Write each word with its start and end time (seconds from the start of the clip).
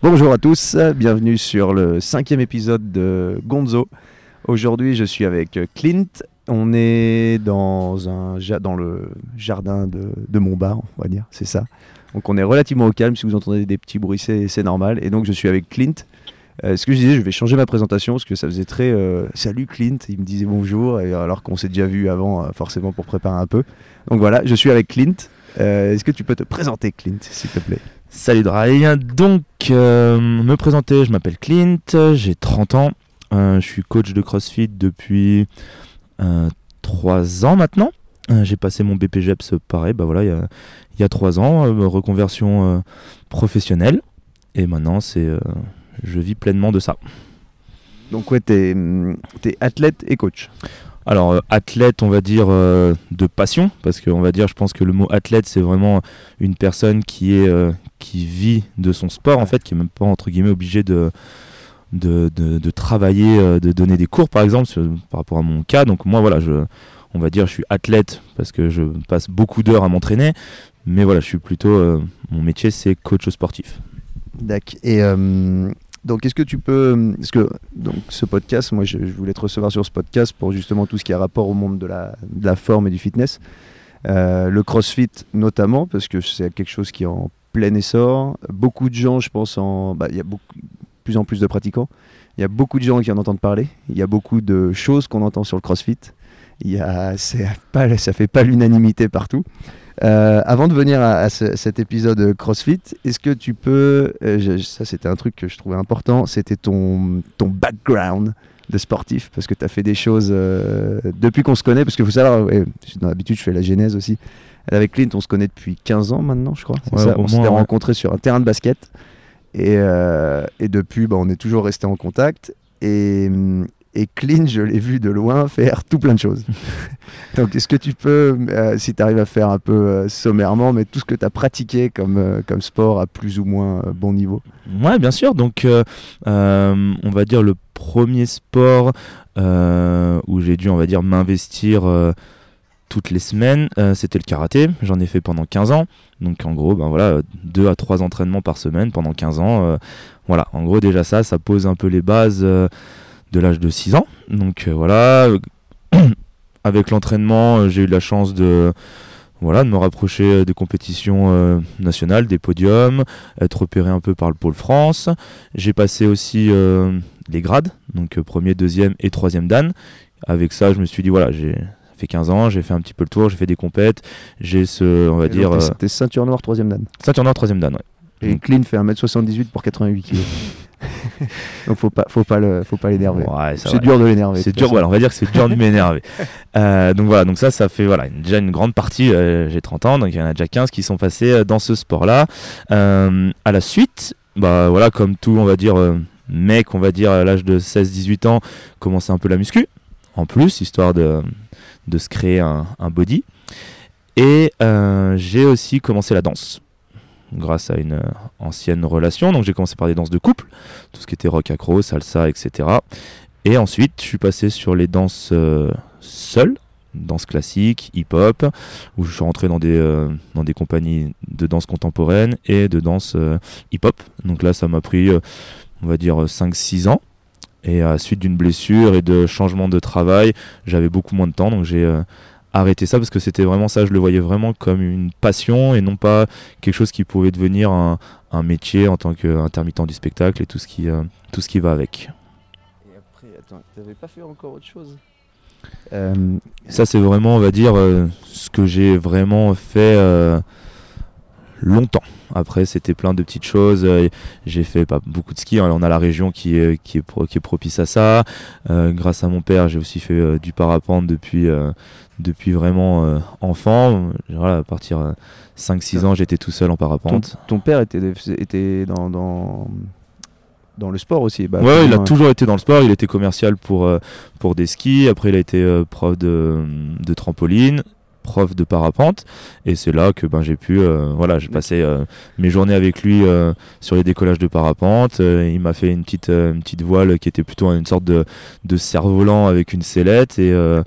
Bonjour 0.00 0.32
à 0.32 0.38
tous, 0.38 0.76
bienvenue 0.94 1.36
sur 1.36 1.74
le 1.74 1.98
cinquième 1.98 2.38
épisode 2.38 2.92
de 2.92 3.40
Gonzo. 3.44 3.88
Aujourd'hui, 4.46 4.94
je 4.94 5.02
suis 5.02 5.24
avec 5.24 5.58
Clint. 5.74 6.06
On 6.46 6.72
est 6.72 7.40
dans, 7.44 8.08
un, 8.08 8.38
dans 8.60 8.76
le 8.76 9.10
jardin 9.36 9.88
de, 9.88 10.12
de 10.28 10.38
mon 10.38 10.56
bar, 10.56 10.78
on 10.78 11.02
va 11.02 11.08
dire, 11.08 11.24
c'est 11.32 11.46
ça. 11.46 11.64
Donc 12.14 12.28
on 12.28 12.36
est 12.36 12.44
relativement 12.44 12.86
au 12.86 12.92
calme, 12.92 13.16
si 13.16 13.26
vous 13.26 13.34
entendez 13.34 13.66
des 13.66 13.76
petits 13.76 13.98
bruits, 13.98 14.20
c'est 14.20 14.62
normal. 14.62 15.00
Et 15.02 15.10
donc 15.10 15.24
je 15.24 15.32
suis 15.32 15.48
avec 15.48 15.68
Clint. 15.68 15.94
Euh, 16.62 16.76
ce 16.76 16.86
que 16.86 16.92
je 16.92 16.98
disais, 16.98 17.16
je 17.16 17.20
vais 17.20 17.32
changer 17.32 17.56
ma 17.56 17.66
présentation 17.66 18.14
parce 18.14 18.24
que 18.24 18.36
ça 18.36 18.46
faisait 18.46 18.64
très 18.64 18.92
euh, 18.92 19.26
salut 19.34 19.66
Clint. 19.66 19.98
Il 20.08 20.20
me 20.20 20.24
disait 20.24 20.46
bonjour, 20.46 21.00
et 21.00 21.12
alors 21.12 21.42
qu'on 21.42 21.56
s'est 21.56 21.68
déjà 21.68 21.86
vu 21.86 22.08
avant, 22.08 22.44
euh, 22.44 22.50
forcément 22.54 22.92
pour 22.92 23.04
préparer 23.04 23.40
un 23.40 23.48
peu. 23.48 23.64
Donc 24.08 24.20
voilà, 24.20 24.42
je 24.44 24.54
suis 24.54 24.70
avec 24.70 24.86
Clint. 24.86 25.16
Est-ce 25.56 26.04
que 26.04 26.12
tu 26.12 26.22
peux 26.22 26.36
te 26.36 26.44
présenter, 26.44 26.92
Clint, 26.92 27.18
s'il 27.20 27.50
te 27.50 27.58
plaît? 27.58 27.80
Salut 28.10 28.42
Dry. 28.42 28.84
Donc, 28.96 29.42
me 29.70 30.54
présenter, 30.56 31.04
je 31.04 31.12
m'appelle 31.12 31.38
Clint, 31.38 31.78
j'ai 32.14 32.34
30 32.34 32.74
ans. 32.74 32.90
je 33.32 33.60
suis 33.60 33.82
coach 33.82 34.14
de 34.14 34.22
CrossFit 34.22 34.68
depuis 34.68 35.46
3 36.82 37.44
ans 37.44 37.56
maintenant. 37.56 37.90
j'ai 38.42 38.56
passé 38.56 38.82
mon 38.82 38.96
BPGEPS 38.96 39.54
pareil, 39.68 39.92
bah 39.92 40.04
voilà, 40.04 40.24
il 40.24 40.48
y 40.98 41.02
a, 41.02 41.08
3 41.08 41.38
ans, 41.38 41.62
reconversion 41.88 42.82
professionnelle. 43.28 44.00
Et 44.54 44.66
maintenant, 44.66 45.00
c'est 45.00 45.28
je 46.02 46.18
vis 46.18 46.34
pleinement 46.34 46.72
de 46.72 46.80
ça. 46.80 46.96
Donc 48.10 48.30
ouais, 48.30 48.40
tu 48.40 48.52
es, 48.54 49.56
athlète 49.60 50.04
et 50.08 50.16
coach. 50.16 50.48
Alors 51.08 51.32
euh, 51.32 51.40
athlète, 51.48 52.02
on 52.02 52.10
va 52.10 52.20
dire 52.20 52.48
euh, 52.50 52.94
de 53.12 53.26
passion, 53.26 53.70
parce 53.82 54.02
qu'on 54.02 54.20
va 54.20 54.30
dire, 54.30 54.46
je 54.46 54.52
pense 54.52 54.74
que 54.74 54.84
le 54.84 54.92
mot 54.92 55.06
athlète, 55.10 55.48
c'est 55.48 55.62
vraiment 55.62 56.02
une 56.38 56.54
personne 56.54 57.02
qui 57.02 57.32
est 57.32 57.48
euh, 57.48 57.72
qui 57.98 58.26
vit 58.26 58.64
de 58.76 58.92
son 58.92 59.08
sport 59.08 59.38
en 59.38 59.46
fait, 59.46 59.62
qui 59.62 59.72
est 59.72 59.76
même 59.76 59.88
pas 59.88 60.04
entre 60.04 60.28
guillemets 60.28 60.50
obligé 60.50 60.82
de 60.82 61.10
de, 61.94 62.28
de, 62.28 62.70
travailler, 62.70 63.38
de 63.60 63.72
donner 63.72 63.96
des 63.96 64.04
cours 64.04 64.28
par 64.28 64.42
exemple, 64.42 64.68
par 65.08 65.20
rapport 65.20 65.38
à 65.38 65.42
mon 65.42 65.62
cas. 65.62 65.86
Donc 65.86 66.04
moi 66.04 66.20
voilà, 66.20 66.38
je, 66.38 66.66
on 67.14 67.18
va 67.18 67.30
dire, 67.30 67.46
je 67.46 67.52
suis 67.52 67.64
athlète 67.70 68.20
parce 68.36 68.52
que 68.52 68.68
je 68.68 68.82
passe 69.08 69.30
beaucoup 69.30 69.62
d'heures 69.62 69.84
à 69.84 69.88
m'entraîner, 69.88 70.34
mais 70.84 71.04
voilà, 71.04 71.20
je 71.20 71.24
suis 71.24 71.38
plutôt, 71.38 71.98
mon 72.30 72.42
métier 72.42 72.70
c'est 72.70 72.94
coach 72.94 73.26
sportif. 73.30 73.80
D'accord. 74.38 74.78
Et 74.82 75.00
donc, 76.08 76.24
est-ce 76.24 76.34
que 76.34 76.42
tu 76.42 76.56
peux. 76.58 77.12
Parce 77.18 77.30
que 77.30 77.48
donc, 77.76 77.96
ce 78.08 78.24
podcast, 78.24 78.72
moi, 78.72 78.84
je, 78.84 78.96
voulais 78.96 79.34
te 79.34 79.42
recevoir 79.42 79.70
sur 79.70 79.84
ce 79.84 79.90
podcast 79.90 80.32
pour 80.36 80.52
justement 80.52 80.86
tout 80.86 80.96
ce 80.96 81.04
qui 81.04 81.12
a 81.12 81.18
rapport 81.18 81.46
au 81.46 81.54
monde 81.54 81.78
de 81.78 81.86
la, 81.86 82.56
forme 82.56 82.88
et 82.88 82.90
du 82.90 82.98
fitness. 82.98 83.40
Euh, 84.06 84.48
le 84.48 84.62
crossfit, 84.62 85.10
notamment, 85.34 85.86
parce 85.86 86.08
que 86.08 86.22
c'est 86.22 86.52
quelque 86.54 86.70
chose 86.70 86.92
qui 86.92 87.02
est 87.02 87.06
en 87.06 87.30
plein 87.52 87.74
essor. 87.74 88.38
Beaucoup 88.48 88.88
de 88.88 88.94
gens, 88.94 89.20
je 89.20 89.28
pense, 89.28 89.58
en. 89.58 89.94
Bah, 89.94 90.06
il 90.10 90.16
y 90.16 90.20
a 90.20 90.24
beaucoup, 90.24 90.54
plus 91.04 91.18
en 91.18 91.24
plus 91.24 91.40
de 91.40 91.46
pratiquants. 91.46 91.90
Il 92.38 92.40
y 92.40 92.44
a 92.44 92.48
beaucoup 92.48 92.78
de 92.78 92.84
gens 92.84 93.00
qui 93.02 93.12
en 93.12 93.18
entendent 93.18 93.40
parler. 93.40 93.66
Il 93.90 93.98
y 93.98 94.02
a 94.02 94.06
beaucoup 94.06 94.40
de 94.40 94.72
choses 94.72 95.08
qu'on 95.08 95.20
entend 95.20 95.44
sur 95.44 95.58
le 95.58 95.60
crossfit. 95.60 95.98
Il 96.62 96.70
y 96.70 96.80
a, 96.80 97.18
ça 97.18 98.12
fait 98.14 98.28
pas 98.28 98.42
l'unanimité 98.44 99.10
partout. 99.10 99.44
Euh, 100.04 100.42
avant 100.44 100.68
de 100.68 100.74
venir 100.74 101.00
à, 101.00 101.28
cet 101.28 101.78
épisode 101.78 102.34
CrossFit, 102.36 102.80
est-ce 103.04 103.18
que 103.18 103.30
tu 103.30 103.54
peux, 103.54 104.14
euh, 104.22 104.58
ça 104.58 104.84
c'était 104.84 105.08
un 105.08 105.16
truc 105.16 105.34
que 105.34 105.48
je 105.48 105.56
trouvais 105.58 105.76
important, 105.76 106.26
c'était 106.26 106.56
ton, 106.56 107.22
ton 107.36 107.48
background 107.48 108.34
de 108.70 108.78
sportif, 108.78 109.30
parce 109.34 109.46
que 109.46 109.54
tu 109.54 109.64
as 109.64 109.68
fait 109.68 109.82
des 109.82 109.94
choses 109.94 110.28
euh, 110.30 111.00
depuis 111.04 111.42
qu'on 111.42 111.54
se 111.54 111.62
connaît, 111.62 111.84
parce 111.84 111.96
que 111.96 112.02
vous 112.02 112.12
savez, 112.12 112.64
dans 113.00 113.08
l'habitude 113.08 113.36
je 113.36 113.42
fais 113.42 113.52
la 113.52 113.62
genèse 113.62 113.96
aussi. 113.96 114.18
Avec 114.70 114.92
Clint, 114.92 115.08
on 115.14 115.20
se 115.22 115.28
connaît 115.28 115.46
depuis 115.46 115.76
15 115.82 116.12
ans 116.12 116.20
maintenant, 116.20 116.54
je 116.54 116.64
crois. 116.64 116.76
on 116.92 117.26
s'est 117.26 117.46
rencontrés 117.46 117.94
sur 117.94 118.12
un 118.12 118.18
terrain 118.18 118.38
de 118.38 118.44
basket. 118.44 118.76
Et, 119.54 119.76
et 120.60 120.68
depuis, 120.68 121.06
bah, 121.06 121.16
on 121.18 121.30
est 121.30 121.36
toujours 121.36 121.64
resté 121.64 121.86
en 121.86 121.96
contact. 121.96 122.54
Et, 122.82 123.30
et 123.98 124.06
Clean, 124.14 124.46
je 124.46 124.62
l'ai 124.62 124.78
vu 124.78 125.00
de 125.00 125.10
loin 125.10 125.48
faire 125.48 125.82
tout 125.82 125.98
plein 125.98 126.14
de 126.14 126.20
choses. 126.20 126.44
Donc, 127.36 127.56
est-ce 127.56 127.66
que 127.66 127.76
tu 127.76 127.94
peux, 127.94 128.38
euh, 128.48 128.78
si 128.78 128.94
tu 128.94 129.02
arrives 129.02 129.18
à 129.18 129.26
faire 129.26 129.50
un 129.50 129.58
peu 129.58 129.72
euh, 129.72 130.08
sommairement, 130.08 130.72
mais 130.72 130.84
tout 130.84 131.00
ce 131.00 131.04
que 131.04 131.16
tu 131.16 131.24
as 131.24 131.30
pratiqué 131.30 131.90
comme, 131.90 132.16
euh, 132.16 132.40
comme 132.46 132.62
sport 132.62 133.00
à 133.00 133.08
plus 133.08 133.40
ou 133.40 133.44
moins 133.44 133.82
bon 133.94 134.12
niveau? 134.12 134.40
Ouais, 134.80 135.00
bien 135.00 135.10
sûr. 135.10 135.34
Donc, 135.34 135.66
on 136.26 137.10
va 137.10 137.24
dire 137.24 137.42
le 137.42 137.54
premier 137.74 138.26
sport 138.26 138.92
où 139.36 140.40
j'ai 140.40 140.56
dû, 140.56 140.68
on 140.68 140.76
va 140.76 140.86
dire, 140.86 141.02
m'investir 141.02 141.82
toutes 142.88 143.10
les 143.10 143.18
semaines, 143.18 143.68
c'était 143.94 144.18
le 144.18 144.24
karaté. 144.24 144.68
J'en 144.82 145.00
ai 145.00 145.06
fait 145.06 145.20
pendant 145.20 145.44
15 145.44 145.72
ans. 145.72 145.86
Donc, 146.20 146.44
en 146.44 146.52
gros, 146.52 146.74
ben 146.74 146.88
voilà, 146.88 147.20
2 147.44 147.68
à 147.68 147.74
3 147.74 148.02
entraînements 148.02 148.42
par 148.42 148.58
semaine 148.58 148.92
pendant 148.92 149.12
15 149.12 149.38
ans. 149.40 149.78
voilà, 150.26 150.46
en 150.52 150.64
gros, 150.64 150.80
déjà 150.80 151.02
ça, 151.02 151.22
ça 151.22 151.38
pose 151.38 151.66
un 151.66 151.74
peu 151.74 151.86
les 151.86 152.02
bases 152.02 152.46
de 153.32 153.40
l'âge 153.40 153.60
de 153.60 153.68
6 153.68 153.94
ans. 153.94 154.06
Donc 154.28 154.66
euh, 154.68 154.72
voilà, 154.72 155.28
avec 156.64 156.90
l'entraînement, 156.90 157.58
euh, 157.58 157.68
j'ai 157.68 157.82
eu 157.82 157.86
la 157.86 158.00
chance 158.00 158.34
de 158.34 158.72
voilà, 159.40 159.62
de 159.62 159.68
me 159.68 159.76
rapprocher 159.76 160.24
euh, 160.24 160.44
des 160.44 160.54
compétitions 160.54 161.62
nationales, 161.78 162.26
des 162.26 162.38
podiums, 162.38 163.04
être 163.40 163.62
repéré 163.62 163.90
un 163.90 164.00
peu 164.00 164.14
par 164.14 164.28
le 164.28 164.34
pôle 164.34 164.54
France. 164.54 165.08
J'ai 165.54 165.72
passé 165.72 166.06
aussi 166.06 166.50
les 167.28 167.42
grades, 167.42 167.68
donc 167.94 168.20
premier, 168.20 168.54
deuxième 168.54 168.94
et 169.00 169.10
troisième 169.10 169.48
dan. 169.48 169.72
Avec 170.26 170.52
ça, 170.52 170.72
je 170.72 170.80
me 170.80 170.84
suis 170.84 171.02
dit 171.02 171.10
voilà, 171.10 171.30
j'ai 171.30 171.56
fait 171.96 172.08
15 172.08 172.30
ans, 172.30 172.50
j'ai 172.50 172.62
fait 172.62 172.74
un 172.74 172.80
petit 172.80 172.94
peu 172.94 173.04
le 173.04 173.08
tour, 173.08 173.28
j'ai 173.28 173.36
fait 173.36 173.46
des 173.46 173.56
compètes, 173.56 174.02
j'ai 174.40 174.66
ce, 174.66 175.08
on 175.08 175.16
va 175.16 175.28
dire. 175.28 175.56
T'es 175.78 175.88
ceinture 175.88 176.26
noire 176.26 176.42
troisième 176.42 176.68
dan. 176.68 176.84
Ceinture 177.04 177.22
noire 177.22 177.34
troisième 177.34 177.60
dan, 177.60 177.74
ouais. 177.74 177.82
Et 178.20 178.38
Clean 178.38 178.62
fait 178.64 178.76
1m78 178.76 179.44
pour 179.44 179.62
88 179.62 180.02
kg. 180.02 180.16
Donc 181.66 181.76
faut 181.76 181.90
pas, 181.90 182.04
faut 182.08 182.24
pas 182.24 182.38
le, 182.38 182.62
faut 182.64 182.76
pas 182.76 182.90
l'énerver. 182.90 183.24
c'est 183.56 183.80
dur 183.80 183.98
de 183.98 184.04
l'énerver. 184.04 184.42
C'est 184.42 184.54
dur, 184.54 184.68
voilà, 184.68 184.86
on 184.86 184.90
va 184.90 184.98
dire 184.98 185.08
que 185.08 185.14
c'est 185.14 185.30
dur 185.32 185.48
de 185.48 185.54
m'énerver. 185.56 186.02
Euh, 186.56 186.94
donc 186.94 187.06
voilà, 187.06 187.24
donc 187.24 187.38
ça, 187.38 187.50
ça 187.50 187.68
fait 187.68 187.86
voilà 187.86 188.08
déjà 188.08 188.38
une 188.38 188.50
grande 188.50 188.74
partie. 188.74 189.12
Euh, 189.12 189.48
j'ai 189.48 189.60
30 189.60 189.86
ans, 189.86 189.98
donc 189.98 190.10
il 190.12 190.16
y 190.16 190.22
en 190.22 190.26
a 190.26 190.32
déjà 190.32 190.46
15 190.46 190.70
qui 190.70 190.82
sont 190.82 190.96
passés 190.96 191.30
euh, 191.30 191.44
dans 191.44 191.58
ce 191.58 191.74
sport-là. 191.74 192.26
à 192.70 193.52
la 193.52 193.60
suite, 193.60 194.14
bah 194.36 194.68
voilà, 194.68 194.90
comme 194.90 195.16
tout, 195.16 195.36
on 195.38 195.44
va 195.44 195.56
dire 195.56 195.76
mec, 196.28 196.74
on 196.74 196.78
va 196.78 196.92
dire 196.92 197.10
à 197.10 197.24
l'âge 197.24 197.44
de 197.44 197.58
16-18 197.58 198.26
ans, 198.28 198.40
commencer 198.78 199.12
un 199.12 199.18
peu 199.18 199.28
la 199.28 199.36
muscu, 199.36 199.66
en 200.14 200.26
plus, 200.26 200.60
histoire 200.60 200.94
de, 200.94 201.22
de 201.86 201.98
se 201.98 202.08
créer 202.08 202.40
un, 202.40 202.66
un 202.78 202.90
body. 202.90 203.24
Et 204.16 204.52
j'ai 205.16 205.44
aussi 205.44 205.80
commencé 205.80 206.14
la 206.14 206.22
danse 206.22 206.60
grâce 207.32 207.70
à 207.70 207.76
une 207.76 207.94
euh, 207.94 208.10
ancienne 208.38 208.84
relation. 208.84 209.32
Donc 209.32 209.44
j'ai 209.44 209.52
commencé 209.52 209.76
par 209.76 209.88
des 209.88 209.94
danses 209.94 210.10
de 210.10 210.18
couple, 210.18 210.46
tout 210.92 211.00
ce 211.00 211.06
qui 211.06 211.14
était 211.14 211.28
rock 211.28 211.50
acro, 211.50 211.82
salsa, 211.82 212.28
etc. 212.28 212.68
Et 213.44 213.56
ensuite, 213.56 213.92
je 213.98 214.04
suis 214.04 214.18
passé 214.18 214.50
sur 214.50 214.74
les 214.74 214.86
danses 214.86 215.30
euh, 215.32 215.70
seules, 216.00 216.56
danse 216.94 217.26
classique, 217.26 217.90
hip-hop, 217.94 218.46
où 218.96 219.04
je 219.04 219.14
suis 219.14 219.24
rentré 219.24 219.48
dans 219.48 219.58
des, 219.58 219.76
euh, 219.76 220.08
dans 220.34 220.44
des 220.44 220.54
compagnies 220.54 221.14
de 221.28 221.46
danse 221.46 221.66
contemporaine 221.66 222.36
et 222.46 222.68
de 222.68 222.80
danse 222.80 223.16
hip-hop. 223.72 224.02
Donc 224.24 224.42
là, 224.42 224.52
ça 224.52 224.68
m'a 224.68 224.80
pris, 224.80 225.10
on 225.82 225.86
va 225.86 225.96
dire, 225.96 226.16
5-6 226.26 226.88
ans. 226.88 227.00
Et 227.64 227.82
à 227.82 227.90
la 227.90 227.98
suite 227.98 228.20
d'une 228.20 228.36
blessure 228.36 228.94
et 228.94 229.02
de 229.02 229.26
changement 229.26 229.68
de 229.68 229.78
travail, 229.80 230.32
j'avais 230.66 230.88
beaucoup 230.88 231.14
moins 231.14 231.26
de 231.26 231.32
temps, 231.32 231.50
donc 231.50 231.64
j'ai 231.64 231.84
arrêter 232.52 232.86
ça 232.86 232.98
parce 232.98 233.10
que 233.10 233.18
c'était 233.18 233.44
vraiment 233.44 233.68
ça, 233.68 233.86
je 233.86 233.92
le 233.92 233.98
voyais 233.98 234.20
vraiment 234.20 234.52
comme 234.52 234.82
une 234.82 235.10
passion 235.20 235.74
et 235.74 235.80
non 235.80 235.96
pas 235.96 236.26
quelque 236.60 236.74
chose 236.74 236.90
qui 236.90 237.04
pouvait 237.04 237.30
devenir 237.30 237.70
un, 237.70 237.98
métier 238.42 238.88
en 238.88 238.96
tant 238.96 239.14
qu'intermittent 239.14 239.86
du 239.86 239.94
spectacle 239.94 240.42
et 240.42 240.46
tout 240.46 240.58
ce 240.58 240.66
qui, 240.66 240.88
euh, 240.88 241.02
tout 241.32 241.40
ce 241.40 241.48
qui 241.48 241.60
va 241.60 241.72
avec. 241.72 242.10
Et 242.86 242.96
après, 242.96 243.28
attends, 243.38 243.62
t'avais 243.74 243.94
pas 243.94 244.08
fait 244.08 244.22
encore 244.22 244.54
autre 244.54 244.66
chose? 244.66 244.96
Euh, 245.92 246.14
Ça 246.68 246.86
c'est 246.86 247.00
vraiment, 247.00 247.36
on 247.36 247.40
va 247.40 247.50
dire, 247.50 247.76
euh, 247.76 248.06
ce 248.24 248.50
que 248.50 248.66
j'ai 248.66 248.96
vraiment 248.96 249.54
fait 249.54 249.96
longtemps. 251.60 252.02
Après, 252.34 252.64
c'était 252.64 252.94
plein 252.94 253.14
de 253.14 253.22
petites 253.22 253.44
choses. 253.44 253.86
J'ai 254.46 254.64
fait 254.64 254.86
pas 254.86 255.00
beaucoup 255.06 255.34
de 255.34 255.38
ski. 255.38 255.60
On 255.60 255.82
a 255.82 255.88
la 255.88 255.98
région 255.98 256.30
qui 256.30 256.56
est, 256.56 256.80
qui 256.82 256.98
est, 256.98 257.26
qui 257.26 257.38
est 257.38 257.40
propice 257.40 257.78
à 257.78 257.86
ça. 257.86 258.24
grâce 258.68 259.24
à 259.24 259.28
mon 259.28 259.42
père, 259.42 259.68
j'ai 259.68 259.78
aussi 259.78 260.00
fait 260.00 260.38
du 260.38 260.52
parapente 260.52 261.06
depuis, 261.06 261.48
depuis 262.18 262.52
vraiment 262.52 263.04
euh, 263.04 263.18
enfant. 263.40 264.10
Voilà, 264.28 264.58
à 264.58 264.62
partir 264.62 264.98
de 264.98 265.14
5-6 265.56 266.04
ans, 266.04 266.14
j'étais 266.14 266.36
tout 266.36 266.50
seul 266.50 266.70
en 266.70 266.76
parapente. 266.76 267.36
Ton, 267.46 267.60
père 267.60 267.80
était, 267.80 268.00
était 268.36 268.86
dans, 268.86 269.10
dans, 269.10 269.68
dans, 270.78 270.90
le 270.90 270.98
sport 270.98 271.22
aussi 271.22 271.48
bah, 271.48 271.60
Ouais, 271.60 271.86
il 271.86 271.92
a 271.92 271.98
toujours 271.98 272.28
été 272.28 272.46
dans 272.46 272.54
le 272.54 272.58
sport. 272.58 272.82
Il 272.82 272.90
était 272.90 273.06
commercial 273.06 273.56
pour, 273.56 273.86
euh, 273.86 273.98
pour 274.38 274.54
des 274.54 274.66
skis. 274.66 275.08
Après, 275.08 275.30
il 275.30 275.36
a 275.36 275.38
été 275.38 275.62
euh, 275.62 275.84
prof 275.84 276.16
de, 276.18 276.64
de 277.00 277.14
trampoline 277.14 277.82
prof 278.28 278.54
de 278.54 278.62
parapente 278.62 279.24
et 279.64 279.74
c'est 279.74 279.90
là 279.90 280.12
que 280.12 280.26
ben 280.26 280.42
j'ai 280.42 280.56
pu 280.56 280.80
euh, 280.80 281.14
voilà 281.16 281.38
j'ai 281.38 281.48
passé 281.48 281.80
euh, 281.80 282.04
mes 282.36 282.50
journées 282.50 282.74
avec 282.74 283.02
lui 283.02 283.24
euh, 283.24 283.54
sur 283.80 283.96
les 283.96 284.04
décollages 284.04 284.38
de 284.38 284.48
parapente 284.48 285.18
il 285.20 285.58
m'a 285.60 285.72
fait 285.72 285.90
une 285.90 286.04
petite 286.04 286.28
une 286.28 286.60
petite 286.62 286.82
voile 286.82 287.18
qui 287.18 287.30
était 287.30 287.42
plutôt 287.42 287.72
une 287.72 287.86
sorte 287.86 288.04
de, 288.04 288.26
de 288.66 288.76
cerf-volant 288.76 289.46
avec 289.46 289.72
une 289.72 289.80
sellette 289.80 290.38
et, 290.38 290.52
ah, 290.52 290.82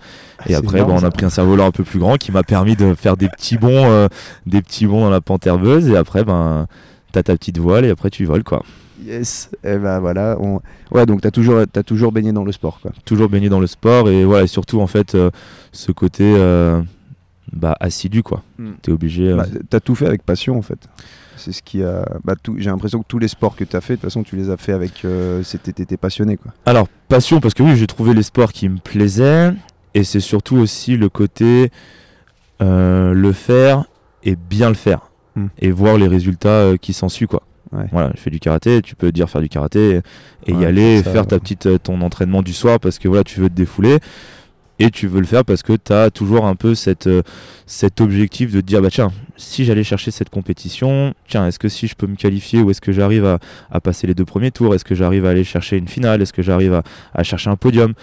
et 0.47 0.53
après 0.53 0.83
ben, 0.85 0.91
on 0.91 1.03
a 1.03 1.09
pris 1.09 1.25
un 1.25 1.31
cerf-volant 1.31 1.65
un 1.65 1.71
peu 1.71 1.83
plus 1.83 1.97
grand 1.97 2.17
qui 2.17 2.31
m'a 2.31 2.43
permis 2.43 2.75
de 2.75 2.93
faire 2.93 3.17
des 3.17 3.27
petits 3.27 3.57
bonds 3.57 4.07
des 4.45 4.61
petits 4.61 4.85
bonds 4.85 5.01
dans 5.01 5.09
la 5.09 5.21
pente 5.21 5.47
herbeuse 5.47 5.89
et 5.89 5.97
après 5.97 6.23
ben 6.23 6.67
t'as 7.11 7.23
ta 7.23 7.35
petite 7.35 7.57
voile 7.57 7.85
et 7.85 7.89
après 7.89 8.11
tu 8.11 8.25
voles 8.25 8.43
quoi. 8.43 8.61
Yes, 9.03 9.49
et 9.63 9.77
ben 9.77 9.99
voilà. 9.99 10.37
On... 10.39 10.59
Ouais, 10.91 11.05
donc 11.05 11.21
t'as 11.21 11.31
toujours, 11.31 11.59
as 11.59 11.83
toujours 11.83 12.11
baigné 12.11 12.31
dans 12.31 12.43
le 12.43 12.51
sport 12.51 12.79
quoi. 12.81 12.91
Toujours 13.05 13.29
baigné 13.29 13.49
dans 13.49 13.59
le 13.59 13.67
sport 13.67 14.09
et 14.09 14.23
voilà, 14.23 14.43
et 14.43 14.47
surtout 14.47 14.79
en 14.79 14.87
fait 14.87 15.15
euh, 15.15 15.31
ce 15.71 15.91
côté 15.91 16.23
euh, 16.23 16.81
bah, 17.53 17.75
assidu 17.79 18.23
quoi. 18.23 18.43
Mm. 18.57 18.71
T'es 18.81 18.91
obligé. 18.91 19.29
euh, 19.29 19.35
Bah, 19.37 19.45
t'as 19.69 19.79
tout 19.79 19.95
fait 19.95 20.07
avec 20.07 20.23
passion 20.23 20.57
en 20.57 20.61
fait. 20.61 20.79
C'est 21.37 21.51
ce 21.51 21.61
qui 21.63 21.81
a. 21.83 22.05
Bah, 22.23 22.35
tout... 22.41 22.55
J'ai 22.59 22.69
l'impression 22.69 22.99
que 23.01 23.07
tous 23.07 23.17
les 23.19 23.27
sports 23.27 23.55
que 23.55 23.63
t'as 23.63 23.81
fait, 23.81 23.93
de 23.93 23.97
toute 23.97 24.03
façon, 24.09 24.21
tu 24.23 24.35
les 24.35 24.49
as 24.49 24.57
fait 24.57 24.73
avec. 24.73 25.05
Euh... 25.05 25.41
C'était 25.43 25.73
t'étais 25.73 25.97
passionné 25.97 26.37
quoi. 26.37 26.53
Alors, 26.65 26.87
passion, 27.07 27.39
parce 27.39 27.53
que 27.53 27.63
oui, 27.63 27.75
j'ai 27.75 27.87
trouvé 27.87 28.13
les 28.13 28.21
sports 28.23 28.51
qui 28.53 28.69
me 28.69 28.77
plaisaient, 28.77 29.51
et 29.95 30.03
c'est 30.03 30.19
surtout 30.19 30.57
aussi 30.57 30.97
le 30.97 31.09
côté 31.09 31.71
euh, 32.61 33.13
le 33.13 33.31
faire 33.31 33.85
et 34.23 34.35
bien 34.35 34.69
le 34.69 34.75
faire, 34.75 35.07
Hmm. 35.35 35.47
et 35.59 35.71
voir 35.71 35.97
les 35.97 36.07
résultats 36.09 36.49
euh, 36.49 36.75
qui 36.77 36.91
s'ensuivent, 36.93 37.29
quoi. 37.29 37.41
Ouais. 37.71 37.85
Voilà, 37.93 38.11
je 38.15 38.19
fais 38.19 38.29
du 38.29 38.39
karaté, 38.41 38.81
tu 38.81 38.95
peux 38.97 39.13
dire 39.13 39.29
faire 39.29 39.41
du 39.41 39.47
karaté, 39.47 40.01
et 40.45 40.51
y 40.51 40.55
Ouais, 40.55 40.65
aller, 40.65 41.01
ça, 41.03 41.11
faire 41.11 41.25
ta 41.25 41.39
petite, 41.39 41.81
ton 41.83 42.01
entraînement 42.01 42.41
du 42.41 42.51
soir, 42.51 42.81
parce 42.81 42.99
que 42.99 43.07
voilà, 43.07 43.23
tu 43.23 43.39
veux 43.39 43.47
te 43.47 43.53
défouler, 43.55 43.99
et 44.83 44.89
tu 44.91 45.07
veux 45.07 45.19
le 45.19 45.25
faire 45.25 45.43
parce 45.45 45.63
que 45.63 45.73
tu 45.73 45.93
as 45.93 46.09
toujours 46.11 46.45
un 46.45 46.55
peu 46.55 46.75
cette, 46.75 47.07
euh, 47.07 47.21
cet 47.65 48.01
objectif 48.01 48.51
de 48.51 48.61
te 48.61 48.65
dire, 48.65 48.81
bah 48.81 48.89
tiens, 48.91 49.11
si 49.37 49.65
j'allais 49.65 49.83
chercher 49.83 50.11
cette 50.11 50.29
compétition, 50.29 51.13
tiens, 51.27 51.47
est-ce 51.47 51.59
que 51.59 51.69
si 51.69 51.87
je 51.87 51.95
peux 51.95 52.07
me 52.07 52.15
qualifier 52.15 52.61
ou 52.61 52.69
est-ce 52.71 52.81
que 52.81 52.91
j'arrive 52.91 53.25
à, 53.25 53.39
à 53.71 53.79
passer 53.79 54.07
les 54.07 54.13
deux 54.13 54.25
premiers 54.25 54.51
tours 54.51 54.73
Est-ce 54.75 54.85
que 54.85 54.95
j'arrive 54.95 55.25
à 55.25 55.29
aller 55.29 55.43
chercher 55.43 55.77
une 55.77 55.87
finale 55.87 56.21
Est-ce 56.21 56.33
que 56.33 56.41
j'arrive 56.41 56.73
à, 56.73 56.83
à 57.13 57.23
chercher 57.23 57.49
un 57.49 57.55
podium? 57.55 57.93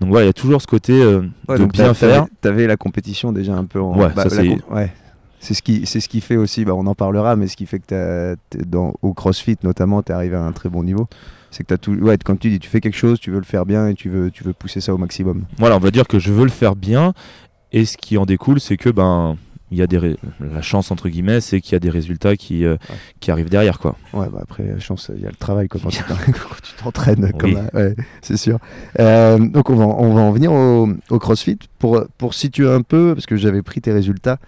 Donc 0.00 0.10
voilà, 0.10 0.24
il 0.24 0.28
y 0.28 0.30
a 0.30 0.34
toujours 0.34 0.62
ce 0.62 0.66
côté 0.68 0.92
euh, 0.92 1.22
Ouais, 1.48 1.58
de 1.58 1.64
bien 1.64 1.92
faire. 1.94 2.20
T'avais, 2.22 2.30
t'avais 2.40 2.66
la 2.66 2.76
compétition 2.76 3.32
déjà 3.32 3.54
un 3.54 3.64
peu 3.64 3.80
en. 3.80 3.98
Ouais, 3.98 4.08
bah, 4.14 4.28
c'est- 4.30 4.58
ouais. 4.72 4.92
Ce 5.40 5.62
qui, 5.62 5.86
c'est 5.86 6.00
ce 6.00 6.08
qui 6.08 6.20
fait 6.20 6.36
aussi. 6.36 6.64
Bah, 6.64 6.74
on 6.74 6.86
en 6.86 6.94
parlera, 6.94 7.36
mais 7.36 7.46
ce 7.46 7.56
qui 7.56 7.66
fait 7.66 7.78
que 7.78 7.86
t'as, 7.86 8.34
t'es 8.50 8.64
dans 8.64 8.94
au 9.02 9.12
CrossFit 9.12 9.56
notamment, 9.62 10.02
t'es 10.02 10.12
arrivé 10.12 10.34
à 10.36 10.42
un 10.42 10.52
très 10.52 10.68
bon 10.68 10.82
niveau. 10.82 11.06
C'est 11.50 11.62
que 11.62 11.68
t'as 11.68 11.78
tout. 11.78 11.94
Ouais, 11.94 12.18
comme 12.18 12.38
tu 12.38 12.50
dis, 12.50 12.58
tu 12.58 12.68
fais 12.68 12.80
quelque 12.80 12.96
chose, 12.96 13.20
tu 13.20 13.30
veux 13.30 13.38
le 13.38 13.44
faire 13.44 13.64
bien 13.64 13.88
et 13.88 13.94
tu 13.94 14.08
veux, 14.08 14.30
tu 14.30 14.44
veux 14.44 14.52
pousser 14.52 14.80
ça 14.80 14.94
au 14.94 14.98
maximum. 14.98 15.44
Voilà, 15.58 15.76
on 15.76 15.80
va 15.80 15.90
dire 15.90 16.06
que 16.06 16.18
je 16.18 16.32
veux 16.32 16.44
le 16.44 16.50
faire 16.50 16.76
bien. 16.76 17.14
Et 17.72 17.84
ce 17.84 17.96
qui 17.96 18.16
en 18.16 18.26
découle, 18.26 18.60
c'est 18.60 18.76
que 18.76 18.88
ben 18.90 19.36
il 19.70 19.78
y 19.78 19.82
a 19.82 19.86
des 19.86 19.98
ré- 19.98 20.16
la 20.40 20.62
chance 20.62 20.90
entre 20.90 21.08
guillemets, 21.08 21.40
c'est 21.40 21.60
qu'il 21.60 21.72
y 21.72 21.76
a 21.76 21.80
des 21.80 21.90
résultats 21.90 22.36
qui, 22.36 22.64
euh, 22.64 22.72
Ouais. 22.88 22.96
qui 23.20 23.30
arrivent 23.30 23.50
derrière 23.50 23.78
quoi. 23.78 23.96
Ouais, 24.12 24.26
bah 24.32 24.40
après, 24.42 24.78
chance, 24.80 25.10
il 25.14 25.22
y 25.22 25.26
a 25.26 25.30
le 25.30 25.36
travail 25.36 25.68
quoi, 25.68 25.80
quand, 25.82 25.90
tu, 25.90 26.02
t'entraînes. 26.82 27.32
Oui. 27.42 27.56
Ouais, 27.74 27.94
c'est 28.22 28.36
sûr. 28.36 28.58
Euh, 28.98 29.38
donc, 29.38 29.70
on 29.70 29.76
va, 29.76 29.84
on 29.86 30.14
va 30.14 30.20
en 30.22 30.32
venir 30.32 30.52
au, 30.52 30.88
au 31.10 31.18
CrossFit 31.18 31.58
pour, 31.78 32.04
pour 32.18 32.34
situer 32.34 32.68
un 32.68 32.82
peu, 32.82 33.14
parce 33.14 33.26
que 33.26 33.36
j'avais 33.36 33.62
pris 33.62 33.80
tes 33.80 33.92
résultats. 33.92 34.38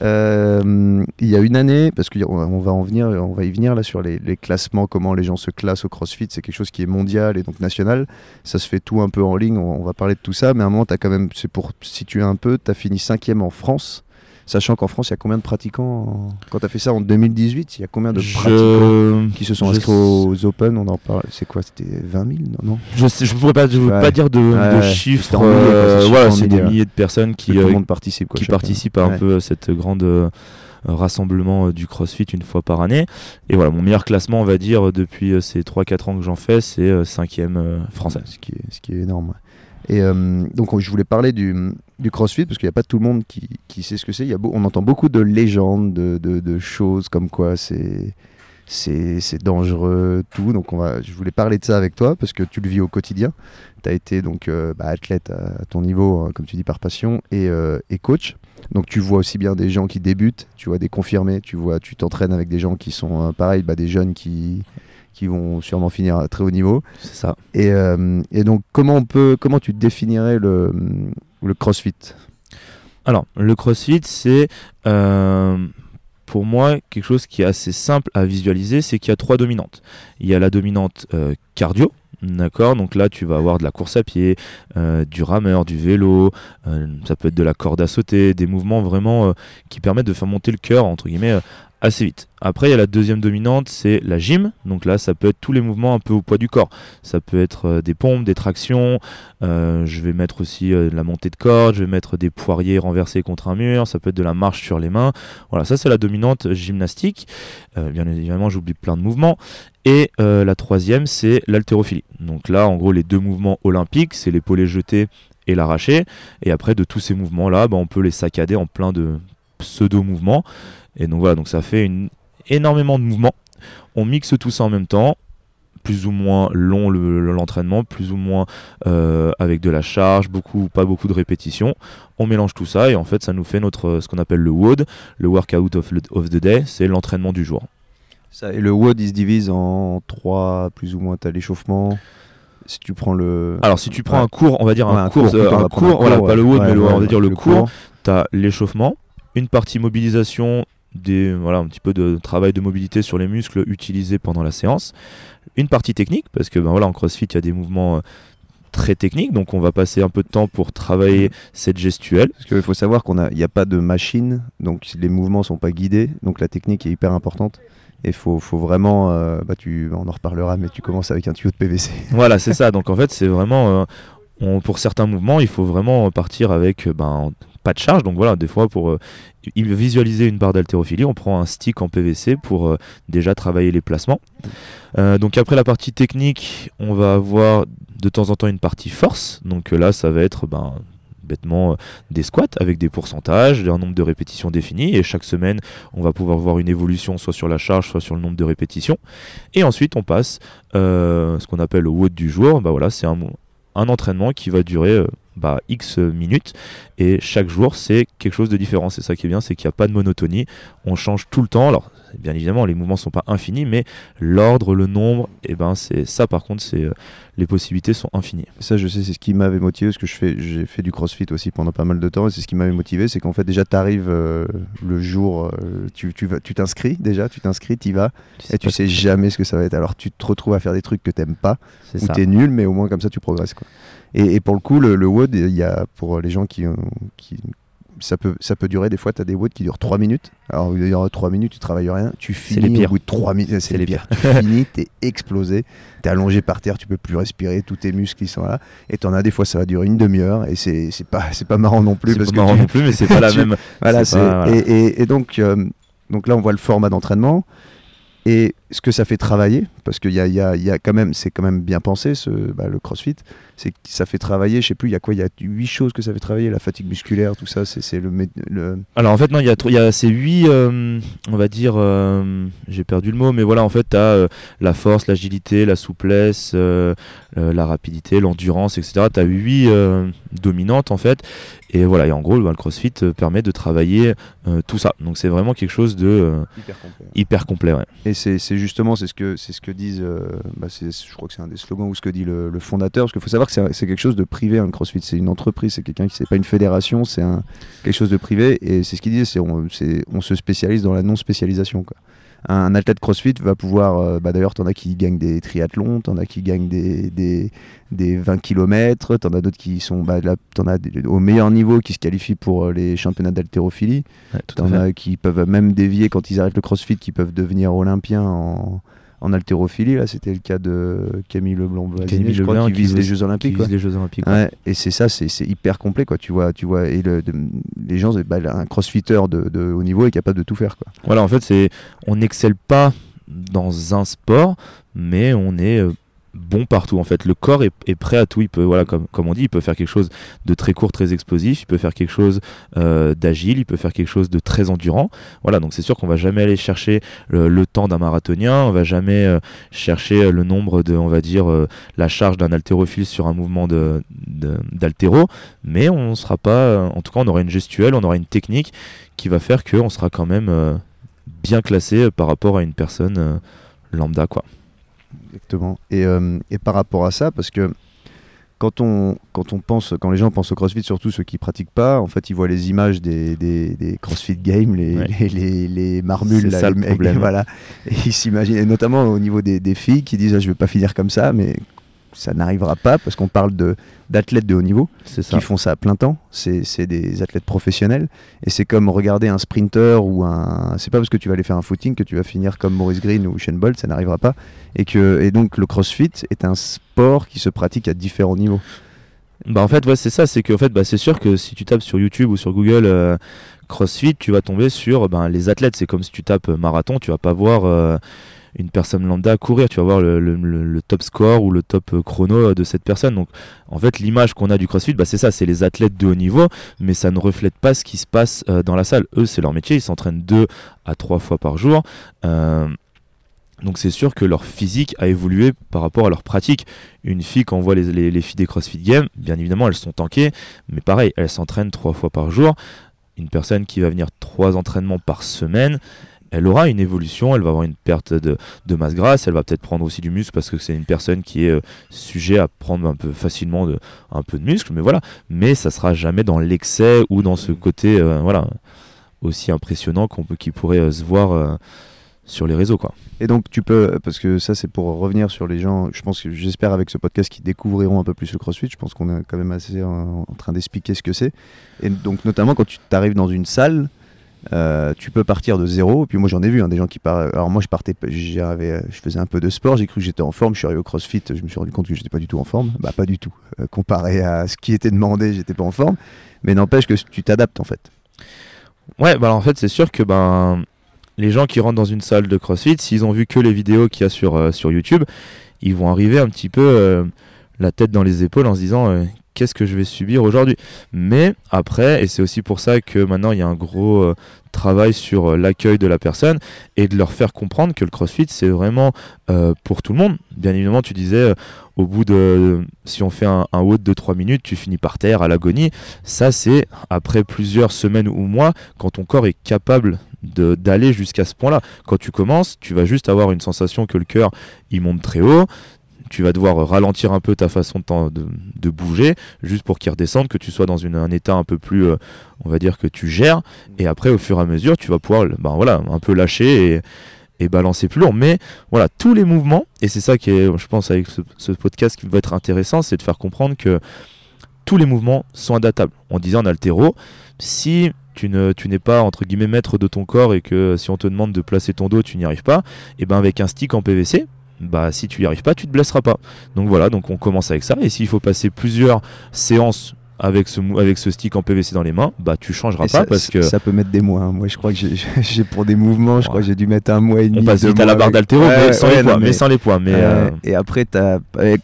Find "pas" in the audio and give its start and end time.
23.52-23.68, 24.00-24.10, 42.72-42.82, 130.68-130.84, 146.20-146.34, 163.48-163.64, 165.56-165.70, 209.72-209.86, 213.10-213.24, 221.72-221.84, 231.36-231.58, 251.08-251.26, 251.48-251.58, 252.24-252.42, 253.06-253.20, 296.28-296.36, 332.54-332.92, 356.36-356.84, 371.70-372.00, 380.56-380.66, 382.76-382.98, 390.90-390.98, 394.18-394.34, 407.18-407.32, 417.54-417.74, 472.08-472.18, 472.96-473.06, 475.54-475.64, 538.80-539.00, 542.42-542.64, 545.42-545.54, 546.02-546.18, 552.88-553.04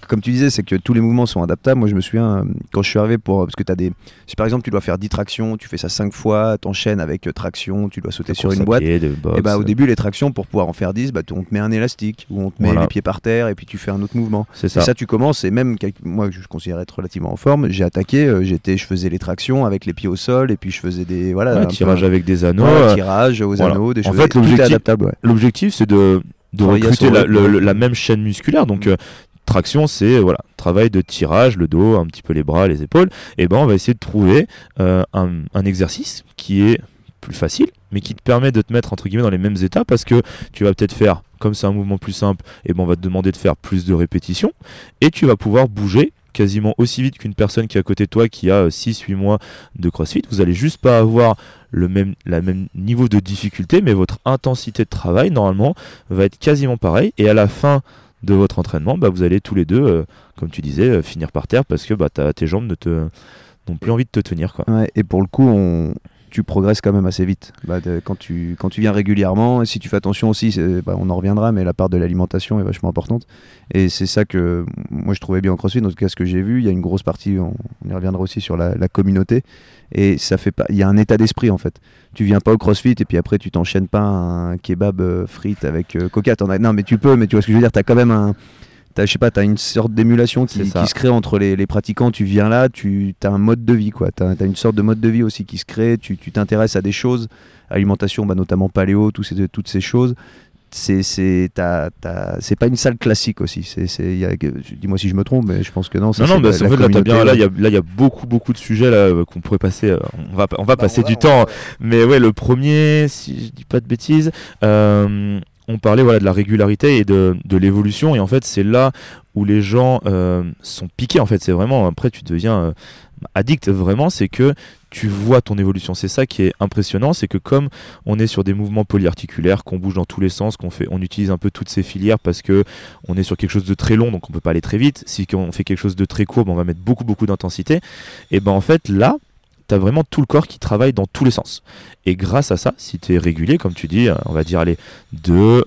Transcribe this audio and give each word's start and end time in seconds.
comme 0.08 0.20
tu 0.20 0.30
disais, 0.30 0.50
c'est 0.50 0.62
que 0.62 0.76
tous 0.76 0.94
les 0.94 1.00
mouvements 1.00 1.26
sont 1.26 1.42
adaptables. 1.42 1.78
Moi, 1.78 1.88
je 1.88 1.94
me 1.94 2.00
souviens 2.00 2.38
euh, 2.38 2.44
quand 2.72 2.82
je 2.82 2.90
suis 2.90 2.98
arrivé 2.98 3.18
pour 3.18 3.44
parce 3.44 3.56
que 3.56 3.62
tu 3.62 3.72
as 3.72 3.76
des, 3.76 3.92
si 4.26 4.36
par 4.36 4.46
exemple 4.46 4.62
tu 4.62 4.70
dois 4.70 4.80
faire 4.80 4.98
10 4.98 5.08
tractions, 5.08 5.56
tu 5.56 5.68
fais 5.68 5.76
ça 5.76 5.88
5 5.88 6.12
fois, 6.12 6.56
t'enchaînes 6.58 7.00
avec 7.00 7.26
euh, 7.26 7.32
traction, 7.32 7.88
tu 7.88 8.00
dois 8.00 8.12
sauter 8.12 8.34
sur 8.34 8.52
une 8.52 8.64
boîte. 8.64 8.82
et 8.82 9.00
bah 9.42 9.58
au 9.58 9.64
début, 9.64 9.86
les 9.86 9.96
tractions 9.96 10.32
pour 10.32 10.46
pouvoir 10.46 10.68
en 10.68 10.72
faire 10.72 10.94
10, 10.94 11.12
bah 11.12 11.22
on 11.32 11.42
te 11.42 11.52
met 11.52 11.60
un 11.60 11.70
élastique 11.70 12.26
ou 12.30 12.42
on 12.42 12.50
te 12.50 12.62
met 12.62 12.72
les 12.74 12.86
pieds 12.86 13.02
par 13.02 13.20
terre 13.20 13.48
et 13.48 13.54
puis 13.54 13.66
tu 13.66 13.78
fais 13.78 13.90
un 13.90 14.00
autre 14.00 14.16
mouvement. 14.16 14.46
C'est 14.52 14.68
ça. 14.68 14.80
Et 14.80 14.84
ça, 14.84 14.94
tu 14.94 15.06
commences 15.06 15.44
et 15.44 15.50
même 15.50 15.76
moi, 16.04 16.30
je 16.30 16.46
considère 16.46 16.78
être 16.80 16.92
relativement 16.92 17.32
en 17.32 17.36
forme. 17.36 17.68
J'ai 17.68 17.84
attaqué, 17.84 18.43
j'étais, 18.44 18.76
je 18.76 18.86
faisais 18.86 19.08
les 19.08 19.18
traction 19.18 19.64
avec 19.64 19.86
les 19.86 19.92
pieds 19.92 20.08
au 20.08 20.16
sol 20.16 20.50
et 20.50 20.56
puis 20.56 20.70
je 20.70 20.80
faisais 20.80 21.04
des 21.04 21.32
voilà 21.32 21.66
tirage 21.66 22.04
avec 22.04 22.24
des 22.24 22.44
anneaux 22.44 22.64
euh, 22.64 22.94
tirage 22.94 23.40
aux 23.40 23.60
anneaux 23.62 23.94
des 23.94 24.02
choses 24.02 24.18
en 24.18 24.22
fait 24.22 24.34
l'objectif 24.34 24.78
l'objectif 25.22 25.74
c'est 25.74 25.86
de 25.86 26.22
de 26.54 26.64
recruter 26.64 27.10
la, 27.10 27.74
même 27.74 27.94
chaîne 27.94 28.22
musculaire. 28.22 28.66
Donc 28.66 28.86
mm. 28.86 28.90
euh, 28.90 28.96
traction 29.46 29.86
c'est 29.86 30.18
voilà 30.18 30.38
travail 30.56 30.88
de 30.88 31.00
tirage 31.00 31.56
le 31.56 31.68
dos 31.68 31.96
un 31.96 32.06
petit 32.06 32.22
peu 32.22 32.32
les 32.32 32.44
bras 32.44 32.68
les 32.68 32.82
épaules. 32.82 33.10
Et 33.38 33.48
ben 33.48 33.58
on 33.58 33.66
va 33.66 33.74
essayer 33.74 33.94
de 33.94 33.98
trouver 33.98 34.46
euh, 34.80 35.02
un, 35.12 35.42
un 35.52 35.64
exercice 35.64 36.24
qui 36.36 36.62
est 36.62 36.80
plus 37.20 37.34
facile 37.34 37.68
mais 37.90 38.00
qui 38.00 38.14
te 38.14 38.22
permet 38.22 38.52
de 38.52 38.60
te 38.60 38.72
mettre 38.72 38.92
entre 38.92 39.08
guillemets 39.08 39.22
dans 39.22 39.30
les 39.30 39.38
mêmes 39.38 39.56
états 39.62 39.84
parce 39.84 40.04
que 40.04 40.20
tu 40.52 40.64
vas 40.64 40.74
peut-être 40.74 40.92
faire 40.94 41.22
comme 41.38 41.54
c'est 41.54 41.66
un 41.66 41.72
mouvement 41.72 41.98
plus 41.98 42.12
simple 42.12 42.44
et 42.66 42.72
ben 42.72 42.82
on 42.82 42.86
va 42.86 42.96
te 42.96 43.00
demander 43.00 43.32
de 43.32 43.36
faire 43.36 43.56
plus 43.56 43.84
de 43.84 43.94
répétitions 43.94 44.52
et 45.00 45.10
tu 45.10 45.26
vas 45.26 45.36
pouvoir 45.36 45.68
bouger 45.68 46.12
quasiment 46.34 46.74
aussi 46.76 47.02
vite 47.02 47.16
qu'une 47.16 47.34
personne 47.34 47.66
qui 47.66 47.78
est 47.78 47.80
à 47.80 47.82
côté 47.82 48.04
de 48.04 48.10
toi 48.10 48.28
qui 48.28 48.50
a 48.50 48.68
6-8 48.68 49.12
euh, 49.12 49.16
mois 49.16 49.38
de 49.78 49.88
CrossFit. 49.88 50.22
Vous 50.30 50.42
allez 50.42 50.52
juste 50.52 50.78
pas 50.78 50.98
avoir 50.98 51.36
le 51.70 51.88
même, 51.88 52.14
niveau 52.74 53.08
de 53.08 53.18
difficulté, 53.20 53.80
mais 53.80 53.94
votre 53.94 54.18
intensité 54.26 54.84
de 54.84 54.88
travail, 54.88 55.30
normalement, 55.30 55.74
va 56.10 56.24
être 56.24 56.38
quasiment 56.38 56.76
pareil. 56.76 57.12
Et 57.16 57.28
à 57.28 57.34
la 57.34 57.48
fin 57.48 57.82
de 58.22 58.34
votre 58.34 58.58
entraînement, 58.58 58.98
bah, 58.98 59.08
vous 59.08 59.22
allez 59.22 59.40
tous 59.40 59.54
les 59.54 59.64
deux, 59.64 59.82
euh, 59.82 60.04
comme 60.36 60.50
tu 60.50 60.60
disais, 60.60 60.88
euh, 60.88 61.02
finir 61.02 61.32
par 61.32 61.46
terre 61.46 61.64
parce 61.64 61.86
que 61.86 61.94
bah, 61.94 62.08
tes 62.10 62.46
jambes 62.46 62.66
ne 62.66 62.74
te 62.74 63.08
n'ont 63.66 63.76
plus 63.76 63.90
envie 63.90 64.04
de 64.04 64.10
te 64.10 64.20
tenir. 64.20 64.52
Quoi. 64.52 64.66
et 64.94 65.04
pour 65.04 65.22
le 65.22 65.26
coup, 65.26 65.48
on, 65.48 65.94
tu 66.34 66.42
progresses 66.42 66.80
quand 66.80 66.92
même 66.92 67.06
assez 67.06 67.24
vite. 67.24 67.52
Bah, 67.64 67.78
quand, 68.02 68.18
tu, 68.18 68.56
quand 68.58 68.68
tu 68.68 68.80
viens 68.80 68.90
régulièrement, 68.90 69.62
et 69.62 69.66
si 69.66 69.78
tu 69.78 69.88
fais 69.88 69.96
attention 69.96 70.30
aussi, 70.30 70.58
bah, 70.84 70.96
on 70.98 71.08
en 71.08 71.16
reviendra, 71.16 71.52
mais 71.52 71.62
la 71.62 71.72
part 71.72 71.88
de 71.88 71.96
l'alimentation 71.96 72.58
est 72.58 72.64
vachement 72.64 72.88
importante. 72.88 73.24
Et 73.72 73.88
c'est 73.88 74.06
ça 74.06 74.24
que 74.24 74.66
moi 74.90 75.14
je 75.14 75.20
trouvais 75.20 75.40
bien 75.40 75.52
en 75.52 75.56
CrossFit, 75.56 75.80
dans 75.80 75.90
tout 75.90 75.94
cas 75.94 76.08
ce 76.08 76.16
que 76.16 76.24
j'ai 76.24 76.42
vu, 76.42 76.58
il 76.58 76.64
y 76.64 76.68
a 76.68 76.72
une 76.72 76.80
grosse 76.80 77.04
partie, 77.04 77.38
on, 77.38 77.54
y 77.88 77.94
reviendra 77.94 78.20
aussi 78.20 78.40
sur 78.40 78.56
la, 78.56 78.74
communauté, 78.88 79.44
et 79.92 80.18
ça 80.18 80.36
fait 80.36 80.50
pas, 80.50 80.66
il 80.70 80.74
y 80.74 80.82
a 80.82 80.88
un 80.88 80.96
état 80.96 81.16
d'esprit 81.16 81.50
en 81.50 81.58
fait. 81.58 81.80
Tu 82.14 82.24
viens 82.24 82.40
pas 82.40 82.52
au 82.52 82.58
CrossFit 82.58 82.96
et 82.98 83.04
puis 83.04 83.16
après 83.16 83.38
tu 83.38 83.52
t'enchaînes 83.52 83.86
pas 83.86 84.00
un 84.00 84.58
kebab 84.58 85.00
euh, 85.00 85.28
frites 85.28 85.64
avec 85.64 85.94
euh, 85.94 86.08
coca. 86.08 86.34
non 86.58 86.72
mais 86.72 86.82
tu 86.82 86.98
peux, 86.98 87.14
mais 87.14 87.28
tu 87.28 87.36
vois 87.36 87.42
ce 87.42 87.46
que 87.46 87.52
je 87.52 87.58
veux 87.58 87.62
dire, 87.62 87.70
tu 87.70 87.78
as 87.78 87.84
quand 87.84 87.94
même 87.94 88.10
un 88.10 88.34
je 88.96 89.06
sais 89.06 89.18
pas, 89.18 89.30
tu 89.30 89.40
as 89.40 89.42
une 89.42 89.58
sorte 89.58 89.92
d'émulation 89.92 90.46
qui, 90.46 90.64
se 90.66 90.94
crée 90.94 91.08
entre 91.08 91.38
les, 91.38 91.66
pratiquants. 91.66 92.10
Tu 92.10 92.24
viens 92.24 92.48
là, 92.48 92.68
tu 92.68 93.14
as 93.22 93.28
un 93.28 93.38
mode 93.38 93.64
de 93.64 93.72
vie, 93.72 93.90
quoi. 93.90 94.10
Tu 94.12 94.22
as, 94.22 94.44
une 94.44 94.56
sorte 94.56 94.76
de 94.76 94.82
mode 94.82 95.00
de 95.00 95.08
vie 95.08 95.22
aussi 95.22 95.44
qui 95.44 95.58
se 95.58 95.64
crée. 95.64 95.98
Tu 95.98 96.16
t'intéresses 96.16 96.76
à 96.76 96.82
des 96.82 96.92
choses, 96.92 97.28
alimentation, 97.70 98.26
bah, 98.26 98.34
notamment 98.34 98.68
paléo, 98.68 99.10
tous 99.10 99.22
ces, 99.22 99.48
toutes 99.48 99.68
ces 99.68 99.80
choses. 99.80 100.14
C'est 100.74 101.48
pas 101.54 102.66
une 102.66 102.76
salle 102.76 102.98
classique 102.98 103.40
aussi. 103.40 103.60
Dis-moi 103.60 104.98
si 104.98 105.08
je 105.08 105.14
me 105.14 105.22
trompe, 105.22 105.46
mais 105.46 105.62
je 105.62 105.70
pense 105.70 105.88
que 105.88 105.98
non. 105.98 106.10
non, 106.18 106.26
non, 106.26 106.40
bah, 106.40 106.50
là, 107.24 107.34
il 107.34 107.40
y, 107.40 107.70
y, 107.70 107.76
a 107.76 107.82
beaucoup, 107.82 108.26
beaucoup 108.26 108.52
de 108.52 108.58
sujets 108.58 108.90
là 108.90 108.96
euh, 108.96 109.24
qu'on 109.24 109.40
pourrait 109.40 109.58
passer. 109.58 109.90
Euh, 109.90 109.98
on 110.32 110.36
va, 110.36 110.46
on 110.58 110.64
va 110.64 110.74
bah, 110.74 110.82
passer 110.82 111.02
du 111.04 111.16
temps. 111.16 111.46
Mais 111.78 112.04
ouais, 112.04 112.18
le 112.18 112.32
premier, 112.32 113.06
si 113.08 113.46
je 113.46 113.52
dis 113.52 113.64
pas 113.64 113.80
de 113.80 113.86
bêtises. 113.86 114.32
Euh, 114.64 115.38
on 115.68 115.78
parlait 115.78 116.02
voilà, 116.02 116.18
de 116.18 116.24
la 116.24 116.32
régularité 116.32 116.98
et 116.98 117.04
de, 117.04 117.36
l'évolution, 117.50 118.14
et 118.14 118.20
en 118.20 118.26
fait, 118.26 118.44
c'est 118.44 118.62
là 118.64 118.92
où 119.34 119.44
les 119.44 119.62
gens 119.62 120.00
euh, 120.06 120.44
sont 120.62 120.88
piqués. 120.96 121.20
En 121.20 121.26
fait, 121.26 121.42
c'est 121.42 121.52
vraiment, 121.52 121.86
après, 121.86 122.10
tu 122.10 122.22
deviens 122.22 122.58
euh, 122.58 122.72
addict 123.34 123.68
vraiment, 123.68 124.10
c'est 124.10 124.28
que 124.28 124.54
tu 124.90 125.08
vois 125.08 125.40
ton 125.40 125.58
évolution. 125.58 125.94
C'est 125.94 126.08
ça 126.08 126.26
qui 126.26 126.42
est 126.42 126.52
impressionnant, 126.60 127.12
c'est 127.12 127.26
que 127.26 127.38
comme 127.38 127.68
on 128.06 128.18
est 128.18 128.28
sur 128.28 128.44
des 128.44 128.54
mouvements 128.54 128.84
polyarticulaires, 128.84 129.64
qu'on 129.64 129.78
bouge 129.78 129.94
dans 129.94 130.04
tous 130.04 130.20
les 130.20 130.28
sens, 130.28 130.56
qu'on 130.56 130.70
fait, 130.70 130.86
on 130.90 131.02
utilise 131.02 131.30
un 131.30 131.38
peu 131.38 131.50
toutes 131.50 131.68
ces 131.68 131.82
filières 131.82 132.18
parce 132.18 132.42
que 132.42 132.64
on 133.08 133.16
est 133.16 133.24
sur 133.24 133.36
quelque 133.36 133.50
chose 133.50 133.64
de 133.64 133.74
très 133.74 133.96
long, 133.96 134.12
donc 134.12 134.30
on 134.30 134.32
peut 134.32 134.40
pas 134.40 134.50
aller 134.50 134.60
très 134.60 134.78
vite. 134.78 135.02
Si 135.06 135.26
on 135.34 135.50
fait 135.50 135.64
quelque 135.64 135.78
chose 135.78 135.96
de 135.96 136.04
très 136.04 136.26
court, 136.26 136.44
ben, 136.44 136.52
on 136.52 136.56
va 136.56 136.64
mettre 136.64 136.80
beaucoup 136.80 137.04
beaucoup 137.04 137.26
d'intensité. 137.26 137.80
Et 138.30 138.38
ben 138.38 138.52
en 138.52 138.60
fait 138.60 138.88
là, 138.88 139.16
tu 139.68 139.74
as 139.74 139.78
vraiment 139.78 140.04
tout 140.08 140.20
le 140.20 140.26
corps 140.26 140.46
qui 140.46 140.58
travaille 140.58 140.92
dans 140.92 141.06
tous 141.06 141.24
les 141.24 141.30
sens. 141.30 141.62
Et 142.06 142.16
grâce 142.16 142.50
à 142.50 142.56
ça, 142.56 142.74
si 142.76 142.98
tu 142.98 143.14
es 143.14 143.18
régulier, 143.18 143.58
comme 143.58 143.74
tu 143.74 143.88
dis, 143.88 144.08
on 144.26 144.32
va 144.32 144.44
dire 144.44 144.60
allez, 144.60 144.76
deux, 145.12 145.64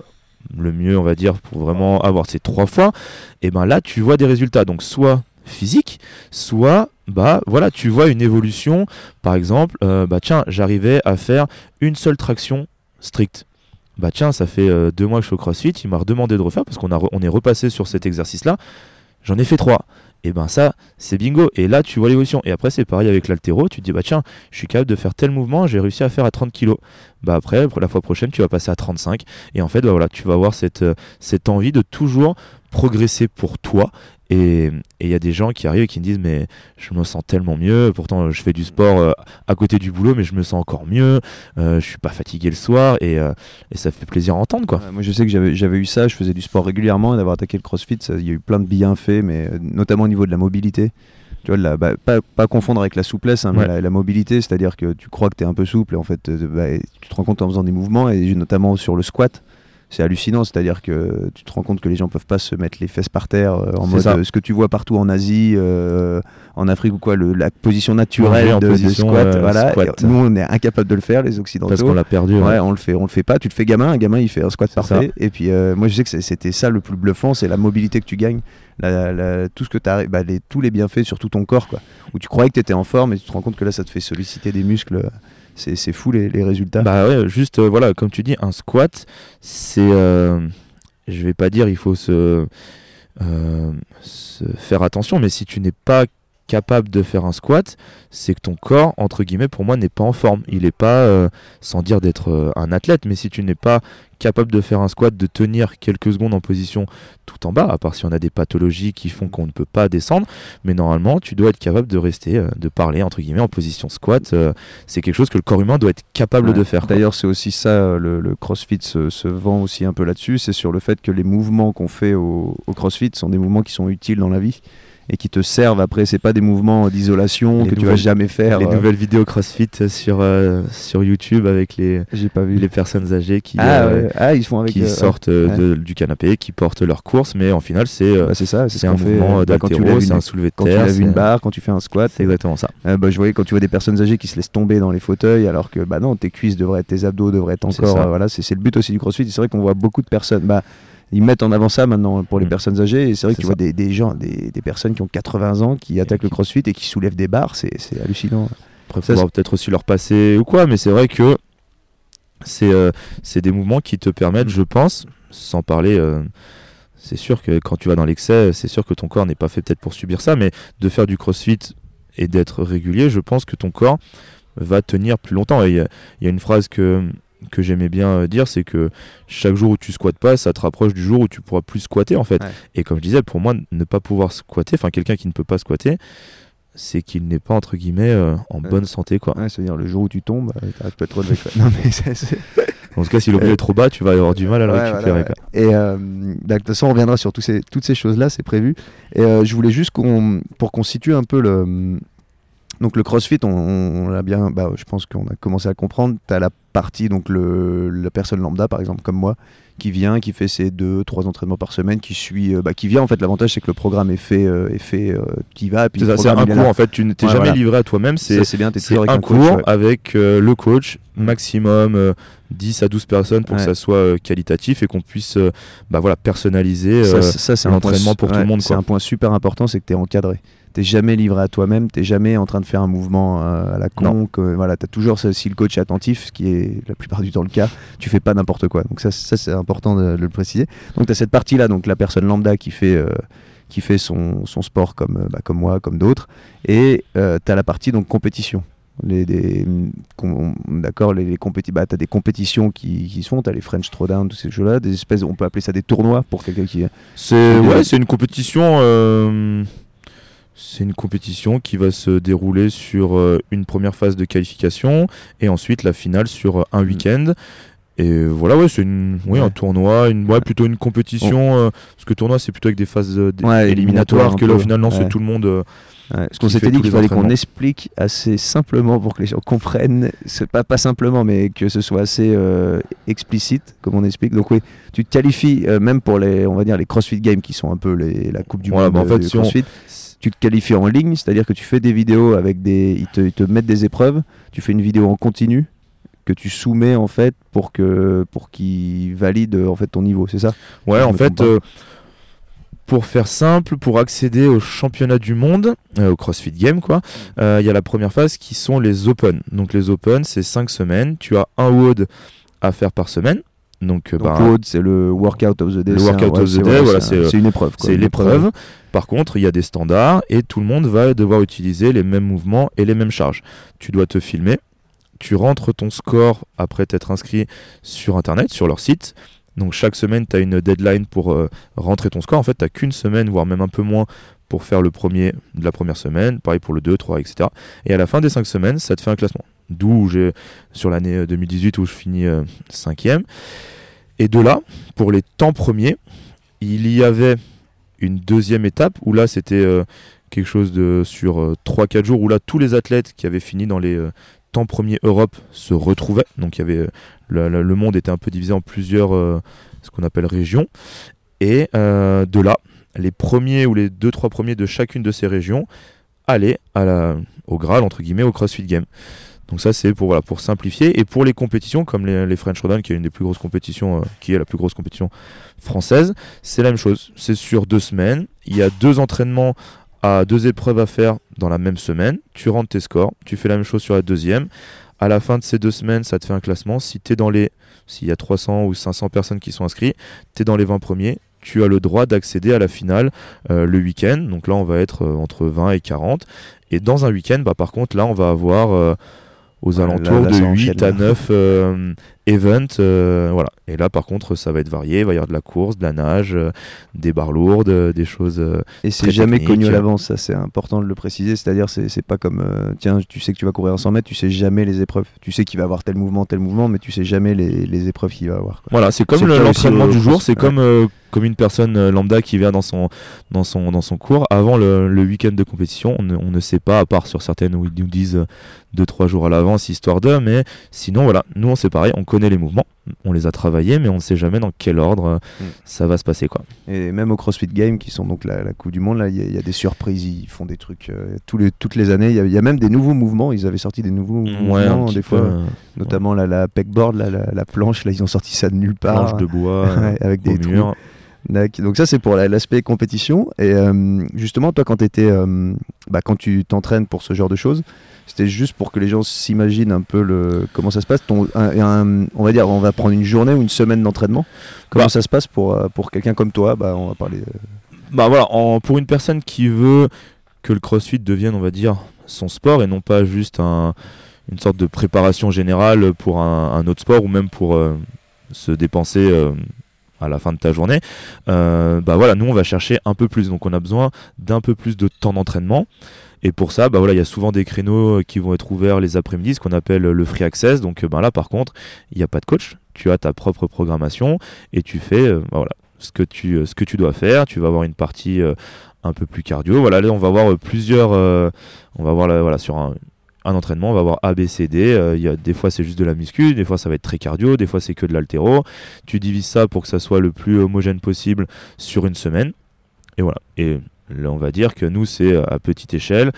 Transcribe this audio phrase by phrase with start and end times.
[0.56, 2.92] le mieux on va dire pour vraiment avoir ces trois fois,
[3.42, 4.64] et ben là tu vois des résultats.
[4.64, 5.98] Donc soit physique,
[6.30, 8.86] soit bah voilà, tu vois une évolution.
[9.22, 11.46] Par exemple, euh, bah tiens, j'arrivais à faire
[11.80, 12.66] une seule traction
[13.00, 13.46] stricte.
[13.96, 16.36] Bah tiens, ça fait euh, deux mois que je suis au CrossFit, il m'a redemandé
[16.36, 18.56] de refaire parce qu'on est repassé sur cet exercice-là.
[19.24, 19.86] J'en ai fait trois
[20.24, 21.50] et ben ça c'est bingo.
[21.54, 22.40] Et là tu vois l'évolution.
[22.44, 23.68] Et après c'est pareil avec l'altéro.
[23.68, 26.08] Tu te dis bah tiens je suis capable de faire tel mouvement j'ai réussi à
[26.08, 26.74] faire à 30 kg
[27.22, 29.22] bah après la fois prochaine tu vas passer à 35
[29.54, 32.36] et en fait bah voilà tu vas avoir cette, euh, cette envie de toujours
[32.70, 33.90] progresser pour toi.
[34.30, 37.02] Et il y a des gens qui arrivent et qui me disent mais je me
[37.02, 39.12] sens tellement mieux, pourtant je fais du sport euh,
[39.46, 41.20] à côté du boulot mais je me sens encore mieux,
[41.56, 43.32] euh, je suis pas fatigué le soir et, euh,
[43.72, 44.82] et ça fait plaisir à entendre quoi.
[44.92, 47.56] moi je sais que j'avais eu ça, je faisais du sport régulièrement et d'avoir attaqué
[47.56, 50.36] le crossfit, il y a eu plein de bienfaits mais notamment au niveau de la
[50.36, 50.92] mobilité.
[51.44, 54.92] Tu vois, bah, pas, pas, confondre avec la souplesse, hein, mais la, mobilité, c'est-à-dire que
[54.92, 56.66] tu crois que tu es un peu souple et en fait bah,
[57.00, 59.42] tu te rends compte en faisant des mouvements et notamment sur le squat
[59.90, 60.44] c'est hallucinant.
[60.44, 63.08] C'est-à-dire que tu te rends compte que les gens peuvent pas se mettre les fesses
[63.08, 66.20] par terre euh, en mode euh, ce que tu vois partout en Asie, euh,
[66.56, 69.38] en Afrique ou quoi, le, la position naturelle de, squat.
[69.38, 69.72] voilà.
[70.02, 71.70] Nous, on est incapable de le faire, les Occidentaux.
[71.70, 72.38] Parce qu'on l'a perdu.
[72.38, 73.38] Ouais, on le fait, on le fait pas.
[73.38, 75.12] Tu te fais gamin, un gamin il fait un squat parfait.
[75.16, 78.06] Et puis moi, je sais que c'était ça le plus bluffant, c'est la mobilité que
[78.06, 78.40] tu gagnes.
[78.80, 81.80] tout ce que tu bah, les, tous les bienfaits sur tout ton corps, quoi.
[82.14, 83.72] Où tu croyais que tu étais en forme et tu te rends compte que là,
[83.72, 85.10] ça te fait solliciter des muscles
[85.58, 86.82] c'est fou les, résultats.
[86.82, 89.06] Bah ouais, juste euh, voilà, comme tu dis, un squat,
[89.40, 90.40] c'est, euh,
[91.06, 92.46] je vais pas dire il faut se,
[93.20, 96.04] euh, se, faire attention, mais si tu n'es pas
[96.48, 97.76] capable de faire un squat,
[98.10, 100.42] c'est que ton corps, entre guillemets, pour moi, n'est pas en forme.
[100.48, 101.28] Il n'est pas, euh,
[101.60, 103.80] sans dire d'être euh, un athlète, mais si tu n'es pas
[104.18, 106.86] capable de faire un squat, de tenir quelques secondes en position
[107.24, 109.66] tout en bas, à part si on a des pathologies qui font qu'on ne peut
[109.66, 110.26] pas descendre,
[110.64, 113.88] mais normalement, tu dois être capable de rester, euh, de parler, entre guillemets, en position
[113.88, 114.34] squat.
[114.86, 116.86] c'est quelque chose que le corps humain doit être capable de faire.
[116.86, 120.80] D'ailleurs, c'est aussi ça, le, CrossFit se, vend aussi un peu là-dessus, c'est sur le
[120.80, 124.30] fait que les mouvements qu'on fait au CrossFit sont des mouvements qui sont utiles dans
[124.30, 124.62] la vie
[125.10, 126.06] et qui te servent après.
[126.06, 128.58] C'est pas des mouvements d'isolation que tu vas jamais faire.
[128.58, 128.74] Les euh.
[128.74, 132.02] nouvelles vidéos CrossFit sur euh, sur YouTube avec les
[132.34, 132.56] pas vu.
[132.56, 136.52] les personnes âgées qui ah, euh, ah ils font avec qui sortent du canapé, qui
[136.52, 140.12] portent leur course, mais en final c'est bah, ça, c'est un mouvement bah, d'altéro, c'est
[140.12, 140.78] un soulevé de quand terre.
[140.78, 142.68] Quand tu lèves une barre, quand tu fais un squat, c'est exactement ça.
[142.84, 145.00] bah, je voyais quand tu vois des personnes âgées qui se laissent tomber dans les
[145.00, 148.08] fauteuils, alors que bah non, tes cuisses devraient être, tes abdos devraient être encore.
[148.08, 149.30] voilà, c'est le but aussi du CrossFit.
[149.30, 150.42] C'est vrai qu'on voit beaucoup de personnes.
[150.42, 150.62] Bah,
[151.12, 152.50] ils mettent en avant ça maintenant pour les mm.
[152.50, 153.08] personnes âgées.
[153.08, 156.00] Et c'est vrai que tu vois des, gens, des, personnes qui ont 80 ans qui
[156.00, 158.48] attaquent le crossfit et qui soulèvent des barres, c'est hallucinant.
[158.88, 161.36] Après, faudra peut-être aussi leur passer ou quoi, mais c'est vrai que
[162.44, 162.90] c'est euh,
[163.36, 165.98] des mouvements qui te permettent, je pense, sans parler.
[165.98, 166.22] Euh,
[166.96, 169.48] c'est sûr que quand tu vas dans l'excès, c'est sûr que ton corps n'est pas
[169.48, 171.58] fait peut-être pour subir ça, mais de faire du crossfit
[172.16, 173.98] et d'être régulier, je pense que ton corps
[174.56, 175.62] va tenir plus longtemps.
[175.64, 177.08] Il y, y, a une phrase que
[177.50, 178.90] que j'aimais bien euh, dire, c'est que
[179.26, 181.80] chaque jour où tu squattes pas, ça te rapproche du jour où tu pourras plus
[181.80, 182.42] squatter en fait.
[182.74, 185.44] Et comme je disais, pour moi, ne pas pouvoir squatter, enfin quelqu'un qui ne peut
[185.44, 185.98] pas squatter,
[186.74, 189.34] c'est qu'il n'est pas entre guillemets euh, en bonne santé quoi.
[189.48, 191.90] c'est-à-dire le jour où tu tombes, euh, t'arrives pas trop de non mais
[192.96, 194.72] En tout cas, si l'objet est trop bas, tu vas avoir du mal à le
[194.72, 195.24] récupérer.
[195.52, 198.74] Et de toute façon, on reviendra sur tous ces, toutes ces choses-là, c'est prévu.
[199.14, 202.00] Et je voulais juste qu'on, pour qu'on situe un peu le,
[202.80, 206.16] donc le CrossFit, on, l'a bien, bah, je pense qu'on a commencé à comprendre.
[206.26, 209.36] Tu as la partie, donc le, la personne lambda, par exemple, comme moi,
[209.78, 212.88] qui vient, qui fait ses deux, trois entraînements par semaine, qui suit, euh, bah, qui
[212.88, 213.02] vient.
[213.02, 215.22] En fait, l'avantage c'est que le programme est fait, euh, est fait, euh,
[215.54, 215.88] qui va.
[215.94, 216.90] C'est un cours en fait.
[216.90, 218.18] Tu ne t'es jamais livré à toi-même.
[218.18, 218.70] C'est bien.
[218.70, 222.14] Es un, un cours avec le coach maximum
[222.50, 225.38] 10 à 12 personnes pour que ça soit qualitatif et qu'on puisse
[225.90, 227.02] bah, voilà, personnaliser
[227.64, 228.62] l'entraînement pour tout le monde.
[228.62, 230.40] C'est un point super important, c'est que tu es encadré
[230.78, 233.78] t'es jamais livré à toi-même, t'es jamais en train de faire un mouvement euh, à
[233.78, 234.28] la con.
[234.30, 237.32] Que, voilà, t'as toujours si le coach est attentif, ce qui est la plupart du
[237.32, 238.84] temps le cas, tu fais pas n'importe quoi.
[238.84, 240.66] Donc ça, ça c'est important de, le préciser.
[240.96, 243.08] Donc tu as cette partie-là, donc la personne lambda qui fait euh,
[243.68, 246.28] qui fait son, son sport comme, euh, bah, comme moi, comme d'autres,
[246.66, 248.62] et euh, tu as la partie donc compétition.
[249.04, 249.24] Les,
[250.68, 251.38] d'accord les, les
[251.72, 254.36] bah, tu as des compétitions qui, qui se font tu as les French Throwdown tous
[254.36, 256.84] ces choses là des espèces on peut appeler ça des tournois pour quelqu'un qui
[257.14, 258.80] c'est ouais c'est une compétition
[260.58, 265.06] c'est une compétition qui va se dérouler sur euh, une première phase de qualification
[265.40, 266.86] et ensuite la finale sur euh, un mm.
[266.88, 267.32] week-end.
[267.96, 271.56] Et voilà, ouais, c'est une, un tournoi, une, ouais, plutôt une compétition.
[271.56, 273.20] Euh, parce que tournoi, c'est plutôt avec des phases
[273.66, 275.64] éliminatoires, que là, au final, non, c'est tout le monde.
[276.10, 280.10] Parce qu'on s'était dit qu'il fallait qu'on explique assez simplement pour que les gens comprennent,
[280.24, 282.36] c'est pas, pas simplement, mais que ce soit assez
[283.06, 284.34] explicite, comme on explique.
[284.34, 284.60] Donc oui,
[284.92, 287.76] tu te qualifies même pour les, on va dire, les CrossFit Games qui sont un
[287.76, 289.64] peu les, la Coupe du Monde bah, en fait, CrossFit
[290.20, 292.96] tu te qualifies en ligne, c'est-à-dire que tu fais des vidéos avec des.
[292.98, 295.66] Ils te, ils te, mettent des épreuves, tu fais une vidéo en continu
[296.24, 300.40] que tu soumets en fait pour que pour qu'ils valident en fait ton niveau, c'est
[300.40, 300.52] ça?
[300.86, 301.42] Ouais, en fait.
[302.88, 306.98] Euh, pour faire simple, pour accéder au championnat du monde, euh, au CrossFit Game, quoi,
[306.98, 307.00] mm.
[307.40, 309.40] euh, il y a la première phase qui sont les Open.
[309.52, 311.16] Donc les Open, c'est 5 semaines.
[311.18, 312.06] Tu as un WOD
[312.60, 313.42] à faire par semaine.
[313.80, 315.92] Donc, Donc bah, c'est le workout of the day.
[315.92, 317.74] Le workout of the day, voilà, c'est une épreuve.
[317.78, 318.50] C'est l'épreuve.
[318.90, 322.02] Par contre, il y a des standards et tout le monde va devoir utiliser les
[322.02, 323.42] mêmes mouvements et les mêmes charges.
[323.78, 324.58] Tu dois te filmer,
[325.20, 327.46] tu rentres ton score après t'être inscrit
[327.82, 329.14] sur Internet, sur leur site.
[329.58, 332.38] Donc chaque semaine, tu as une deadline pour euh, rentrer ton score.
[332.38, 334.06] En fait, tu n'as qu'une semaine, voire même un peu moins,
[334.48, 336.40] pour faire le premier de la première semaine.
[336.40, 337.50] Pareil pour le 2, 3, etc.
[337.84, 339.44] Et à la fin des 5 semaines, ça te fait un classement.
[339.68, 340.32] D'où j'ai,
[340.72, 342.24] sur l'année 2018 où je finis
[342.70, 343.06] 5
[344.18, 344.60] Et de là,
[344.94, 345.96] pour les temps premiers,
[346.60, 347.36] il y avait
[347.98, 349.84] une deuxième étape où là c'était euh,
[350.30, 353.66] quelque chose de sur 3-4 euh, jours où là tous les athlètes qui avaient fini
[353.66, 354.10] dans les euh,
[354.52, 356.26] temps premiers Europe se retrouvaient.
[356.36, 356.88] Donc il y avait
[357.28, 360.66] le, monde était un peu divisé en plusieurs ce qu'on appelle régions.
[361.40, 362.56] Et de là,
[362.96, 365.66] les premiers ou les 2-3 premiers de chacune de ces régions
[366.26, 366.58] allaient
[367.46, 368.84] au Graal entre guillemets au CrossFit Game.
[369.48, 372.82] Donc ça c'est pour voilà pour simplifier et pour les compétitions comme les, French Rodin
[372.82, 375.08] qui est une des plus grosses compétitions euh, qui est la plus grosse compétition
[375.58, 377.12] française, c'est la même chose.
[377.16, 378.26] C'est sur deux semaines.
[378.44, 379.54] Il y a deux entraînements
[380.02, 382.18] à deux épreuves à faire dans la même semaine.
[382.34, 384.48] Tu rentres tes scores, tu fais la même chose sur la deuxième.
[385.00, 386.80] À la fin de ces deux semaines, ça te fait un classement.
[386.80, 387.50] Si tu es dans les
[387.86, 389.96] s'il y a 300 ou 500 personnes qui sont inscrites,
[390.34, 393.10] tu es dans les 20 premiers, tu as le droit d'accéder à la finale
[393.48, 394.18] le week-end.
[394.18, 396.26] Donc là, on va être entre 20 et 40.
[396.70, 398.96] Et dans un week-end, bah, par contre, là, on va avoir
[399.62, 401.94] aux alentours de 8 à 9 euh,
[402.26, 402.78] events.
[402.78, 403.50] Euh, voilà.
[403.66, 405.00] Et là, par contre, ça va être varié.
[405.00, 406.50] Il va y avoir de la course, de la nage, euh,
[406.94, 408.42] des barres lourdes, des choses.
[408.84, 411.36] et c'est jamais connu à l'avance, ça c'est important de le préciser.
[411.36, 412.44] C'est-à-dire, c'est pas comme
[412.78, 415.06] tiens, tu sais que tu vas courir à 100 mètres, tu sais jamais les épreuves.
[415.20, 417.88] Tu sais qu'il va avoir tel mouvement, tel mouvement, mais tu sais jamais les, les
[417.88, 418.62] épreuves qu'il va avoir.
[418.70, 422.62] Voilà, c'est comme l'entraînement du jour, c'est comme comme une personne lambda qui vient dans
[422.62, 422.88] son,
[423.30, 426.86] dans son, dans son cours, avant le, week-end de compétition, on ne, sait pas, à
[426.86, 428.24] part sur certaines où ils nous disent
[428.76, 432.30] 2-3 jours à l'avance, histoire de, mais sinon, voilà, nous on sait pareil, on connaît
[432.30, 432.66] les mouvements,
[433.04, 435.44] on les a travaillés, mais on ne sait jamais dans quel ordre euh, mm.
[435.64, 436.28] ça va se passer.
[436.28, 436.42] Quoi.
[436.66, 439.34] Et même au CrossFit Games, qui sont donc la, la Coupe du Monde, là, il
[439.34, 442.10] y, a des surprises, ils font des trucs euh, tous les, toutes les années.
[442.10, 445.30] Il y, a même des nouveaux mouvements, ils avaient sorti des nouveaux mouvements, des fois,
[445.76, 449.06] notamment la, la pegboard, la, la, planche, là, ils ont sorti ça de nulle part.
[449.06, 449.68] Planche de bois,
[450.00, 450.74] avec des murs.
[451.28, 455.10] Donc ça c'est pour l'aspect compétition et euh, justement toi quand étais,
[455.90, 457.62] bah, quand tu t'entraînes pour ce genre de choses,
[458.08, 461.04] c'était juste pour que les gens s'imaginent un peu le, comment ça se passe.
[461.06, 464.24] Ton, on va dire, on va prendre une journée ou une semaine d'entraînement.
[464.70, 464.88] Comment bah.
[464.88, 466.56] ça se passe pour, euh, pour quelqu'un comme toi?
[466.56, 467.18] Bah, On va parler.
[467.18, 467.38] Euh.
[467.92, 468.26] Bah voilà,
[468.62, 469.88] pour une personne qui veut
[470.42, 473.74] que le CrossFit devienne, on va dire, son sport et non pas juste un,
[474.30, 477.76] une sorte de préparation générale pour un, autre sport ou même pour euh,
[478.32, 479.10] se dépenser
[480.00, 480.80] à la fin de ta journée,
[481.26, 483.28] bah voilà, nous on va chercher un peu plus.
[483.28, 485.66] Donc on a besoin d'un peu plus de temps d'entraînement.
[486.22, 488.50] Et pour ça, bah voilà, il y a souvent des créneaux euh, qui vont être
[488.50, 490.60] ouverts les après-midi, ce qu'on appelle le free access.
[490.60, 491.52] Donc ben là, par contre,
[491.92, 492.56] il n'y a pas de coach.
[492.74, 494.18] Tu as ta propre programmation
[494.52, 497.26] et tu fais euh, bah voilà, ce, que tu, dois faire.
[497.26, 498.20] Tu vas avoir une partie
[498.82, 499.60] un peu plus cardio.
[499.60, 500.90] Voilà, là, on va voir plusieurs.
[500.90, 502.74] on va voir voilà, sur un,
[503.28, 504.48] un entraînement, on va avoir A, B, C.
[504.50, 506.82] Il y a, des fois, c'est juste de la muscu, des fois, ça va être
[506.82, 508.42] très cardio, des fois, c'est que de l'altéro.
[508.86, 511.26] Tu divises ça pour que ça soit le plus homogène possible
[511.58, 512.32] sur une semaine.
[512.96, 513.18] Et voilà.
[513.36, 513.58] Et
[514.04, 516.12] on va dire que nous, c'est euh, à petite échelle.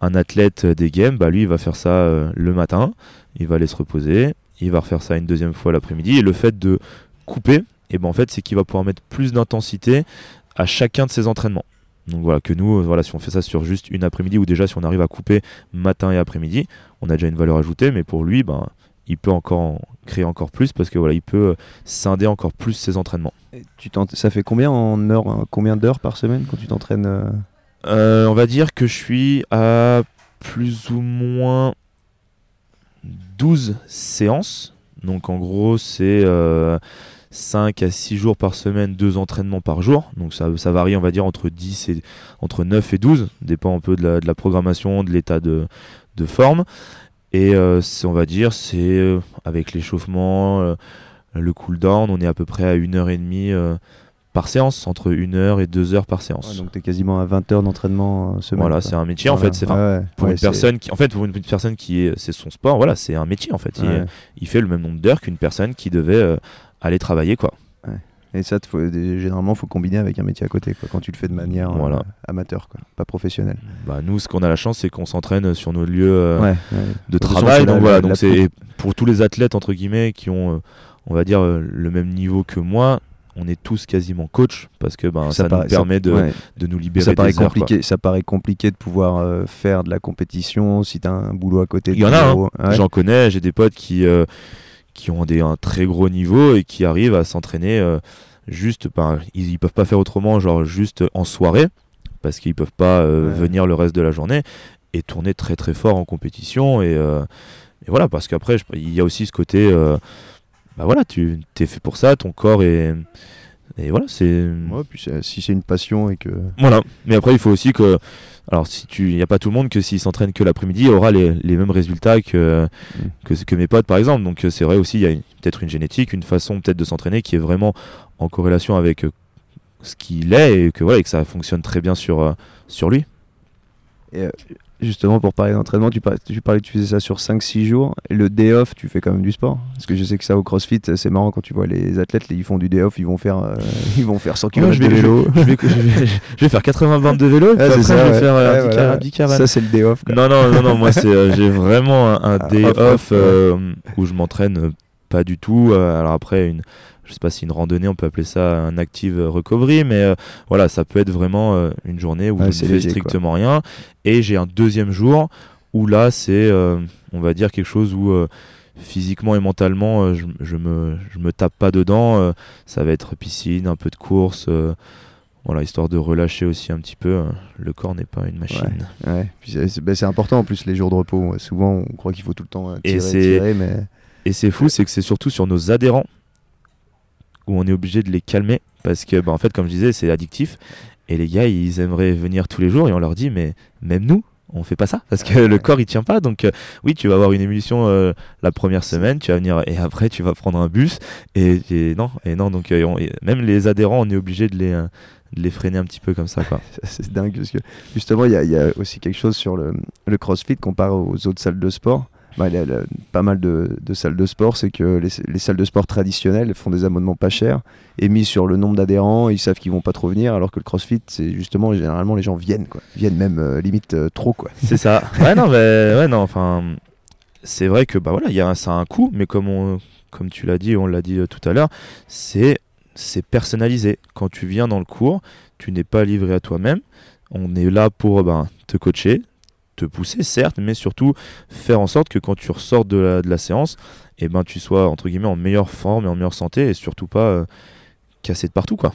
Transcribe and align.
Un 0.00 0.14
athlète 0.14 0.66
des 0.66 0.90
games, 0.90 1.16
bah, 1.16 1.30
lui, 1.30 1.42
il 1.42 1.48
va 1.48 1.58
faire 1.58 1.76
ça 1.76 1.90
euh, 1.90 2.32
le 2.34 2.52
matin, 2.52 2.92
il 3.36 3.46
va 3.46 3.56
aller 3.56 3.68
se 3.68 3.76
reposer, 3.76 4.34
il 4.60 4.70
va 4.70 4.80
refaire 4.80 5.02
ça 5.02 5.16
une 5.16 5.26
deuxième 5.26 5.54
fois 5.54 5.72
l'après-midi. 5.72 6.18
Et 6.18 6.22
le 6.22 6.32
fait 6.32 6.58
de 6.58 6.78
couper, 7.26 7.56
et 7.92 7.96
eh 7.96 7.98
ben, 7.98 8.08
en 8.08 8.12
fait, 8.12 8.30
c'est 8.30 8.42
qu'il 8.42 8.56
va 8.56 8.64
pouvoir 8.64 8.84
mettre 8.84 9.02
plus 9.02 9.32
d'intensité 9.32 10.04
à 10.56 10.66
chacun 10.66 11.06
de 11.06 11.10
ses 11.10 11.26
entraînements. 11.26 11.64
Donc 12.06 12.22
voilà, 12.22 12.40
que 12.40 12.52
nous, 12.52 12.78
euh, 12.78 12.82
voilà, 12.82 13.02
si 13.02 13.14
on 13.14 13.18
fait 13.18 13.30
ça 13.30 13.42
sur 13.42 13.64
juste 13.64 13.90
une 13.90 14.04
après-midi, 14.04 14.38
ou 14.38 14.46
déjà 14.46 14.66
si 14.66 14.76
on 14.76 14.82
arrive 14.82 15.00
à 15.00 15.06
couper 15.06 15.40
matin 15.72 16.10
et 16.10 16.18
après-midi, 16.18 16.66
on 17.00 17.08
a 17.10 17.14
déjà 17.14 17.28
une 17.28 17.36
valeur 17.36 17.56
ajoutée, 17.56 17.90
mais 17.90 18.02
pour 18.02 18.24
lui, 18.24 18.42
ben, 18.42 18.66
il 19.06 19.16
peut 19.16 19.30
encore 19.30 19.80
créer 20.06 20.24
encore 20.24 20.50
plus 20.50 20.72
parce 20.72 20.90
que 20.90 20.98
voilà, 20.98 21.14
il 21.14 21.22
peut 21.22 21.54
scinder 21.84 22.26
encore 22.26 22.52
plus 22.52 22.72
ses 22.72 22.96
entraînements. 22.96 23.34
tu 23.76 23.90
ça 24.14 24.30
fait 24.30 24.42
combien 24.42 24.70
en 24.70 25.10
heures, 25.10 25.28
hein, 25.28 25.44
combien 25.50 25.76
d'heures 25.76 26.00
par 26.00 26.16
semaine 26.16 26.44
quand 26.50 26.56
tu 26.56 26.66
t'entraînes 26.66 27.06
euh 27.06 27.30
euh, 27.86 28.26
On 28.26 28.34
va 28.34 28.46
dire 28.46 28.74
que 28.74 28.86
je 28.86 28.94
suis 28.94 29.44
à 29.50 30.02
plus 30.40 30.90
ou 30.90 31.00
moins 31.00 31.74
12 33.38 33.76
séances. 33.86 34.74
Donc 35.02 35.28
en 35.28 35.38
gros, 35.38 35.78
c'est 35.78 36.24
5 37.32 37.82
euh, 37.82 37.86
à 37.86 37.90
6 37.90 38.16
jours 38.16 38.36
par 38.36 38.54
semaine, 38.54 38.94
2 38.94 39.16
entraînements 39.16 39.60
par 39.60 39.82
jour. 39.82 40.10
Donc 40.16 40.34
ça, 40.34 40.48
ça, 40.56 40.70
varie, 40.70 40.96
on 40.96 41.00
va 41.00 41.10
dire, 41.10 41.24
entre 41.24 41.48
10 41.48 41.88
et 41.88 42.02
entre 42.40 42.62
9 42.62 42.94
et 42.94 42.98
12. 42.98 43.28
Dépend 43.40 43.76
un 43.76 43.80
peu 43.80 43.96
de 43.96 44.02
la, 44.02 44.20
de 44.20 44.26
la 44.26 44.34
programmation, 44.34 45.02
de 45.02 45.10
l'état 45.10 45.40
de, 45.40 45.66
de 46.16 46.26
forme. 46.26 46.64
Et 47.32 47.54
euh, 47.54 47.80
on 48.04 48.12
va 48.12 48.26
dire, 48.26 48.52
c'est 48.52 48.76
euh, 48.78 49.20
avec 49.44 49.72
l'échauffement, 49.72 50.60
euh, 50.60 50.74
le 51.34 51.52
cool-down, 51.52 52.10
on 52.10 52.20
est 52.20 52.26
à 52.26 52.34
peu 52.34 52.44
près 52.44 52.64
à 52.64 52.74
une 52.74 52.94
heure 52.94 53.08
et 53.08 53.16
demie 53.16 53.52
par 54.34 54.48
séance, 54.48 54.86
entre 54.86 55.12
une 55.12 55.34
heure 55.34 55.60
et 55.60 55.66
deux 55.66 55.94
heures 55.94 56.06
par 56.06 56.22
séance. 56.22 56.56
donc 56.56 56.72
tu 56.72 56.78
es 56.78 56.80
quasiment 56.80 57.20
à 57.20 57.26
20 57.26 57.52
heures 57.52 57.62
d'entraînement 57.62 58.40
semaine. 58.40 58.62
Voilà, 58.62 58.80
c'est 58.80 58.94
un 58.94 59.04
métier 59.04 59.30
en 59.30 59.36
fait. 59.38 59.54
C'est 59.54 59.66
pour 59.66 60.28
une 60.28 60.38
personne 60.38 60.78
qui, 60.78 60.90
en 60.90 60.96
fait, 60.96 61.12
pour 61.12 61.24
une 61.24 61.32
personne 61.32 61.76
qui 61.76 62.00
est, 62.00 62.18
c'est 62.18 62.32
son 62.32 62.50
sport. 62.50 62.76
Voilà, 62.76 62.96
c'est 62.96 63.14
un 63.14 63.26
métier 63.26 63.52
en 63.52 63.58
fait. 63.58 63.78
Il, 63.82 64.06
il, 64.38 64.46
fait 64.46 64.60
le 64.60 64.66
même 64.66 64.82
nombre 64.82 65.00
d'heures 65.00 65.20
qu'une 65.20 65.38
personne 65.38 65.74
qui 65.74 65.88
devait 65.88 66.38
aller 66.82 66.98
travailler 66.98 67.36
quoi. 67.36 67.52
Et 68.34 68.42
ça, 68.42 68.58
faut, 68.66 68.80
généralement, 68.90 69.52
il 69.52 69.58
faut 69.58 69.66
combiner 69.66 69.98
avec 69.98 70.18
un 70.18 70.22
métier 70.22 70.46
à 70.46 70.48
côté, 70.48 70.72
quoi, 70.72 70.88
quand 70.90 71.00
tu 71.00 71.12
le 71.12 71.16
fais 71.16 71.28
de 71.28 71.34
manière 71.34 71.70
euh, 71.70 71.98
amateur, 72.26 72.68
quoi, 72.68 72.80
pas 72.96 73.04
professionnelle. 73.04 73.58
Bah, 73.86 74.00
nous, 74.02 74.18
ce 74.18 74.28
qu'on 74.28 74.42
a 74.42 74.48
la 74.48 74.56
chance, 74.56 74.78
c'est 74.78 74.88
qu'on 74.88 75.04
s'entraîne 75.04 75.52
sur 75.54 75.72
nos 75.74 75.84
lieux 75.84 76.10
euh, 76.10 76.54
de 77.10 77.18
travail. 77.18 77.66
Donc, 77.66 77.80
voilà, 77.80 78.00
donc 78.00 78.16
c'est 78.16 78.48
pour 78.78 78.94
tous 78.94 79.04
les 79.04 79.20
athlètes, 79.20 79.54
entre 79.54 79.74
guillemets, 79.74 80.12
qui 80.14 80.30
ont, 80.30 80.54
euh, 80.54 80.58
on 81.06 81.14
va 81.14 81.24
dire, 81.24 81.42
le 81.42 81.90
même 81.90 82.08
niveau 82.08 82.42
que 82.42 82.58
moi, 82.58 83.00
on 83.36 83.46
est 83.48 83.62
tous 83.62 83.84
quasiment 83.84 84.28
coach 84.30 84.68
parce 84.78 84.96
que 84.96 85.06
ben, 85.06 85.30
ça, 85.30 85.48
nous 85.48 85.64
permet 85.64 86.00
de, 86.00 86.30
de, 86.58 86.66
nous 86.66 86.78
libérer 86.78 87.04
ça 87.04 87.14
paraît 87.14 87.32
des 87.32 87.38
compliqué 87.38 87.80
ça 87.80 87.96
paraît 87.96 88.20
compliqué 88.20 88.70
de 88.70 88.76
pouvoir 88.76 89.48
faire 89.48 89.84
de 89.84 89.88
la 89.88 89.98
compétition 89.98 90.82
si 90.82 91.00
tu 91.00 91.08
as 91.08 91.12
un 91.12 91.32
boulot 91.32 91.62
à 91.62 91.66
côté 91.66 91.92
il 91.92 91.98
y 91.98 92.04
en 92.04 92.12
a 92.12 92.34
hein. 92.58 92.72
j'en 92.72 92.88
connais 92.88 93.30
j'ai 93.30 93.40
des 93.40 93.52
potes 93.52 93.72
qui 93.72 94.04
qui 94.94 95.10
ont 95.10 95.24
des, 95.24 95.40
un 95.40 95.56
très 95.56 95.86
gros 95.86 96.08
niveau 96.08 96.54
et 96.54 96.64
qui 96.64 96.84
arrivent 96.84 97.14
à 97.14 97.24
s'entraîner 97.24 97.78
euh, 97.78 97.98
juste, 98.48 98.88
ben, 98.94 99.20
ils, 99.34 99.58
peuvent 99.58 99.72
pas 99.72 99.84
faire 99.84 99.98
autrement, 99.98 100.40
genre 100.40 100.64
juste 100.64 101.04
en 101.14 101.24
soirée, 101.24 101.66
parce 102.20 102.40
qu'ils 102.40 102.54
peuvent 102.54 102.72
pas 102.76 103.00
euh, 103.00 103.32
venir 103.34 103.66
le 103.66 103.74
reste 103.74 103.94
de 103.94 104.02
la 104.02 104.10
journée 104.10 104.42
et 104.92 105.02
tourner 105.02 105.34
très 105.34 105.56
très 105.56 105.74
fort 105.74 105.96
en 105.96 106.04
compétition 106.04 106.82
et, 106.82 106.94
euh, 106.94 107.22
et 107.86 107.90
voilà 107.90 108.08
parce 108.08 108.28
qu'après 108.28 108.56
il 108.74 108.92
y 108.92 109.00
a 109.00 109.04
aussi 109.04 109.24
ce 109.24 109.32
côté 109.32 109.72
bah 110.76 110.84
voilà 110.84 111.06
tu 111.06 111.40
t'es 111.54 111.64
fait 111.64 111.80
pour 111.80 111.96
ça 111.96 112.14
ton 112.14 112.30
corps 112.30 112.62
est 112.62 112.94
et 113.78 113.90
voilà 113.90 114.04
c'est 114.06 114.44
ouais, 114.70 114.82
puis 114.86 115.06
si 115.22 115.40
c'est 115.40 115.52
une 115.54 115.62
passion 115.62 116.10
et 116.10 116.18
que 116.18 116.28
voilà. 116.58 116.82
Mais 117.06 117.14
après 117.14 117.32
il 117.32 117.38
faut 117.38 117.48
aussi 117.48 117.72
que 117.72 117.98
alors, 118.52 118.66
si 118.66 118.86
tu, 118.86 119.08
il 119.08 119.16
n'y 119.16 119.22
a 119.22 119.26
pas 119.26 119.38
tout 119.38 119.48
le 119.48 119.54
monde 119.54 119.70
que 119.70 119.80
s'il 119.80 119.98
s'entraîne 119.98 120.34
que 120.34 120.44
l'après-midi, 120.44 120.82
il 120.82 120.90
aura 120.90 121.10
les, 121.10 121.32
les, 121.42 121.56
mêmes 121.56 121.70
résultats 121.70 122.20
que, 122.20 122.68
mm. 122.96 123.08
que, 123.24 123.44
que, 123.44 123.54
mes 123.56 123.66
potes, 123.66 123.86
par 123.86 123.96
exemple. 123.96 124.22
Donc, 124.24 124.44
euh, 124.44 124.50
c'est 124.50 124.64
vrai 124.64 124.76
aussi, 124.76 124.98
il 124.98 125.02
y 125.02 125.06
a 125.06 125.14
peut-être 125.40 125.62
une 125.62 125.70
génétique, 125.70 126.12
une 126.12 126.22
façon 126.22 126.60
peut-être 126.60 126.76
de 126.76 126.84
s'entraîner 126.84 127.22
qui 127.22 127.36
est 127.36 127.38
vraiment 127.38 127.72
en 128.18 128.28
corrélation 128.28 128.76
avec 128.76 129.06
euh, 129.06 129.12
ce 129.80 129.96
qu'il 129.96 130.34
est 130.34 130.66
et 130.66 130.70
que, 130.70 130.84
voilà, 130.84 130.98
et 130.98 131.02
que 131.02 131.08
ça 131.08 131.24
fonctionne 131.24 131.62
très 131.62 131.80
bien 131.80 131.94
sur, 131.94 132.20
euh, 132.20 132.32
sur 132.68 132.90
lui. 132.90 133.06
Et 134.12 134.26
justement, 134.82 135.20
pour 135.20 135.32
parler 135.32 135.52
d'entraînement, 135.52 135.90
tu 135.90 136.00
parlais, 136.00 136.18
tu 136.24 136.40
parlais 136.40 136.60
tu 136.60 136.72
faisais 136.72 136.86
ça 136.86 137.00
sur 137.00 137.16
5-6 137.16 137.64
jours. 137.64 137.94
Et 138.10 138.14
le 138.14 138.28
day 138.28 138.52
off, 138.52 138.74
tu 138.74 138.88
fais 138.88 139.00
quand 139.00 139.12
même 139.12 139.22
du 139.22 139.32
sport 139.32 139.58
Parce 139.74 139.86
que 139.86 139.94
je 139.94 140.04
sais 140.04 140.18
que 140.18 140.24
ça 140.24 140.36
au 140.36 140.42
crossfit, 140.42 140.80
c'est 140.96 141.10
marrant 141.10 141.30
quand 141.30 141.40
tu 141.40 141.54
vois 141.54 141.66
les 141.66 141.98
athlètes, 141.98 142.24
ils 142.30 142.44
font 142.44 142.58
du 142.58 142.68
day 142.68 142.82
off, 142.82 142.98
ils 142.98 143.06
vont 143.06 143.18
faire, 143.18 143.38
euh, 143.38 143.54
ils 143.96 144.04
vont 144.04 144.18
faire 144.18 144.36
100 144.36 144.48
km 144.50 144.78
de 144.78 144.86
vélo. 144.86 145.26
Je, 145.34 145.42
vais, 145.42 146.48
faire 146.48 146.62
80 146.62 146.98
bandes 146.98 147.16
de 147.16 147.26
vélo, 147.26 147.56
et 147.56 147.60
après, 147.60 147.82
ça, 147.82 148.06
je 148.06 148.12
vais 148.12 148.18
faire 148.18 148.34
euh, 148.34 149.28
Ça, 149.28 149.46
c'est 149.46 149.60
le 149.60 149.68
day 149.68 149.84
off. 149.84 150.02
Non, 150.08 150.28
non, 150.28 150.50
non, 150.50 150.62
non, 150.62 150.76
moi, 150.76 150.90
euh, 151.04 151.32
j'ai 151.34 151.48
vraiment 151.48 152.08
un, 152.08 152.38
ah, 152.40 152.48
day 152.48 152.64
off, 152.64 153.12
où 153.96 154.06
je 154.06 154.12
m'entraîne 154.12 154.72
pas 155.08 155.24
du 155.24 155.38
tout. 155.38 155.72
alors 155.74 156.12
après, 156.12 156.48
une 156.48 156.62
je 157.04 157.12
sais 157.12 157.18
pas 157.18 157.30
si 157.30 157.44
une 157.44 157.52
randonnée, 157.52 157.88
on 157.88 157.94
peut 157.94 158.06
appeler 158.06 158.24
ça 158.24 158.58
un 158.58 158.78
active 158.78 159.20
recovery, 159.20 159.84
mais 159.84 160.02
euh, 160.02 160.14
voilà, 160.48 160.68
ça 160.68 160.84
peut 160.84 161.00
être 161.00 161.10
vraiment 161.10 161.54
euh, 161.56 161.70
une 161.84 161.98
journée 161.98 162.30
où 162.30 162.38
je 162.38 162.44
ne 162.44 162.52
fais 162.52 162.80
strictement 162.80 163.32
rien. 163.32 163.62
Et 164.04 164.22
j'ai 164.22 164.36
un 164.36 164.46
deuxième 164.46 164.92
jour 164.92 165.28
où 165.72 165.86
là, 165.86 166.10
c'est, 166.10 166.32
euh, 166.32 166.78
on 167.12 167.20
va 167.20 167.34
dire, 167.34 167.50
quelque 167.50 167.66
chose 167.66 167.94
où 167.94 168.14
physiquement 168.76 169.34
et 169.34 169.40
mentalement, 169.40 170.14
je, 170.14 170.26
je, 170.40 170.56
me, 170.56 170.96
je 171.10 171.18
me 171.18 171.32
tape 171.32 171.54
pas 171.58 171.70
dedans. 171.70 172.32
ça 172.66 172.84
va 172.84 172.92
être 172.92 173.16
piscine, 173.16 173.66
un 173.66 173.76
peu 173.76 173.90
de 173.90 173.96
course. 173.96 174.48
voilà, 175.44 175.62
histoire 175.62 175.88
de 175.88 175.96
relâcher 175.96 176.46
aussi 176.46 176.72
un 176.72 176.78
petit 176.78 176.96
peu. 176.96 177.24
Le 177.58 177.72
corps 177.72 177.94
n'est 177.94 178.04
pas 178.04 178.28
une 178.28 178.38
machine. 178.38 178.86
Ouais, 179.06 179.28
ben, 179.82 179.94
c'est 179.94 180.06
important 180.06 180.38
en 180.38 180.44
plus 180.44 180.66
les 180.66 180.76
jours 180.76 180.90
de 180.90 180.94
repos. 180.94 181.34
Souvent, 181.38 181.82
on 181.88 181.96
croit 181.96 182.12
qu'il 182.12 182.22
faut 182.22 182.34
tout 182.34 182.44
le 182.44 182.48
temps 182.48 182.74
tirer, 182.84 182.96
et 182.96 182.98
tirer, 182.98 183.54
mais... 183.54 183.86
Et 184.24 184.32
c'est 184.32 184.52
fou, 184.52 184.68
c'est 184.68 184.84
que 184.84 184.90
c'est 184.90 185.02
surtout 185.02 185.30
sur 185.30 185.48
nos 185.48 185.72
adhérents 185.72 186.06
où 187.46 187.58
on 187.58 187.66
est 187.66 187.72
obligé 187.72 188.02
de 188.02 188.10
les 188.10 188.20
calmer 188.20 188.60
parce 188.82 189.04
que, 189.04 189.20
bah, 189.20 189.32
en 189.32 189.38
fait, 189.38 189.52
comme 189.52 189.66
je 189.66 189.72
disais, 189.72 189.92
c'est 189.92 190.10
addictif. 190.10 190.58
Et 191.08 191.16
les 191.16 191.28
gars, 191.28 191.46
ils 191.46 191.80
aimeraient 191.80 192.12
venir 192.12 192.48
tous 192.48 192.60
les 192.60 192.68
jours 192.68 192.88
et 192.88 192.92
on 192.92 192.98
leur 192.98 193.14
dit, 193.14 193.30
mais 193.30 193.54
même 193.80 194.04
nous, 194.04 194.24
on 194.54 194.62
fait 194.62 194.76
pas 194.76 194.86
ça 194.86 195.02
parce 195.08 195.22
que 195.22 195.38
le 195.38 195.58
corps 195.58 195.80
il 195.80 195.86
tient 195.86 196.02
pas. 196.02 196.20
Donc, 196.20 196.44
euh, 196.44 196.50
oui, 196.84 196.94
tu 196.94 197.08
vas 197.08 197.14
avoir 197.14 197.32
une 197.32 197.40
émulsion 197.40 197.86
euh, 197.88 198.12
la 198.42 198.52
première 198.52 198.84
semaine, 198.84 199.18
tu 199.18 199.30
vas 199.30 199.38
venir 199.38 199.62
et 199.66 199.78
après 199.78 200.08
tu 200.08 200.22
vas 200.22 200.34
prendre 200.34 200.58
un 200.58 200.68
bus. 200.68 200.98
Et, 201.34 201.94
non, 201.96 202.10
et 202.24 202.34
non, 202.34 202.50
donc 202.50 202.70
euh, 202.70 202.96
même 203.22 203.40
les 203.40 203.66
adhérents, 203.66 204.00
on 204.00 204.10
est 204.10 204.16
obligé 204.16 204.48
de 204.48 204.56
les, 204.56 204.84
les 205.34 205.50
freiner 205.50 205.78
un 205.78 205.84
petit 205.84 206.00
peu 206.00 206.14
comme 206.14 206.26
ça. 206.28 206.42
c'est 206.82 207.12
dingue 207.12 207.34
parce 207.34 207.50
que 207.50 207.58
justement, 207.94 208.24
il 208.26 208.32
y, 208.32 208.46
y, 208.48 208.56
a 208.56 208.70
aussi 208.76 209.00
quelque 209.00 209.18
chose 209.18 209.36
sur 209.36 209.56
le, 209.56 209.72
le 210.06 210.18
crossfit 210.18 210.56
comparé 210.56 210.92
aux 210.92 211.26
autres 211.26 211.40
salles 211.40 211.58
de 211.58 211.70
sport 211.70 212.06
bah, 212.36 212.48
il 212.48 212.54
y 212.54 212.56
a, 212.56 212.64
pas 213.12 213.22
mal 213.22 213.40
de, 213.40 213.68
salles 213.92 214.16
de 214.16 214.26
sport, 214.26 214.56
c'est 214.56 214.70
que 214.70 214.98
les, 214.98 215.38
salles 215.38 215.56
de 215.56 215.64
sport 215.64 215.86
traditionnelles 215.86 216.54
font 216.54 216.70
des 216.70 216.84
abonnements 216.84 217.14
pas 217.14 217.28
chers 217.28 217.60
et 217.98 218.08
mis 218.08 218.24
sur 218.24 218.46
le 218.46 218.56
nombre 218.56 218.76
d'adhérents, 218.76 219.28
ils 219.28 219.38
savent 219.38 219.58
qu'ils 219.58 219.72
vont 219.72 219.80
pas 219.80 219.92
trop 219.92 220.08
venir, 220.08 220.34
alors 220.34 220.50
que 220.50 220.58
le 220.58 220.64
CrossFit, 220.64 221.02
c'est 221.06 221.30
justement 221.32 221.72
généralement 221.74 222.14
les 222.14 222.22
gens 222.22 222.36
viennent, 222.36 222.66
quoi, 222.66 222.80
viennent 222.96 223.16
même 223.16 223.38
euh, 223.38 223.60
limite 223.60 223.94
euh, 223.94 224.08
trop, 224.12 224.32
quoi. 224.32 224.50
C'est 224.62 224.76
ça. 224.76 225.02
ouais 225.20 225.34
non, 225.34 225.48
mais, 225.48 225.94
ouais 225.96 226.08
non, 226.08 226.18
enfin, 226.18 226.76
c'est 227.42 227.66
vrai 227.66 227.86
que 227.86 227.98
bah 227.98 228.12
voilà, 228.12 228.28
il 228.28 228.34
y 228.34 228.40
a 228.40 228.54
ça 228.54 228.72
a 228.72 228.74
un 228.74 228.84
coût, 228.84 229.10
mais 229.12 229.26
comme 229.26 229.48
on, 229.48 229.78
comme 230.10 230.30
tu 230.30 230.46
l'as 230.46 230.58
dit, 230.58 230.76
on 230.76 230.86
l'a 230.86 231.02
dit 231.02 231.18
euh, 231.18 231.26
tout 231.26 231.46
à 231.48 231.52
l'heure, 231.52 231.68
c'est 232.08 232.58
c'est 232.94 233.24
personnalisé. 233.24 233.98
Quand 234.14 234.30
tu 234.30 234.46
viens 234.46 234.68
dans 234.68 234.78
le 234.78 234.84
cours, 234.84 235.22
tu 235.58 235.72
n'es 235.72 235.84
pas 235.84 236.04
livré 236.04 236.34
à 236.34 236.40
toi-même. 236.40 236.80
On 237.30 237.54
est 237.54 237.70
là 237.70 237.88
pour 237.88 238.22
ben, 238.22 238.48
te 238.66 238.76
coacher, 238.76 239.22
te 239.76 239.84
pousser, 239.84 240.22
certes, 240.22 240.58
mais 240.58 240.74
surtout 240.74 241.14
faire 241.48 241.80
en 241.80 241.86
sorte 241.86 242.08
que 242.08 242.18
quand 242.18 242.34
tu 242.34 242.50
ressors 242.50 242.84
de 242.84 242.96
la, 242.96 243.22
de 243.22 243.28
la 243.28 243.38
séance, 243.38 243.76
et 244.18 244.26
eh 244.26 244.28
ben, 244.28 244.44
tu 244.44 244.60
sois 244.60 244.88
entre 244.88 245.08
guillemets 245.08 245.26
en 245.26 245.36
meilleure 245.36 245.70
forme 245.70 246.04
et 246.04 246.08
en 246.08 246.14
meilleure 246.14 246.34
santé 246.34 246.68
et 246.68 246.74
surtout 246.74 247.06
pas 247.06 247.26
euh, 247.26 247.44
cassé 248.22 248.46
de 248.46 248.52
partout. 248.52 248.76
Quoi. 248.76 248.94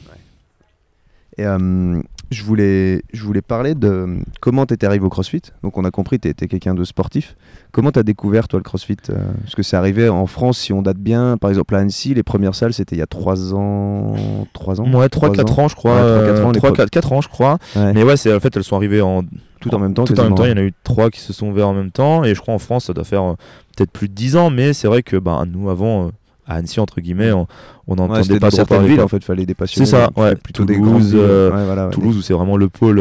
Et 1.38 1.46
euh, 1.46 2.02
je, 2.32 2.44
voulais, 2.44 3.02
je 3.14 3.24
voulais 3.24 3.42
parler 3.42 3.76
de 3.76 4.18
comment 4.42 4.66
tu 4.66 4.74
étais 4.74 4.86
arrivé 4.86 5.06
au 5.06 5.10
CrossFit. 5.10 5.42
Donc 5.64 5.78
on 5.78 5.86
a 5.86 5.92
compris, 5.92 6.20
tu 6.20 6.28
étais 6.28 6.48
quelqu'un 6.48 6.74
de 6.74 6.84
sportif. 6.84 7.36
Comment 7.72 7.92
tu 7.92 8.00
as 8.00 8.04
découvert 8.04 8.48
toi 8.48 8.60
le 8.60 8.64
CrossFit 8.64 8.98
euh, 9.10 9.18
Parce 9.42 9.56
que 9.56 9.64
c'est 9.64 9.78
arrivé 9.78 10.10
en 10.10 10.26
France, 10.26 10.58
si 10.58 10.74
on 10.74 10.82
date 10.82 10.98
bien, 10.98 11.38
par 11.38 11.50
exemple 11.50 11.76
à 11.76 11.80
Annecy, 11.80 12.14
les 12.14 12.24
premières 12.24 12.56
salles 12.56 12.74
c'était 12.74 12.96
il 12.96 13.00
y 13.00 13.04
a 13.04 13.08
3 13.08 13.54
ans. 13.54 14.14
3 14.54 14.82
ans 14.82 14.94
Ouais, 14.94 15.08
3-4 15.08 15.62
ans 15.62 15.68
je 15.68 15.76
crois. 15.76 16.02
3-4 16.02 16.44
ans, 16.44 16.52
3, 16.52 16.74
4, 16.74 16.90
4 16.90 17.14
ans 17.14 17.22
je 17.22 17.30
crois. 17.30 17.58
Mais 17.76 18.04
ouais, 18.04 18.18
c'est 18.18 18.34
en 18.34 18.40
fait 18.40 18.56
elles 18.56 18.64
sont 18.64 18.76
arrivées 18.76 19.02
en 19.02 19.24
tout 19.60 19.74
en 19.74 19.80
même 19.80 19.94
temps. 19.94 20.06
Tout 20.06 20.20
en 20.20 20.24
même 20.24 20.36
temps, 20.36 20.46
il 20.46 20.52
y 20.52 20.54
en 20.54 20.58
a 20.58 20.64
eu 20.64 20.74
trois 20.84 21.10
qui 21.10 21.20
se 21.20 21.34
sont 21.34 21.50
ouverts 21.50 21.70
en 21.70 21.74
même 21.74 21.92
temps, 21.92 22.24
et 22.24 22.36
je 22.36 22.42
crois 22.42 22.54
en 22.54 22.60
France, 22.60 22.86
ça 22.86 22.94
doit 22.94 23.04
faire 23.04 23.24
euh, 23.24 23.34
peut-être 23.76 23.92
plus 23.92 24.08
de 24.08 24.14
10 24.14 24.38
ans, 24.38 24.50
mais 24.50 24.74
c'est 24.74 24.88
vrai 24.88 25.04
que 25.04 25.18
bah, 25.18 25.44
nous, 25.48 25.70
avant, 25.70 26.08
euh, 26.08 26.10
à 26.48 26.56
Annecy, 26.56 26.80
entre 26.80 27.02
guillemets, 27.02 27.32
on, 27.32 27.48
on 27.88 27.98
entendait 27.98 28.40
pas 28.40 28.52
trop 28.52 28.66
parler. 28.66 28.90
Villes, 28.90 29.02
en 29.02 29.08
fait, 29.08 29.24
fallait 29.24 29.46
des 29.46 29.56
passionnés. 29.56 29.86
C'est 29.86 29.92
ça, 29.92 30.10
ouais, 30.16 30.36
plutôt 30.36 30.66
Toulouse, 30.66 31.12
des 31.12 31.18
euh, 31.20 31.90
Toulouse 31.90 32.18
où 32.18 32.22
c'est 32.22 32.34
vraiment 32.34 32.58
le 32.58 32.70
pôle. 32.70 32.98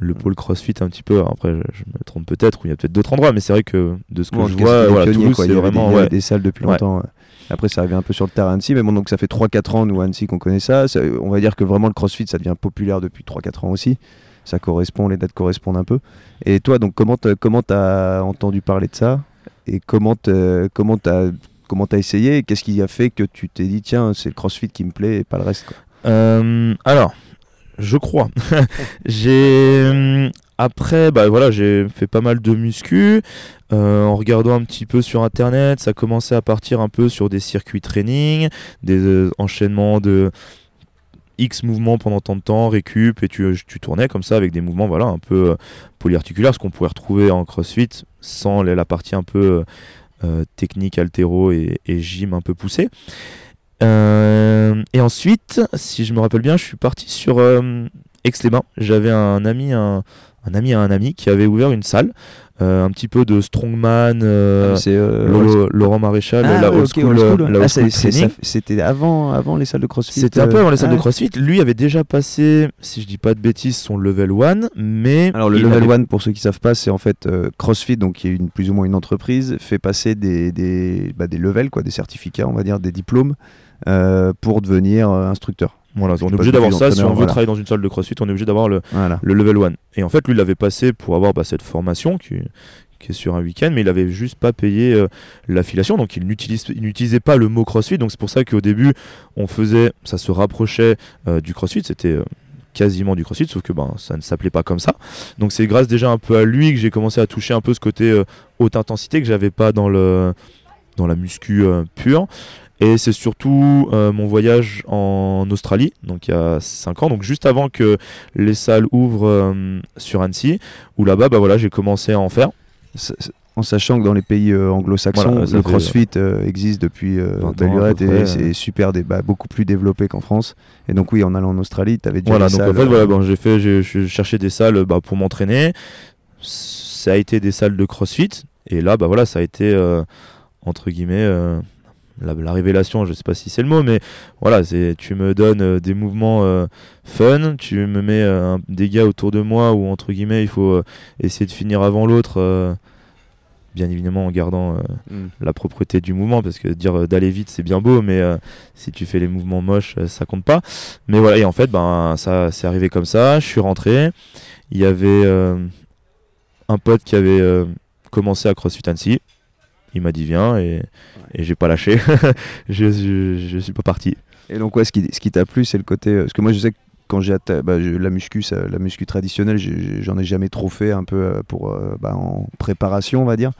le 0.00 0.14
pôle 0.14 0.34
CrossFit 0.34 0.74
un 0.80 0.88
petit 0.88 1.02
peu. 1.02 1.20
Après, 1.20 1.50
je, 1.52 1.84
me 1.86 2.04
trompe 2.04 2.26
peut-être, 2.26 2.60
ou 2.60 2.66
il 2.66 2.70
y 2.70 2.72
a 2.72 2.76
peut-être 2.76 2.92
d'autres 2.92 3.12
endroits, 3.12 3.32
mais 3.32 3.40
c'est 3.40 3.52
vrai 3.52 3.62
que 3.62 3.96
de 4.10 4.22
ce 4.22 4.30
que 4.30 4.48
je 4.48 4.56
vois, 4.56 4.88
voilà, 4.88 5.12
Toulouse, 5.12 5.36
c'est 5.36 5.48
vraiment 5.48 5.92
des, 6.02 6.08
des 6.08 6.20
salles 6.20 6.42
depuis 6.42 6.64
longtemps. 6.64 7.02
Après, 7.50 7.68
ça 7.68 7.80
arrivé 7.80 7.94
un 7.94 8.02
peu 8.02 8.12
sur 8.12 8.26
le 8.26 8.30
terrain 8.30 8.52
Annecy, 8.52 8.74
mais 8.74 8.82
bon, 8.82 8.92
donc 8.92 9.08
ça 9.08 9.16
fait 9.16 9.30
3-4 9.30 9.76
ans, 9.76 9.86
nous, 9.86 10.00
à 10.02 10.04
Annecy, 10.04 10.26
qu'on 10.26 10.38
connaît 10.38 10.60
ça. 10.60 10.86
ça. 10.86 11.00
On 11.22 11.30
va 11.30 11.40
dire 11.40 11.56
que 11.56 11.64
vraiment 11.64 11.86
le 11.86 11.94
CrossFit, 11.94 12.26
ça 12.26 12.36
devient 12.36 12.54
populaire 12.60 13.00
depuis 13.00 13.24
3-4 13.24 13.66
ans 13.66 13.70
aussi 13.70 13.98
ça 14.48 14.58
correspond, 14.58 15.08
les 15.08 15.16
dates 15.16 15.32
correspondent 15.32 15.76
un 15.76 15.84
peu. 15.84 16.00
Et 16.44 16.60
toi, 16.60 16.78
donc, 16.78 16.94
comment 16.94 17.16
tu 17.16 17.72
as 17.72 18.22
entendu 18.24 18.62
parler 18.62 18.88
de 18.88 18.96
ça? 18.96 19.20
Et 19.66 19.80
comment 19.80 20.16
tu 20.16 20.30
comment 21.68 21.84
as, 21.84 21.86
comment 21.86 21.86
as 21.92 21.98
essayé 21.98 22.42
Qu'est-ce 22.42 22.64
qui 22.64 22.80
a 22.82 22.88
fait 22.88 23.10
que 23.10 23.22
tu 23.22 23.48
t'es 23.48 23.66
dit, 23.66 23.82
tiens, 23.82 24.12
c'est 24.14 24.28
le 24.28 24.34
crossfit 24.34 24.68
qui 24.68 24.84
me 24.84 24.90
plaît 24.90 25.18
et 25.18 25.24
pas 25.24 25.38
le 25.38 25.44
reste 25.44 25.66
euh, 26.06 26.74
Alors, 26.84 27.14
je 27.78 27.96
crois. 27.96 28.28
j'ai. 29.06 29.82
Euh, 29.84 30.30
après, 30.60 31.12
bah 31.12 31.28
voilà, 31.28 31.52
j'ai 31.52 31.86
fait 31.88 32.08
pas 32.08 32.20
mal 32.20 32.40
de 32.40 32.54
muscu. 32.54 33.22
Euh, 33.72 34.04
en 34.04 34.16
regardant 34.16 34.54
un 34.54 34.64
petit 34.64 34.86
peu 34.86 35.02
sur 35.02 35.22
internet, 35.22 35.78
ça 35.78 35.92
commençait 35.92 36.34
à 36.34 36.42
partir 36.42 36.80
un 36.80 36.88
peu 36.88 37.08
sur 37.08 37.28
des 37.28 37.38
circuits 37.38 37.80
training, 37.80 38.48
des 38.82 39.28
enchaînements 39.38 40.00
de 40.00 40.32
X 41.38 41.62
mouvements 41.62 41.96
pendant 41.96 42.20
tant 42.20 42.34
de 42.34 42.40
temps, 42.40 42.68
récup, 42.70 43.22
et 43.22 43.28
tu, 43.28 43.54
tournais 43.80 44.08
comme 44.08 44.24
ça 44.24 44.36
avec 44.36 44.50
des 44.50 44.60
mouvements 44.60 44.88
voilà, 44.88 45.04
un 45.04 45.18
peu 45.18 45.56
polyarticulaires, 46.00 46.54
ce 46.54 46.58
qu'on 46.58 46.70
pourrait 46.70 46.88
retrouver 46.88 47.30
en 47.30 47.44
crossfit 47.44 47.88
sans 48.20 48.64
la 48.64 48.84
partie 48.84 49.14
un 49.14 49.22
peu 49.22 49.64
technique, 50.56 50.98
altéro 50.98 51.52
et, 51.52 51.78
gym 51.86 52.34
un 52.34 52.40
peu 52.40 52.54
poussé. 52.54 52.88
et 53.80 55.00
ensuite, 55.00 55.60
si 55.74 56.04
je 56.04 56.14
me 56.14 56.20
rappelle 56.20 56.42
bien, 56.42 56.56
je 56.56 56.64
suis 56.64 56.76
parti 56.76 57.10
sur 57.10 57.40
Aix-les-Bains. 58.24 58.64
J'avais 58.76 59.10
un 59.10 59.44
ami, 59.44 59.72
un 59.72 60.02
ami 60.54 60.74
à 60.74 60.80
un 60.80 60.90
ami 60.90 61.14
qui 61.14 61.30
avait 61.30 61.46
ouvert 61.46 61.72
une 61.72 61.82
salle 61.82 62.12
euh, 62.60 62.84
un 62.84 62.90
petit 62.90 63.06
peu 63.06 63.24
de 63.24 63.40
strongman, 63.40 64.20
euh, 64.22 64.74
ah, 64.76 64.88
euh, 64.88 65.68
Laurent 65.70 66.00
Maréchal, 66.00 66.44
ah, 66.44 66.60
la 66.60 66.72
old 66.72 66.88
school, 66.92 67.16
ah, 67.62 67.68
C'était 68.42 68.80
avant, 68.80 69.32
avant 69.32 69.56
les 69.56 69.64
salles 69.64 69.80
de 69.80 69.86
CrossFit. 69.86 70.18
C'était 70.18 70.40
un 70.40 70.48
peu 70.48 70.58
avant 70.58 70.70
les 70.70 70.76
salles 70.76 70.90
de 70.90 70.96
CrossFit. 70.96 71.30
Lui 71.36 71.60
avait 71.60 71.74
déjà 71.74 72.02
passé, 72.02 72.68
si 72.80 73.00
je 73.00 73.06
dis 73.06 73.18
pas 73.18 73.34
de 73.34 73.40
bêtises, 73.40 73.76
son 73.76 73.96
level 73.96 74.32
1, 74.32 74.70
mais 74.74 75.30
alors 75.34 75.50
le 75.50 75.58
level 75.58 75.88
1 75.88 76.04
pour 76.04 76.20
ceux 76.20 76.32
qui 76.32 76.40
savent 76.40 76.58
pas, 76.58 76.74
c'est 76.74 76.90
en 76.90 76.98
fait 76.98 77.28
CrossFit, 77.58 77.96
donc 77.96 78.16
qui 78.16 78.28
est 78.28 78.32
une 78.32 78.50
plus 78.50 78.70
ou 78.70 78.74
moins 78.74 78.86
une 78.86 78.96
entreprise, 78.96 79.56
fait 79.60 79.78
passer 79.78 80.16
des 80.16 80.50
des, 80.50 81.12
bah, 81.16 81.28
des 81.28 81.38
levels 81.38 81.70
quoi, 81.70 81.82
des 81.82 81.92
certificats, 81.92 82.48
on 82.48 82.54
va 82.54 82.64
dire, 82.64 82.80
des 82.80 82.90
diplômes 82.90 83.34
pour 84.40 84.62
devenir 84.62 85.10
instructeur. 85.10 85.76
Voilà, 85.98 86.14
on 86.22 86.28
est 86.28 86.34
obligé 86.34 86.52
d'avoir 86.52 86.72
ça. 86.72 86.90
Si 86.90 87.02
on 87.02 87.14
veut 87.14 87.26
travailler 87.26 87.46
dans 87.46 87.54
une 87.54 87.66
salle 87.66 87.82
de 87.82 87.88
crossfit, 87.88 88.14
on 88.20 88.26
est 88.26 88.30
obligé 88.30 88.46
d'avoir 88.46 88.68
le, 88.68 88.80
le 89.22 89.34
level 89.34 89.56
1. 89.56 89.72
Et 89.96 90.02
en 90.02 90.08
fait, 90.08 90.26
lui, 90.26 90.34
il 90.34 90.36
l'avait 90.36 90.54
passé 90.54 90.92
pour 90.92 91.16
avoir 91.16 91.34
bah, 91.34 91.44
cette 91.44 91.62
formation 91.62 92.18
qui, 92.18 92.36
qui, 92.98 93.10
est 93.10 93.14
sur 93.14 93.34
un 93.34 93.42
week-end, 93.42 93.70
mais 93.72 93.80
il 93.80 93.88
avait 93.88 94.08
juste 94.08 94.36
pas 94.36 94.52
payé 94.52 94.94
euh, 94.94 95.08
l'affiliation. 95.48 95.96
Donc, 95.96 96.16
il 96.16 96.26
n'utilisait 96.26 97.20
pas 97.20 97.36
le 97.36 97.48
mot 97.48 97.64
crossfit. 97.64 97.98
Donc, 97.98 98.10
c'est 98.10 98.20
pour 98.20 98.30
ça 98.30 98.44
qu'au 98.44 98.60
début, 98.60 98.92
on 99.36 99.46
faisait, 99.46 99.92
ça 100.04 100.18
se 100.18 100.30
rapprochait 100.30 100.96
euh, 101.26 101.40
du 101.40 101.54
crossfit. 101.54 101.82
C'était. 101.84 102.08
Euh, 102.08 102.24
quasiment 102.74 103.16
du 103.16 103.24
crossfit 103.24 103.48
sauf 103.48 103.62
que 103.62 103.72
ben 103.72 103.94
ça 103.96 104.14
ne 104.16 104.20
s'appelait 104.20 104.50
pas 104.50 104.62
comme 104.62 104.78
ça 104.78 104.94
donc 105.38 105.52
c'est 105.52 105.66
grâce 105.66 105.88
déjà 105.88 106.10
un 106.10 106.18
peu 106.18 106.36
à 106.36 106.44
lui 106.44 106.72
que 106.72 106.78
j'ai 106.78 106.90
commencé 106.90 107.20
à 107.20 107.26
toucher 107.26 107.52
un 107.52 107.60
peu 107.60 107.74
ce 107.74 107.80
côté 107.80 108.22
haute 108.60 108.76
intensité 108.76 109.20
que 109.20 109.26
j'avais 109.26 109.50
pas 109.50 109.72
dans 109.72 109.88
le 109.88 110.32
dans 110.96 111.08
la 111.08 111.16
muscu 111.16 111.64
pure 111.96 112.28
et 112.80 112.96
c'est 112.96 113.12
surtout 113.12 113.88
euh, 113.92 114.12
mon 114.12 114.26
voyage 114.26 114.84
en 114.86 115.46
Australie, 115.50 115.92
donc 116.04 116.28
il 116.28 116.30
y 116.30 116.34
a 116.34 116.58
5 116.60 117.02
ans, 117.02 117.08
donc 117.08 117.22
juste 117.22 117.44
avant 117.44 117.68
que 117.68 117.98
les 118.36 118.54
salles 118.54 118.86
ouvrent 118.92 119.26
euh, 119.26 119.80
sur 119.96 120.22
Annecy, 120.22 120.60
où 120.96 121.04
là-bas, 121.04 121.28
bah 121.28 121.38
voilà, 121.38 121.58
j'ai 121.58 121.70
commencé 121.70 122.12
à 122.12 122.20
en 122.20 122.28
faire. 122.28 122.50
En 123.56 123.62
sachant 123.62 123.98
que 123.98 124.04
dans 124.04 124.12
les 124.12 124.22
pays 124.22 124.52
euh, 124.52 124.70
anglo-saxons, 124.70 125.44
le 125.52 125.62
CrossFit 125.62 126.08
existe 126.46 126.80
depuis 126.80 127.18
belle 127.56 127.70
lurette 127.70 128.00
et 128.00 128.24
c'est 128.26 128.52
super, 128.52 128.92
bah, 128.92 129.22
beaucoup 129.22 129.48
plus 129.48 129.64
développé 129.64 130.06
qu'en 130.06 130.20
France. 130.20 130.54
Et 130.88 130.94
donc 130.94 131.10
oui, 131.10 131.24
en 131.24 131.34
allant 131.34 131.50
en 131.50 131.58
Australie, 131.58 131.98
tu 131.98 132.08
avais 132.08 132.20
déjà 132.20 132.38
voilà, 132.38 132.48
donc 132.48 132.60
en 132.60 132.72
fait, 132.72 132.84
voilà, 132.84 133.06
bon, 133.06 133.22
j'ai 133.22 133.34
fait, 133.34 133.58
j'ai 133.58 133.82
cherché 134.06 134.38
des 134.38 134.50
salles 134.50 134.84
bah, 134.84 135.00
pour 135.02 135.16
m'entraîner. 135.16 135.72
Ça 136.40 137.12
a 137.12 137.16
été 137.16 137.40
des 137.40 137.50
salles 137.50 137.76
de 137.76 137.84
CrossFit, 137.84 138.44
et 138.68 138.80
là, 138.80 138.96
bah 138.96 139.08
voilà, 139.08 139.26
ça 139.26 139.40
a 139.40 139.42
été 139.42 139.76
entre 140.64 140.90
guillemets 140.90 141.26
la, 142.20 142.52
révélation, 142.52 143.04
je 143.04 143.12
sais 143.12 143.22
pas 143.22 143.34
si 143.34 143.50
c'est 143.50 143.62
le 143.62 143.68
mot, 143.68 143.82
mais 143.82 144.00
voilà, 144.40 144.64
c'est 144.64 144.94
tu 144.96 145.14
me 145.14 145.34
donnes 145.34 145.62
euh, 145.62 145.80
des 145.80 145.94
mouvements 145.94 146.44
euh, 146.44 146.66
fun, 147.04 147.56
tu 147.56 147.86
me 147.86 148.02
mets 148.02 148.22
euh, 148.22 148.58
des 148.68 148.88
gars 148.88 149.04
autour 149.04 149.30
de 149.30 149.40
moi 149.40 149.72
où 149.72 149.86
entre 149.86 150.12
guillemets 150.12 150.42
il 150.42 150.48
faut 150.48 150.82
essayer 151.20 151.46
de 151.46 151.52
finir 151.52 151.82
avant 151.82 152.06
l'autre, 152.06 152.76
bien 153.74 153.88
évidemment 153.90 154.26
en 154.26 154.30
gardant 154.30 154.74
mm. 155.10 155.26
la 155.40 155.52
propreté 155.52 156.00
du 156.00 156.12
mouvement, 156.12 156.42
parce 156.42 156.58
que 156.58 156.68
dire 156.68 157.06
d'aller 157.08 157.30
vite 157.30 157.50
c'est 157.50 157.62
bien 157.62 157.80
beau, 157.80 158.02
mais 158.02 158.20
si 158.74 158.92
tu 158.92 159.06
fais 159.06 159.18
les 159.18 159.28
mouvements 159.28 159.62
moches 159.62 159.96
ça 160.06 160.26
compte 160.26 160.44
pas. 160.44 160.60
Mais 161.06 161.18
voilà, 161.18 161.38
et 161.38 161.44
en 161.44 161.52
fait 161.52 161.70
ben 161.70 162.14
ça 162.16 162.50
c'est 162.50 162.66
arrivé 162.66 162.88
comme 162.88 163.06
ça, 163.06 163.40
je 163.40 163.46
suis 163.46 163.60
rentré, 163.60 164.10
il 164.70 164.78
y 164.78 164.84
avait 164.84 165.26
un 166.68 166.78
pote 166.78 167.04
qui 167.04 167.16
avait 167.16 167.64
commencé 168.10 168.48
à 168.48 168.54
CrossFit 168.54 168.88
Annecy 168.88 169.20
il 169.98 170.02
m'a 170.02 170.12
dit 170.12 170.24
viens 170.24 170.58
et, 170.58 170.82
et 171.34 171.44
j'ai 171.44 171.54
pas 171.54 171.68
lâché. 171.68 171.98
je, 172.68 172.90
je, 172.90 173.58
suis 173.58 173.72
pas 173.72 173.82
parti. 173.82 174.16
Et 174.48 174.58
donc, 174.58 174.76
ouais, 174.76 174.84
ce 174.84 174.92
qui, 174.92 175.06
ce 175.12 175.20
qui 175.20 175.30
t'a 175.30 175.44
plu, 175.44 175.64
c'est 175.64 175.78
le 175.78 175.84
côté. 175.84 176.10
Euh, 176.10 176.22
parce 176.22 176.32
que 176.32 176.40
moi, 176.40 176.52
je 176.52 176.58
sais 176.58 176.72
que 176.72 176.76
quand 177.06 177.20
j'ai 177.20 177.36
bah, 177.64 177.78
la 177.78 178.10
muscu, 178.10 178.42
la 178.50 178.78
muscu 178.78 179.06
traditionnelle, 179.06 179.58
j'en 179.58 180.18
ai 180.18 180.24
jamais 180.24 180.48
trop 180.48 180.68
fait 180.68 180.92
un 180.92 181.04
peu 181.04 181.16
euh, 181.16 181.42
pour, 181.46 181.72
euh, 181.72 181.96
bah, 182.00 182.14
en 182.14 182.46
préparation, 182.58 183.22
on 183.22 183.24
va 183.24 183.36
dire. 183.36 183.52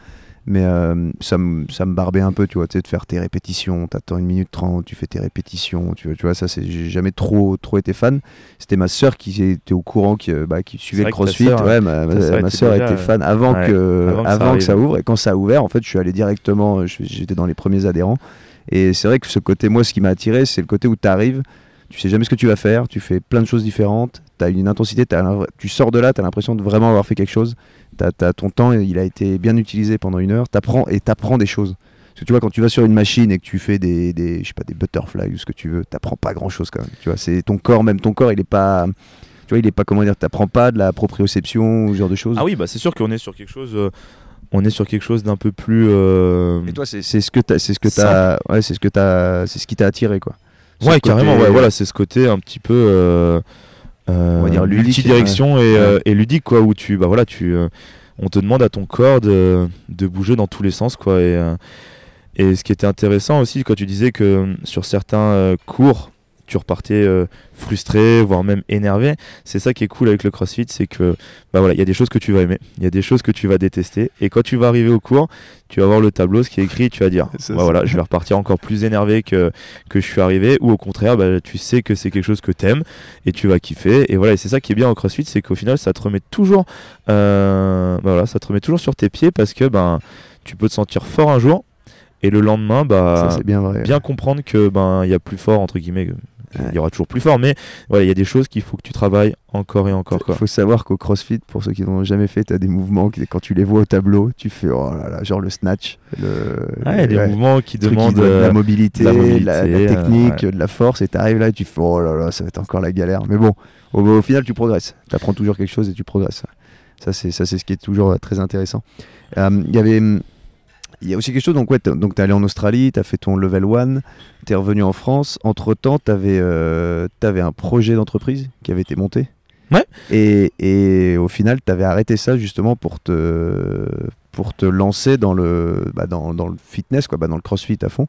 Mais 0.51 0.65
euh, 0.65 1.11
ça, 1.21 1.37
me, 1.37 1.67
ça 1.71 1.85
me 1.85 1.93
barbait 1.93 2.23
un 2.23 2.33
peu, 2.33 2.47
tu 2.47 2.57
vois, 2.57 2.67
tu 2.67 2.79
sais, 2.79 2.81
de 2.81 2.89
faire 2.89 3.05
tes 3.05 3.21
répétitions, 3.21 3.87
t'attends 3.87 4.17
une 4.17 4.25
minute 4.25 4.49
trente, 4.51 4.87
tu 4.87 4.95
fais 4.95 5.07
tes 5.07 5.21
répétitions, 5.21 5.93
tu 5.95 6.09
vois, 6.09 6.17
tu 6.17 6.23
vois 6.23 6.33
ça, 6.33 6.49
c'est, 6.49 6.65
j'ai 6.65 6.89
jamais 6.89 7.13
trop, 7.13 7.59
trop 7.59 7.77
été 7.77 7.93
fan. 7.93 8.21
C'était 8.59 8.77
ma 8.77 8.89
sœur 8.89 9.19
qui 9.19 9.43
était 9.43 9.75
au 9.75 9.83
courant, 9.83 10.17
qui, 10.17 10.33
euh, 10.33 10.47
bah, 10.47 10.63
qui 10.63 10.79
suivait 10.79 11.05
le 11.05 11.11
crossfit. 11.11 11.49
ouais, 11.49 11.83
ma, 11.83 12.49
sœur 12.49 12.73
était 12.75 12.85
déjà, 12.85 12.97
fan 12.97 13.21
avant, 13.21 13.53
ouais, 13.53 13.67
que, 13.67 14.09
avant 14.09 14.25
que 14.25 14.25
ça 14.25 14.33
avant 14.33 14.55
que 14.55 14.61
ça 14.61 14.73
arrive. 14.73 14.85
ouvre. 14.85 14.99
Et 14.99 15.03
quand 15.03 15.17
ça 15.17 15.33
a 15.33 15.37
ouvert, 15.37 15.63
en 15.63 15.69
fait, 15.69 15.83
je 15.83 15.89
suis 15.89 15.99
allé 15.99 16.15
directement, 16.15 16.87
j'étais 16.87 17.35
dans 17.35 17.47
les 17.47 17.55
premiers 17.55 17.85
adhérents. 17.85 18.17
Et 18.71 18.95
c'est 18.95 19.07
vrai 19.07 19.19
que 19.19 19.27
ce 19.27 19.39
côté, 19.39 19.69
moi, 19.69 19.85
ce 19.85 19.93
qui 19.93 20.01
m'a 20.01 20.09
attiré, 20.09 20.47
c'est 20.47 20.63
le 20.63 20.67
côté 20.67 20.89
où 20.89 20.97
tu 20.97 21.09
arrives, 21.09 21.43
tu 21.91 22.01
sais 22.01 22.09
jamais 22.09 22.25
ce 22.25 22.31
que 22.31 22.35
tu 22.35 22.47
vas 22.47 22.57
faire, 22.57 22.89
tu 22.89 23.01
fais 23.01 23.21
plein 23.21 23.43
de 23.43 23.47
choses 23.47 23.65
différentes, 23.65 24.23
tu 24.39 24.45
as 24.45 24.49
une 24.49 24.69
intensité, 24.69 25.05
l'im- 25.11 25.45
tu 25.59 25.69
sors 25.69 25.91
de 25.91 25.99
là, 25.99 26.13
tu 26.13 26.21
as 26.21 26.25
l'impression 26.25 26.55
de 26.55 26.63
vraiment 26.63 26.89
avoir 26.89 27.05
fait 27.05 27.15
quelque 27.15 27.31
chose. 27.31 27.55
T'as- 27.97 28.13
t'as 28.13 28.33
ton 28.33 28.51
temps, 28.51 28.73
il 28.73 28.99
a 28.99 29.03
été 29.05 29.39
bien 29.39 29.57
utilisé 29.57 29.99
pendant 29.99 30.19
une 30.19 30.31
heure, 30.31 30.49
t'apprends 30.49 30.87
et 30.89 31.01
t'apprends 31.01 31.37
des 31.39 31.47
choses. 31.47 31.75
Parce 32.15 32.21
que 32.21 32.25
tu 32.25 32.33
vois, 32.33 32.41
quand 32.41 32.51
tu 32.51 32.61
vas 32.61 32.69
sur 32.69 32.85
une 32.85 32.93
machine 32.95 33.31
et 33.31 33.39
que 33.39 33.45
tu 33.45 33.59
fais 33.59 33.79
des, 33.79 34.13
des 34.13 34.43
je 34.43 34.49
sais 34.49 34.53
pas, 34.55 34.65
des 34.65 34.75
butterflies 34.75 35.33
ou 35.33 35.39
ce 35.39 35.45
que 35.47 35.53
tu 35.53 35.69
veux, 35.69 35.85
t'apprends 35.85 36.17
pas 36.17 36.35
grand 36.35 36.49
chose 36.49 36.71
quand 36.71 36.81
même. 36.81 36.91
Tu 37.03 37.09
vois, 37.09 37.17
c'est 37.19 37.43
ton 37.43 37.59
corps, 37.59 37.85
même 37.85 38.01
ton 38.01 38.13
corps, 38.13 38.33
il 38.33 38.41
est 38.41 38.45
pas, 38.45 38.87
tu 39.47 39.51
vois, 39.51 39.59
il 39.59 39.67
est 39.67 39.73
pas, 39.73 39.85
comment 39.85 40.03
dire, 40.03 40.17
t'apprends 40.17 40.49
pas 40.49 40.71
de 40.73 40.79
la 40.79 40.93
proprioception 40.93 41.87
ou 41.87 41.93
ce 41.95 41.99
genre 41.99 42.09
de 42.09 42.17
choses. 42.17 42.37
Ah 42.41 42.45
oui, 42.45 42.57
bah 42.57 42.67
c'est 42.67 42.79
sûr 42.79 42.95
qu'on 42.95 43.11
est 43.13 43.19
sur 43.19 43.35
quelque 43.37 43.51
chose. 43.51 43.71
euh, 43.75 43.91
on 44.51 44.65
est 44.65 44.71
sur 44.71 44.87
quelque 44.87 45.03
chose 45.03 45.23
d'un 45.23 45.37
peu 45.37 45.53
plus. 45.53 45.87
euh, 45.91 46.61
Et 46.67 46.73
toi, 46.73 46.87
c'est 46.87 47.03
ce 47.03 47.31
que 47.31 47.41
t'as, 47.41 47.59
c'est 47.59 47.75
ce 47.75 47.79
que 47.79 47.89
t'as, 47.89 48.39
ouais, 48.49 48.63
c'est 48.63 48.75
ce 48.75 48.81
que 48.81 48.89
t'as, 48.89 49.47
c'est 49.47 49.59
ce 49.59 49.67
qui 49.67 49.77
t'a 49.77 49.87
attiré 49.87 50.21
quoi. 50.21 50.35
Ce 50.81 50.89
Ouais, 50.89 51.01
carrément. 51.01 51.37
Ouais, 51.37 51.51
voilà, 51.51 51.71
c'est 51.71 51.85
ce 51.85 51.93
côté 51.93 52.27
un 52.29 52.39
petit 52.39 52.59
peu. 52.61 52.73
Euh, 52.75 53.41
On 54.09 54.43
va 54.43 54.51
dire 54.51 54.65
ludique, 54.65 54.87
multidirection 54.87 55.59
et, 55.59 55.61
ouais. 55.61 55.79
euh, 55.79 55.99
et 56.05 56.15
ludique 56.15 56.45
quoi, 56.45 56.61
où 56.61 56.75
tu, 56.75 56.97
bah 56.97 57.07
voilà, 57.07 57.25
tu, 57.25 57.55
euh, 57.55 57.69
on 58.19 58.29
te 58.29 58.39
demande 58.39 58.63
à 58.63 58.69
ton 58.69 58.87
corps 58.87 59.21
de, 59.21 59.69
de 59.89 60.07
bouger 60.07 60.37
dans 60.37 60.47
tous 60.47 60.63
les 60.63 60.71
sens 60.71 60.97
quoi. 60.97 61.21
Et, 61.21 61.37
euh, 61.37 61.57
et 62.37 62.55
ce 62.55 62.65
qui 62.65 62.73
était 62.73 62.87
intéressant 62.87 63.41
aussi 63.41 63.65
quand 63.65 63.75
tu 63.75 63.87
disais 63.87 64.13
que 64.13 64.25
euh, 64.25 64.55
sur 64.65 64.85
certains 64.85 65.19
euh, 65.19 65.57
cours 65.67 66.11
tu 66.49 66.57
repartais 66.57 66.95
euh, 66.95 67.27
frustré, 67.53 68.23
voire 68.23 68.43
même 68.43 68.63
énervé. 68.69 69.15
C'est 69.45 69.59
ça 69.59 69.73
qui 69.75 69.85
est 69.85 69.89
cool 69.89 70.09
avec 70.09 70.25
le 70.25 70.31
CrossFit, 70.31 70.67
c'est 70.69 70.87
que 70.87 71.15
bah 71.53 71.61
voilà, 71.61 71.75
il 71.75 71.79
y 71.79 71.83
a 71.83 71.85
des 71.85 71.95
choses 71.95 72.09
que 72.09 72.19
tu 72.19 72.33
vas 72.33 72.41
aimer, 72.41 72.59
il 72.79 72.85
y 72.85 72.87
a 72.87 72.91
des 72.91 73.03
choses 73.03 73.23
que 73.23 73.31
tu 73.31 73.47
vas 73.47 73.59
détester, 73.59 74.11
et 74.21 74.29
quand 74.29 74.43
tu 74.43 74.57
vas 74.57 74.69
arriver 74.69 74.91
au 74.91 75.01
cours, 75.01 75.29
tu 75.69 75.81
vas 75.81 75.87
voir 75.87 76.01
le 76.01 76.11
tableau, 76.11 76.43
ce 76.43 76.51
qui 76.51 76.61
est 76.61 76.65
écrit, 76.65 76.91
tu 76.91 77.05
vas 77.05 77.11
dire, 77.11 77.29
bah 77.51 77.63
voilà, 77.63 77.85
je 77.85 77.95
vais 77.95 78.01
repartir 78.03 78.37
encore 78.39 78.59
plus 78.59 78.85
énervé 78.85 79.23
que 79.23 79.53
que 79.89 80.01
je 80.01 80.07
suis 80.07 80.21
arrivé, 80.21 80.57
ou 80.61 80.73
au 80.73 80.77
contraire, 80.77 81.17
bah, 81.17 81.41
tu 81.41 81.59
sais 81.59 81.83
que 81.83 81.95
c'est 81.95 82.11
quelque 82.11 82.25
chose 82.25 82.41
que 82.41 82.53
t'aimes 82.53 82.83
et 83.27 83.33
tu 83.33 83.47
vas 83.47 83.61
kiffer, 83.61 84.11
et 84.13 84.17
voilà, 84.17 84.33
et 84.33 84.37
c'est 84.37 84.49
ça 84.49 84.61
qui 84.61 84.73
est 84.73 84.75
bien 84.75 84.89
au 84.91 84.95
CrossFit, 84.95 85.25
c'est 85.25 85.43
qu'au 85.43 85.55
final, 85.55 85.79
ça 85.79 85.93
te 85.93 86.01
remet 86.01 86.21
toujours, 86.31 86.65
euh, 87.09 87.97
bah 87.97 88.13
voilà, 88.13 88.27
ça 88.27 88.39
te 88.39 88.47
remet 88.47 88.61
toujours 88.61 88.81
sur 88.81 88.97
tes 88.97 89.09
pieds 89.09 89.31
parce 89.31 89.53
que 89.55 89.65
ben 89.67 89.99
tu 90.45 90.57
peux 90.57 90.69
te 90.69 90.75
sentir 90.75 91.07
fort 91.07 91.31
un 91.31 91.39
jour. 91.39 91.65
Et 92.23 92.31
le 92.31 92.41
lendemain, 92.41 92.85
bah, 92.85 93.29
Ça, 93.31 93.43
bien 93.45 93.61
vrai. 93.61 93.83
bien 93.83 94.01
comprendre 94.01 94.43
que 94.45 94.69
ben 94.69 95.05
il 95.05 95.11
y 95.11 95.15
a 95.15 95.21
plus 95.21 95.37
fort 95.39 95.61
entre 95.61 95.79
guillemets 95.79 96.09
il 96.55 96.61
Ouais. 96.63 96.75
y 96.75 96.79
aura 96.79 96.89
toujours 96.91 97.07
plus 97.07 97.21
fort 97.21 97.39
mais 97.39 97.55
voilà 97.89 98.05
il 98.05 98.09
y 98.09 98.11
a 98.11 98.15
des 98.15 98.25
choses 98.25 98.49
qu'il 98.49 98.63
faut 98.63 98.77
que 98.77 98.83
tu 98.83 98.93
travailles 98.93 99.35
encore 99.53 99.89
et 99.89 99.93
encore 99.93 100.19
Il 100.29 100.35
faut 100.35 100.47
savoir 100.47 100.85
qu'au 100.85 100.97
CrossFit, 100.97 101.39
pour 101.47 101.63
ceux 101.65 101.73
qui 101.73 101.83
n'ont 101.83 102.05
jamais 102.05 102.27
fait, 102.27 102.45
tu 102.45 102.53
as 102.53 102.59
des 102.59 102.69
mouvements 102.69 103.09
qui, 103.11 103.27
quand 103.27 103.41
tu 103.41 103.55
les 103.55 103.65
vois 103.65 103.81
au 103.81 103.85
tableau, 103.85 104.31
tu 104.37 104.51
fais 104.51 104.69
oh 104.69 104.91
là 104.95 105.09
là, 105.09 105.23
genre 105.25 105.41
le 105.41 105.51
snatch, 105.51 105.99
le, 106.21 106.69
il 106.87 106.97
y 106.97 107.01
a 107.01 107.07
des 107.07 107.17
ouais, 107.17 107.29
mouvements 107.29 107.61
qui 107.61 107.79
demandent 107.79 108.15
de 108.15 108.23
euh, 108.23 108.43
la 108.43 108.53
mobilité, 108.53 109.05
de 109.05 109.09
la 109.09 109.13
la, 109.13 109.19
mobilité, 109.19 109.45
la 109.45 109.63
euh, 109.65 109.89
technique, 109.89 110.45
de 110.47 110.59
la 110.59 110.67
force, 110.69 111.01
et 111.03 111.09
tu 111.09 111.17
arrives 111.19 111.39
là 111.39 111.49
et 111.49 111.53
tu 111.53 111.65
fais 111.65 111.81
oh 111.81 112.01
là 112.01 112.15
là, 112.15 112.31
ça 112.31 112.45
va 112.45 112.49
être 112.49 112.59
encore 112.59 112.81
la 112.81 112.93
galère. 112.93 113.23
Mais 113.29 113.37
bon, 113.37 113.53
au, 113.93 114.01
au 114.03 114.23
final, 114.23 114.45
tu 114.45 114.53
progresses. 114.55 114.95
Tu 115.09 115.17
apprends 115.17 115.33
toujours 115.35 115.57
quelque 115.57 115.71
chose 115.73 115.89
et 115.89 115.93
tu 115.93 116.05
progresses. 116.05 116.43
Ça, 117.03 117.13
c'est 117.13 117.31
ce 117.31 117.65
qui 117.65 117.73
est 117.73 117.81
toujours 117.83 118.11
euh, 118.13 118.17
très 118.17 118.39
intéressant. 118.41 118.83
Euh, 119.39 119.63
Il 119.67 119.75
y 119.75 119.79
avait. 119.79 120.01
Il 121.03 121.09
y 121.09 121.15
a 121.15 121.17
aussi 121.17 121.33
quelque 121.33 121.45
chose, 121.45 121.55
donc 121.55 121.71
ouais, 121.71 121.79
t'es- 121.79 121.95
donc 121.95 122.15
tu 122.15 122.21
es 122.21 122.25
allé 122.25 122.33
en 122.33 122.43
Australie, 122.43 122.91
tu 122.93 122.99
as 122.99 123.05
fait 123.05 123.17
ton 123.19 123.37
level 123.37 123.65
1, 123.65 124.01
tu 124.47 124.53
es 124.53 124.57
revenu 124.57 124.83
en 124.83 124.93
France. 124.93 125.39
Entre-temps, 125.45 125.99
tu 125.99 126.11
avais, 126.11 126.41
un 126.41 127.53
projet 127.53 127.95
d'entreprise 127.95 128.49
qui 128.63 128.73
avait 128.73 128.83
été 128.83 128.97
monté. 128.97 129.29
Ouais. 129.71 129.85
Et, 130.11 130.53
et 130.59 131.17
au 131.19 131.29
final, 131.29 131.59
tu 131.65 131.71
avais 131.71 131.85
arrêté 131.85 132.17
ça 132.17 132.37
justement 132.39 132.75
pour 132.75 133.01
te, 133.01 133.87
pour 134.33 134.55
te 134.55 134.65
lancer 134.67 135.19
dans 135.19 135.35
le, 135.35 135.85
bah, 135.95 136.07
dans, 136.07 136.33
dans 136.35 136.49
le 136.49 136.57
fitness, 136.63 137.07
quoi, 137.07 137.19
bah, 137.19 137.29
dans 137.29 137.37
le 137.37 137.43
crossfit 137.43 137.79
à 137.83 137.89
fond. 137.89 138.09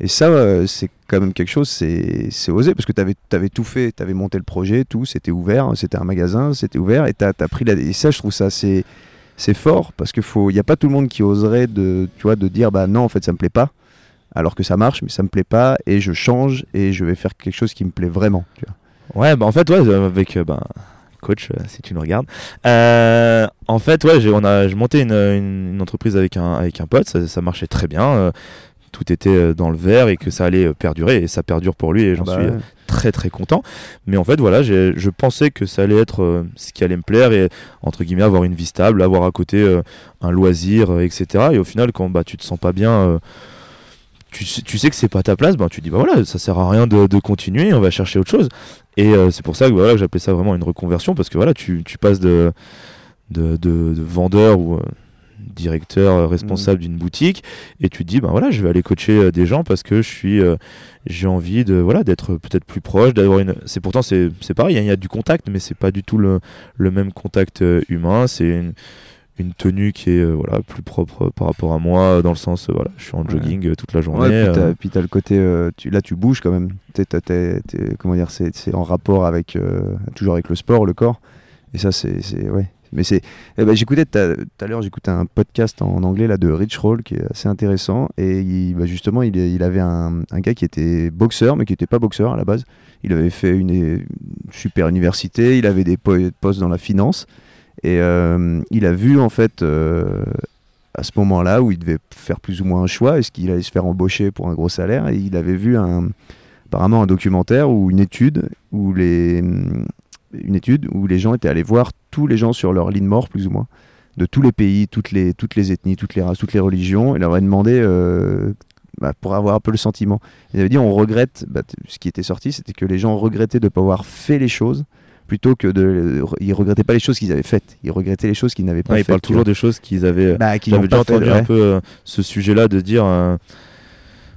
Et 0.00 0.08
ça, 0.08 0.26
euh, 0.26 0.66
c'est 0.66 0.90
quand 1.08 1.20
même 1.20 1.32
quelque 1.32 1.48
chose, 1.48 1.70
c'est 1.70 2.28
c'est 2.30 2.52
osé, 2.52 2.74
parce 2.74 2.84
que 2.84 2.92
tu 2.92 3.00
avais, 3.00 3.48
tout 3.48 3.64
fait, 3.64 3.92
tu 3.96 4.02
avais 4.02 4.12
monté 4.12 4.36
le 4.36 4.44
projet, 4.44 4.84
tout, 4.84 5.06
c'était 5.06 5.30
ouvert, 5.30 5.72
c'était 5.74 5.96
un 5.96 6.04
magasin, 6.04 6.52
c'était 6.52 6.78
ouvert, 6.78 7.06
et 7.06 7.14
tu 7.14 7.24
as, 7.24 7.32
pris 7.48 7.64
la... 7.64 7.72
Et 7.74 7.94
ça, 7.94 8.10
je 8.10 8.18
trouve 8.18 8.32
ça, 8.32 8.50
c'est 8.50 8.84
c'est 9.36 9.54
fort, 9.54 9.92
parce 9.92 10.12
qu'il 10.12 10.22
n'y 10.52 10.58
a 10.58 10.64
pas 10.64 10.76
tout 10.76 10.86
le 10.88 10.92
monde 10.94 11.08
qui 11.08 11.22
oserait 11.22 11.66
de, 11.66 12.08
tu 12.16 12.22
vois, 12.22 12.36
de 12.36 12.48
dire, 12.48 12.70
bah 12.72 12.86
non, 12.86 13.00
en 13.00 13.08
fait, 13.08 13.24
ça 13.24 13.32
me 13.32 13.36
plaît 13.38 13.48
pas, 13.48 13.70
alors 14.34 14.54
que 14.54 14.62
ça 14.62 14.76
marche, 14.76 15.02
mais 15.02 15.08
ça 15.08 15.22
me 15.22 15.28
plaît 15.28 15.44
pas, 15.44 15.76
et 15.86 16.00
je 16.00 16.12
change, 16.12 16.64
et 16.74 16.92
je 16.92 17.04
vais 17.04 17.14
faire 17.14 17.36
quelque 17.36 17.54
chose 17.54 17.74
qui 17.74 17.84
me 17.84 17.90
plaît 17.90 18.08
vraiment. 18.08 18.44
Tu 18.56 18.64
vois. 18.66 19.22
ouais 19.22 19.36
bah 19.36 19.46
en 19.46 19.52
fait 19.52 19.68
ouais 19.70 19.78
euh, 19.78 20.06
avec 20.06 20.36
euh, 20.36 20.44
ben, 20.44 20.60
coach 21.22 21.50
euh, 21.50 21.62
si 21.68 21.80
tu 21.82 21.94
nous 21.94 22.00
regardes 22.00 22.26
Euh, 22.66 23.46
en 23.68 23.78
fait 23.78 24.04
ouais 24.04 24.20
j'ai 24.20 24.30
on 24.30 24.44
a 24.44 24.68
j'ai 24.68 24.74
monté 24.74 25.00
une, 25.00 25.12
une, 25.12 25.74
une 25.74 25.80
entreprise 25.82 26.16
avec 26.16 26.36
un 26.36 26.54
avec 26.54 26.80
un 26.80 26.86
pote 26.86 27.08
ça, 27.08 27.26
ça 27.26 27.40
marchait 27.40 27.66
très 27.68 27.86
bien 27.88 28.02
euh, 28.04 28.32
tout 28.92 29.12
était 29.12 29.54
dans 29.54 29.70
le 29.70 29.76
vert 29.76 30.08
et 30.08 30.16
que 30.16 30.30
ça 30.30 30.44
allait 30.46 30.72
perdurer 30.74 31.16
et 31.18 31.28
ça 31.28 31.42
perdure 31.42 31.74
pour 31.76 31.92
lui 31.92 32.02
et 32.04 32.14
j'en 32.16 32.24
Bah 32.24 32.34
suis 32.34 32.46
ouais. 32.46 32.58
Très 32.96 33.12
très 33.12 33.28
content. 33.28 33.62
Mais 34.06 34.16
en 34.16 34.24
fait, 34.24 34.40
voilà, 34.40 34.62
je 34.62 35.10
pensais 35.10 35.50
que 35.50 35.66
ça 35.66 35.82
allait 35.82 35.98
être 35.98 36.22
euh, 36.22 36.44
ce 36.56 36.72
qui 36.72 36.82
allait 36.82 36.96
me 36.96 37.02
plaire 37.02 37.30
et 37.32 37.50
entre 37.82 38.04
guillemets 38.04 38.22
avoir 38.22 38.44
une 38.44 38.54
vie 38.54 38.64
stable, 38.64 39.02
avoir 39.02 39.24
à 39.24 39.32
côté 39.32 39.60
euh, 39.60 39.82
un 40.22 40.30
loisir, 40.30 40.90
euh, 40.90 41.00
etc. 41.00 41.48
Et 41.52 41.58
au 41.58 41.64
final, 41.64 41.92
quand 41.92 42.08
bah, 42.08 42.24
tu 42.24 42.38
te 42.38 42.42
sens 42.42 42.58
pas 42.58 42.72
bien, 42.72 43.20
tu, 44.32 44.44
tu 44.44 44.78
sais 44.78 44.88
que 44.88 44.96
c'est 44.96 45.10
pas 45.10 45.22
ta 45.22 45.36
place, 45.36 45.56
bah, 45.56 45.66
tu 45.70 45.82
dis 45.82 45.90
bah 45.90 45.98
voilà, 45.98 46.24
ça 46.24 46.38
sert 46.38 46.58
à 46.58 46.70
rien 46.70 46.86
de, 46.86 47.18
continuer, 47.20 47.74
on 47.74 47.80
va 47.80 47.90
chercher 47.90 48.18
autre 48.18 48.30
chose. 48.30 48.48
Et 48.96 49.12
c'est 49.30 49.44
pour 49.44 49.56
ça 49.56 49.68
que 49.68 49.74
voilà, 49.74 49.92
que 49.92 49.98
j'appelais 49.98 50.20
ça 50.20 50.32
vraiment 50.32 50.54
une 50.54 50.64
reconversion 50.64 51.14
parce 51.14 51.28
que 51.28 51.36
voilà, 51.36 51.52
tu, 51.52 51.82
tu 51.84 51.98
passes 51.98 52.18
de, 52.20 52.52
de, 53.30 53.56
de- 53.56 53.92
de 53.94 54.02
vendeur 54.02 54.58
ou 54.58 54.80
directeur 55.54 56.14
euh, 56.14 56.26
responsable 56.26 56.80
d'une 56.80 56.96
boutique 56.96 57.42
et 57.80 57.88
tu 57.88 58.04
te 58.04 58.08
dis 58.08 58.20
ben 58.20 58.30
voilà 58.30 58.50
je 58.50 58.62
vais 58.62 58.68
aller 58.68 58.82
coacher 58.82 59.16
euh, 59.18 59.30
des 59.30 59.46
gens 59.46 59.64
parce 59.64 59.82
que 59.82 60.02
je 60.02 60.08
suis 60.08 60.40
euh, 60.40 60.56
j'ai 61.06 61.26
envie 61.26 61.64
de 61.64 61.74
voilà 61.74 62.04
d'être 62.04 62.36
peut-être 62.36 62.64
plus 62.64 62.80
proche 62.80 63.14
d'avoir 63.14 63.38
une 63.38 63.54
c'est 63.64 63.80
pourtant 63.80 64.02
c'est 64.02 64.30
c'est 64.40 64.54
pareil 64.54 64.76
hein, 64.78 64.82
il 64.82 64.86
y 64.86 64.90
a 64.90 64.96
du 64.96 65.08
contact 65.08 65.48
mais 65.50 65.58
c'est 65.58 65.76
pas 65.76 65.90
du 65.90 66.02
tout 66.02 66.18
le, 66.18 66.40
le 66.76 66.90
même 66.90 67.12
contact 67.12 67.62
humain 67.88 68.26
c'est 68.26 68.48
une, 68.48 68.72
une 69.38 69.52
tenue 69.52 69.92
qui 69.92 70.10
est 70.10 70.20
euh, 70.20 70.32
voilà 70.32 70.60
plus 70.62 70.82
propre 70.82 71.30
par 71.30 71.48
rapport 71.48 71.72
à 71.74 71.78
moi 71.78 72.22
dans 72.22 72.30
le 72.30 72.36
sens 72.36 72.68
euh, 72.68 72.72
voilà 72.74 72.90
je 72.96 73.04
suis 73.04 73.14
en 73.14 73.20
Ouais. 73.22 73.30
jogging 73.30 73.74
toute 73.76 73.92
la 73.92 74.00
Ouais, 74.00 74.04
journée 74.04 74.32
euh, 74.32 74.72
puis 74.78 74.88
t'as 74.88 75.00
le 75.02 75.08
côté, 75.08 75.38
tu, 75.76 75.90
là 75.90 76.00
tu 76.00 76.14
bouges 76.16 76.40
quand 76.40 76.50
même. 76.52 76.70
T'es- 76.94 77.04
t'es- 77.04 77.60
comment 77.98 78.14
dire, 78.14 78.30
c'est, 78.30 78.74
en 78.74 78.82
rapport 78.82 79.26
avec 79.26 79.58
toujours 80.14 80.32
avec 80.34 80.48
le 80.48 80.54
sport, 80.56 80.86
le 80.86 80.94
corps. 80.94 81.20
Et 81.74 81.78
ça, 81.78 81.92
c'est, 81.92 82.22
c'est 82.22 82.48
ouais. 82.48 82.68
Mais 82.96 83.04
c'est, 83.04 83.20
eh 83.58 83.64
ben, 83.64 83.76
j'écoutais 83.76 84.06
tout 84.06 84.18
à 84.18 84.66
l'heure, 84.66 84.82
j'écoutais 84.82 85.10
un 85.10 85.26
podcast 85.26 85.82
en 85.82 86.02
anglais 86.02 86.26
là 86.26 86.38
de 86.38 86.50
Rich 86.50 86.78
Roll 86.78 87.02
qui 87.02 87.14
est 87.14 87.30
assez 87.30 87.46
intéressant. 87.46 88.08
Et 88.16 88.40
il, 88.40 88.74
bah, 88.74 88.86
justement, 88.86 89.22
il, 89.22 89.62
avait 89.62 89.80
un, 89.80 90.22
gars 90.32 90.54
qui 90.54 90.64
était 90.64 91.10
boxeur, 91.10 91.56
mais 91.56 91.66
qui 91.66 91.74
n'était 91.74 91.86
pas 91.86 91.98
boxeur 91.98 92.32
à 92.32 92.36
la 92.36 92.44
base. 92.44 92.64
Il 93.04 93.12
avait 93.12 93.30
fait 93.30 93.56
une, 93.56 94.04
super 94.50 94.88
université, 94.88 95.58
il 95.58 95.66
avait 95.66 95.84
des 95.84 95.98
po- 95.98 96.16
postes 96.40 96.58
dans 96.58 96.68
la 96.68 96.78
finance. 96.78 97.26
Et 97.82 98.00
euh, 98.00 98.62
il 98.70 98.86
a 98.86 98.92
vu 98.92 99.20
en 99.20 99.28
fait 99.28 99.60
euh, 99.60 100.24
à 100.94 101.02
ce 101.02 101.12
moment-là 101.16 101.62
où 101.62 101.70
il 101.70 101.78
devait 101.78 101.98
faire 102.10 102.40
plus 102.40 102.62
ou 102.62 102.64
moins 102.64 102.82
un 102.82 102.86
choix, 102.86 103.18
est-ce 103.18 103.30
qu'il 103.30 103.50
allait 103.50 103.60
se 103.60 103.70
faire 103.70 103.84
embaucher 103.84 104.30
pour 104.30 104.48
un 104.48 104.54
gros 104.54 104.70
salaire 104.70 105.08
Et 105.08 105.16
il 105.16 105.36
avait 105.36 105.56
vu 105.56 105.76
apparemment 106.66 107.02
un 107.02 107.06
documentaire 107.06 107.70
ou 107.70 107.90
une 107.90 108.00
étude 108.00 108.48
où 108.72 108.94
les, 108.94 109.42
une 110.32 110.54
étude 110.54 110.86
où 110.92 111.06
les 111.06 111.18
gens 111.18 111.34
étaient 111.34 111.48
allés 111.48 111.62
voir 111.62 111.92
tous 112.10 112.26
les 112.26 112.36
gens 112.36 112.52
sur 112.52 112.72
leur 112.72 112.90
lit 112.90 113.00
de 113.00 113.06
mort 113.06 113.28
plus 113.28 113.46
ou 113.46 113.50
moins 113.50 113.66
de 114.16 114.26
tous 114.26 114.42
les 114.42 114.52
pays, 114.52 114.88
toutes 114.88 115.12
les, 115.12 115.34
toutes 115.34 115.56
les 115.56 115.72
ethnies, 115.72 115.96
toutes 115.96 116.14
les 116.14 116.22
races, 116.22 116.38
toutes 116.38 116.54
les 116.54 116.60
religions, 116.60 117.14
et 117.16 117.18
leur 117.18 117.32
avait 117.32 117.42
demandé 117.42 117.78
euh, 117.78 118.54
bah, 118.98 119.12
pour 119.20 119.34
avoir 119.34 119.54
un 119.54 119.60
peu 119.60 119.70
le 119.70 119.76
sentiment. 119.76 120.20
Il 120.54 120.60
avait 120.60 120.68
dit 120.68 120.78
on 120.78 120.92
regrette, 120.94 121.44
bah, 121.48 121.62
ce 121.86 121.98
qui 121.98 122.08
était 122.08 122.22
sorti, 122.22 122.52
c'était 122.52 122.72
que 122.72 122.86
les 122.86 122.98
gens 122.98 123.16
regrettaient 123.16 123.60
de 123.60 123.66
ne 123.66 123.70
pas 123.70 123.82
avoir 123.82 124.06
fait 124.06 124.38
les 124.38 124.48
choses 124.48 124.84
plutôt 125.26 125.54
que 125.54 125.68
de. 125.68 126.24
Ils 126.40 126.54
regrettaient 126.54 126.84
pas 126.84 126.94
les 126.94 126.98
choses 127.00 127.18
qu'ils 127.18 127.32
avaient 127.32 127.42
faites, 127.42 127.76
ils 127.84 127.90
regrettaient 127.90 128.28
les 128.28 128.34
choses 128.34 128.54
qu'ils 128.54 128.64
n'avaient 128.64 128.82
pas 128.82 128.94
ouais, 128.94 129.00
faites. 129.00 129.08
parle 129.08 129.20
tu 129.20 129.28
toujours 129.28 129.44
des 129.44 129.54
choses 129.54 129.80
qu'ils 129.80 130.06
avaient 130.06 130.36
Bah, 130.38 130.58
qu'ils 130.58 130.74
n'ont 130.74 130.86
pas 130.86 131.00
entendu 131.00 131.26
ouais. 131.26 131.32
un 131.32 131.44
peu 131.44 131.60
euh, 131.60 131.80
ce 132.04 132.22
sujet-là 132.22 132.68
de 132.68 132.80
dire, 132.80 133.04
euh, 133.04 133.36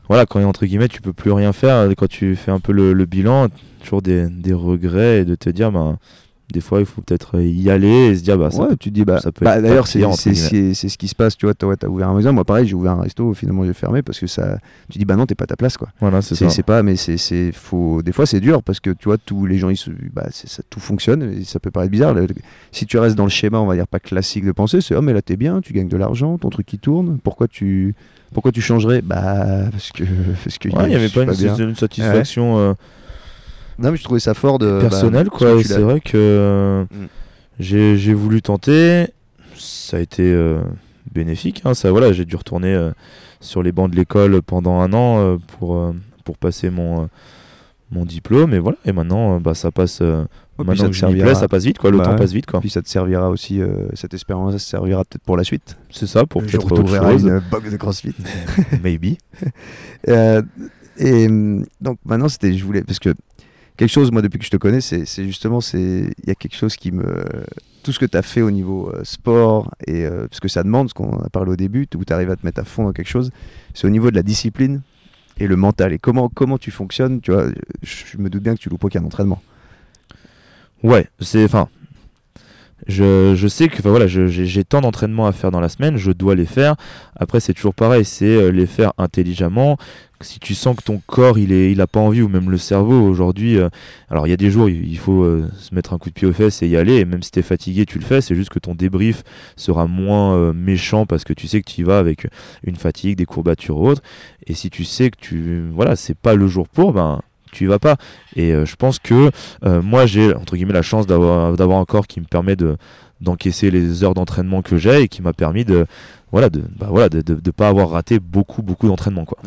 voilà, 0.10 0.26
quand 0.26 0.44
entre 0.44 0.66
guillemets 0.66 0.88
tu 0.88 1.02
peux 1.02 1.14
plus 1.14 1.32
rien 1.32 1.54
faire, 1.54 1.76
euh, 1.76 1.94
quand 1.96 2.10
tu 2.10 2.36
fais 2.36 2.52
un 2.52 2.60
peu 2.60 2.74
le, 2.74 3.06
bilan, 3.06 3.48
toujours 3.84 4.02
des, 4.02 4.28
des 4.28 4.54
regrets 4.54 5.20
et 5.20 5.26
de 5.26 5.36
te 5.36 5.50
dire, 5.50 5.72
ben, 5.72 5.98
des 6.52 6.62
fois 6.62 6.80
il 6.80 6.86
faut 6.86 7.02
peut-être 7.02 7.40
y 7.40 7.70
aller 7.70 8.08
et 8.08 8.16
se 8.16 8.24
dire 8.24 8.38
bah 8.38 8.50
ça 8.52 8.62
ouais, 8.62 8.68
peut- 8.70 8.78
tu 8.78 8.90
te 8.90 8.96
dis 8.96 9.06
bah, 9.06 9.20
bah, 9.42 9.62
d'ailleurs 9.62 9.88
c'est 9.88 10.00
ce 10.02 10.98
qui 10.98 11.08
se 11.08 11.16
passe 11.16 11.38
tu 11.38 11.46
vois 11.46 11.54
t'as 11.54 11.68
ouais, 11.68 11.76
ouvert 11.88 12.10
un 12.10 12.14
magasin. 12.14 12.32
Moi 12.32 12.46
pareil 12.46 12.68
j'ai 12.68 12.74
ouvert 12.74 12.94
un 12.94 13.02
resto 13.02 13.34
finalement 13.34 13.66
j'ai 13.66 13.74
fermé 13.74 14.02
parce 14.02 14.20
que 14.20 14.28
ça 14.28 14.58
tu 14.90 14.98
dis 14.98 15.06
bah 15.06 15.16
non 15.16 15.26
t'es 15.26 15.36
pas 15.36 15.44
à 15.44 15.48
ta 15.48 15.56
place 15.56 15.78
quoi. 15.78 15.90
Voilà 16.00 16.22
c'est 16.22 16.36
c'est 16.36 16.46
ça. 16.46 16.52
c'est 16.52 16.64
pas 16.64 16.84
mais 16.84 16.96
c'est 16.96 17.52
faut 17.52 18.02
des 18.02 18.12
fois 18.12 18.26
c'est 18.26 18.40
dur 18.40 18.64
parce 18.64 18.80
que 18.80 18.90
tu 18.92 19.06
vois 19.06 19.18
tous 19.18 19.46
les 19.46 19.58
gens 19.58 19.70
ils 19.70 19.78
se 19.78 19.92
bah 20.14 20.28
ça 20.32 20.64
tout 20.70 20.80
fonctionne 20.80 21.34
et 21.40 21.44
ça 21.44 21.60
peut 21.60 21.72
paraître 21.72 21.92
bizarre. 21.92 22.14
Le- 22.14 22.28
si 22.72 22.86
tu 22.86 22.98
restes 22.98 23.16
dans 23.16 23.26
le 23.26 23.30
schéma 23.30 23.60
on 23.60 23.68
va 23.68 23.76
dire 23.76 23.88
pas 23.88 24.00
classique 24.00 24.46
de 24.46 24.52
pensée 24.52 24.82
c'est 24.82 24.96
oh 24.96 25.02
mais 25.02 25.14
là 25.14 25.22
t'es 25.22 25.38
bien 25.38 25.62
tu 25.62 25.74
gagnes 25.74 25.90
de 25.90 25.98
l'argent 25.98 26.38
ton 26.38 26.50
truc 26.50 26.66
qui 26.66 26.80
tourne. 26.80 27.20
Pourquoi 27.24 27.48
tu 27.48 27.96
pourquoi 28.34 28.52
tu 28.52 28.62
changerais? 28.62 29.02
Bah 29.02 29.70
parce 29.72 29.92
que 29.92 30.04
parce 30.44 30.58
que 30.58 30.70
Ouais, 30.70 30.88
n'y 30.88 30.96
avait 30.96 31.10
pas, 31.10 31.24
une 31.24 31.76
satisfaction 31.76 32.58
euh, 32.60 32.74
non 33.82 33.92
mais 33.92 33.98
je 33.98 34.04
trouvais 34.04 34.20
ça 34.20 34.34
fort 34.34 34.60
de 34.60 34.72
bah, 34.72 34.80
personnelle 34.82 35.30
parce 35.30 35.38
quoi 35.44 35.64
c'est 35.64 35.80
vrai 35.82 36.00
que 36.02 36.86
Mm. 36.92 37.06
j'ai 37.60 37.98
j'ai 37.98 38.14
voulu 38.14 38.42
tenter. 38.42 39.08
Ça 39.56 39.98
a 39.98 40.00
été 40.00 40.24
euh, 40.24 40.62
bénéfique 41.14 41.62
hein, 41.66 41.74
ça 41.74 41.92
voilà 41.92 42.14
j'ai 42.14 42.26
dû 42.26 42.36
retourner 42.36 42.74
euh, 42.74 42.92
sur 43.42 43.62
les 43.64 43.72
bancs 43.72 43.90
de 43.92 43.96
l'école 43.96 44.42
pendant 44.42 44.80
un 44.80 44.94
an 44.94 45.20
euh, 45.20 45.38
pour 45.58 45.76
euh, 45.76 45.94
pour 46.24 46.38
passer 46.38 46.70
mon 46.70 47.04
euh, 47.04 47.06
mon 47.92 48.06
diplôme. 48.06 48.54
Et 48.54 48.60
voilà. 48.60 48.78
Et 48.86 48.92
maintenant 48.92 49.36
euh, 49.36 49.40
bah 49.40 49.56
ça 49.56 49.72
passe 49.72 50.00
euh, 50.02 50.24
puis 50.58 50.68
maintenant 50.68 50.84
ça 50.86 50.90
que 50.90 50.96
servira. 50.96 51.26
plais 51.26 51.36
ça 51.36 51.48
passe 51.48 51.66
vite 51.66 51.78
quoi. 51.80 51.90
Le 51.92 51.98
Bah 51.98 52.04
temps 52.06 52.12
ouais. 52.12 52.18
passe 52.18 52.32
vite 52.34 52.46
quoi. 52.46 52.60
Puis 52.62 52.70
ça 52.70 52.82
te 52.82 52.88
servira 52.90 53.30
aussi 53.30 53.60
euh, 53.62 53.88
cette 53.96 54.14
expérience 54.14 54.52
ça 54.54 54.58
te 54.60 54.64
servira 54.64 55.04
peut-être 55.04 55.24
pour 55.24 55.36
la 55.38 55.44
suite. 55.44 55.78
C'est 55.90 56.08
ça 56.08 56.26
pour 56.26 56.42
peut-être 56.42 56.72
autre 56.72 56.88
chose. 56.88 57.24
une 57.26 57.42
box 57.52 57.72
de 57.72 57.78
CrossFit. 57.78 58.16
Maybe. 58.84 59.16
Euh, 60.08 60.42
et 60.98 61.28
hum, 61.28 61.66
donc 61.82 61.98
maintenant 62.06 62.30
c'était 62.30 62.54
je 62.54 62.64
voulais 62.64 62.84
parce 62.84 63.00
que 63.00 63.14
quelque 63.80 63.90
chose 63.92 64.12
moi 64.12 64.22
depuis 64.22 64.40
que 64.40 64.46
je 64.46 64.50
te 64.50 64.58
connais 64.58 64.82
c'est 64.82 65.06
justement 65.26 65.60
il 65.74 66.12
y 66.28 66.32
a 66.32 66.36
quelque 66.36 66.56
chose 66.56 66.76
qui 66.76 66.92
me 66.92 67.24
tout 67.84 67.94
ce 67.94 68.00
que 68.00 68.06
tu 68.06 68.18
as 68.18 68.22
fait 68.22 68.42
au 68.42 68.52
niveau 68.52 68.92
euh, 68.94 69.06
sport 69.06 69.74
et 69.88 70.06
euh, 70.06 70.28
parce 70.28 70.42
que 70.42 70.50
ça 70.50 70.64
demande 70.64 70.90
ce 70.90 70.94
qu'on 70.94 71.18
a 71.20 71.30
parlé 71.30 71.52
au 71.52 71.56
début 71.56 71.88
où 71.96 72.04
tu 72.04 72.12
arrives 72.14 72.30
à 72.30 72.36
te 72.36 72.46
mettre 72.46 72.60
à 72.60 72.66
fond 72.66 72.84
dans 72.84 72.92
quelque 72.92 73.08
chose 73.08 73.32
c'est 73.74 73.88
au 73.88 73.90
niveau 73.90 74.12
de 74.12 74.16
la 74.18 74.24
discipline 74.24 74.82
et 75.38 75.48
le 75.48 75.56
mental 75.56 75.94
et 75.94 75.98
comment 75.98 76.28
comment 76.28 76.58
tu 76.58 76.72
fonctionnes 76.72 77.22
tu 77.22 77.32
vois 77.32 77.46
je 77.82 78.18
me 78.18 78.30
doute 78.30 78.44
bien 78.44 78.54
que 78.54 78.60
tu 78.60 78.68
loupes 78.68 78.84
aucun 78.84 79.04
entraînement 79.06 79.42
Ouais, 80.84 81.10
c'est. 81.20 81.48
Je, 82.88 83.34
je 83.36 83.48
sais 83.48 83.68
que 83.68 83.82
voilà, 83.88 84.08
j'ai 84.08 84.64
tant 84.64 84.82
d'entraînements 84.82 85.28
à 85.28 85.32
faire 85.32 85.52
dans 85.52 85.60
la 85.60 85.70
semaine, 85.70 85.98
je 85.98 86.12
dois 86.12 86.36
les 86.36 86.46
faire. 86.46 86.76
Après, 87.16 87.40
c'est 87.40 87.54
toujours 87.54 87.74
pareil, 87.74 88.06
c'est 88.06 88.26
euh, 88.26 88.50
les 88.50 88.66
faire 88.66 88.94
intelligemment. 88.98 89.78
Si 90.22 90.40
tu 90.40 90.54
sens 90.54 90.76
que 90.76 90.84
ton 90.84 91.02
corps 91.06 91.40
il 91.40 91.54
est, 91.54 91.72
il 91.72 91.86
pas 91.88 92.00
envie 92.00 92.22
ou 92.22 92.28
même 92.28 92.50
le 92.50 92.58
cerveau 92.58 93.02
aujourd'hui, 93.02 93.58
euh, 93.58 93.70
alors 94.10 94.28
il 94.28 94.32
y 94.32 94.34
a 94.34 94.38
des 94.38 94.52
jours 94.52 94.68
il 94.70 94.98
faut 94.98 95.24
euh, 95.24 95.50
se 95.58 95.74
mettre 95.74 95.94
un 95.94 95.98
coup 95.98 96.10
de 96.10 96.14
pied 96.14 96.28
aux 96.28 96.34
fesses 96.34 96.62
et 96.62 96.68
y 96.68 96.76
aller. 96.76 96.96
Et 96.96 97.06
même 97.06 97.24
si 97.24 97.32
t'es 97.32 97.42
fatigué, 97.42 97.86
tu 97.86 98.00
le 98.00 98.06
fais. 98.06 98.20
C'est 98.20 98.36
juste 98.36 98.50
que 98.50 98.60
ton 98.60 98.76
débrief 98.76 99.24
sera 99.56 99.88
moins 99.88 100.54
méchant 100.54 101.06
parce 101.06 101.24
que 101.24 101.34
tu 101.34 101.48
sais 101.48 101.62
que 101.62 101.70
tu 101.70 101.82
y 101.82 101.84
vas 101.84 102.00
avec 102.00 102.28
une 102.64 102.76
fatigue, 102.76 103.18
des 103.18 103.26
courbatures 103.26 103.78
ou 103.78 103.88
autres. 103.88 104.02
Et 104.46 104.54
si 104.54 104.70
tu 104.70 104.84
sais 104.84 105.10
que 105.10 105.18
tu, 105.20 105.70
voilà, 105.74 105.96
c'est 105.96 106.18
pas 106.18 106.36
le 106.36 106.48
jour 106.48 106.68
pour, 106.68 106.92
ben 106.92 107.22
tu 107.52 107.66
y 107.66 107.68
vas 107.68 107.80
pas. 107.80 107.98
Et 108.36 108.54
euh, 108.54 108.66
je 108.66 108.76
pense 108.76 109.00
que 109.00 109.32
euh, 109.66 109.82
moi, 109.82 110.06
j'ai 110.06 110.34
entre 110.34 110.56
guillemets 110.56 110.74
la 110.74 110.82
chance 110.82 111.08
d'avoir 111.08 111.80
un 111.80 111.86
corps 111.86 112.08
qui 112.08 112.20
me 112.20 112.26
permet 112.26 112.56
de 112.56 112.78
d'encaisser 113.22 113.70
les 113.70 114.06
heures 114.06 114.14
d'entraînement 114.14 114.62
que 114.62 114.78
j'ai 114.78 115.02
et 115.02 115.08
qui 115.10 115.22
m'a 115.22 115.34
permis 115.34 115.66
de 115.66 115.86
voilà 116.32 116.50
de 116.50 116.64
bah 116.80 116.88
voilà 116.90 117.10
de, 117.10 117.22
de, 117.22 117.52
pas 117.52 117.68
avoir 117.68 117.90
raté 117.90 118.18
beaucoup 118.18 118.62
beaucoup 118.62 118.88
d'entraînement 118.88 119.26
quoi. 119.26 119.38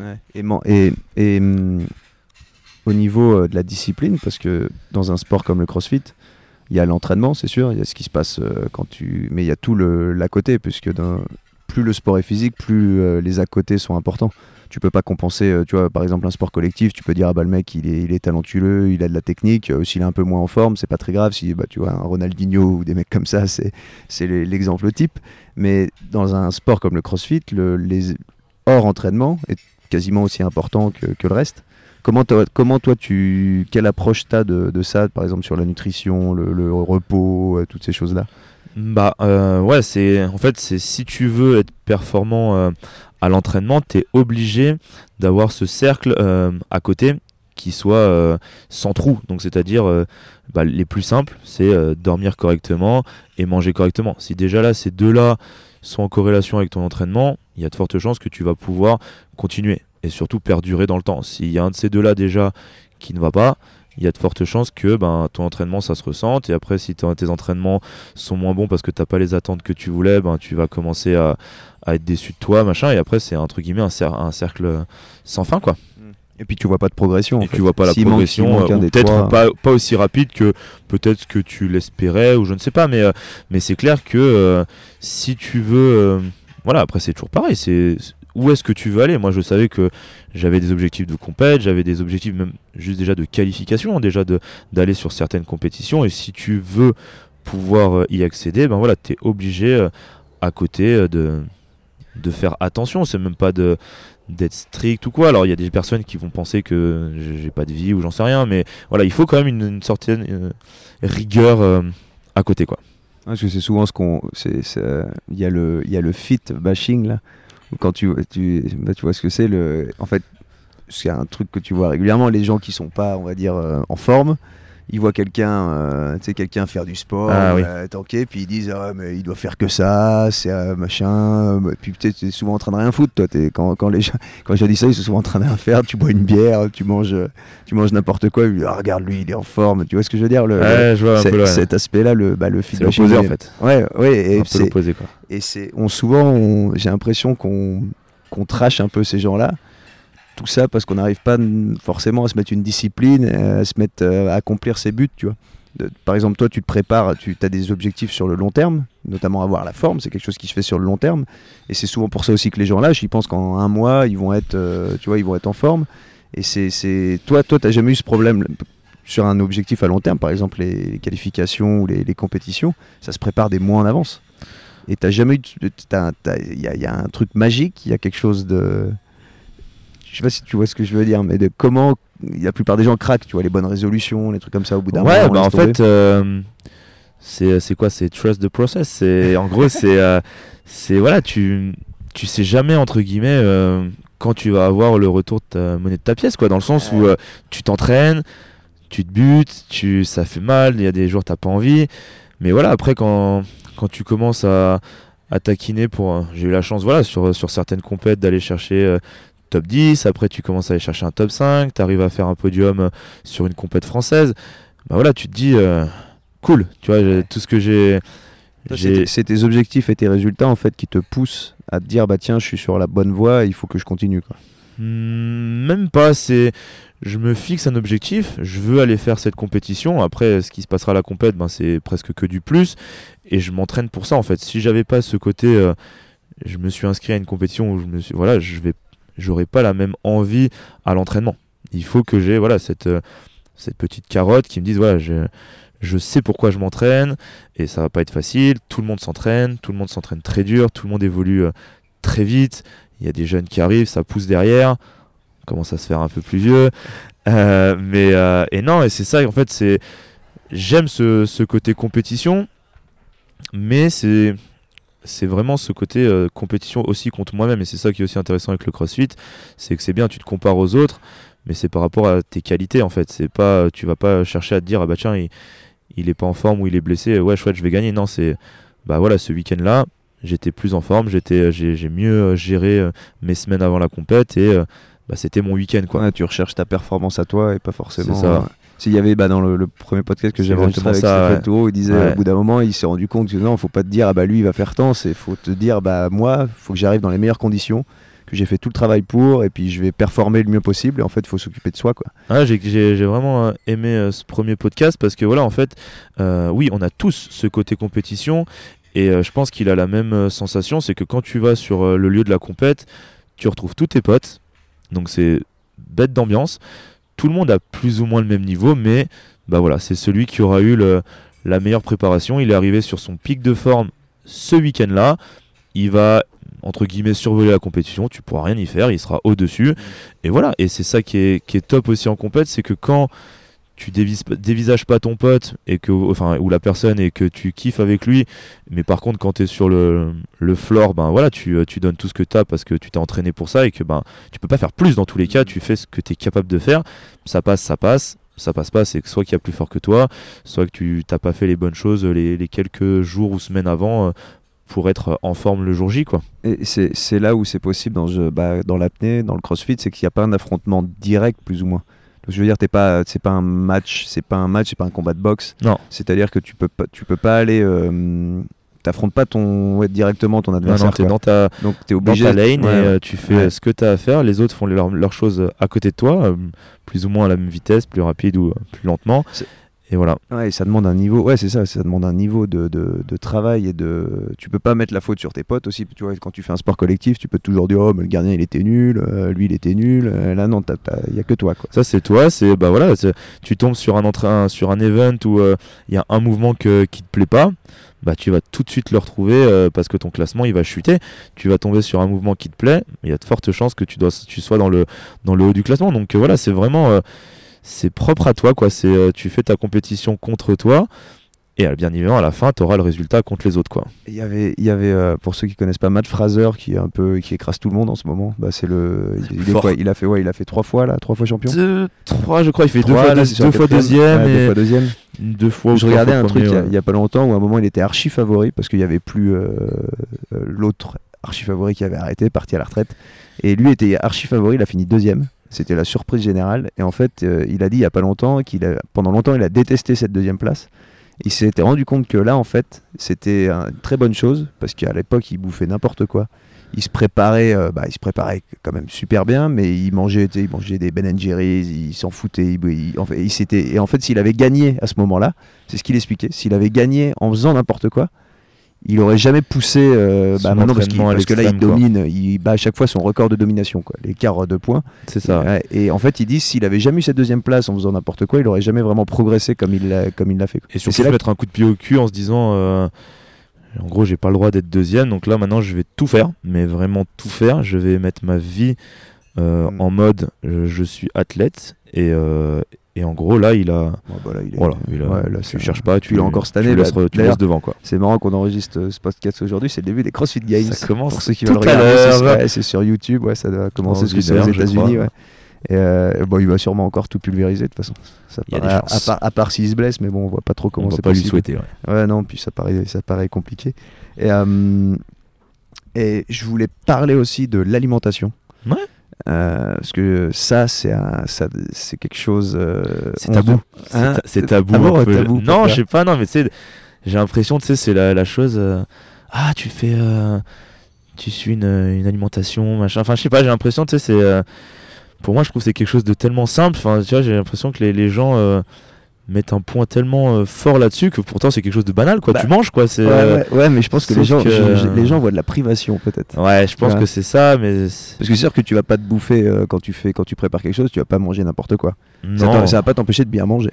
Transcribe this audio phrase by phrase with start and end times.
[0.66, 1.86] Et, hum,
[2.84, 6.02] au niveau euh, de la discipline, parce que dans un sport comme le CrossFit,
[6.68, 8.40] il y a l'entraînement, c'est sûr, il y a ce qui se passe
[8.72, 9.28] quand tu.
[9.30, 10.90] Mais il y a tout le l'à côté, puisque
[11.66, 14.30] plus le sport est physique, plus les à côté sont importants.
[14.72, 17.28] Tu peux pas compenser, euh, tu vois, par exemple, un sport collectif, tu peux dire,
[17.28, 19.84] ah bah le mec, il est, il est talentueux, il a de la technique, euh,
[19.84, 21.32] s'il est un peu moins en forme, c'est pas très grave.
[21.34, 23.70] Si, bah, tu vois, un Ronaldinho ou des mecs comme ça, c'est
[24.08, 25.18] c'est le- l'exemple type.
[25.56, 27.76] Mais dans un sport comme le CrossFit, le,
[28.64, 29.58] hors entraînement est
[29.90, 31.64] quasiment aussi important que, que le reste.
[32.02, 36.32] Comment comment toi tu quelle approche t'as de, de ça, par exemple sur la nutrition,
[36.32, 38.26] le, repos, euh, toutes ces choses là
[38.76, 42.70] Bah euh, ouais, c'est en fait c'est si tu veux être performant euh,
[43.20, 44.76] à l'entraînement, tu es obligé
[45.18, 47.14] d'avoir ce cercle euh, à côté
[47.54, 48.38] qui soit
[48.70, 49.20] sans trou.
[49.28, 49.84] Donc c'est-à-dire
[50.52, 53.04] bah, les plus simples, c'est dormir correctement
[53.38, 54.16] et manger correctement.
[54.18, 55.36] Si déjà là ces deux-là
[55.82, 58.54] sont en corrélation avec ton entraînement, il y a de fortes chances que tu vas
[58.54, 58.98] pouvoir
[59.36, 61.22] continuer et surtout perdurer dans le temps.
[61.22, 62.52] S'il y a un de ces deux-là déjà
[62.98, 63.58] qui ne va pas,
[63.98, 66.78] il y a de fortes chances que ben, ton entraînement ça se ressente et après
[66.78, 67.80] si tes entraînements
[68.14, 70.66] sont moins bons parce que t'as pas les attentes que tu voulais, ben, tu vas
[70.66, 71.36] commencer à,
[71.84, 74.84] à être déçu de toi, machin, et après c'est entre guillemets un, cer- un cercle
[75.24, 75.76] sans fin quoi.
[76.38, 77.38] Et puis tu vois pas de progression.
[77.38, 77.56] en Et fait.
[77.56, 80.54] tu vois pas la manque- s'il progression, euh, peut-être pas, pas aussi rapide que
[80.88, 83.12] peut-être que tu l'espérais, ou je ne sais pas, mais, euh,
[83.50, 84.64] mais c'est clair que euh,
[84.98, 86.20] si tu veux.
[86.64, 87.96] voilà, après c'est toujours pareil, c'est
[88.34, 89.90] où est-ce que tu veux aller Moi je savais que
[90.34, 94.40] j'avais des objectifs de compète, j'avais des objectifs même juste déjà de qualification, déjà de
[94.72, 96.92] d'aller sur certaines compétitions, et si tu veux
[97.44, 99.88] pouvoir euh, y accéder, ben voilà, tu es obligé euh,
[100.40, 101.42] à côté euh, de,
[102.16, 105.28] de faire attention, c'est même pas d'être strict ou quoi.
[105.28, 107.12] Alors il y a des personnes qui vont penser que
[107.42, 109.82] j'ai pas de vie ou j'en sais rien, mais voilà, il faut quand même une,
[109.82, 110.52] certaine
[111.02, 111.84] rigueur
[112.34, 112.78] à côté quoi.
[113.24, 114.20] Parce que c'est souvent ce qu'on.
[114.44, 117.20] Il y, il y a le fit bashing là.
[117.78, 118.22] Quand bah,
[118.94, 119.48] tu vois ce que c'est.
[119.98, 120.22] En fait,
[120.88, 122.28] c'est un truc que tu vois régulièrement.
[122.28, 124.36] Les gens qui sont pas, on va dire, euh, en forme,
[124.90, 127.62] ils voient quelqu'un euh, quelqu'un faire du sport, Ah, oui.
[127.64, 131.08] euh, tanker, puis ils disent ah, mais il doit faire que ça, c'est euh, machin.
[131.64, 133.12] euh, Puis peut-être tu es souvent en train de rien foutre.
[133.14, 134.12] Toi, quand, quand, les gens,
[134.44, 135.82] quand je dis ça, ils sont souvent en train de rien faire.
[135.82, 137.14] Tu bois une bière, tu manges,
[137.64, 138.48] tu manges n'importe quoi.
[138.48, 139.86] puis, Ah, regarde lui, il est en forme.
[139.86, 141.46] Tu vois ce que je veux dire le, Ouais, je vois un c'est- peu là.
[141.46, 143.52] Cet aspect-là, le, bah, le C'est feedback l'opposé en fait.
[143.60, 144.68] Ouais, ouais, et c'est,
[145.30, 147.84] et c'est, on souvent, j'ai l'impression qu'on,
[148.30, 149.52] qu'on trash un peu ces gens-là.
[150.36, 151.36] Tout ça parce qu'on n'arrive pas
[151.80, 155.10] forcément à se mettre une discipline, euh, à se mettre euh, à accomplir ses buts,
[155.16, 155.36] tu vois.
[156.04, 159.42] Par exemple, toi, tu te prépares, tu as des objectifs sur le long terme, notamment
[159.42, 161.24] avoir la forme, c'est quelque chose qui se fait sur le long terme.
[161.70, 163.02] Et c'est souvent pour ça aussi que les gens lâchent.
[163.02, 165.54] Ils pensent qu'en un mois, ils vont être, euh, tu vois, ils vont être en
[165.54, 165.86] forme.
[166.34, 168.44] Et c'est, toi, toi, t'as jamais eu ce problème
[169.04, 173.18] sur un objectif à long terme, par exemple les, qualifications ou les, compétitions, ça se
[173.18, 174.22] prépare des mois en avance.
[174.88, 178.46] Et t'as jamais eu, il y a un truc magique, il y a quelque chose
[178.46, 178.90] de,
[180.12, 181.94] je sais pas si tu vois ce que je veux dire, mais de comment
[182.38, 184.82] la plupart des gens craquent, tu vois, les bonnes résolutions, les trucs comme ça au
[184.82, 185.32] bout d'un Ouais, moment.
[185.32, 186.40] bah en fait, euh,
[187.18, 188.88] c'est c'est quoi C'est trust the process.
[188.88, 190.20] C'est en gros c'est euh,
[190.66, 191.72] c'est voilà tu
[192.14, 193.88] tu sais jamais entre guillemets euh,
[194.18, 196.60] quand tu vas avoir le retour de ta monnaie de ta pièce quoi dans le
[196.62, 197.16] sens où euh,
[197.50, 198.22] tu t'entraînes
[198.90, 201.86] tu te butes tu ça fait mal il y a des jours t'as pas envie
[202.40, 203.42] mais voilà après quand
[203.76, 204.80] quand tu commences à
[205.30, 208.98] à taquiner pour j'ai eu la chance voilà sur sur certaines compètes d'aller chercher
[209.52, 212.26] top 10 après tu commences à aller chercher un top 5 tu arrives à faire
[212.26, 212.90] un podium
[213.24, 214.34] sur une compète française.
[214.88, 215.54] Bah voilà tu te dis
[216.40, 217.98] cool tu vois tout ce que j'ai
[218.74, 222.18] c'est tes objectifs et tes résultats en fait qui te poussent à te dire bah
[222.18, 224.36] tiens je suis sur la bonne voie il faut que je continue quoi.
[224.78, 226.52] Hmm, même pas c'est
[227.02, 230.00] je me fixe un objectif je veux aller faire cette compétition.
[230.02, 232.76] Après ce qui se passera à la compète ben, c'est presque que du plus.
[233.24, 234.40] Et je m'entraîne pour ça en fait.
[234.40, 235.74] Si j'avais pas ce côté euh,
[236.44, 238.72] je me suis inscrit à une compétition où je me suis voilà je vais
[239.18, 240.48] j'aurais pas la même envie
[240.84, 241.36] à l'entraînement
[241.72, 243.00] il faut que j'ai voilà cette euh,
[243.56, 245.26] cette petite carotte qui me dise voilà je
[245.80, 247.16] je sais pourquoi je m'entraîne
[247.56, 248.58] et ça va pas être facile.
[248.68, 251.50] Tout le monde s'entraîne, tout le monde s'entraîne très dur, tout le monde évolue euh,
[252.02, 252.62] très vite.
[253.00, 254.76] Il y a des jeunes qui arrivent, ça pousse derrière,
[255.42, 256.70] on commence à se faire un peu plus vieux.
[257.26, 258.12] Euh, mais
[258.52, 259.80] et non, et c'est ça en fait, c'est
[260.52, 262.46] j'aime ce, côté compétition,
[263.52, 264.36] mais c'est
[265.04, 268.52] c'est vraiment ce côté compétition aussi contre moi-même et c'est ça qui est aussi intéressant
[268.52, 269.08] avec le CrossFit,
[269.56, 271.00] c'est que c'est bien, tu te compares aux autres,
[271.46, 273.10] mais c'est par rapport à tes qualités en fait.
[273.10, 275.28] C'est pas, tu vas pas chercher à te dire ah bah tiens il,
[275.96, 277.92] il est pas en forme ou il est blessé, ouais chouette je vais gagner.
[277.92, 278.36] Non c'est
[278.86, 279.84] bah voilà ce week-end là
[280.22, 284.36] j'étais plus en forme, j'étais j'ai mieux euh, géré euh, mes semaines avant la compète
[284.36, 284.64] et euh,
[285.08, 286.12] bah, c'était mon week-end quoi.
[286.12, 288.14] tu recherches ta performance à toi et pas forcément.
[288.14, 288.48] ça.
[288.82, 292.12] S'il y avait bah, dans le, premier podcast que j'ai enregistré avec ça, il disait
[292.12, 294.12] au bout d'un moment, il s'est rendu compte que non, faut pas te dire ah
[294.12, 297.00] bah lui il va faire tant, c'est faut te dire bah moi, faut que j'arrive
[297.00, 297.84] dans les meilleures conditions
[298.32, 301.04] j'ai fait tout le travail pour et puis je vais performer le mieux possible et
[301.04, 302.06] en fait il faut s'occuper de soi quoi.
[302.28, 302.56] Ah, j'ai,
[303.04, 305.76] vraiment euh, aimé euh, ce premier podcast parce que voilà en fait
[306.18, 308.46] euh, oui on a tous ce côté compétition
[308.94, 312.08] et je pense qu'il a la même sensation c'est que quand tu vas sur le
[312.10, 312.86] lieu de la compète
[313.36, 314.40] tu retrouves tous tes potes
[314.90, 315.40] donc c'est
[315.78, 316.58] bête d'ambiance
[317.16, 319.06] tout le monde a plus ou moins le même niveau mais
[319.48, 321.02] bah voilà c'est celui qui aura eu le,
[321.44, 322.40] la meilleure préparation.
[322.40, 323.90] Il est arrivé sur son pic de forme
[324.24, 325.16] ce week-end là
[325.74, 326.22] il va
[326.62, 329.70] entre guillemets survoler la compétition, tu pourras rien y faire, il sera au-dessus.
[329.70, 329.74] Mm.
[330.24, 332.74] Et voilà, et c'est ça qui est, qui est top aussi en compète, c'est que
[332.74, 333.08] quand
[333.82, 337.80] tu dévisages pas ton pote et que enfin ou la personne et que tu kiffes
[337.80, 338.26] avec lui
[338.70, 341.96] mais par contre quand tu es sur le, le floor ben voilà tu, tu donnes
[341.96, 344.04] tout ce que tu as parce que tu t'es entraîné pour ça et que ben
[344.30, 346.16] tu peux pas faire plus dans tous les cas tu fais ce que tu es
[346.16, 346.82] capable de faire
[347.24, 349.80] ça passe ça passe ça passe pas c'est soit qu'il y a plus fort que
[349.80, 350.06] toi
[350.44, 353.66] soit que tu t'as pas fait les bonnes choses les, les quelques jours ou semaines
[353.66, 354.10] avant euh,
[354.68, 356.06] pour être en forme le jour J.
[356.06, 356.22] Quoi.
[356.44, 360.06] Et c'est là où c'est possible dans, bah, dans l'apnée, dans le crossfit, c'est qu'il
[360.06, 361.82] n'y a pas un affrontement direct, plus ou moins.
[362.28, 364.90] Je veux dire, c'est pas, pas un match, c'est pas un match, c'est pas un
[364.90, 365.56] combat de boxe.
[365.62, 365.78] Non.
[365.90, 368.42] C'est-à-dire que tu peux pas, tu peux pas aller, euh,
[368.82, 370.86] t'affrontes pas ton, directement ton adversaire.
[370.86, 373.50] Non, non, es dans ta, Donc es obligé, dans ta lane et euh, tu fais
[373.50, 374.22] ce que tu as à faire.
[374.22, 376.36] Les autres font leurs leur choses à côté de toi, euh,
[376.86, 379.24] plus ou moins à la même vitesse, plus rapide ou plus lentement.
[379.92, 380.16] Et voilà.
[380.30, 381.20] Ouais, ça demande un niveau.
[381.20, 381.66] Ouais, c'est ça.
[381.66, 384.32] Ça demande un niveau de, de, travail et de.
[384.38, 385.86] Tu peux pas mettre la faute sur tes potes aussi.
[385.94, 388.08] Tu vois, quand tu fais un sport collectif, tu peux toujours dire oh mais le
[388.08, 390.10] gardien il était nul, euh, lui il était nul.
[390.12, 390.62] Euh, là non,
[391.08, 391.68] il y a que toi quoi.
[391.70, 392.30] Ça c'est toi.
[392.30, 392.94] C'est bah voilà.
[393.42, 395.56] Tu tombes sur un entrain, sur un event où il euh,
[395.90, 397.50] y a un mouvement que, qui te plaît pas.
[398.02, 400.98] Bah, tu vas tout de suite le retrouver parce que ton classement il va chuter.
[401.36, 403.74] Tu vas tomber sur un mouvement qui te plaît, il y a de fortes chances
[403.74, 404.86] que tu, dois, tu sois dans le,
[405.24, 405.92] dans le haut du classement.
[405.92, 407.00] Donc voilà, c'est vraiment
[407.62, 408.70] c'est propre à toi, quoi.
[408.70, 410.86] C'est euh, tu fais ta compétition contre toi.
[411.58, 413.68] Et euh, bien évidemment, à la fin, tu auras le résultat contre les autres.
[413.68, 413.86] quoi.
[414.08, 416.72] Il y avait, il y avait euh, pour ceux qui connaissent pas Matt Fraser, qui
[416.72, 418.34] est un peu, qui écrase tout le monde en ce moment.
[418.38, 421.26] Bah, c'est le, il, a fait, ouais, il a fait trois fois là, trois fois
[421.26, 421.52] champion.
[421.52, 422.64] Deux, trois, je crois.
[422.64, 424.88] Il fait deux, fois, deux, fois deuxième, et deux fois deuxième.
[425.18, 425.76] Deux fois.
[425.76, 427.82] Je regardais un truc il y, a pas longtemps où à un moment il était
[427.82, 429.34] archi favori parce qu'il y avait plus
[430.32, 432.96] l'autre archi favori qui avait arrêté, parti à la retraite,
[433.42, 434.56] et lui était archi favori.
[434.56, 435.26] Il a fini deuxième.
[435.52, 436.70] C'était la surprise générale.
[436.78, 439.10] Et en fait, euh, il a dit il n'y a pas longtemps qu'il a, pendant
[439.10, 440.68] longtemps, il a détesté cette deuxième place.
[441.24, 444.92] Il s'était rendu compte que là, en fait, c'était une très bonne chose parce qu'à
[444.94, 446.26] l'époque, il bouffait n'importe quoi.
[446.74, 450.24] Il se préparait, euh, bah, il se préparait quand même super bien, mais il mangeait,
[450.24, 452.58] il mangeait des Ben Jerry's, il s'en foutait.
[452.96, 455.34] En fait, il et en fait, s'il avait gagné à ce moment-là,
[455.68, 456.28] c'est ce qu'il expliquait.
[456.30, 458.08] S'il avait gagné en faisant n'importe quoi,
[458.86, 460.88] il aurait jamais poussé euh, bah maintenant parce,
[461.24, 463.96] que là il domine il bat à chaque fois son record de domination quoi.
[464.02, 464.82] L'écart de points.
[465.06, 465.44] C'est ça.
[465.70, 468.26] Et, en fait il dit s'il avait jamais eu cette deuxième place en faisant n'importe
[468.26, 471.02] quoi il aurait jamais vraiment progressé comme il l'a comme il l'a fait et surtout
[471.02, 472.88] se mettre un coup de pied au cul en se disant euh,
[473.80, 475.08] en gros j'ai pas le droit d'être deuxième.
[475.08, 476.30] Donc là maintenant je vais tout faire.
[476.44, 477.62] Mais vraiment tout faire.
[477.62, 478.76] Je vais mettre ma vie
[479.38, 479.80] euh, Mm.
[479.80, 482.60] en mode euh, je suis athlète et, euh,
[482.96, 483.92] et en gros là il a
[484.24, 486.22] bah là, il est- voilà il a- ouais, là, tu cherches pas tu tu l'as
[486.22, 487.08] encore cette tu année, laisses, là.
[487.10, 490.02] tu laisses devant quoi C'est marrant qu'on enregistre euh, ce podcast aujourd'hui, c'est le début
[490.02, 490.70] des CrossFit Games.
[490.72, 494.04] ça commence Pour ceux qui veulent à regarder, c'est- sur YouTube, ouais, ça doit commencer
[494.14, 494.98] que c'est aux je États-Unis.
[494.98, 495.08] Ouais.
[495.68, 497.94] Et euh, bon, il va sûrement encore tout pulvériser de toute façon.
[498.28, 499.06] Ça Il y a des paraît- à, chances.
[499.06, 500.96] part, à part s'il se blesse, mais bon, on voit pas trop on comment va
[500.96, 501.30] c'est pas lui possible.
[501.30, 501.94] souhaiter ouais.
[501.94, 503.72] Ouais, non, puis ça paraît, ça paraît compliqué.
[504.18, 504.96] Et, euh,
[505.94, 508.32] et je voulais parler aussi de l'alimentation.
[508.66, 508.74] Ouais.
[509.28, 510.92] Euh, parce que ça, c'est
[511.72, 512.56] c'est quelque chose.
[512.58, 512.82] euh,
[513.16, 513.60] C'est tabou.
[513.86, 514.74] C'est Hein c'est tabou.
[514.74, 516.50] Ah bon, non, je sais pas, non, mais tu sais,
[517.06, 518.54] j'ai l'impression, tu sais, c'est la, la chose.
[518.56, 518.82] euh,
[519.30, 519.94] ah, tu fais.
[521.16, 523.00] tu suis une, une alimentation, machin.
[523.02, 524.42] Enfin, je sais pas, j'ai l'impression, tu sais, c'est.
[525.22, 526.78] pour moi, je trouve que c'est quelque chose de tellement simple.
[526.78, 528.62] Enfin, tu vois, j'ai l'impression que les, les gens.
[529.28, 532.20] Euh, mettent un point tellement euh, fort là-dessus que pourtant c'est quelque chose de banal
[532.20, 534.38] quoi Bah, tu manges quoi c'est Ouais, ouais, ouais, mais je pense que les gens,
[534.40, 536.38] sauf que- je- je- les gens voient de la privation peut-être.
[536.40, 537.00] Ouais, je pense Ouais.
[537.00, 539.66] que c'est ça mais Parce que c'est sûr que tu vas pas te bouffer euh,
[539.66, 541.94] quand tu fais, quand tu prépares quelque chose, tu vas pas manger n'importe quoi.
[542.36, 543.70] Ça, ça va pas t'empêcher de bien manger.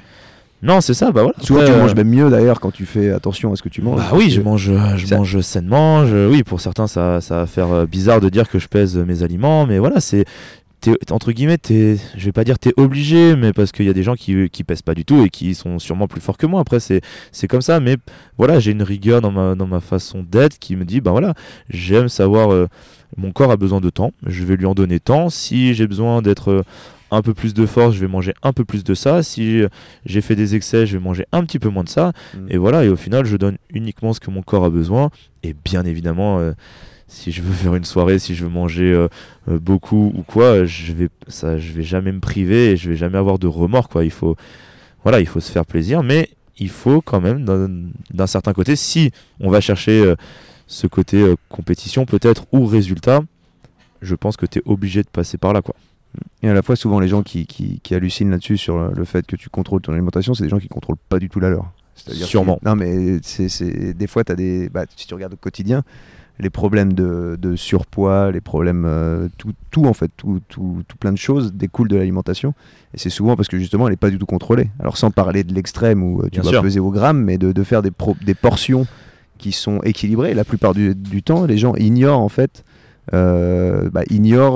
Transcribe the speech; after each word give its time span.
non 0.61 0.81
c'est 0.81 0.93
ça 0.93 1.11
bah 1.13 1.21
voilà 1.21 1.35
Souvent 1.41 1.63
tu 1.63 1.71
euh, 1.71 1.77
manges 1.79 1.95
même 1.95 2.09
mieux 2.09 2.29
d'ailleurs 2.29 2.59
quand 2.59 2.71
tu 2.71 2.85
fais 2.85 3.11
attention 3.11 3.53
à 3.53 3.55
ce 3.55 3.61
que 3.63 3.69
tu 3.69 3.81
manges. 3.81 3.99
Bah 3.99 4.09
oui, 4.13 4.29
je 4.29 4.41
mange, 4.41 4.69
euh, 4.69 4.97
je 4.97 5.15
mange 5.15 5.39
sainement. 5.39 6.05
je- 6.05 6.29
oui, 6.29 6.43
pour 6.43 6.59
certains, 6.59 6.85
ça, 6.87 7.21
ça 7.21 7.35
va 7.37 7.45
faire 7.45 7.71
euh, 7.71 7.85
bizarre 7.85 8.19
de 8.19 8.27
dire 8.27 8.49
que 8.49 8.59
je 8.59 8.67
pèse 8.67 8.97
euh, 8.97 9.05
mes 9.05 9.23
aliments, 9.23 9.65
mais 9.65 9.79
voilà, 9.79 10.01
c'est 10.01 10.25
entre 11.11 11.31
guillemets, 11.31 11.57
t'es, 11.57 11.97
je 12.15 12.25
vais 12.25 12.31
pas 12.31 12.43
dire 12.43 12.59
t'es 12.59 12.73
obligé, 12.77 13.35
mais 13.35 13.53
parce 13.53 13.71
qu'il 13.71 13.85
y 13.85 13.89
a 13.89 13.93
des 13.93 14.03
gens 14.03 14.15
qui, 14.15 14.49
qui 14.49 14.63
pèsent 14.63 14.81
pas 14.81 14.93
du 14.93 15.05
tout 15.05 15.23
et 15.25 15.29
qui 15.29 15.55
sont 15.55 15.79
sûrement 15.79 16.07
plus 16.07 16.21
forts 16.21 16.37
que 16.37 16.45
moi. 16.45 16.61
Après, 16.61 16.79
c'est, 16.79 17.01
c'est 17.31 17.47
comme 17.47 17.61
ça, 17.61 17.79
mais 17.79 17.97
voilà, 18.37 18.59
j'ai 18.59 18.71
une 18.71 18.83
rigueur 18.83 19.21
dans 19.21 19.31
ma, 19.31 19.55
dans 19.55 19.67
ma 19.67 19.79
façon 19.79 20.23
d'être 20.23 20.59
qui 20.59 20.75
me 20.75 20.85
dit, 20.85 21.01
bah 21.01 21.11
voilà, 21.11 21.33
j'aime 21.69 22.09
savoir, 22.09 22.51
euh, 22.51 22.67
mon 23.17 23.31
corps 23.31 23.51
a 23.51 23.57
besoin 23.57 23.81
de 23.81 23.89
temps, 23.89 24.13
je 24.25 24.43
vais 24.43 24.55
lui 24.55 24.65
en 24.65 24.73
donner 24.73 24.99
tant. 24.99 25.29
Si 25.29 25.73
j'ai 25.73 25.87
besoin 25.87 26.21
d'être 26.21 26.51
euh, 26.51 26.63
un 27.11 27.21
peu 27.21 27.33
plus 27.33 27.53
de 27.53 27.65
force, 27.65 27.95
je 27.95 27.99
vais 27.99 28.07
manger 28.07 28.33
un 28.43 28.53
peu 28.53 28.65
plus 28.65 28.83
de 28.83 28.93
ça. 28.93 29.23
Si 29.23 29.61
euh, 29.61 29.67
j'ai 30.05 30.21
fait 30.21 30.35
des 30.35 30.55
excès, 30.55 30.85
je 30.85 30.97
vais 30.97 31.03
manger 31.03 31.25
un 31.31 31.43
petit 31.43 31.59
peu 31.59 31.69
moins 31.69 31.83
de 31.83 31.89
ça. 31.89 32.11
Mm. 32.35 32.47
Et 32.49 32.57
voilà, 32.57 32.85
et 32.85 32.89
au 32.89 32.95
final, 32.95 33.25
je 33.25 33.37
donne 33.37 33.57
uniquement 33.73 34.13
ce 34.13 34.19
que 34.19 34.31
mon 34.31 34.41
corps 34.41 34.65
a 34.65 34.69
besoin. 34.69 35.09
Et 35.43 35.55
bien 35.65 35.85
évidemment, 35.85 36.39
euh, 36.39 36.53
si 37.09 37.31
je 37.31 37.41
veux 37.41 37.51
faire 37.53 37.75
une 37.75 37.83
soirée, 37.83 38.19
si 38.19 38.35
je 38.35 38.45
veux 38.45 38.49
manger 38.51 38.91
euh, 38.93 39.07
euh, 39.49 39.59
beaucoup 39.59 40.13
ou 40.15 40.21
quoi, 40.23 40.63
je 40.65 40.93
vais, 40.93 41.09
ça, 41.27 41.57
je 41.59 41.71
vais 41.73 41.83
jamais 41.83 42.11
me 42.11 42.19
priver 42.19 42.71
et 42.71 42.77
je 42.77 42.89
vais 42.89 42.95
jamais 42.95 43.17
avoir 43.17 43.39
de 43.39 43.47
remords. 43.47 43.89
Quoi. 43.89 44.05
Il 44.05 44.11
faut, 44.11 44.35
voilà, 45.03 45.19
il 45.19 45.25
faut 45.27 45.39
se 45.41 45.51
faire 45.51 45.65
plaisir, 45.65 46.03
mais 46.03 46.29
il 46.59 46.69
faut 46.69 47.01
quand 47.01 47.19
même, 47.21 47.45
d'un 48.11 48.27
certain 48.27 48.53
côté, 48.53 48.75
si 48.75 49.11
on 49.39 49.49
va 49.49 49.59
chercher 49.61 50.01
euh, 50.01 50.15
ce 50.67 50.87
côté 50.87 51.17
euh, 51.21 51.35
compétition 51.49 52.05
peut-être 52.05 52.45
ou 52.51 52.65
résultat, 52.65 53.21
je 54.01 54.15
pense 54.15 54.37
que 54.37 54.45
tu 54.45 54.59
es 54.59 54.61
obligé 54.65 55.01
de 55.03 55.09
passer 55.09 55.37
par 55.37 55.51
là. 55.53 55.61
Quoi. 55.61 55.75
Et 56.43 56.49
à 56.49 56.53
la 56.53 56.61
fois, 56.61 56.75
souvent, 56.75 56.99
les 56.99 57.07
gens 57.07 57.23
qui, 57.23 57.45
qui, 57.47 57.79
qui 57.81 57.95
hallucinent 57.95 58.29
là-dessus 58.31 58.57
sur 58.57 58.77
le- 58.91 59.05
fait 59.05 59.25
que 59.25 59.35
tu 59.35 59.49
contrôles 59.49 59.81
ton 59.81 59.93
alimentation, 59.93 60.33
c'est 60.33 60.43
des 60.43 60.49
gens 60.49 60.59
qui 60.59 60.67
contrôlent 60.69 60.97
pas 61.09 61.19
du 61.19 61.29
tout 61.29 61.39
la 61.39 61.49
leur. 61.49 61.71
Sûrement. 62.27 62.57
que- 62.57 62.65
non, 62.69 62.75
mais 62.75 63.19
c'est, 63.23 63.49
c'est- 63.49 63.93
des 63.93 64.07
fois, 64.07 64.23
as 64.27 64.35
des, 64.35 64.69
bah, 64.69 64.85
si 64.95 65.05
tu 65.07 65.13
regardes 65.13 65.33
au 65.33 65.37
quotidien, 65.37 65.83
les 66.39 66.49
problèmes 66.49 66.93
de, 66.93 67.37
de 67.39 67.55
surpoids, 67.57 68.31
les 68.31 68.39
problèmes, 68.41 68.85
euh, 68.87 69.27
tout, 69.37 69.51
tout 69.71 69.85
en 69.85 69.93
fait, 69.93 70.09
tout, 70.15 70.39
tout, 70.47 70.83
tout 70.87 70.97
plein 70.97 71.11
de 71.11 71.17
choses 71.17 71.51
découlent 71.53 71.89
de 71.89 71.97
l'alimentation. 71.97 72.53
Et 72.93 72.97
c'est 72.97 73.09
souvent 73.09 73.35
parce 73.35 73.49
que 73.49 73.57
justement, 73.59 73.87
elle 73.87 73.93
n'est 73.93 73.97
pas 73.97 74.09
du 74.09 74.17
tout 74.17 74.25
contrôlée. 74.25 74.69
Alors, 74.79 74.95
sans 74.97 75.11
parler 75.11 75.43
de 75.43 75.53
l'extrême 75.53 76.01
où 76.01 76.19
euh, 76.21 76.23
tu 76.31 76.39
Bien 76.39 76.43
vas 76.43 76.49
sûr. 76.49 76.61
peser 76.61 76.79
au 76.79 76.91
gramme, 76.91 77.21
mais 77.23 77.37
de, 77.37 77.51
de 77.51 77.63
faire 77.63 77.81
des, 77.81 77.91
pro- 77.91 78.15
des 78.25 78.35
portions 78.35 78.87
qui 79.37 79.51
sont 79.51 79.79
équilibrées. 79.83 80.33
La 80.33 80.45
plupart 80.45 80.73
du, 80.73 80.95
du 80.95 81.21
temps, 81.23 81.45
les 81.45 81.57
gens 81.57 81.75
ignorent 81.75 82.19
en 82.21 82.29
fait. 82.29 82.63
euh, 83.13 83.89
bah, 83.89 84.03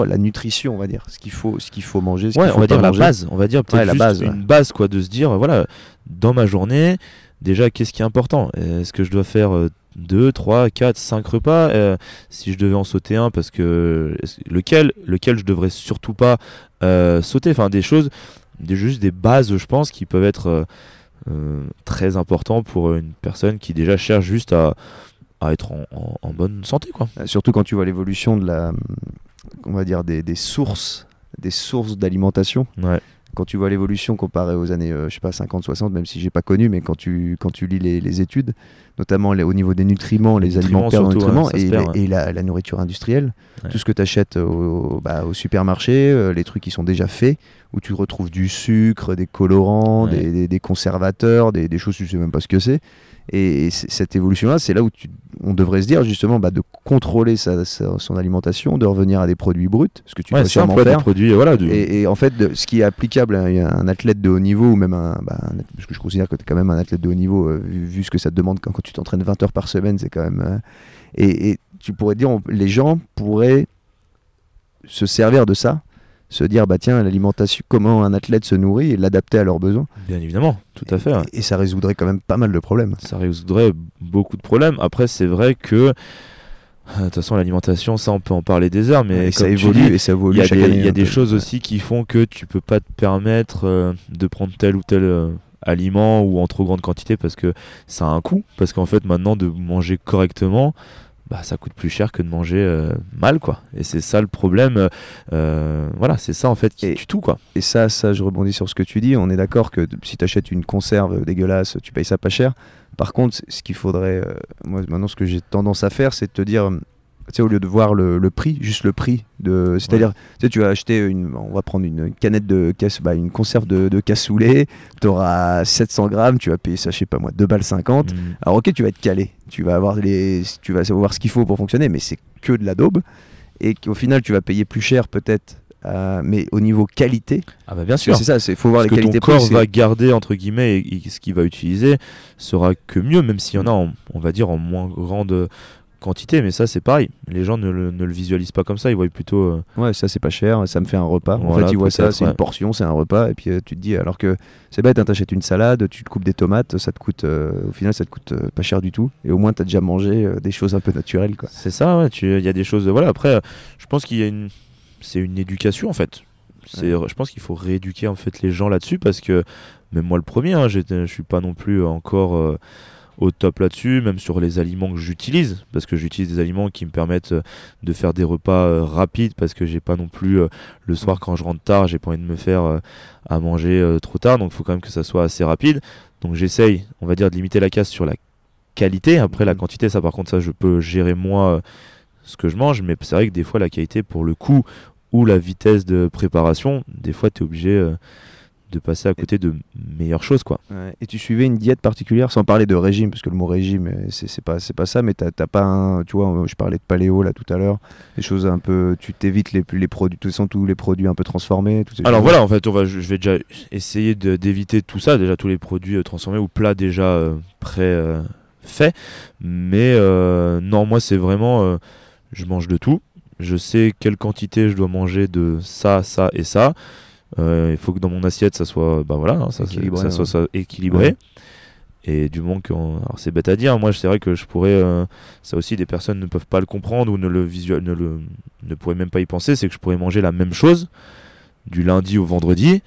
la 0.07 0.17
nutrition, 0.17 0.75
on 0.75 0.77
va 0.77 0.87
dire, 0.87 1.03
ce 1.09 1.19
qu'il 1.19 1.31
faut, 1.31 1.59
ce 1.59 1.71
qu'il 1.71 1.83
faut 1.83 2.01
manger, 2.01 2.31
ce 2.31 2.39
Ouais, 2.39 2.45
qu'il 2.47 2.55
on 2.55 2.59
va 2.59 2.67
dire 2.67 2.81
la 2.81 2.91
base, 2.91 3.27
on 3.31 3.35
va 3.35 3.47
dire 3.47 3.63
peut-être 3.63 3.79
Ouais, 3.79 3.85
la 3.85 3.93
base, 3.93 4.21
une 4.21 4.29
ouais. 4.29 4.35
base 4.45 4.71
quoi, 4.71 4.87
de 4.87 5.01
se 5.01 5.09
dire 5.09 5.31
euh, 5.31 5.37
voilà, 5.37 5.65
dans 6.07 6.33
ma 6.33 6.45
journée, 6.45 6.97
déjà 7.41 7.69
qu'est-ce 7.69 7.91
qui 7.93 8.01
est 8.01 8.05
important? 8.05 8.49
Est-ce 8.55 8.93
que 8.93 9.03
je 9.03 9.11
dois 9.11 9.23
faire 9.23 9.51
2, 9.95 10.31
3, 10.31 10.69
4, 10.69 10.97
5 10.97 11.25
repas 11.27 11.69
Euh, 11.69 11.97
Si 12.29 12.51
je 12.53 12.57
devais 12.57 12.73
en 12.75 12.83
sauter 12.83 13.15
un, 13.15 13.29
parce 13.31 13.51
que 13.51 14.17
lequel, 14.49 14.91
lequel 15.05 15.37
je 15.37 15.45
devrais 15.45 15.69
surtout 15.69 16.13
pas 16.13 16.37
euh, 16.83 17.21
sauter? 17.21 17.51
Enfin, 17.51 17.69
des 17.69 17.81
choses, 17.81 18.09
des, 18.59 18.75
juste 18.75 19.01
des 19.01 19.11
bases, 19.11 19.55
je 19.55 19.65
pense, 19.65 19.91
qui 19.91 20.05
peuvent 20.05 20.23
être 20.23 20.65
euh, 21.29 21.63
très 21.85 22.17
importants 22.17 22.63
pour 22.63 22.93
une 22.93 23.13
personne 23.21 23.57
qui 23.59 23.73
déjà 23.73 23.95
cherche 23.97 24.25
juste 24.25 24.51
à, 24.53 24.75
à 25.41 25.53
être 25.53 25.71
en, 25.71 25.85
en- 25.95 26.17
en 26.21 26.33
bonne 26.33 26.63
santé 26.65 26.89
quoi. 26.93 27.07
Surtout 27.25 27.51
quand 27.51 27.63
tu 27.63 27.75
vois 27.75 27.85
l'évolution 27.85 28.35
de 28.37 28.45
la, 28.45 28.73
on 29.65 29.71
va 29.73 29.85
dire 29.85 30.03
des, 30.03 30.21
des 30.23 30.35
sources, 30.35 31.07
des 31.37 31.51
sources 31.51 31.97
d'alimentation. 31.97 32.67
Ouais. 32.81 32.99
Quand 33.35 33.45
tu 33.45 33.57
vois 33.57 33.69
l'évolution 33.69 34.15
comparée 34.15 34.53
aux 34.55 34.71
années, 34.71 34.91
euh, 34.91 35.09
je 35.09 35.15
sais 35.15 35.19
pas, 35.19 35.31
50, 35.31 35.63
60, 35.63 35.91
même 35.91 36.05
si 36.05 36.19
j'ai 36.19 36.29
pas 36.29 36.43
connu, 36.43 36.69
mais 36.69 36.81
quand 36.81 36.95
tu, 36.95 37.35
quand 37.39 37.49
tu 37.51 37.65
lis 37.65 37.79
les, 37.79 37.99
les 37.99 38.21
études, 38.21 38.53
notamment 38.99 39.33
les- 39.33 39.43
au 39.43 39.53
niveau 39.53 39.73
des 39.73 39.85
nutriments, 39.85 40.37
les, 40.37 40.49
Les 40.49 40.57
aliments 40.59 40.89
perdent 40.89 41.05
en 41.05 41.11
surtout, 41.11 41.25
nutriments, 41.25 41.45
ouais, 41.47 41.61
et, 41.61 41.69
perd, 41.69 41.85
la- 41.85 41.91
ouais. 41.91 41.99
et 41.99 42.07
la, 42.07 42.31
la 42.31 42.43
nourriture 42.43 42.79
industrielle, 42.79 43.33
Ouais. 43.63 43.69
tout 43.69 43.77
ce 43.77 43.85
que 43.85 43.91
tu 43.91 44.01
achètes 44.01 44.37
au, 44.37 44.99
bah, 45.03 45.23
au 45.25 45.33
supermarché, 45.33 46.11
euh, 46.11 46.33
les 46.33 46.43
trucs 46.43 46.61
qui 46.63 46.71
sont 46.71 46.83
déjà 46.83 47.07
faits, 47.07 47.37
où 47.73 47.79
tu 47.79 47.93
retrouves 47.93 48.29
du 48.29 48.49
sucre, 48.49 49.15
des 49.15 49.25
colorants, 49.25 50.05
des, 50.07 50.31
des- 50.31 50.47
des 50.47 50.59
conservateurs, 50.59 51.51
des, 51.51 51.67
des 51.67 51.77
choses, 51.77 51.95
tu 51.95 52.07
sais 52.07 52.17
même 52.17 52.31
pas 52.31 52.39
ce 52.41 52.47
que 52.47 52.59
c'est. 52.59 52.79
Et, 53.31 53.69
cette 53.71 54.17
évolution-là, 54.17 54.59
c'est 54.59 54.73
là 54.73 54.83
où 54.83 54.89
tu- 54.89 55.07
on 55.41 55.53
devrait 55.53 55.81
se 55.81 55.87
dire 55.87 56.03
justement 56.03 56.39
bah, 56.41 56.51
de 56.51 56.61
contrôler 56.83 57.37
sa- 57.37 57.63
sa- 57.63 57.97
son 57.97 58.17
alimentation, 58.17 58.77
de 58.77 58.85
revenir 58.85 59.21
à 59.21 59.27
des 59.27 59.35
produits 59.35 59.69
bruts, 59.69 59.87
ce 60.05 60.13
que 60.13 60.21
tu 60.21 60.35
un 60.35 60.43
sûrement 60.43 60.75
des 60.75 60.83
faire. 60.83 60.97
produits 60.99 61.31
voilà, 61.31 61.55
de- 61.55 61.65
Et, 61.65 62.05
en 62.05 62.15
fait, 62.15 62.35
de- 62.35 62.53
ce 62.53 62.67
qui 62.67 62.81
est 62.81 62.83
applicable 62.83 63.37
à 63.37 63.43
un, 63.45 63.65
un 63.79 63.87
athlète 63.87 64.19
de 64.19 64.29
haut 64.29 64.39
niveau, 64.41 64.65
ou 64.71 64.75
même 64.75 64.93
un, 64.93 65.17
bah, 65.23 65.37
un- 65.41 65.55
parce 65.75 65.85
que 65.87 65.93
je 65.93 65.99
considère 65.99 66.27
que 66.27 66.35
tu 66.35 66.41
es 66.41 66.45
quand 66.45 66.55
même 66.55 66.69
un 66.69 66.77
athlète 66.77 66.99
de 66.99 67.07
haut 67.09 67.13
niveau, 67.13 67.47
euh, 67.47 67.63
vu, 67.65 67.85
vu 67.85 68.03
ce 68.03 68.11
que 68.11 68.17
ça 68.17 68.29
te 68.29 68.35
demande 68.35 68.59
quand, 68.59 68.71
quand 68.73 68.81
tu 68.83 68.93
t'entraînes 68.93 69.23
20 69.23 69.41
heures 69.43 69.51
par 69.53 69.67
semaine, 69.67 69.97
c'est 69.97 70.09
quand 70.09 70.23
même. 70.23 70.41
euh, 70.45 70.57
et, 71.15 71.49
et 71.51 71.59
tu 71.79 71.93
pourrais 71.93 72.15
dire, 72.15 72.29
on- 72.29 72.41
les 72.47 72.67
gens 72.67 72.99
pourraient 73.15 73.67
se 74.85 75.05
servir 75.05 75.45
de 75.45 75.53
ça, 75.53 75.81
se 76.29 76.43
dire, 76.43 76.65
bah 76.67 76.77
tiens, 76.77 77.01
l'alimentation, 77.03 77.63
comment 77.67 78.03
un 78.03 78.13
athlète 78.13 78.43
se 78.45 78.55
nourrit 78.55 78.91
et 78.91 78.97
l'adapter 78.97 79.37
à 79.39 79.43
leurs 79.43 79.59
besoins. 79.59 79.85
bien 80.07 80.19
évidemment, 80.19 80.57
tout 80.73 80.85
à 80.89 80.97
fait. 80.97 81.11
Et, 81.31 81.39
et 81.39 81.41
ça 81.41 81.57
résoudrait 81.57 81.93
quand 81.95 82.05
même 82.07 82.19
pas 82.21 82.37
mal 82.37 82.51
de 82.51 82.59
problèmes. 82.59 82.95
ça 82.99 83.17
résoudrait 83.17 83.71
beaucoup 84.01 84.35
de 84.35 84.41
problèmes. 84.41 84.77
Après, 84.79 85.07
c'est 85.07 85.27
vrai 85.27 85.53
que 85.55 85.75
euh, 85.75 86.99
de 86.99 87.03
toute 87.05 87.15
façon, 87.15 87.35
l'alimentation, 87.35 87.95
ça, 87.97 88.11
on 88.11 88.19
peut 88.19 88.33
en 88.33 88.41
parler 88.41 88.69
des 88.69 88.89
heures, 88.89 89.05
mais 89.05 89.31
ça 89.31 89.47
évolue 89.47 89.81
dis, 89.89 89.93
et 89.93 89.97
ça 89.99 90.11
évolue 90.13 90.39
il 90.39 90.41
y 90.41 90.41
a 90.41 90.47
des, 90.55 90.61
y 90.85 90.87
a 90.87 90.91
des 90.91 91.05
choses 91.05 91.33
aussi 91.33 91.59
qui 91.61 91.79
font 91.79 92.03
que 92.03 92.25
tu 92.25 92.45
peux 92.45 92.59
pas 92.61 92.79
te 92.81 92.91
permettre 92.97 93.65
euh, 93.65 93.93
de 94.09 94.27
prendre 94.27 94.51
tel 94.57 94.75
ou 94.75 94.81
tel 94.85 95.03
euh, 95.03 95.29
aliment 95.65 96.21
ou 96.21 96.39
en 96.39 96.47
trop 96.47 96.63
grande 96.65 96.81
quantité 96.81 97.17
parce 97.17 97.35
que 97.35 97.53
ça 97.87 98.05
a 98.05 98.09
un 98.09 98.21
coût. 98.21 98.43
Parce 98.57 98.73
qu'en 98.73 98.85
fait, 98.85 99.05
maintenant, 99.05 99.35
de 99.35 99.47
manger 99.47 99.97
correctement, 99.97 100.73
bah, 101.29 101.41
ça 101.41 101.57
coûte 101.57 101.73
plus 101.73 101.89
cher 101.89 102.11
que 102.11 102.21
de 102.21 102.27
manger 102.27 102.57
euh, 102.59 102.91
mal, 103.15 103.39
quoi. 103.39 103.61
Et 103.75 103.83
c'est 103.83 104.01
ça 104.01 104.21
le 104.21 104.27
problème. 104.27 104.77
euh, 104.77 104.89
euh, 105.31 105.89
voilà, 105.97 106.17
c'est 106.17 106.33
ça 106.33 106.49
en 106.49 106.55
fait 106.55 106.73
qui 106.75 106.87
Et- 106.87 106.93
tue 106.95 107.07
tout, 107.07 107.21
quoi. 107.21 107.39
Et 107.55 107.61
ça, 107.61 107.89
ça, 107.89 108.13
je 108.13 108.23
rebondis 108.23 108.53
sur 108.53 108.67
ce 108.69 108.75
que 108.75 108.83
tu 108.83 109.01
dis. 109.01 109.15
On 109.15 109.29
est 109.29 109.37
d'accord 109.37 109.71
que 109.71 109.87
si 110.03 110.17
tu 110.17 110.23
achètes 110.25 110.51
une 110.51 110.65
conserve 110.65 111.23
dégueulasse, 111.25 111.77
tu 111.81 111.91
payes 111.93 112.05
ça 112.05 112.17
pas 112.17 112.29
cher. 112.29 112.53
Par 112.97 113.13
contre, 113.13 113.37
ce 113.47 113.63
qu'il 113.63 113.73
faudrait, 113.75 114.21
euh, 114.23 114.33
moi 114.65 114.81
maintenant, 114.87 115.07
ce 115.07 115.15
que 115.15 115.25
j'ai 115.25 115.41
tendance 115.41 115.83
à 115.83 115.89
faire, 115.89 116.13
c'est 116.13 116.27
de 116.27 116.31
te 116.33 116.41
dire, 116.43 116.65
euh, 116.65 116.79
tu 117.27 117.37
sais, 117.37 117.41
au 117.41 117.47
lieu 117.47 117.59
de 117.59 117.67
voir 117.67 117.93
le, 117.93 118.17
le 118.17 118.29
prix, 118.29 118.57
juste 118.61 118.83
le 118.83 118.93
prix 118.93 119.25
de, 119.39 119.77
c'est-à-dire, 119.79 120.13
tu 120.13 120.45
sais, 120.45 120.49
tu 120.49 120.59
vas 120.59 120.67
acheter 120.69 120.99
une, 120.99 121.35
on 121.35 121.53
va 121.53 121.61
prendre 121.61 121.85
une 121.85 122.13
canette 122.13 122.45
de 122.45 122.73
casse, 122.77 123.01
bah, 123.01 123.13
une 123.15 123.31
conserve 123.31 123.65
de, 123.65 123.89
de 123.89 123.99
cassoulet, 123.99 124.67
tu 125.01 125.07
auras 125.07 125.63
700 125.65 126.07
grammes, 126.07 126.37
tu 126.37 126.49
vas 126.49 126.57
payer 126.57 126.77
ça, 126.77 126.91
je 126.91 126.97
sais 126.99 127.05
pas 127.05 127.19
moi, 127.19 127.31
2 127.35 127.45
balles 127.47 127.63
50. 127.63 128.13
Mm. 128.13 128.17
Alors 128.41 128.57
ok, 128.57 128.73
tu 128.73 128.83
vas 128.83 128.89
être 128.89 128.99
calé, 128.99 129.31
tu 129.49 129.63
vas 129.63 129.75
avoir 129.75 129.95
les, 129.95 130.43
tu 130.61 130.73
vas 130.73 130.83
savoir 130.83 131.13
ce 131.13 131.19
qu'il 131.19 131.29
faut 131.31 131.45
pour 131.45 131.57
fonctionner, 131.57 131.89
mais 131.89 131.99
c'est 131.99 132.17
que 132.41 132.53
de 132.53 132.65
la 132.65 132.75
daube. 132.75 133.01
Et 133.61 133.75
qu'au 133.75 133.93
final, 133.93 134.21
tu 134.21 134.33
vas 134.33 134.41
payer 134.41 134.65
plus 134.65 134.81
cher 134.81 135.07
peut-être, 135.07 135.57
euh, 135.85 136.21
mais 136.23 136.47
au 136.51 136.59
niveau 136.59 136.85
qualité, 136.85 137.41
Ah 137.67 137.75
bah 137.75 137.83
bien 137.83 137.93
parce 137.93 138.01
sûr. 138.01 138.15
c'est 138.17 138.23
ça, 138.23 138.39
c'est 138.39 138.55
faut 138.55 138.69
voir 138.69 138.83
ce 138.83 138.89
les 138.89 138.95
que 139.01 139.01
ton 139.01 139.19
corps 139.19 139.45
va 139.47 139.65
garder 139.65 140.11
entre 140.11 140.33
guillemets 140.35 140.77
et, 140.79 141.05
et 141.05 141.09
ce 141.09 141.19
qu'il 141.19 141.33
va 141.33 141.43
utiliser 141.43 141.97
sera 142.37 142.73
que 142.75 142.99
mieux 142.99 143.21
même 143.21 143.39
s'il 143.39 143.59
y 143.59 143.63
en 143.63 143.67
a 143.67 143.71
en- 143.71 143.91
on 144.13 144.19
va 144.19 144.31
dire 144.31 144.49
en 144.49 144.57
moins 144.57 144.87
grande 144.87 145.47
quantité, 146.03 146.41
mais 146.41 146.51
ça 146.51 146.67
c'est 146.67 146.81
pareil. 146.81 147.09
Les 147.27 147.43
gens 147.43 147.57
ne 147.57 147.69
le, 147.69 147.91
ne 147.91 148.03
le, 148.03 148.11
visualisent 148.11 148.51
pas 148.51 148.63
comme 148.63 148.77
ça, 148.77 148.91
ils 148.91 148.95
voient 148.95 149.07
plutôt. 149.07 149.43
Euh, 149.43 149.63
ouais, 149.77 149.93
ça 149.93 150.07
c'est 150.07 150.19
pas 150.19 150.29
cher, 150.29 150.67
ça 150.67 150.79
me 150.79 150.85
fait 150.85 150.97
un 150.97 151.03
repas. 151.03 151.37
en 151.37 151.53
fait, 151.53 151.71
ils 151.71 151.77
voient 151.77 151.89
ça, 151.89 152.11
c'est 152.11 152.25
une 152.25 152.33
portion, 152.33 152.73
c'est 152.73 152.83
un 152.83 152.91
repas, 152.91 153.29
et 153.29 153.33
puis 153.33 153.49
euh, 153.49 153.59
tu 153.65 153.75
te 153.75 153.81
dis, 153.81 153.95
alors 153.95 154.17
que 154.17 154.35
c'est 154.69 154.81
bête, 154.81 154.99
hein, 154.99 155.05
t'achètes 155.05 155.31
une 155.31 155.41
salade, 155.41 155.87
tu 155.89 156.03
te 156.03 156.09
coupes 156.09 156.25
des 156.25 156.33
tomates, 156.33 156.77
ça 156.77 156.91
te 156.91 156.99
coûte, 156.99 157.23
au 157.23 157.71
final, 157.71 157.93
ça 157.93 158.05
te 158.05 158.09
coûte 158.09 158.33
pas 158.53 158.61
cher 158.61 158.81
du 158.81 158.91
tout, 158.91 159.09
et 159.23 159.31
au 159.31 159.37
moins 159.37 159.53
t'as 159.53 159.63
déjà 159.63 159.81
mangé 159.81 160.27
des 160.41 160.51
choses 160.51 160.75
un 160.75 160.79
peu 160.81 160.91
naturelles, 160.91 161.35
quoi. 161.35 161.49
C'est 161.51 161.71
ça, 161.71 161.97
ouais. 161.97 162.09
Il 162.21 162.41
y 162.41 162.49
a 162.49 162.53
des 162.53 162.63
choses. 162.63 162.87
Voilà. 162.87 163.07
Après, 163.07 163.41
je 163.77 163.85
pense 163.85 164.05
qu'il 164.05 164.17
y 164.17 164.23
a 164.23 164.27
une, 164.27 164.49
c'est 165.01 165.19
une 165.19 165.37
éducation 165.37 165.89
en 165.89 165.93
fait. 165.93 166.21
Je 166.71 167.13
pense 167.13 167.29
qu'il 167.29 167.41
faut 167.41 167.55
rééduquer 167.55 168.07
en 168.07 168.15
fait 168.15 168.41
les 168.41 168.51
gens 168.51 168.69
là-dessus 168.69 168.99
parce 168.99 169.21
que 169.21 169.43
même 169.91 170.05
moi 170.05 170.17
le 170.17 170.23
premier, 170.23 170.53
hein, 170.53 170.67
je 170.67 171.05
suis 171.05 171.23
pas 171.23 171.41
non 171.41 171.53
plus 171.53 171.83
encore 171.85 172.57
au 173.17 173.31
top 173.31 173.59
là-dessus, 173.59 174.01
même 174.01 174.19
sur 174.19 174.39
les 174.39 174.59
aliments 174.59 174.91
que 174.91 174.97
j'utilise, 174.97 175.63
parce 175.71 175.85
que 175.85 175.95
j'utilise 175.95 176.33
des 176.33 176.39
aliments 176.39 176.69
qui 176.69 176.85
me 176.85 176.91
permettent 176.91 177.33
euh, 177.33 177.41
de 177.83 177.93
faire 177.93 178.13
des 178.13 178.23
repas 178.23 178.65
euh, 178.65 178.83
rapides, 178.83 179.33
parce 179.35 179.53
que 179.53 179.65
j'ai 179.65 179.79
pas 179.79 179.95
non 179.95 180.07
plus 180.07 180.41
euh, 180.41 180.47
le 180.85 180.95
soir 180.95 181.19
quand 181.19 181.35
je 181.35 181.43
rentre 181.43 181.61
tard, 181.61 181.87
j'ai 181.87 181.99
pas 181.99 182.09
envie 182.11 182.17
de 182.17 182.23
me 182.23 182.35
faire 182.35 182.81
à 183.29 183.39
manger 183.39 183.97
trop 184.01 184.17
tard, 184.17 184.37
donc 184.37 184.51
il 184.51 184.55
faut 184.55 184.63
quand 184.63 184.73
même 184.73 184.81
que 184.81 184.89
ça 184.89 185.03
soit 185.03 185.23
assez 185.23 185.43
rapide. 185.43 185.79
Donc 186.21 186.35
j'essaye, 186.35 186.85
on 187.01 187.05
va 187.05 187.15
dire, 187.15 187.29
de 187.29 187.35
limiter 187.35 187.59
la 187.59 187.69
casse 187.69 187.89
sur 187.89 188.05
la 188.05 188.13
qualité. 188.75 189.17
Après 189.17 189.45
la 189.45 189.53
mmh. 189.53 189.57
quantité, 189.57 189.89
ça 189.89 190.01
par 190.01 190.11
contre, 190.11 190.31
ça 190.31 190.39
je 190.39 190.51
peux 190.51 190.79
gérer 190.79 191.13
moi 191.13 191.61
ce 192.23 192.37
que 192.37 192.49
je 192.49 192.57
mange, 192.57 192.81
mais 192.81 192.95
c'est 193.01 193.15
vrai 193.15 193.27
que 193.27 193.33
des 193.33 193.43
fois 193.43 193.59
la 193.59 193.69
qualité 193.69 194.03
pour 194.03 194.23
le 194.23 194.35
coût 194.35 194.63
ou 195.11 195.25
la 195.25 195.37
vitesse 195.37 195.85
de 195.85 196.09
préparation, 196.11 196.83
des 196.87 197.13
fois 197.13 197.29
tu 197.29 197.43
es 197.43 197.45
obligé 197.45 197.93
de 198.73 198.79
passer 198.79 199.07
à 199.07 199.13
côté 199.13 199.37
de 199.37 199.53
meilleures 199.97 200.23
choses 200.23 200.43
quoi. 200.43 200.59
Et 200.99 201.05
tu 201.05 201.19
suivais 201.19 201.45
une 201.45 201.57
diète 201.57 201.79
particulière 201.79 202.31
sans 202.31 202.43
parler 202.43 202.65
de 202.65 202.75
régime 202.75 203.11
parce 203.11 203.21
que 203.21 203.29
le 203.29 203.35
mot 203.35 203.45
régime 203.45 203.87
euh, 203.87 204.07
c'est 204.09 204.43
pas 204.43 204.59
c'est 204.59 204.73
pas 204.73 204.85
ça 204.85 205.01
mais 205.01 205.13
t'as 205.13 205.31
pas 205.47 205.61
un 205.61 206.03
tu 206.03 206.17
vois 206.17 206.43
je 206.47 206.55
parlais 206.55 206.77
de 206.77 206.81
paléo 206.85 207.21
là 207.23 207.31
tout 207.33 207.45
à 207.53 207.57
l'heure 207.57 207.77
des 208.15 208.21
choses 208.23 208.45
un 208.47 208.59
peu 208.59 208.97
tu 208.99 209.13
t'évites 209.13 209.51
les 209.51 209.63
les 209.71 209.87
produits 209.87 210.17
tous 210.17 210.41
tous 210.49 210.65
les 210.65 210.75
produits 210.75 211.07
un 211.07 211.15
peu 211.15 211.23
transformés 211.23 211.85
Alors 212.03 212.21
voilà 212.21 212.41
en 212.41 212.47
fait 212.47 212.65
on 212.67 212.71
va 212.71 212.85
je 212.85 212.99
vais 212.99 213.17
déjà 213.17 213.37
essayer 213.71 214.15
d'éviter 214.15 214.81
tout 214.81 214.99
ça 214.99 215.17
déjà 215.17 215.37
tous 215.37 215.47
les 215.47 215.57
produits 215.57 215.95
euh, 215.95 216.03
transformés 216.03 216.39
ou 216.39 216.47
plats 216.47 216.73
déjà 216.75 217.03
euh, 217.03 217.35
pré 217.59 217.83
faits. 218.63 218.95
Mais 219.39 219.95
non 220.61 220.85
moi 220.85 220.99
c'est 220.99 221.17
vraiment 221.17 221.77
je 222.31 222.45
mange 222.45 222.67
de 222.67 222.77
tout. 222.77 223.01
Je 223.39 223.57
sais 223.57 223.93
quelle 223.99 224.17
quantité 224.17 224.69
je 224.69 224.75
dois 224.75 224.87
manger 224.87 225.27
de 225.27 225.57
ça 225.61 226.03
ça 226.03 226.29
et 226.33 226.43
ça. 226.43 226.67
euh, 226.67 226.73
il 227.37 227.77
faut 227.77 227.93
que 227.93 227.99
dans 227.99 228.09
mon 228.09 228.23
assiette, 228.23 228.55
ça 228.55 228.65
soit, 228.65 229.03
bah 229.03 229.15
voilà, 229.15 229.35
hein, 229.35 229.51
ça, 229.51 229.63
équilibré, 229.63 230.11
ça 230.11 230.25
soit 230.25 230.47
équilibré. 230.53 231.15
Et 232.05 232.27
du 232.27 232.41
moment 232.41 232.59
que, 232.59 232.73
alors 232.73 233.15
c'est 233.17 233.31
bête 233.31 233.47
à 233.47 233.55
dire, 233.55 233.79
moi 233.79 233.93
c'est 233.93 234.07
vrai 234.07 234.19
que 234.19 234.35
je 234.35 234.45
pourrais, 234.45 234.73
euh, 234.73 235.05
ça 235.41 235.55
aussi 235.55 235.77
des 235.77 235.85
personnes 235.85 236.19
ne 236.19 236.25
peuvent 236.25 236.45
pas 236.45 236.59
le 236.59 236.65
comprendre 236.65 237.11
ou 237.11 237.17
ne 237.17 237.27
le 237.27 237.43
visuel, 237.43 237.81
ne 237.81 237.93
le, 237.93 238.19
ne 238.63 238.75
pourraient 238.75 238.95
même 238.95 239.09
pas 239.09 239.21
y 239.21 239.25
penser, 239.25 239.55
c'est 239.55 239.69
que 239.69 239.73
je 239.73 239.79
pourrais 239.79 239.97
manger 239.97 240.19
la 240.19 240.33
même 240.33 240.53
chose 240.53 240.89
du 241.65 241.81
lundi 241.81 242.17
au 242.17 242.25
vendredi, 242.25 242.81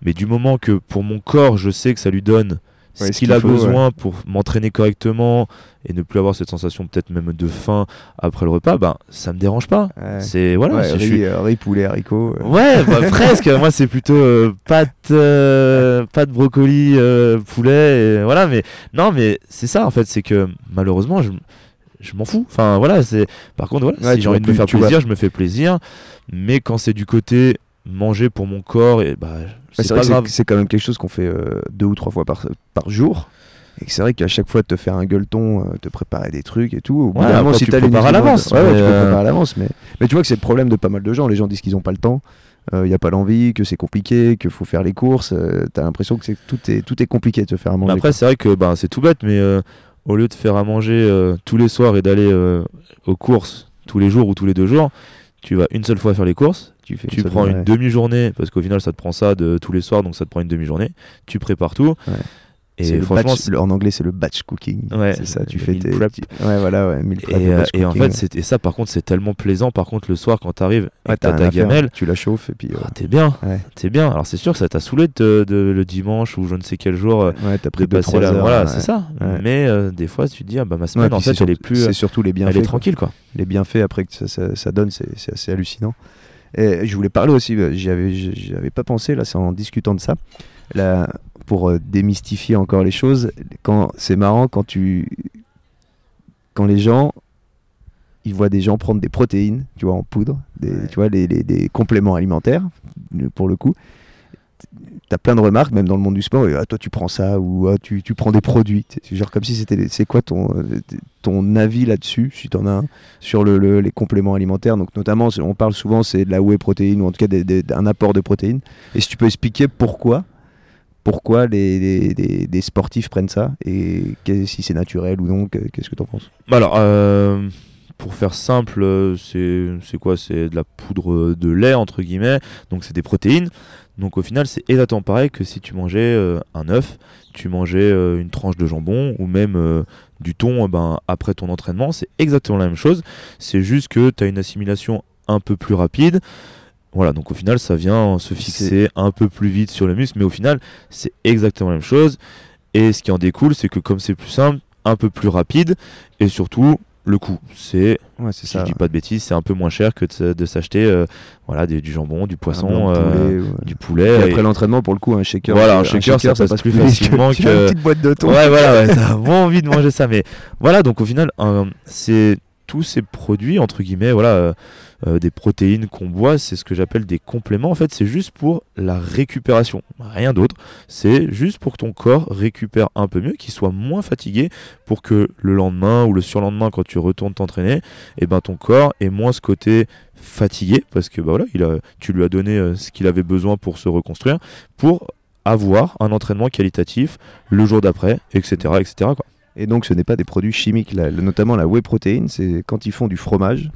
mais 0.00 0.14
du 0.14 0.24
moment 0.24 0.56
que 0.56 0.72
pour 0.72 1.02
mon 1.02 1.20
corps 1.20 1.58
je 1.58 1.68
sais 1.68 1.92
que 1.92 2.00
ça 2.00 2.10
lui 2.10 2.22
donne 2.22 2.58
ce 2.96 3.10
qu'il 3.10 3.32
a 3.32 3.40
besoin 3.40 3.90
pour 3.90 4.14
m'entraîner 4.26 4.70
correctement 4.70 5.48
et 5.88 5.92
ne 5.92 6.02
plus 6.02 6.18
avoir 6.18 6.34
cette 6.34 6.50
sensation 6.50 6.86
peut-être 6.86 7.10
même 7.10 7.32
de 7.32 7.46
faim 7.46 7.86
après 8.18 8.44
le 8.44 8.50
repas, 8.50 8.76
ben 8.76 8.96
ça 9.08 9.32
me 9.32 9.38
dérange 9.38 9.68
pas. 9.68 9.88
C'est 10.20 10.56
voilà, 10.56 10.80
riz, 10.80 11.24
euh, 11.24 11.40
riz, 11.40 11.56
poulet, 11.56 11.84
haricots. 11.84 12.34
Euh. 12.40 12.44
Ouais, 12.44 12.82
bah, 12.84 13.00
presque. 13.10 13.46
Moi 13.46 13.70
c'est 13.70 13.86
plutôt 13.86 14.16
euh, 14.16 14.52
pâte, 14.64 15.12
pâte 16.12 16.30
brocoli, 16.30 16.96
poulet, 17.46 18.16
et 18.16 18.24
voilà. 18.24 18.46
Mais 18.46 18.62
non, 18.94 19.12
mais 19.12 19.38
c'est 19.48 19.68
ça 19.68 19.86
en 19.86 19.90
fait, 19.90 20.06
c'est 20.06 20.22
que 20.22 20.48
malheureusement 20.72 21.22
je 21.22 21.30
je 22.00 22.14
m'en 22.14 22.24
fous. 22.24 22.46
Enfin 22.50 22.78
voilà, 22.78 23.02
c'est 23.02 23.26
par 23.56 23.68
contre 23.68 23.84
voilà, 23.84 24.14
si 24.14 24.22
j'ai 24.22 24.28
envie 24.28 24.40
de 24.40 24.48
me 24.48 24.54
faire 24.54 24.66
plaisir, 24.66 25.00
je 25.00 25.06
me 25.06 25.14
fais 25.14 25.30
plaisir. 25.30 25.78
Mais 26.32 26.60
quand 26.60 26.78
c'est 26.78 26.92
du 26.92 27.06
côté 27.06 27.56
manger 27.84 28.30
pour 28.30 28.46
mon 28.46 28.62
corps 28.62 29.02
et 29.02 29.14
bah 29.16 29.36
c'est 29.78 29.94
pas 29.94 30.02
grave. 30.02 30.24
C'est 30.28 30.44
quand 30.44 30.56
même 30.56 30.68
quelque 30.68 30.82
chose 30.82 30.98
qu'on 30.98 31.08
fait 31.08 31.26
euh, 31.26 31.60
deux 31.70 31.86
ou 31.86 31.94
trois 31.94 32.12
fois 32.12 32.24
par, 32.24 32.46
par 32.74 32.88
jour. 32.90 33.28
Et 33.80 33.84
c'est 33.88 34.00
vrai 34.00 34.14
qu'à 34.14 34.26
chaque 34.26 34.48
fois 34.48 34.62
de 34.62 34.66
te 34.66 34.76
faire 34.76 34.94
un 34.94 35.04
gueuleton, 35.04 35.60
euh, 35.60 35.76
te 35.80 35.88
préparer 35.88 36.30
des 36.30 36.42
trucs 36.42 36.72
et 36.72 36.80
tout. 36.80 37.12
Ouais, 37.14 37.32
moment, 37.34 37.52
si 37.52 37.64
tu 37.64 37.70
prépares 37.70 38.06
à 38.06 38.12
l'avance. 38.12 38.46
Ouais, 38.50 38.60
tu 38.60 38.64
peux 38.64 38.82
euh, 38.82 39.02
préparer 39.02 39.20
à 39.20 39.24
l'avance. 39.24 39.56
Mais, 39.56 39.68
mais 40.00 40.08
tu 40.08 40.14
vois 40.14 40.22
que 40.22 40.28
c'est 40.28 40.36
le 40.36 40.40
problème 40.40 40.68
de 40.68 40.76
pas 40.76 40.88
mal 40.88 41.02
de 41.02 41.12
gens. 41.12 41.28
Les 41.28 41.36
gens 41.36 41.46
disent 41.46 41.60
qu'ils 41.60 41.72
n'ont 41.72 41.80
pas 41.80 41.92
le 41.92 41.98
temps. 41.98 42.20
Il 42.72 42.82
n'y 42.82 42.94
a 42.94 42.98
pas 42.98 43.10
l'envie, 43.10 43.54
que 43.54 43.62
c'est 43.62 43.76
compliqué, 43.76 44.36
qu'il 44.36 44.50
faut 44.50 44.64
faire 44.64 44.82
les 44.82 44.92
courses. 44.92 45.32
tu 45.32 45.80
as 45.80 45.84
l'impression 45.84 46.16
que 46.16 46.32
tout 46.48 46.58
est, 46.68 46.82
tout 46.82 47.00
est 47.00 47.06
compliqué 47.06 47.42
de 47.42 47.46
te 47.46 47.56
faire 47.56 47.72
à 47.72 47.76
manger. 47.76 47.92
après, 47.92 48.10
c'est 48.10 48.24
vrai 48.24 48.34
que 48.34 48.56
bah, 48.56 48.74
c'est 48.74 48.88
tout 48.88 49.00
bête, 49.00 49.18
mais 49.22 49.40
au 50.04 50.16
lieu 50.16 50.26
de 50.26 50.34
faire 50.34 50.56
à 50.56 50.64
manger 50.64 51.08
tous 51.44 51.58
les 51.58 51.68
soirs 51.68 51.96
et 51.96 52.02
d'aller 52.02 52.28
aux 53.06 53.16
courses 53.16 53.68
tous 53.86 54.00
les 54.00 54.10
jours 54.10 54.26
ou 54.26 54.34
tous 54.34 54.46
les 54.46 54.54
deux 54.54 54.66
jours, 54.66 54.90
tu 55.42 55.54
vas 55.54 55.66
une 55.70 55.84
seule 55.84 55.98
fois 55.98 56.12
faire 56.12 56.24
les 56.24 56.34
courses, 56.34 56.74
tu, 56.86 56.96
fais 56.96 57.08
tu 57.08 57.22
prends 57.24 57.46
une 57.46 57.64
demi-journée, 57.64 58.32
parce 58.36 58.50
qu'au 58.50 58.62
final 58.62 58.80
ça 58.80 58.92
te 58.92 58.96
prend 58.96 59.12
ça 59.12 59.34
de 59.34 59.58
tous 59.58 59.72
les 59.72 59.80
soirs, 59.80 60.04
donc 60.04 60.14
ça 60.14 60.24
te 60.24 60.30
prend 60.30 60.40
une 60.40 60.48
demi-journée, 60.48 60.92
tu 61.26 61.38
prépares 61.38 61.74
tout. 61.74 61.94
Et 62.78 63.00
franchement, 63.00 63.34
en 63.56 63.70
anglais, 63.70 63.90
c'est 63.90 64.04
le 64.04 64.10
batch 64.10 64.42
cooking. 64.42 64.92
Ouais, 64.94 65.14
c'est 65.16 65.26
ça. 65.26 65.46
Tu 65.46 65.58
fais 65.58 65.74
tes. 65.76 65.90
Ouais, 65.94 66.08
voilà, 66.40 66.88
ouais. 66.88 67.02
Meal 67.02 67.20
prep, 67.20 67.40
et, 67.40 67.48
euh, 67.48 67.64
et 67.72 67.84
en 67.86 67.92
fait, 67.92 68.12
c'était 68.12 68.42
ça. 68.42 68.58
Par 68.58 68.74
contre, 68.74 68.90
c'est 68.90 69.04
tellement 69.04 69.32
plaisant. 69.32 69.70
Par 69.70 69.86
contre, 69.86 70.10
le 70.10 70.16
soir, 70.16 70.38
quand 70.40 70.52
t'arrives, 70.52 70.90
ouais, 71.08 71.16
t'as 71.16 71.32
ta 71.32 71.48
gamelle, 71.48 71.88
tu 71.90 72.04
la 72.04 72.14
chauffes 72.14 72.50
et 72.50 72.54
puis. 72.54 72.68
Ah, 72.76 72.90
t'es 72.94 73.06
bien. 73.06 73.34
T'es 73.74 73.88
bien. 73.88 74.10
Alors, 74.10 74.26
c'est 74.26 74.36
sûr 74.36 74.52
que 74.52 74.58
ça 74.58 74.68
t'a 74.68 74.80
saoulé 74.80 75.08
de, 75.16 75.44
le 75.48 75.84
dimanche 75.84 76.36
ou 76.36 76.46
je 76.46 76.54
ne 76.54 76.62
sais 76.62 76.76
quel 76.76 76.96
jour. 76.96 77.22
Euh, 77.22 77.32
ouais, 77.44 77.56
t'as 77.58 77.70
pris 77.70 77.86
passer 77.86 78.20
là. 78.20 78.32
Voilà, 78.32 78.66
c'est 78.66 78.80
ça. 78.80 79.08
Mais 79.42 79.66
euh, 79.66 79.90
des 79.90 80.06
fois, 80.06 80.28
tu 80.28 80.44
te 80.44 80.48
dis, 80.48 80.58
ah, 80.58 80.66
bah 80.66 80.76
ma 80.76 80.86
semaine, 80.86 81.12
en 81.14 81.20
fait, 81.20 81.40
elle 81.40 81.50
est 81.50 81.60
plus. 81.60 81.84
C'est 81.84 81.94
surtout 81.94 82.22
les 82.22 82.34
bienfaits. 82.34 82.50
Elle 82.50 82.62
est 82.62 82.66
tranquille, 82.66 82.96
quoi. 82.96 83.10
Les 83.34 83.46
bienfaits 83.46 83.76
après 83.76 84.04
que 84.04 84.12
ça 84.26 84.72
donne, 84.72 84.90
c'est 84.90 85.32
assez 85.32 85.50
hallucinant. 85.50 85.94
Et 86.54 86.86
je 86.86 86.96
voulais 86.96 87.08
parler 87.08 87.32
aussi, 87.32 87.56
j'y 87.72 87.90
avais 87.90 88.70
pas 88.70 88.84
pensé, 88.84 89.14
là, 89.14 89.24
c'est 89.24 89.36
en 89.36 89.52
discutant 89.52 89.94
de 89.94 90.00
ça. 90.00 90.14
Là, 90.74 91.08
pour 91.46 91.70
euh, 91.70 91.78
démystifier 91.78 92.56
encore 92.56 92.82
les 92.82 92.90
choses, 92.90 93.30
quand 93.62 93.92
c'est 93.96 94.16
marrant 94.16 94.48
quand 94.48 94.66
tu 94.66 95.08
quand 96.54 96.66
les 96.66 96.78
gens 96.78 97.12
ils 98.26 98.34
voient 98.34 98.48
des 98.48 98.60
gens 98.60 98.76
prendre 98.76 99.00
des 99.00 99.08
protéines, 99.08 99.66
tu 99.76 99.86
vois, 99.86 99.94
en 99.94 100.02
poudre, 100.02 100.40
des, 100.58 100.88
tu 100.88 100.96
vois, 100.96 101.08
les, 101.08 101.28
des 101.28 101.68
compléments 101.68 102.16
alimentaires, 102.16 102.68
pour 103.36 103.48
le 103.48 103.54
coup. 103.54 103.72
Tu 105.08 105.14
as 105.14 105.18
plein 105.18 105.34
de 105.34 105.40
remarques, 105.40 105.72
même 105.72 105.86
dans 105.86 105.96
le 105.96 106.02
monde 106.02 106.14
du 106.14 106.22
sport, 106.22 106.46
ah, 106.58 106.66
toi 106.66 106.78
tu 106.78 106.90
prends 106.90 107.08
ça, 107.08 107.38
ou 107.38 107.68
ah, 107.68 107.76
tu, 107.80 108.02
tu, 108.02 108.14
prends 108.14 108.32
des 108.32 108.40
produits. 108.40 108.84
Genre 109.12 109.30
comme 109.30 109.44
si 109.44 109.54
c'était. 109.54 109.88
C'est 109.88 110.06
quoi 110.06 110.22
ton, 110.22 110.48
ton 111.22 111.56
avis 111.56 111.84
là-dessus, 111.86 112.32
si 112.34 112.48
tu 112.48 112.56
en 112.56 112.66
as 112.66 112.70
un, 112.70 112.84
sur 113.20 113.44
le, 113.44 113.80
les 113.80 113.90
compléments 113.90 114.34
alimentaires? 114.34 114.76
Donc, 114.76 114.94
notamment, 114.96 115.28
on 115.38 115.54
parle 115.54 115.74
souvent, 115.74 116.02
c'est 116.02 116.24
de 116.24 116.30
la 116.30 116.42
whey 116.42 116.58
protéine, 116.58 117.02
ou 117.02 117.06
en 117.06 117.12
tout 117.12 117.24
cas 117.24 117.28
d'un 117.28 117.86
apport 117.86 118.12
de 118.12 118.20
protéines. 118.20 118.60
Et 118.94 119.00
si 119.00 119.08
tu 119.08 119.16
peux 119.16 119.26
expliquer 119.26 119.68
pourquoi 119.68 120.24
pourquoi 121.06 121.46
les, 121.46 122.14
des 122.14 122.60
sportifs 122.60 123.08
prennent 123.08 123.28
ça 123.28 123.52
et 123.64 124.16
si 124.44 124.62
c'est 124.64 124.74
naturel 124.74 125.20
ou 125.20 125.26
non, 125.26 125.46
qu'est-ce 125.46 125.88
que 125.88 125.94
tu 125.94 126.02
en 126.02 126.06
penses 126.06 126.32
Alors, 126.50 126.74
euh, 126.76 127.48
pour 127.98 128.14
faire 128.14 128.34
simple, 128.34 128.82
euh, 128.82 129.16
c'est 129.16 129.98
quoi? 129.98 130.16
C'est 130.16 130.48
de 130.48 130.56
la 130.56 130.64
poudre 130.64 131.34
de 131.34 131.50
lait, 131.50 131.74
entre 131.74 132.02
guillemets, 132.02 132.40
donc 132.70 132.84
c'est 132.84 132.94
des 132.94 133.02
protéines. 133.02 133.48
Donc 133.98 134.18
au 134.18 134.22
final, 134.22 134.46
c'est 134.46 134.62
exactement 134.68 135.02
pareil 135.02 135.30
que 135.30 135.44
si 135.44 135.60
tu 135.60 135.74
mangeais 135.74 135.98
euh, 135.98 136.40
un 136.54 136.68
œuf, 136.68 136.98
tu 137.32 137.48
mangeais 137.48 137.90
une 137.90 138.30
tranche 138.30 138.56
de 138.56 138.66
jambon 138.66 139.14
ou 139.18 139.26
même 139.26 139.84
du 140.20 140.34
thon 140.34 140.68
ben, 140.68 140.98
après 141.06 141.34
ton 141.34 141.50
entraînement, 141.50 141.92
c'est 141.92 142.08
exactement 142.18 142.56
la 142.56 142.66
même 142.66 142.76
chose. 142.76 143.02
C'est 143.38 143.60
juste 143.60 143.88
que 143.88 144.08
tu 144.10 144.24
as 144.24 144.26
une 144.26 144.38
assimilation 144.38 145.04
un 145.28 145.40
peu 145.40 145.56
plus 145.56 145.74
rapide. 145.74 146.20
Voilà, 146.92 147.12
donc 147.12 147.30
au 147.30 147.34
final, 147.34 147.58
ça 147.58 147.76
vient 147.76 148.18
se 148.18 148.32
fixer 148.32 148.88
un 148.96 149.10
peu 149.10 149.28
plus 149.28 149.48
vite 149.48 149.70
sur 149.70 149.86
le 149.86 149.94
muscle, 149.94 150.18
mais 150.18 150.24
au 150.24 150.30
final, 150.30 150.60
c'est 150.88 151.12
exactement 151.24 151.68
la 151.68 151.76
même 151.76 151.82
chose. 151.82 152.16
Et 152.72 152.94
ce 152.94 153.02
qui 153.02 153.10
en 153.10 153.18
découle, 153.18 153.54
c'est 153.54 153.68
que 153.68 153.80
comme 153.80 154.00
c'est 154.00 154.14
plus 154.14 154.30
simple, 154.30 154.60
un 154.86 154.96
peu 154.96 155.10
plus 155.10 155.28
rapide, 155.28 155.74
et 156.20 156.28
surtout, 156.28 156.78
le 157.06 157.18
coût. 157.18 157.38
C'est, 157.54 157.98
si 158.32 158.46
ça. 158.46 158.60
je 158.60 158.64
dis 158.64 158.74
pas 158.74 158.88
de 158.88 158.92
bêtises, 158.92 159.22
c'est 159.22 159.34
un 159.34 159.40
peu 159.40 159.54
moins 159.54 159.70
cher 159.70 159.94
que 159.94 160.04
de, 160.32 160.46
s'acheter 160.46 160.84
euh, 160.84 161.06
voilà, 161.46 161.66
du 161.66 161.92
jambon, 161.92 162.26
du 162.26 162.36
poisson, 162.36 162.92
euh, 162.94 163.42
du 163.64 163.76
poulet. 163.76 164.20
Et 164.20 164.22
après 164.24 164.42
l'entraînement, 164.42 164.82
pour 164.82 164.92
le 164.92 164.98
coup, 164.98 165.14
un 165.14 165.22
shaker, 165.22 165.54
voilà, 165.54 165.78
un 165.78 165.84
shaker, 165.84 166.20
ça, 166.20 166.34
passe 166.34 166.60
plus 166.60 166.72
facilement 166.72 167.30
que. 167.32 167.42
Une 167.42 167.66
petite 167.66 167.82
boîte 167.82 168.00
de 168.00 168.12
thon. 168.12 168.28
Ouais, 168.28 168.48
voilà, 168.48 168.86
t'as 168.94 169.14
vraiment 169.14 169.44
envie 169.44 169.62
de 169.62 169.68
manger 169.68 169.92
ça. 169.92 170.08
Mais 170.08 170.24
voilà, 170.60 170.82
donc 170.82 171.00
au 171.00 171.06
final, 171.06 171.30
c'est 171.84 172.38
tous 172.66 172.82
ces 172.82 173.02
produits, 173.02 173.60
entre 173.60 173.82
guillemets, 173.82 174.12
voilà. 174.12 174.54
Euh, 175.06 175.18
des 175.18 175.30
protéines 175.30 175.88
qu'on 175.88 176.08
boit, 176.08 176.38
c'est 176.38 176.56
ce 176.56 176.64
que 176.64 176.74
j'appelle 176.74 177.04
des 177.04 177.18
compléments. 177.18 177.70
En 177.70 177.74
fait, 177.74 177.92
c'est 177.92 178.06
juste 178.06 178.30
pour 178.30 178.62
la 178.76 178.98
récupération, 178.98 179.82
rien 180.00 180.32
d'autre. 180.32 180.56
C'est 180.88 181.30
juste 181.32 181.58
pour 181.58 181.72
que 181.72 181.78
ton 181.78 181.92
corps 181.92 182.26
récupère 182.30 182.88
un 182.94 183.06
peu 183.06 183.20
mieux, 183.20 183.32
qu'il 183.32 183.52
soit 183.52 183.70
moins 183.70 184.02
fatigué, 184.02 184.48
pour 184.86 185.02
que 185.02 185.28
le 185.36 185.54
lendemain 185.54 186.04
ou 186.06 186.12
le 186.12 186.22
surlendemain, 186.22 186.70
quand 186.70 186.84
tu 186.84 186.98
retournes 186.98 187.34
t'entraîner, 187.34 187.80
eh 188.18 188.26
ben 188.26 188.40
ton 188.40 188.56
corps 188.56 188.94
ait 189.00 189.10
moins 189.10 189.32
ce 189.32 189.40
côté 189.40 189.86
fatigué, 190.14 190.84
parce 190.90 191.08
que 191.08 191.20
bah 191.20 191.36
tu 192.00 192.12
lui 192.12 192.24
as 192.24 192.28
donné 192.28 192.56
euh, 192.56 192.74
ce 192.74 192.90
qu'il 192.90 193.06
avait 193.06 193.22
besoin 193.22 193.56
pour 193.56 193.76
se 193.78 193.88
reconstruire, 193.88 194.38
pour 194.78 195.08
avoir 195.44 195.96
un 196.00 196.10
entraînement 196.10 196.48
qualitatif 196.48 197.18
le 197.50 197.66
jour 197.66 197.80
d'après, 197.80 198.18
etc., 198.32 198.74
etc. 198.80 199.10
Et 199.56 199.66
donc, 199.66 199.86
ce 199.86 199.94
n'est 199.94 200.04
pas 200.04 200.16
des 200.16 200.24
produits 200.24 200.52
chimiques. 200.52 200.94
Notamment 200.94 201.56
la 201.56 201.66
whey 201.66 201.82
protéine, 201.82 202.28
c'est 202.28 202.62
quand 202.66 202.86
ils 202.86 202.92
font 202.92 203.08
du 203.08 203.16
fromage. 203.16 203.70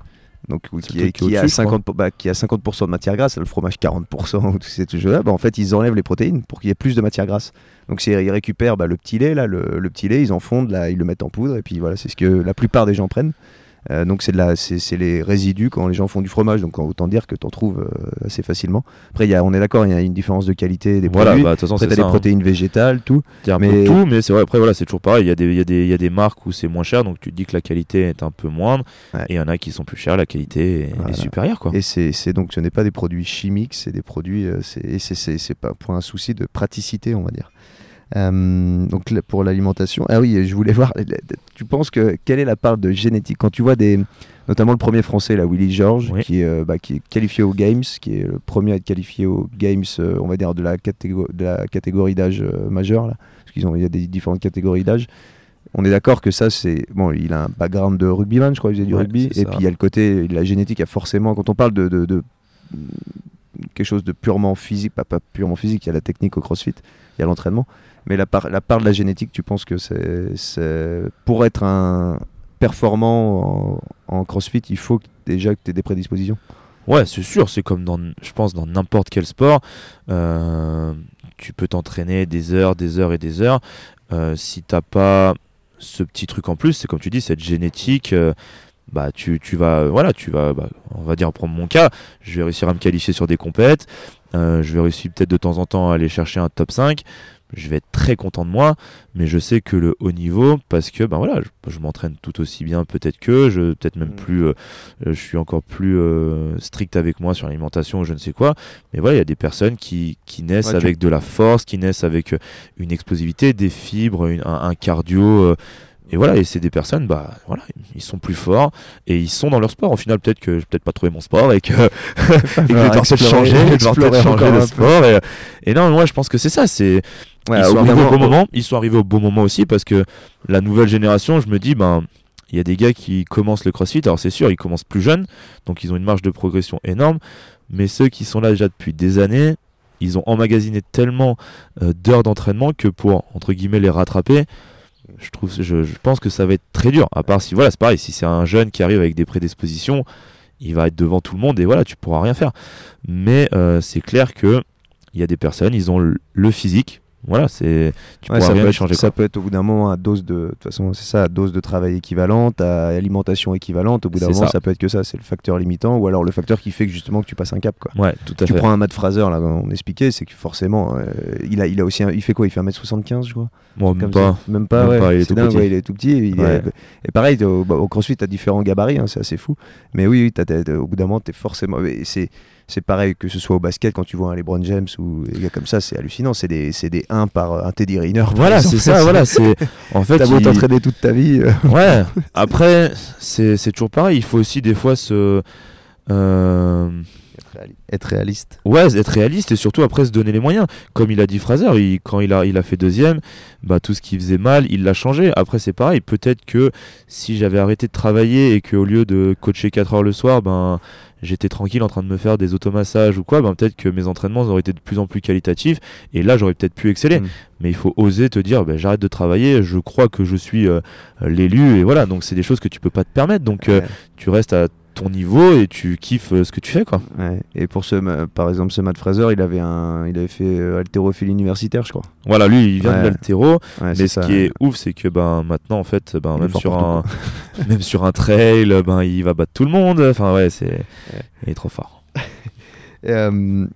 Donc, 0.48 0.62
oui, 0.72 0.82
qui, 0.82 0.98
est- 1.00 1.12
qui 1.12 1.26
qui 1.26 1.36
a 1.36 1.40
au-dessus, 1.42 1.48
je 1.50 1.54
50, 1.54 1.84
bah, 1.94 2.10
qui 2.10 2.28
a 2.28 2.32
50% 2.32 2.86
de 2.86 2.90
matière 2.90 3.16
grasse, 3.16 3.36
le 3.38 3.44
fromage 3.44 3.74
40%, 3.80 4.54
ou 4.54 4.58
tous 4.58 4.68
ces 4.68 4.84
jeux-là, 4.90 5.22
bah, 5.22 5.30
en 5.32 5.38
fait, 5.38 5.58
ils 5.58 5.74
enlèvent 5.74 5.94
les 5.94 6.02
protéines 6.02 6.42
pour 6.42 6.60
qu'il 6.60 6.68
y 6.68 6.70
ait 6.70 6.74
plus 6.74 6.96
de 6.96 7.00
matière 7.00 7.26
grasse. 7.26 7.52
Donc, 7.88 8.04
ils 8.06 8.30
récupèrent 8.30 8.76
bah, 8.76 8.86
le 8.86 8.96
petit 8.96 9.18
lait, 9.18 9.34
là, 9.34 9.46
le, 9.46 9.78
le 9.78 9.90
petit 9.90 10.08
lait, 10.08 10.22
ils 10.22 10.32
en 10.32 10.40
font, 10.40 10.62
de 10.64 10.72
la- 10.72 10.90
ils 10.90 10.98
le 10.98 11.04
mettent 11.04 11.22
en 11.22 11.28
poudre, 11.28 11.56
et 11.56 11.62
puis 11.62 11.78
voilà, 11.78 11.96
c'est 11.96 12.08
ce 12.08 12.16
que 12.16 12.24
la 12.24 12.54
plupart 12.54 12.86
des 12.86 12.94
gens 12.94 13.06
prennent. 13.08 13.32
Euh, 13.90 14.04
donc, 14.04 14.22
c'est 14.22 14.32
de 14.32 14.36
la- 14.36 14.56
c'est 14.56 14.78
c'est 14.78 14.96
les 14.98 15.22
résidus 15.22 15.70
quand 15.70 15.88
les 15.88 15.94
gens 15.94 16.06
font 16.06 16.20
du 16.20 16.28
fromage, 16.28 16.60
donc 16.60 16.78
autant 16.78 17.08
dire 17.08 17.26
que 17.26 17.34
tu 17.34 17.46
en 17.46 17.50
trouves 17.50 17.80
euh, 17.80 18.26
assez 18.26 18.42
facilement. 18.42 18.84
Après, 19.10 19.26
y 19.26 19.34
a, 19.34 19.42
on 19.42 19.54
est 19.54 19.58
d'accord, 19.60 19.86
il 19.86 19.90
y 19.92 19.94
a 19.94 20.00
une 20.02 20.12
différence 20.12 20.44
de 20.44 20.52
qualité 20.52 21.00
des 21.00 21.08
Voilà, 21.08 21.30
produits. 21.30 21.44
bah, 21.44 21.50
de 21.50 21.54
toute 21.54 21.60
façon, 21.62 21.76
Après, 21.76 21.88
ça. 21.88 21.96
des 21.96 22.02
hein. 22.02 22.08
protéines 22.08 22.42
végétales, 22.42 23.00
tout. 23.00 23.22
Un 23.48 23.58
Mais- 23.58 23.68
peu 23.70 23.80
de 23.82 23.86
tout, 23.86 24.06
mais 24.06 24.20
c'est 24.22 24.32
vrai, 24.34 24.42
après, 24.42 24.58
voilà, 24.58 24.74
c'est 24.74 24.84
toujours 24.84 25.00
pareil. 25.00 25.24
Il 25.24 25.28
y, 25.28 25.30
a 25.30 25.34
des, 25.34 25.54
y 25.54 25.60
a 25.60 25.64
des, 25.64 25.82
il 25.84 25.88
y 25.88 25.94
a 25.94 25.98
des 25.98 26.10
marques 26.10 26.44
où 26.46 26.52
c'est 26.52 26.68
moins 26.68 26.82
cher, 26.82 27.04
donc 27.04 27.20
tu 27.20 27.30
te 27.30 27.36
dis 27.36 27.46
que 27.46 27.54
la 27.54 27.62
qualité 27.62 28.02
est 28.02 28.22
un 28.22 28.30
peu 28.30 28.48
moindre. 28.48 28.84
Ouais. 29.14 29.24
Et 29.30 29.34
il 29.34 29.36
y 29.36 29.40
en 29.40 29.48
a 29.48 29.56
qui 29.56 29.72
sont 29.72 29.84
plus 29.84 29.96
chers, 29.96 30.16
la 30.16 30.26
qualité 30.26 30.82
est, 30.90 30.94
Voilà. 30.96 31.10
est 31.10 31.14
supérieure. 31.14 31.58
Quoi. 31.58 31.72
Et 31.74 31.80
c'est 31.80 32.12
c'est 32.12 32.32
donc 32.34 32.52
ce 32.52 32.60
n'est 32.60 32.70
pas 32.70 32.84
des 32.84 32.90
produits 32.90 33.24
chimiques, 33.24 33.72
c'est 33.74 33.92
des 33.92 34.02
produits, 34.02 34.46
euh, 34.46 34.60
c'est 34.62 34.84
et 34.84 34.98
c'est- 34.98 35.14
c'est 35.14 35.38
c'est 35.38 35.54
pas 35.54 35.72
pour 35.74 35.94
un 35.94 36.00
souci 36.00 36.34
de 36.34 36.46
praticité, 36.52 37.14
on 37.14 37.22
va 37.22 37.30
dire. 37.30 37.50
Euh, 38.16 38.86
donc 38.86 39.04
pour 39.28 39.44
l'alimentation, 39.44 40.04
ah 40.08 40.20
oui, 40.20 40.46
je 40.46 40.54
voulais 40.54 40.72
voir. 40.72 40.92
Tu 41.54 41.64
penses 41.64 41.90
que 41.90 42.16
quelle 42.24 42.38
est 42.40 42.44
la 42.44 42.56
part 42.56 42.76
de 42.78 42.90
génétique? 42.90 43.36
Quand 43.38 43.50
tu 43.50 43.62
vois 43.62 43.76
des, 43.76 44.00
notamment 44.48 44.72
le 44.72 44.78
premier 44.78 45.02
français 45.02 45.36
là, 45.36 45.46
Willy 45.46 45.70
George, 45.72 46.10
Oui. 46.12 46.22
qui 46.24 46.40
est 46.40 46.44
euh, 46.44 46.64
bah, 46.64 46.78
qui 46.78 46.94
est 46.96 47.02
qualifié 47.08 47.44
aux 47.44 47.52
Games, 47.54 47.82
qui 48.00 48.16
est 48.16 48.24
le 48.24 48.38
premier 48.44 48.72
à 48.72 48.76
être 48.76 48.84
qualifié 48.84 49.26
aux 49.26 49.48
Games, 49.56 49.84
euh, 50.00 50.18
on 50.20 50.26
va 50.26 50.36
dire 50.36 50.54
de 50.54 50.62
la 50.62 50.76
catégorie 50.76 51.32
de 51.32 51.44
la 51.44 51.66
catégorie 51.68 52.14
d'âge 52.16 52.42
majeur 52.68 53.06
là, 53.06 53.14
parce 53.44 53.52
qu'ils 53.52 53.66
ont 53.66 53.76
il 53.76 53.82
y 53.82 53.84
a 53.84 53.88
des 53.88 54.06
différentes 54.08 54.40
catégories 54.40 54.82
d'âge. 54.84 55.06
On 55.74 55.84
est 55.84 55.90
d'accord 55.90 56.20
que 56.20 56.32
ça, 56.32 56.50
c'est. 56.50 56.84
Bon, 56.92 57.12
il 57.12 57.32
a 57.32 57.44
un 57.44 57.48
background 57.56 57.96
de 58.00 58.06
rugbyman, 58.06 58.52
je 58.56 58.58
crois, 58.58 58.72
il 58.72 58.74
faisait 58.74 58.86
du 58.86 58.94
Ouais, 58.94 59.02
rugby. 59.02 59.26
Et 59.36 59.44
ça. 59.44 59.50
puis 59.50 59.58
il 59.60 59.62
y 59.62 59.66
a 59.68 59.70
le 59.70 59.76
côté. 59.76 60.26
La 60.26 60.42
génétique 60.42 60.80
a 60.80 60.86
forcément. 60.86 61.36
Quand 61.36 61.48
on 61.48 61.54
parle 61.54 61.70
de, 61.72 61.86
de- 61.86 62.06
de- 62.06 62.24
quelque 63.74 63.86
chose 63.86 64.02
de 64.02 64.12
purement 64.12 64.54
physique, 64.56 64.92
pas, 64.94 65.04
pas 65.04 65.18
purement 65.32 65.54
physique, 65.56 65.84
il 65.86 65.88
y 65.88 65.90
a 65.90 65.92
la 65.92 66.00
technique 66.00 66.36
au 66.36 66.40
crossfit, 66.40 66.74
il 67.18 67.20
y 67.20 67.22
a 67.22 67.26
l'entraînement. 67.26 67.66
Mais 68.10 68.16
la 68.16 68.26
part, 68.26 68.50
la 68.50 68.60
part 68.60 68.78
de 68.80 68.84
la 68.84 68.92
génétique, 68.92 69.30
tu 69.30 69.44
penses 69.44 69.64
que 69.64 69.76
c'est. 69.78 71.12
Pour 71.24 71.44
être 71.44 71.62
un 71.62 72.18
performant 72.58 73.80
en, 74.08 74.24
crossfit, 74.24 74.62
il 74.68 74.78
faut 74.78 74.98
déjà 75.26 75.54
que 75.54 75.60
tu 75.64 75.70
aies 75.70 75.74
des 75.74 75.84
prédispositions. 75.84 76.36
Ouais, 76.88 77.06
c'est 77.06 77.22
sûr, 77.22 77.48
c'est 77.48 77.62
comme 77.62 77.84
dans, 77.84 78.00
je 78.20 78.32
pense, 78.32 78.52
dans 78.52 78.66
n'importe 78.66 79.10
quel 79.10 79.24
sport. 79.26 79.60
Euh, 80.08 80.92
tu 81.36 81.52
peux 81.52 81.68
t'entraîner 81.68 82.26
des 82.26 82.52
heures, 82.52 82.74
des 82.74 82.98
heures 82.98 83.12
et 83.12 83.18
des 83.18 83.42
heures. 83.42 83.60
Euh, 84.12 84.34
si 84.34 84.64
t'as 84.64 84.80
pas 84.80 85.34
ce 85.78 86.02
petit 86.02 86.26
truc 86.26 86.48
en 86.48 86.56
plus, 86.56 86.72
c'est 86.72 86.88
comme 86.88 86.98
tu 86.98 87.10
dis, 87.10 87.20
cette 87.20 87.38
génétique. 87.38 88.12
euh, 88.12 88.34
bah 88.92 89.12
tu, 89.12 89.38
vas 89.52 89.86
voilà 89.86 90.12
tu 90.12 90.32
vas 90.32 90.52
bah, 90.52 90.68
on 90.92 91.02
va 91.02 91.14
dire 91.14 91.32
prendre 91.32 91.54
mon 91.54 91.68
cas 91.68 91.90
je 92.22 92.38
vais 92.38 92.42
réussir 92.42 92.68
à 92.68 92.74
me 92.74 92.80
qualifier 92.80 93.12
sur 93.14 93.28
des 93.28 93.36
compètes 93.36 93.86
je 94.34 94.62
vais 94.62 94.80
réussir 94.80 95.12
peut-être 95.14 95.30
de 95.30 95.36
temps 95.36 95.58
en 95.58 95.66
temps 95.66 95.92
à 95.92 95.94
aller 95.94 96.08
chercher 96.08 96.40
un 96.40 96.48
top 96.48 96.72
5 96.72 97.04
je 97.52 97.68
vais 97.68 97.76
être 97.76 97.90
très 97.92 98.16
content 98.16 98.44
de 98.44 98.50
moi 98.50 98.76
mais 99.14 99.26
je 99.26 99.38
sais 99.38 99.60
que 99.60 99.76
le 99.76 99.94
haut 100.00 100.12
niveau 100.12 100.58
parce 100.68 100.90
que 100.90 101.04
ben 101.04 101.18
voilà 101.18 101.40
je, 101.42 101.70
je 101.70 101.78
m'entraîne 101.80 102.16
tout 102.22 102.40
aussi 102.40 102.64
bien 102.64 102.84
peut-être 102.84 103.18
que 103.18 103.50
je 103.50 103.72
peut-être 103.74 103.96
même 103.96 104.08
Mm. 104.10 104.16
plus 104.16 104.44
euh, 104.44 104.52
euh, 105.06 105.12
je 105.12 105.20
suis 105.20 105.36
encore 105.36 105.62
plus 105.62 105.98
euh, 105.98 106.58
strict 106.58 106.96
avec 106.96 107.20
moi 107.20 107.34
sur 107.34 107.46
l'alimentation 107.46 108.00
ou 108.00 108.04
je 108.04 108.12
ne 108.12 108.18
sais 108.18 108.32
quoi 108.32 108.54
mais 108.92 109.00
voilà 109.00 109.16
il 109.16 109.18
y 109.18 109.22
a 109.22 109.24
des 109.24 109.36
personnes 109.36 109.76
qui, 109.76 110.18
qui 110.26 110.42
naissent 110.42 110.66
Ouais, 110.72 110.78
tu- 110.78 110.84
avec 110.86 110.98
de 110.98 111.08
la 111.08 111.20
force 111.20 111.64
qui 111.64 111.78
naissent 111.78 112.04
avec 112.04 112.34
une 112.76 112.92
explosivité 112.92 113.52
des 113.52 113.70
fibres 113.70 114.26
une- 114.28 114.42
un, 114.44 114.60
un 114.62 114.74
cardio 114.74 115.22
euh, 115.22 115.56
et 116.10 116.16
voilà, 116.16 116.36
et 116.36 116.44
c'est 116.44 116.60
des 116.60 116.70
personnes, 116.70 117.06
bah 117.06 117.34
voilà, 117.46 117.62
ils 117.94 118.02
sont 118.02 118.18
plus 118.18 118.34
forts 118.34 118.72
et 119.06 119.16
ils 119.16 119.28
sont 119.30 119.48
dans 119.50 119.60
leur 119.60 119.70
sport. 119.70 119.92
Au 119.92 119.96
final, 119.96 120.18
peut-être 120.18 120.40
que 120.40 120.58
je 120.58 120.64
peut-être 120.66 120.82
pas 120.84 120.92
trouvé 120.92 121.10
mon 121.10 121.20
sport 121.20 121.52
et 121.52 121.60
que, 121.60 121.72
et 121.86 121.88
que 122.68 123.04
je 123.04 123.14
vais 123.14 123.16
changer, 123.16 123.56
je 123.78 124.00
vais 124.00 124.22
changer 124.22 124.50
de 124.52 124.60
sport. 124.60 125.04
Et, 125.04 125.18
et 125.64 125.74
non, 125.74 125.90
moi 125.90 126.06
je 126.06 126.12
pense 126.12 126.28
que 126.28 126.38
c'est 126.38 126.48
ça. 126.48 126.66
C'est 126.66 127.02
Ouais, 127.48 127.58
ils 127.60 127.64
sont 127.64 127.78
arrivés 127.78 127.92
au 127.92 127.96
bon 127.96 128.10
moment- 128.12 128.18
moment. 128.30 128.46
Ils 128.52 128.62
sont 128.62 128.76
arrivés 128.76 128.98
au 128.98 129.04
bon 129.04 129.18
moment 129.20 129.42
aussi 129.42 129.64
parce 129.66 129.82
que 129.84 130.04
la 130.48 130.60
nouvelle 130.60 130.88
génération, 130.88 131.40
je 131.40 131.48
me 131.48 131.58
dis, 131.58 131.74
ben 131.74 132.04
il 132.52 132.56
y 132.56 132.60
a 132.60 132.64
des 132.64 132.76
gars 132.76 132.92
qui 132.92 133.24
commencent 133.24 133.64
le 133.64 133.72
CrossFit. 133.72 134.02
Alors 134.04 134.18
c'est 134.18 134.30
sûr, 134.30 134.50
ils 134.50 134.56
commencent 134.56 134.84
plus 134.84 135.00
jeunes, 135.00 135.26
donc 135.66 135.82
ils 135.84 135.92
ont 135.92 135.96
une 135.96 136.04
marge 136.04 136.22
de 136.22 136.30
progression 136.30 136.80
énorme. 136.84 137.18
Mais 137.70 137.86
ceux 137.86 138.08
qui 138.08 138.24
sont 138.24 138.40
là 138.40 138.50
déjà 138.50 138.66
depuis 138.66 138.92
des 138.92 139.18
années, 139.20 139.54
ils 140.00 140.18
ont 140.18 140.22
emmagasiné 140.26 140.80
tellement 140.92 141.36
euh, 141.82 141.92
d'heures 141.92 142.22
d'entraînement 142.24 142.72
que 142.76 142.88
pour 142.88 143.24
entre 143.34 143.52
guillemets 143.52 143.80
les 143.80 143.90
rattraper, 143.90 144.44
je 145.18 145.98
pense 146.02 146.20
que 146.20 146.30
ça 146.30 146.46
va 146.46 146.54
être 146.54 146.64
très 146.72 146.90
dur. 146.90 147.08
À 147.12 147.22
part 147.22 147.42
si 147.42 147.54
voilà, 147.54 147.70
c'est 147.70 147.78
pareil, 147.78 147.98
si 147.98 148.12
c'est 148.12 148.26
un 148.26 148.44
jeune 148.44 148.70
qui 148.70 148.82
arrive 148.82 148.98
avec 148.98 149.14
des 149.14 149.24
prédispositions, 149.24 150.04
il 150.60 150.74
va 150.74 150.88
être 150.88 150.96
devant 150.96 151.20
tout 151.20 151.34
le 151.34 151.40
monde 151.40 151.58
et 151.60 151.64
voilà, 151.64 151.84
tu 151.84 151.96
pourras 151.96 152.20
rien 152.20 152.34
faire. 152.34 152.52
Mais 153.06 153.48
euh, 153.52 153.80
c'est 153.80 154.00
clair 154.00 154.34
que 154.34 154.62
il 155.12 155.20
y 155.20 155.22
a 155.22 155.26
des 155.26 155.36
personnes, 155.36 155.74
ils 155.74 155.90
ont 155.90 155.98
le 155.98 156.50
physique. 156.50 157.00
Voilà, 157.26 157.48
c'est 157.48 157.92
tu 158.22 158.32
Ouais, 158.32 158.40
ça, 158.40 158.52
peut 158.54 158.58
être, 158.60 158.72
changer. 158.72 158.94
ça 158.94 159.10
peut 159.10 159.22
être 159.24 159.36
au 159.36 159.42
bout 159.42 159.50
d'un 159.50 159.62
moment 159.62 159.90
à 159.90 159.96
dose 159.98 160.24
de, 160.24 160.34
de 160.34 160.48
toute 160.50 160.62
façon 160.64 160.94
c'est 160.94 161.04
ça, 161.04 161.24
à 161.24 161.28
dose 161.28 161.52
de 161.52 161.60
travail 161.60 161.96
équivalente, 161.96 162.60
à 162.62 162.88
alimentation 162.88 163.54
équivalente. 163.54 164.06
Au 164.06 164.10
bout 164.10 164.18
d'un 164.18 164.28
moment, 164.28 164.40
ça. 164.40 164.48
ça. 164.48 164.60
peut 164.62 164.70
être 164.70 164.78
que 164.78 164.88
ça, 164.88 165.04
c'est 165.04 165.18
le 165.18 165.22
facteur 165.22 165.58
limitant, 165.58 165.98
ou 165.98 166.06
alors 166.06 166.24
le 166.24 166.32
facteur 166.32 166.58
qui 166.60 166.70
fait 166.70 166.86
que 166.86 166.92
justement 166.92 167.20
que 167.20 167.26
tu 167.26 167.34
passes 167.34 167.52
un 167.52 167.60
cap. 167.60 167.76
Quoi. 167.78 167.92
Ouais, 168.02 168.14
tout 168.24 168.34
à 168.40 168.46
Tu 168.46 168.52
fait. 168.54 168.58
prends 168.58 168.70
un 168.70 168.76
Matt 168.78 168.92
Fraser 168.94 169.20
là, 169.20 169.38
on 169.40 169.68
expliquait, 169.70 170.10
c'est 170.10 170.24
que 170.24 170.32
forcément, 170.32 170.96
euh, 170.96 171.04
il 171.50 171.60
a, 171.60 171.66
il 171.66 171.78
a 171.80 171.84
aussi, 171.84 172.02
un- 172.02 172.10
il 172.10 172.22
fait 172.22 172.32
quoi? 172.32 172.46
Il 172.46 172.50
fait 172.50 172.60
1m75 172.60 173.26
je 173.26 173.32
crois. 173.34 173.50
Bon, 173.76 173.94
même 173.94 174.10
pas. 174.10 174.38
Même 174.48 174.66
pas, 174.66 174.80
Même 174.82 174.90
ouais. 174.90 174.98
pas, 174.98 175.14
il 175.14 175.20
est 175.20 175.26
tout 175.26 175.34
dingue, 175.34 175.48
petit. 175.48 175.56
ouais, 175.58 175.66
il 175.66 175.72
est 175.74 175.82
tout 175.82 175.92
petit. 175.94 176.16
il 176.30 176.40
est- 176.40 176.42
Ouais. 176.42 176.62
Et 177.06 177.12
pareil, 177.12 177.42
au, 177.44 177.64
bah, 177.64 177.76
au 177.76 177.86
CrossFit, 177.86 178.16
tu 178.16 178.24
as 178.24 178.26
différents 178.26 178.62
gabarits, 178.62 178.98
hein, 178.98 179.06
c'est 179.06 179.20
assez 179.20 179.36
fou. 179.36 179.56
Mais 179.94 180.06
oui, 180.06 180.32
t'as- 180.32 180.44
t'as- 180.44 180.74
au 180.76 180.86
bout 180.86 180.96
d'un 180.96 181.04
moment, 181.04 181.20
tu 181.20 181.30
es 181.30 181.34
forcément. 181.34 181.76
C'est, 182.04 182.28
c'est 182.70 182.80
pareil 182.80 183.14
que 183.18 183.28
ce 183.28 183.38
soit 183.38 183.56
au 183.56 183.60
basket, 183.60 183.92
quand 183.94 184.04
tu 184.04 184.16
vois 184.16 184.32
un 184.32 184.36
LeBron 184.36 184.62
James 184.62 184.86
ou 184.98 185.24
des 185.30 185.40
gars 185.40 185.50
comme 185.50 185.66
ça, 185.66 185.80
c'est 185.82 185.98
hallucinant. 185.98 186.32
C'est 186.32 186.48
des, 186.48 186.72
c'est 186.72 186.88
des 186.88 187.04
1 187.10 187.26
par 187.26 187.66
un 187.66 187.72
Teddy 187.72 187.98
Riner. 188.00 188.24
Voilà, 188.34 188.62
c'est 188.62 188.78
ça. 188.78 189.02
voilà, 189.02 189.24
c'est 189.26 189.54
en 189.94 190.02
fait. 190.04 190.18
T'as 190.18 190.26
beau 190.26 190.38
il- 190.38 190.44
t'entraîner 190.44 190.80
toute 190.80 191.00
ta 191.00 191.12
vie. 191.12 191.40
euh, 191.42 191.50
Ouais. 191.68 192.04
Après, 192.34 192.92
c'est 193.18 193.56
c'est 193.58 193.72
toujours 193.72 193.90
pareil. 193.90 194.16
Il 194.18 194.24
faut 194.24 194.38
aussi 194.38 194.62
des 194.62 194.74
fois 194.74 194.96
se 194.96 195.42
euh, 196.10 196.90
être, 197.40 197.58
réali- 197.58 197.74
être 197.92 198.04
réaliste. 198.04 198.60
Ouais, 198.64 198.96
être 198.96 199.08
réaliste 199.08 199.52
et 199.52 199.56
surtout 199.56 199.82
après 199.82 200.04
se 200.04 200.10
donner 200.10 200.32
les 200.32 200.40
moyens. 200.40 200.66
Comme 200.92 201.10
il 201.10 201.20
a 201.20 201.26
dit 201.26 201.38
Fraser, 201.38 201.70
il- 201.76 202.00
quand 202.00 202.20
il 202.20 202.32
a, 202.32 202.44
il 202.44 202.56
a 202.56 202.62
fait 202.62 202.76
deuxième, 202.76 203.20
bah, 203.62 203.80
tout 203.80 203.94
ce 203.94 204.00
qui 204.00 204.16
faisait 204.16 204.38
mal, 204.38 204.66
il 204.70 204.84
l'a 204.84 204.94
changé. 204.94 205.32
Après, 205.36 205.58
c'est 205.58 205.72
pareil. 205.72 206.00
Peut-être 206.00 206.44
que 206.44 206.70
si 207.08 207.36
j'avais 207.36 207.58
arrêté 207.58 207.86
de 207.86 207.92
travailler 207.92 208.54
et 208.54 208.60
qu'au 208.60 208.84
lieu 208.84 209.04
de 209.04 209.34
coacher 209.40 209.70
4 209.70 209.94
heures 209.94 210.02
le 210.02 210.12
soir, 210.12 210.42
ben, 210.42 210.80
j'étais 211.22 211.50
tranquille 211.50 211.82
en 211.82 211.88
train 211.88 212.02
de 212.02 212.08
me 212.08 212.16
faire 212.16 212.38
des 212.38 212.54
automassages 212.54 213.18
ou 213.18 213.24
quoi, 213.24 213.42
ben, 213.42 213.54
peut-être 213.54 213.76
que 213.76 213.88
mes 213.90 214.06
entraînements 214.06 214.40
auraient 214.42 214.60
été 214.60 214.72
de 214.72 214.80
plus 214.80 214.98
en 214.98 215.06
plus 215.06 215.20
qualitatifs 215.20 215.78
et 216.14 216.22
là, 216.22 216.38
j'aurais 216.38 216.54
peut-être 216.54 216.74
pu 216.74 216.88
exceller. 216.88 217.20
Mm. 217.20 217.26
Mais 217.60 217.68
il 217.68 217.74
faut 217.74 217.92
oser 217.98 218.30
te 218.30 218.38
dire, 218.38 218.64
ben, 218.64 218.78
j'arrête 218.78 219.00
de 219.02 219.08
travailler, 219.08 219.62
je 219.62 219.78
crois 219.78 220.08
que 220.08 220.24
je 220.24 220.36
suis 220.36 220.66
euh, 220.66 220.80
l'élu 221.20 221.78
et 221.80 221.84
voilà. 221.84 222.06
Donc, 222.06 222.24
c'est 222.24 222.34
des 222.34 222.42
choses 222.42 222.58
que 222.60 222.68
tu 222.68 222.80
peux 222.80 222.88
pas 222.88 223.04
te 223.04 223.10
permettre. 223.12 223.44
Donc, 223.44 223.68
euh, 223.68 223.82
tu 224.16 224.30
restes 224.30 224.54
à 224.54 224.68
ton 224.94 225.08
niveau 225.10 225.52
et 225.58 225.66
tu 225.68 225.96
kiffes 225.96 226.32
euh, 226.32 226.44
ce 226.44 226.52
que 226.52 226.60
tu 226.60 226.72
fais, 226.72 226.84
quoi. 226.84 227.00
Ouais. 227.18 227.40
Et 227.54 227.66
pour 227.66 227.84
ce, 227.84 228.24
par 228.26 228.48
exemple, 228.48 228.72
ce 228.72 228.80
Matt 228.80 228.98
Fraser, 228.98 229.28
il 229.32 229.40
avait, 229.40 229.60
un, 229.60 230.06
il 230.06 230.18
avait 230.18 230.28
fait 230.28 230.44
euh, 230.44 230.78
haltérophilie 230.78 231.30
universitaire, 231.30 231.84
je 231.84 231.90
crois. 231.90 232.02
Voilà, 232.26 232.48
lui, 232.48 232.76
il 232.76 232.80
vient 232.82 232.92
de 232.92 232.96
Ouais. 232.96 233.02
l'altéro. 233.04 233.52
Ouais, 233.54 233.58
Mais 233.80 233.94
ce 233.94 234.06
ça. 234.08 234.20
qui 234.22 234.34
est 234.34 234.50
ouf, 234.60 234.76
c'est 234.76 234.92
que 234.92 235.08
ben 235.08 235.42
maintenant 235.42 235.78
en 235.78 235.84
fait, 235.84 236.16
ben 236.22 236.34
Il 236.36 236.42
même 236.42 236.54
sur 236.54 236.76
un, 236.76 237.02
même 237.68 237.82
sur 237.82 238.04
un 238.04 238.12
trail, 238.12 238.66
ben 238.84 239.02
il 239.02 239.22
va 239.24 239.34
battre 239.34 239.52
tout 239.54 239.64
le 239.64 239.70
monde. 239.70 240.00
Enfin 240.00 240.34
ouais, 240.34 240.50
c'est, 240.50 240.84
il 241.46 241.50
est 241.50 241.54
trop 241.54 241.68
fort. 241.68 242.02
Euh, 243.06 243.66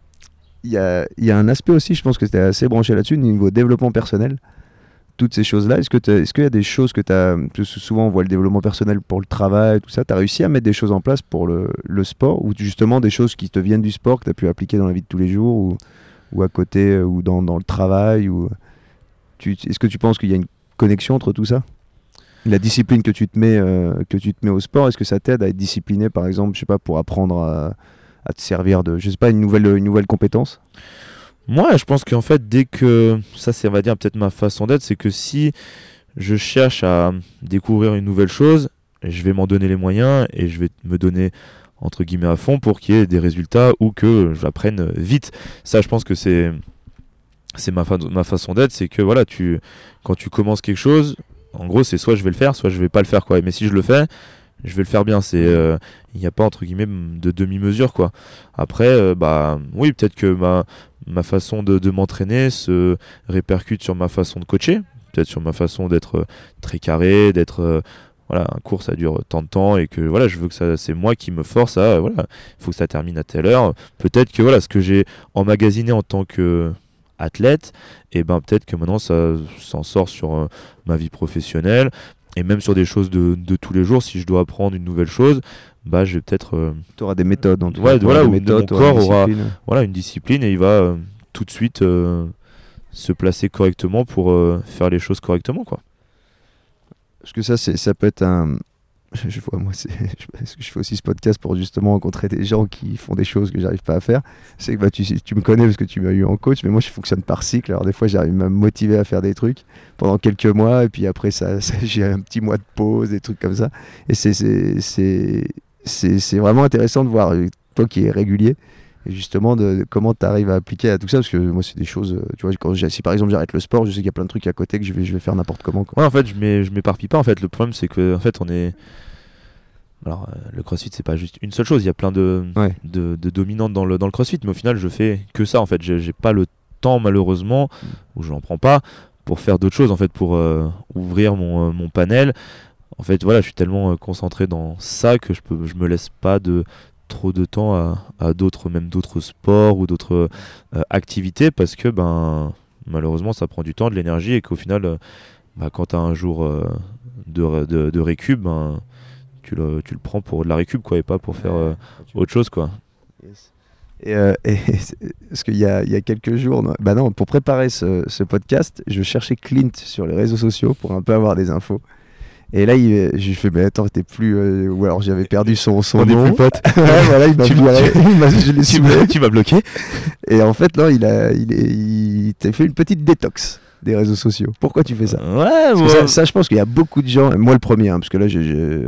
Il 0.65 0.71
y, 0.71 0.77
a, 0.79 1.07
il 1.19 1.25
y 1.25 1.31
a 1.31 1.37
un 1.39 1.49
aspect 1.49 1.73
aussi, 1.73 1.95
je 1.95 2.03
pense 2.03 2.19
que 2.19 2.27
tu 2.27 2.37
es 2.37 2.41
assez 2.41 2.69
branché 2.69 2.95
là-dessus, 2.95 3.17
niveau 3.19 3.51
développement 3.51 3.91
personnel. 3.93 4.37
Toutes 5.17 5.35
ces 5.35 5.45
choses-là, 5.45 5.79
est-ce 5.79 5.89
que 5.89 6.11
est-ce 6.11 6.35
qu'il 6.35 6.43
y 6.43 6.47
a 6.47 6.51
des 6.51 6.65
choses 6.65 6.93
que 6.93 7.01
tu 7.01 7.13
as. 7.13 7.37
Souvent, 7.63 8.07
on 8.07 8.11
voit 8.11 8.25
le 8.25 8.29
développement 8.29 8.61
personnel 8.61 9.01
pour 9.01 9.21
le 9.21 9.27
travail, 9.27 9.81
tout 9.81 9.91
ça. 9.91 10.05
Tu 10.05 10.13
as 10.13 10.17
réussi 10.17 10.43
à 10.43 10.49
mettre 10.49 10.65
des 10.65 10.73
choses 10.73 10.91
en 10.91 11.01
place 11.01 11.23
pour 11.23 11.47
le, 11.47 11.71
sport 12.03 12.45
ou 12.45 12.53
justement 12.57 13.01
des 13.01 13.11
choses 13.11 13.37
qui 13.37 13.49
te 13.49 13.61
viennent 13.61 13.83
du 13.83 13.93
sport 13.93 14.19
que 14.19 14.25
tu 14.25 14.31
as 14.31 14.35
pu 14.35 14.49
appliquer 14.49 14.77
dans 14.77 14.87
la 14.87 14.93
vie 14.93 15.03
de 15.03 15.07
tous 15.07 15.19
les 15.19 15.29
jours 15.29 15.77
ou, 16.33 16.43
à 16.43 16.49
côté 16.49 16.91
euh, 16.91 17.05
ou 17.05 17.23
dans, 17.23 17.41
le 17.41 17.63
travail 17.63 18.29
ou... 18.29 18.49
Est-ce 19.47 19.79
que 19.79 19.87
tu 19.87 19.99
penses 19.99 20.19
qu'il 20.19 20.31
y 20.31 20.33
a 20.33 20.37
une 20.37 20.47
connexion 20.77 21.15
entre 21.15 21.33
tout 21.33 21.45
ça? 21.45 21.63
La 22.47 22.59
discipline 22.59 23.03
que 23.03 23.11
tu 23.11 23.29
te 23.29 23.39
mets 23.39 23.59
euh, 23.59 23.95
que 24.09 24.17
tu 24.17 24.33
te 24.33 24.45
mets 24.45 24.51
au 24.51 24.61
sport 24.61 24.89
est-ce 24.89 24.97
que 24.97 25.05
ça 25.05 25.21
t'aide 25.21 25.43
à 25.43 25.49
être 25.49 25.57
discipliné 25.57 26.09
par 26.11 26.27
exemple 26.27 26.55
je 26.55 26.61
sais 26.61 26.67
pas 26.67 26.79
pour 26.79 26.99
apprendre 26.99 27.43
à, 27.43 27.75
à 28.25 28.33
te 28.33 28.41
servir 28.41 28.83
de 28.85 28.99
je 28.99 29.11
sais 29.11 29.17
pas 29.17 29.31
une 29.31 29.41
nouvelle 29.41 29.67
une 29.67 29.85
nouvelle 29.85 30.07
compétence? 30.07 30.61
Moi, 31.47 31.77
je 31.77 31.85
pense 31.85 32.05
qu'en 32.05 32.23
fait, 32.23 32.49
dès 32.49 32.65
que 32.65 33.21
ça, 33.37 33.53
c'est 33.53 33.69
on 33.69 33.73
va 33.73 33.83
dire 33.83 33.97
peut-être 33.97 34.17
ma 34.17 34.31
façon 34.31 34.67
d'être, 34.67 34.83
c'est 34.83 34.97
que 34.97 35.11
si 35.11 35.53
je 36.17 36.37
cherche 36.37 36.85
à 36.85 37.13
découvrir 37.43 37.95
une 37.95 38.05
nouvelle 38.05 38.29
chose, 38.29 38.71
je 39.03 39.23
vais 39.23 39.33
m'en 39.33 39.47
donner 39.47 39.69
les 39.69 39.77
moyens 39.77 40.27
et 40.33 40.49
je 40.49 40.59
vais 40.59 40.71
me 40.85 40.97
donner 40.97 41.31
entre 41.81 42.05
guillemets 42.05 42.29
à 42.29 42.37
fond 42.37 42.59
pour 42.59 42.81
qu'il 42.81 42.95
y 42.95 42.99
ait 42.99 43.07
des 43.07 43.19
résultats 43.19 43.73
ou 43.79 43.93
que 43.93 44.33
j'apprenne 44.33 44.93
vite. 44.97 45.33
Ça, 45.65 45.83
je 45.83 45.89
pense 45.89 46.05
que 46.05 46.15
c'est 46.15 46.51
c'est 47.57 47.71
ma, 47.71 47.85
ma 48.11 48.25
façon 48.25 48.55
d'être, 48.55 48.73
c'est 48.73 48.89
que 48.89 49.03
voilà, 49.03 49.25
tu 49.25 49.61
quand 50.03 50.15
tu 50.15 50.31
commences 50.31 50.61
quelque 50.61 50.79
chose, 50.79 51.17
en 51.53 51.67
gros, 51.67 51.85
c'est 51.85 51.99
soit 51.99 52.15
je 52.17 52.25
vais 52.25 52.31
le 52.31 52.37
faire, 52.37 52.57
soit 52.57 52.71
je 52.71 52.79
vais 52.79 52.89
pas 52.89 53.01
le 53.01 53.07
faire, 53.07 53.25
quoi. 53.25 53.41
Mais 53.43 53.51
si 53.51 53.67
je 53.67 53.73
le 53.73 53.83
fais, 53.83 54.07
je 54.65 54.75
vais 54.75 54.83
le 54.83 54.89
faire 54.89 55.05
bien. 55.05 55.21
C'est, 55.21 55.45
euh, 55.45 55.79
il 56.15 56.21
n'y 56.21 56.27
a 56.27 56.31
pas 56.31 56.45
entre 56.45 56.65
guillemets 56.65 56.87
de 56.87 57.31
demi-mesure, 57.31 57.93
quoi. 57.93 58.13
Après, 58.55 58.89
euh, 58.89 59.15
bah, 59.15 59.61
oui, 59.75 59.93
peut-être 59.93 60.15
que 60.15 60.37
ma 61.07 61.23
façon 61.23 61.63
de, 61.63 61.91
m'entraîner 61.91 62.51
se 62.51 62.97
répercute 63.29 63.83
sur 63.83 63.95
ma 63.95 64.09
façon 64.09 64.41
de 64.41 64.45
coacher, 64.45 64.81
peut-être 65.13 65.29
sur 65.29 65.41
ma 65.41 65.53
façon 65.53 65.89
d'être 65.89 66.19
euh, 66.19 66.25
très 66.61 66.79
carré, 66.79 67.33
d'être 67.33 67.83
voilà, 68.29 68.47
un 68.55 68.61
cours 68.61 68.83
ça 68.83 68.95
dure 68.95 69.23
tant 69.29 69.43
de 69.43 69.49
temps 69.49 69.77
et 69.77 69.87
que 69.87 70.01
voilà, 70.01 70.29
je 70.29 70.39
veux 70.39 70.49
que 70.49 70.55
ça, 70.55 70.77
c'est 70.77 70.95
moi 70.95 71.15
qui 71.15 71.31
me 71.31 71.43
force 71.43 71.77
à 71.77 72.01
voilà, 72.01 72.27
il 72.59 72.65
faut 72.65 72.71
que 72.71 72.77
ça 72.77 72.87
termine 72.87 73.19
à 73.19 73.25
telle 73.25 73.47
heure. 73.47 73.75
Peut-être 73.99 74.33
que 74.33 74.43
voilà, 74.43 74.61
ce 74.61 74.69
que 74.69 74.81
j'ai 74.81 75.05
emmagasiné 75.35 75.93
en 75.93 76.03
tant 76.03 76.25
que 76.25 76.73
athlète, 77.19 77.73
et 78.13 78.25
ben 78.25 78.41
peut-être 78.41 78.65
que 78.65 78.77
maintenant 78.77 78.99
ça 78.99 79.35
s'en 79.59 79.83
sort 79.83 80.09
sur 80.09 80.35
euh, 80.35 80.47
ma 80.87 80.97
vie 80.97 81.11
professionnelle 81.11 81.91
et 82.37 82.43
même 82.43 82.61
sur 82.61 82.75
des 82.75 82.85
choses 82.85 83.11
de, 83.11 83.37
de, 83.37 83.57
tous 83.57 83.73
les 83.73 83.85
jours. 83.85 84.03
Si 84.03 84.21
je 84.21 84.27
dois 84.27 84.41
apprendre 84.41 84.77
une 84.77 84.85
nouvelle 84.85 85.07
chose, 85.07 85.41
bah 85.85 86.05
je 86.05 86.15
vais 86.15 86.21
peut-être. 86.21 86.57
Euh, 86.57 86.73
tu 86.97 87.05
auras 87.05 87.15
des 87.15 87.25
méthodes. 87.25 87.63
En 87.63 87.71
tout 87.71 87.81
ouais, 87.81 87.99
voilà, 87.99 88.25
où 88.25 88.31
mon 88.31 88.67
corps 88.67 88.97
aura 88.97 89.27
voilà 89.67 89.83
une 89.83 89.93
discipline 89.93 90.43
et 90.43 90.51
il 90.51 90.59
va 90.59 90.67
euh, 90.67 90.97
tout 91.33 91.45
de 91.45 91.51
suite 91.51 91.81
se 91.81 93.13
placer 93.13 93.49
correctement 93.49 94.05
pour 94.05 94.33
faire 94.65 94.91
les 94.91 94.99
choses 94.99 95.21
correctement, 95.21 95.65
quoi. 95.65 95.81
Parce 97.21 97.33
que 97.33 97.43
ça, 97.43 97.57
ça 97.57 97.95
peut 97.95 98.07
être 98.07 98.23
un, 98.23 98.59
je, 99.29 99.41
vois, 99.41 99.59
moi, 99.59 99.73
je, 99.73 100.71
fais 100.71 100.81
aussi 100.81 100.97
ce 100.97 101.03
podcast 101.03 101.39
pour 101.39 101.57
justement 101.57 101.93
rencontrer 101.93 102.29
des 102.29 102.45
gens 102.45 102.67
qui 102.67 102.97
font 102.97 103.15
des 103.15 103.25
choses 103.25 103.51
que 103.51 103.61
j'arrive 103.61 103.83
pas 103.83 103.95
à 103.95 104.01
faire. 104.01 104.23
C'est 104.59 104.75
que 104.75 104.81
bah, 104.81 104.91
tu, 104.91 105.05
tu 105.05 105.35
me 105.35 105.41
connais 105.41 105.65
parce 105.65 105.77
que 105.77 105.85
tu 105.85 106.01
m'as 106.01 106.11
eu 106.11 106.25
en 106.25 106.37
coach, 106.37 106.65
mais 106.65 106.71
moi, 106.71 106.81
je 106.81 106.89
fonctionne 106.89 107.23
par 107.23 107.43
cycle. 107.43 107.73
Alors, 107.73 107.85
des 107.85 107.93
fois, 107.93 108.09
j'arrive 108.09 108.33
à 108.33 108.35
me 108.35 108.49
motiver 108.49 108.99
à 108.99 109.05
faire 109.05 109.23
des 109.23 109.35
trucs 109.35 109.65
pendant 109.97 110.19
quelques 110.19 110.47
mois, 110.47 110.85
et 110.85 110.89
puis 110.89 111.07
après, 111.07 111.31
ça, 111.31 111.59
j'ai 111.83 112.05
un 112.05 112.21
petit 112.21 112.41
mois 112.41 112.57
de 112.57 112.65
pause, 112.75 113.11
des 113.11 113.21
trucs 113.21 113.39
comme 113.39 113.55
ça. 113.55 113.71
Et 114.09 114.15
c'est, 114.15 114.33
vraiment 116.39 116.65
intéressant 116.65 117.05
de 117.05 117.09
voir, 117.09 117.33
euh, 117.33 117.47
toi 117.75 117.87
qui 117.87 118.05
es 118.05 118.11
régulier, 118.11 118.57
et 119.07 119.13
justement 119.13 119.55
de, 119.55 119.85
comment 119.89 120.15
tu 120.15 120.25
arrives 120.25 120.51
à 120.51 120.55
appliquer 120.55 120.91
à 120.91 120.99
tout 120.99 121.09
ça 121.09 121.19
parce 121.19 121.29
que 121.29 121.37
moi 121.37 121.63
c'est 121.63 121.77
des 121.77 121.85
choses 121.85 122.15
euh, 122.15 122.27
tu 122.39 122.47
vois 122.47 122.55
quand 122.59 122.75
si 122.75 123.03
par 123.03 123.13
exemple 123.13 123.33
j'arrête 123.33 123.53
le 123.53 123.61
sport 123.61 123.85
je 123.85 123.91
sais 123.91 123.97
qu'il 123.97 124.07
y 124.07 124.09
a 124.09 124.13
plein 124.13 124.25
de 124.25 124.29
trucs 124.29 124.47
à 124.47 124.53
côté 124.53 124.79
que 124.79 124.85
je 124.85 124.95
vais, 124.95 125.05
je 125.05 125.13
vais 125.13 125.21
faire 125.21 125.35
n'importe 125.35 125.63
comment 125.63 125.85
ouais 125.97 126.05
en 126.05 126.11
fait 126.11 126.27
je 126.27 126.71
m'éparpille 126.71 127.09
pas 127.09 127.19
en 127.19 127.23
fait 127.23 127.41
le 127.41 127.49
problème 127.49 127.75
c'est 127.75 127.89
que 127.89 128.15
en 128.15 128.19
fait 128.19 128.41
on 128.41 128.49
est 128.49 128.73
alors, 130.07 130.29
euh, 130.29 130.39
le 130.53 130.63
crossfit, 130.63 130.91
c'est 130.93 131.03
pas 131.03 131.17
juste 131.17 131.39
une 131.41 131.51
seule 131.51 131.67
chose. 131.67 131.83
Il 131.83 131.87
y 131.87 131.91
a 131.91 131.95
plein 131.95 132.13
de, 132.13 132.45
de, 132.85 133.31
dominantes 133.31 133.73
dans 133.73 133.85
le, 133.85 133.99
dans 133.99 134.07
le 134.07 134.13
crossfit, 134.13 134.39
mais 134.45 134.51
au 134.51 134.55
final, 134.55 134.77
je 134.77 134.89
fais 134.89 135.21
que 135.33 135.45
ça. 135.45 135.61
En 135.61 135.67
fait, 135.67 135.81
j'ai 135.83 136.13
pas 136.13 136.33
le 136.33 136.47
temps, 136.81 137.01
malheureusement, 137.01 137.69
ou 138.15 138.23
je 138.23 138.33
n'en 138.33 138.41
prends 138.41 138.59
pas, 138.59 138.81
pour 139.25 139.41
faire 139.41 139.59
d'autres 139.59 139.77
choses, 139.77 139.91
en 139.91 139.97
fait, 139.97 140.13
pour 140.13 140.37
euh, 140.37 140.69
ouvrir 140.95 141.37
mon, 141.37 141.69
euh, 141.69 141.73
mon, 141.73 141.89
panel. 141.89 142.35
En 142.99 143.03
fait, 143.03 143.25
voilà, 143.25 143.41
je 143.41 143.47
suis 143.47 143.55
tellement 143.55 143.97
concentré 143.97 144.47
dans 144.47 144.77
ça 144.79 145.19
que 145.19 145.33
je, 145.33 145.41
peux, 145.41 145.65
je 145.65 145.75
me 145.75 145.87
laisse 145.87 146.11
pas 146.21 146.39
de 146.39 146.65
trop 147.09 147.33
de 147.33 147.45
temps 147.45 147.75
à, 147.75 148.05
à 148.19 148.35
d'autres, 148.35 148.69
même 148.69 148.89
d'autres 148.89 149.21
sports 149.21 149.79
ou 149.79 149.87
d'autres 149.87 150.29
activités, 150.91 151.51
parce 151.51 151.77
que, 151.77 151.89
ben, 151.89 152.53
malheureusement, 152.87 153.33
ça 153.33 153.47
prend 153.47 153.63
du 153.63 153.75
temps, 153.75 153.89
de 153.89 153.95
l'énergie, 153.95 154.35
et 154.35 154.43
qu'au 154.43 154.57
final, 154.57 154.99
bah, 155.57 155.71
quand 155.73 155.87
tu 155.87 155.97
as 155.97 156.01
un 156.01 156.15
jour 156.15 156.49
de, 157.27 157.65
de, 157.65 157.91
de 157.91 158.01
récup, 158.01 158.41
ben 158.41 158.81
tu 159.45 159.55
le, 159.55 159.83
tu 159.85 159.95
le 159.95 160.01
prends 160.03 160.21
pour 160.21 160.45
de 160.45 160.49
la 160.49 160.57
récup 160.57 160.83
quoi 160.83 160.99
et 160.99 161.03
pas 161.03 161.19
pour 161.19 161.37
faire 161.37 161.55
euh, 161.55 161.75
autre 162.15 162.33
chose 162.33 162.51
quoi. 162.51 162.71
Et, 164.03 164.15
euh, 164.15 164.35
parce 165.29 165.43
qu'il 165.45 165.57
y 165.57 165.65
a, 165.65 165.83
y 165.85 165.95
a, 165.95 166.01
quelques 166.01 166.37
jours, 166.37 166.63
bah 166.81 166.95
non, 166.95 167.11
pour 167.11 167.27
préparer 167.27 167.69
ce, 167.71 168.03
ce, 168.07 168.23
podcast, 168.23 168.83
je 168.87 169.03
cherchais 169.03 169.37
Clint 169.37 169.71
sur 169.75 170.07
les 170.07 170.15
réseaux 170.15 170.37
sociaux 170.37 170.75
pour 170.75 170.93
un 170.93 171.01
peu 171.01 171.15
avoir 171.15 171.37
des 171.37 171.51
infos. 171.51 171.81
Et 172.53 172.67
là, 172.67 172.75
il, 172.75 173.11
je 173.15 173.29
lui 173.29 173.35
fais, 173.35 173.51
mais 173.51 173.65
attends, 173.65 173.89
t'es 173.89 174.03
plus. 174.03 174.37
Euh, 174.37 174.69
ou 174.69 174.85
alors 174.85 175.03
j'avais 175.03 175.25
perdu 175.25 175.57
son, 175.57 175.83
son 175.83 176.01
On 176.01 176.07
nom. 176.07 176.25
plus 176.25 176.35
pote. 176.35 176.61
ouais, 176.77 177.03
voilà, 177.05 177.27
il 177.27 177.37
m'a 177.37 177.45
je 178.29 179.07
Tu 179.07 179.21
m'as 179.21 179.29
bloqué. 179.29 179.57
Et 180.29 180.43
en 180.43 180.53
fait, 180.53 180.77
non, 180.77 180.89
il 180.89 181.05
a, 181.05 181.33
il, 181.33 181.53
il 181.53 182.35
t'a 182.35 182.53
fait 182.53 182.65
une 182.65 182.75
petite 182.75 183.03
détox 183.05 183.61
des 183.85 183.97
réseaux 183.97 184.15
sociaux. 184.15 184.53
Pourquoi 184.59 184.83
tu 184.83 184.95
fais 184.95 185.07
ça 185.07 185.19
Ouais, 185.23 186.07
ça, 186.07 186.25
je 186.25 186.33
pense 186.33 186.49
qu'il 186.49 186.57
y 186.57 186.61
a 186.61 186.65
beaucoup 186.65 187.03
de 187.03 187.09
gens, 187.09 187.37
moi 187.39 187.53
le 187.53 187.59
premier, 187.59 187.91
hein, 187.91 187.99
parce 188.01 188.09
que 188.09 188.19
là, 188.19 188.27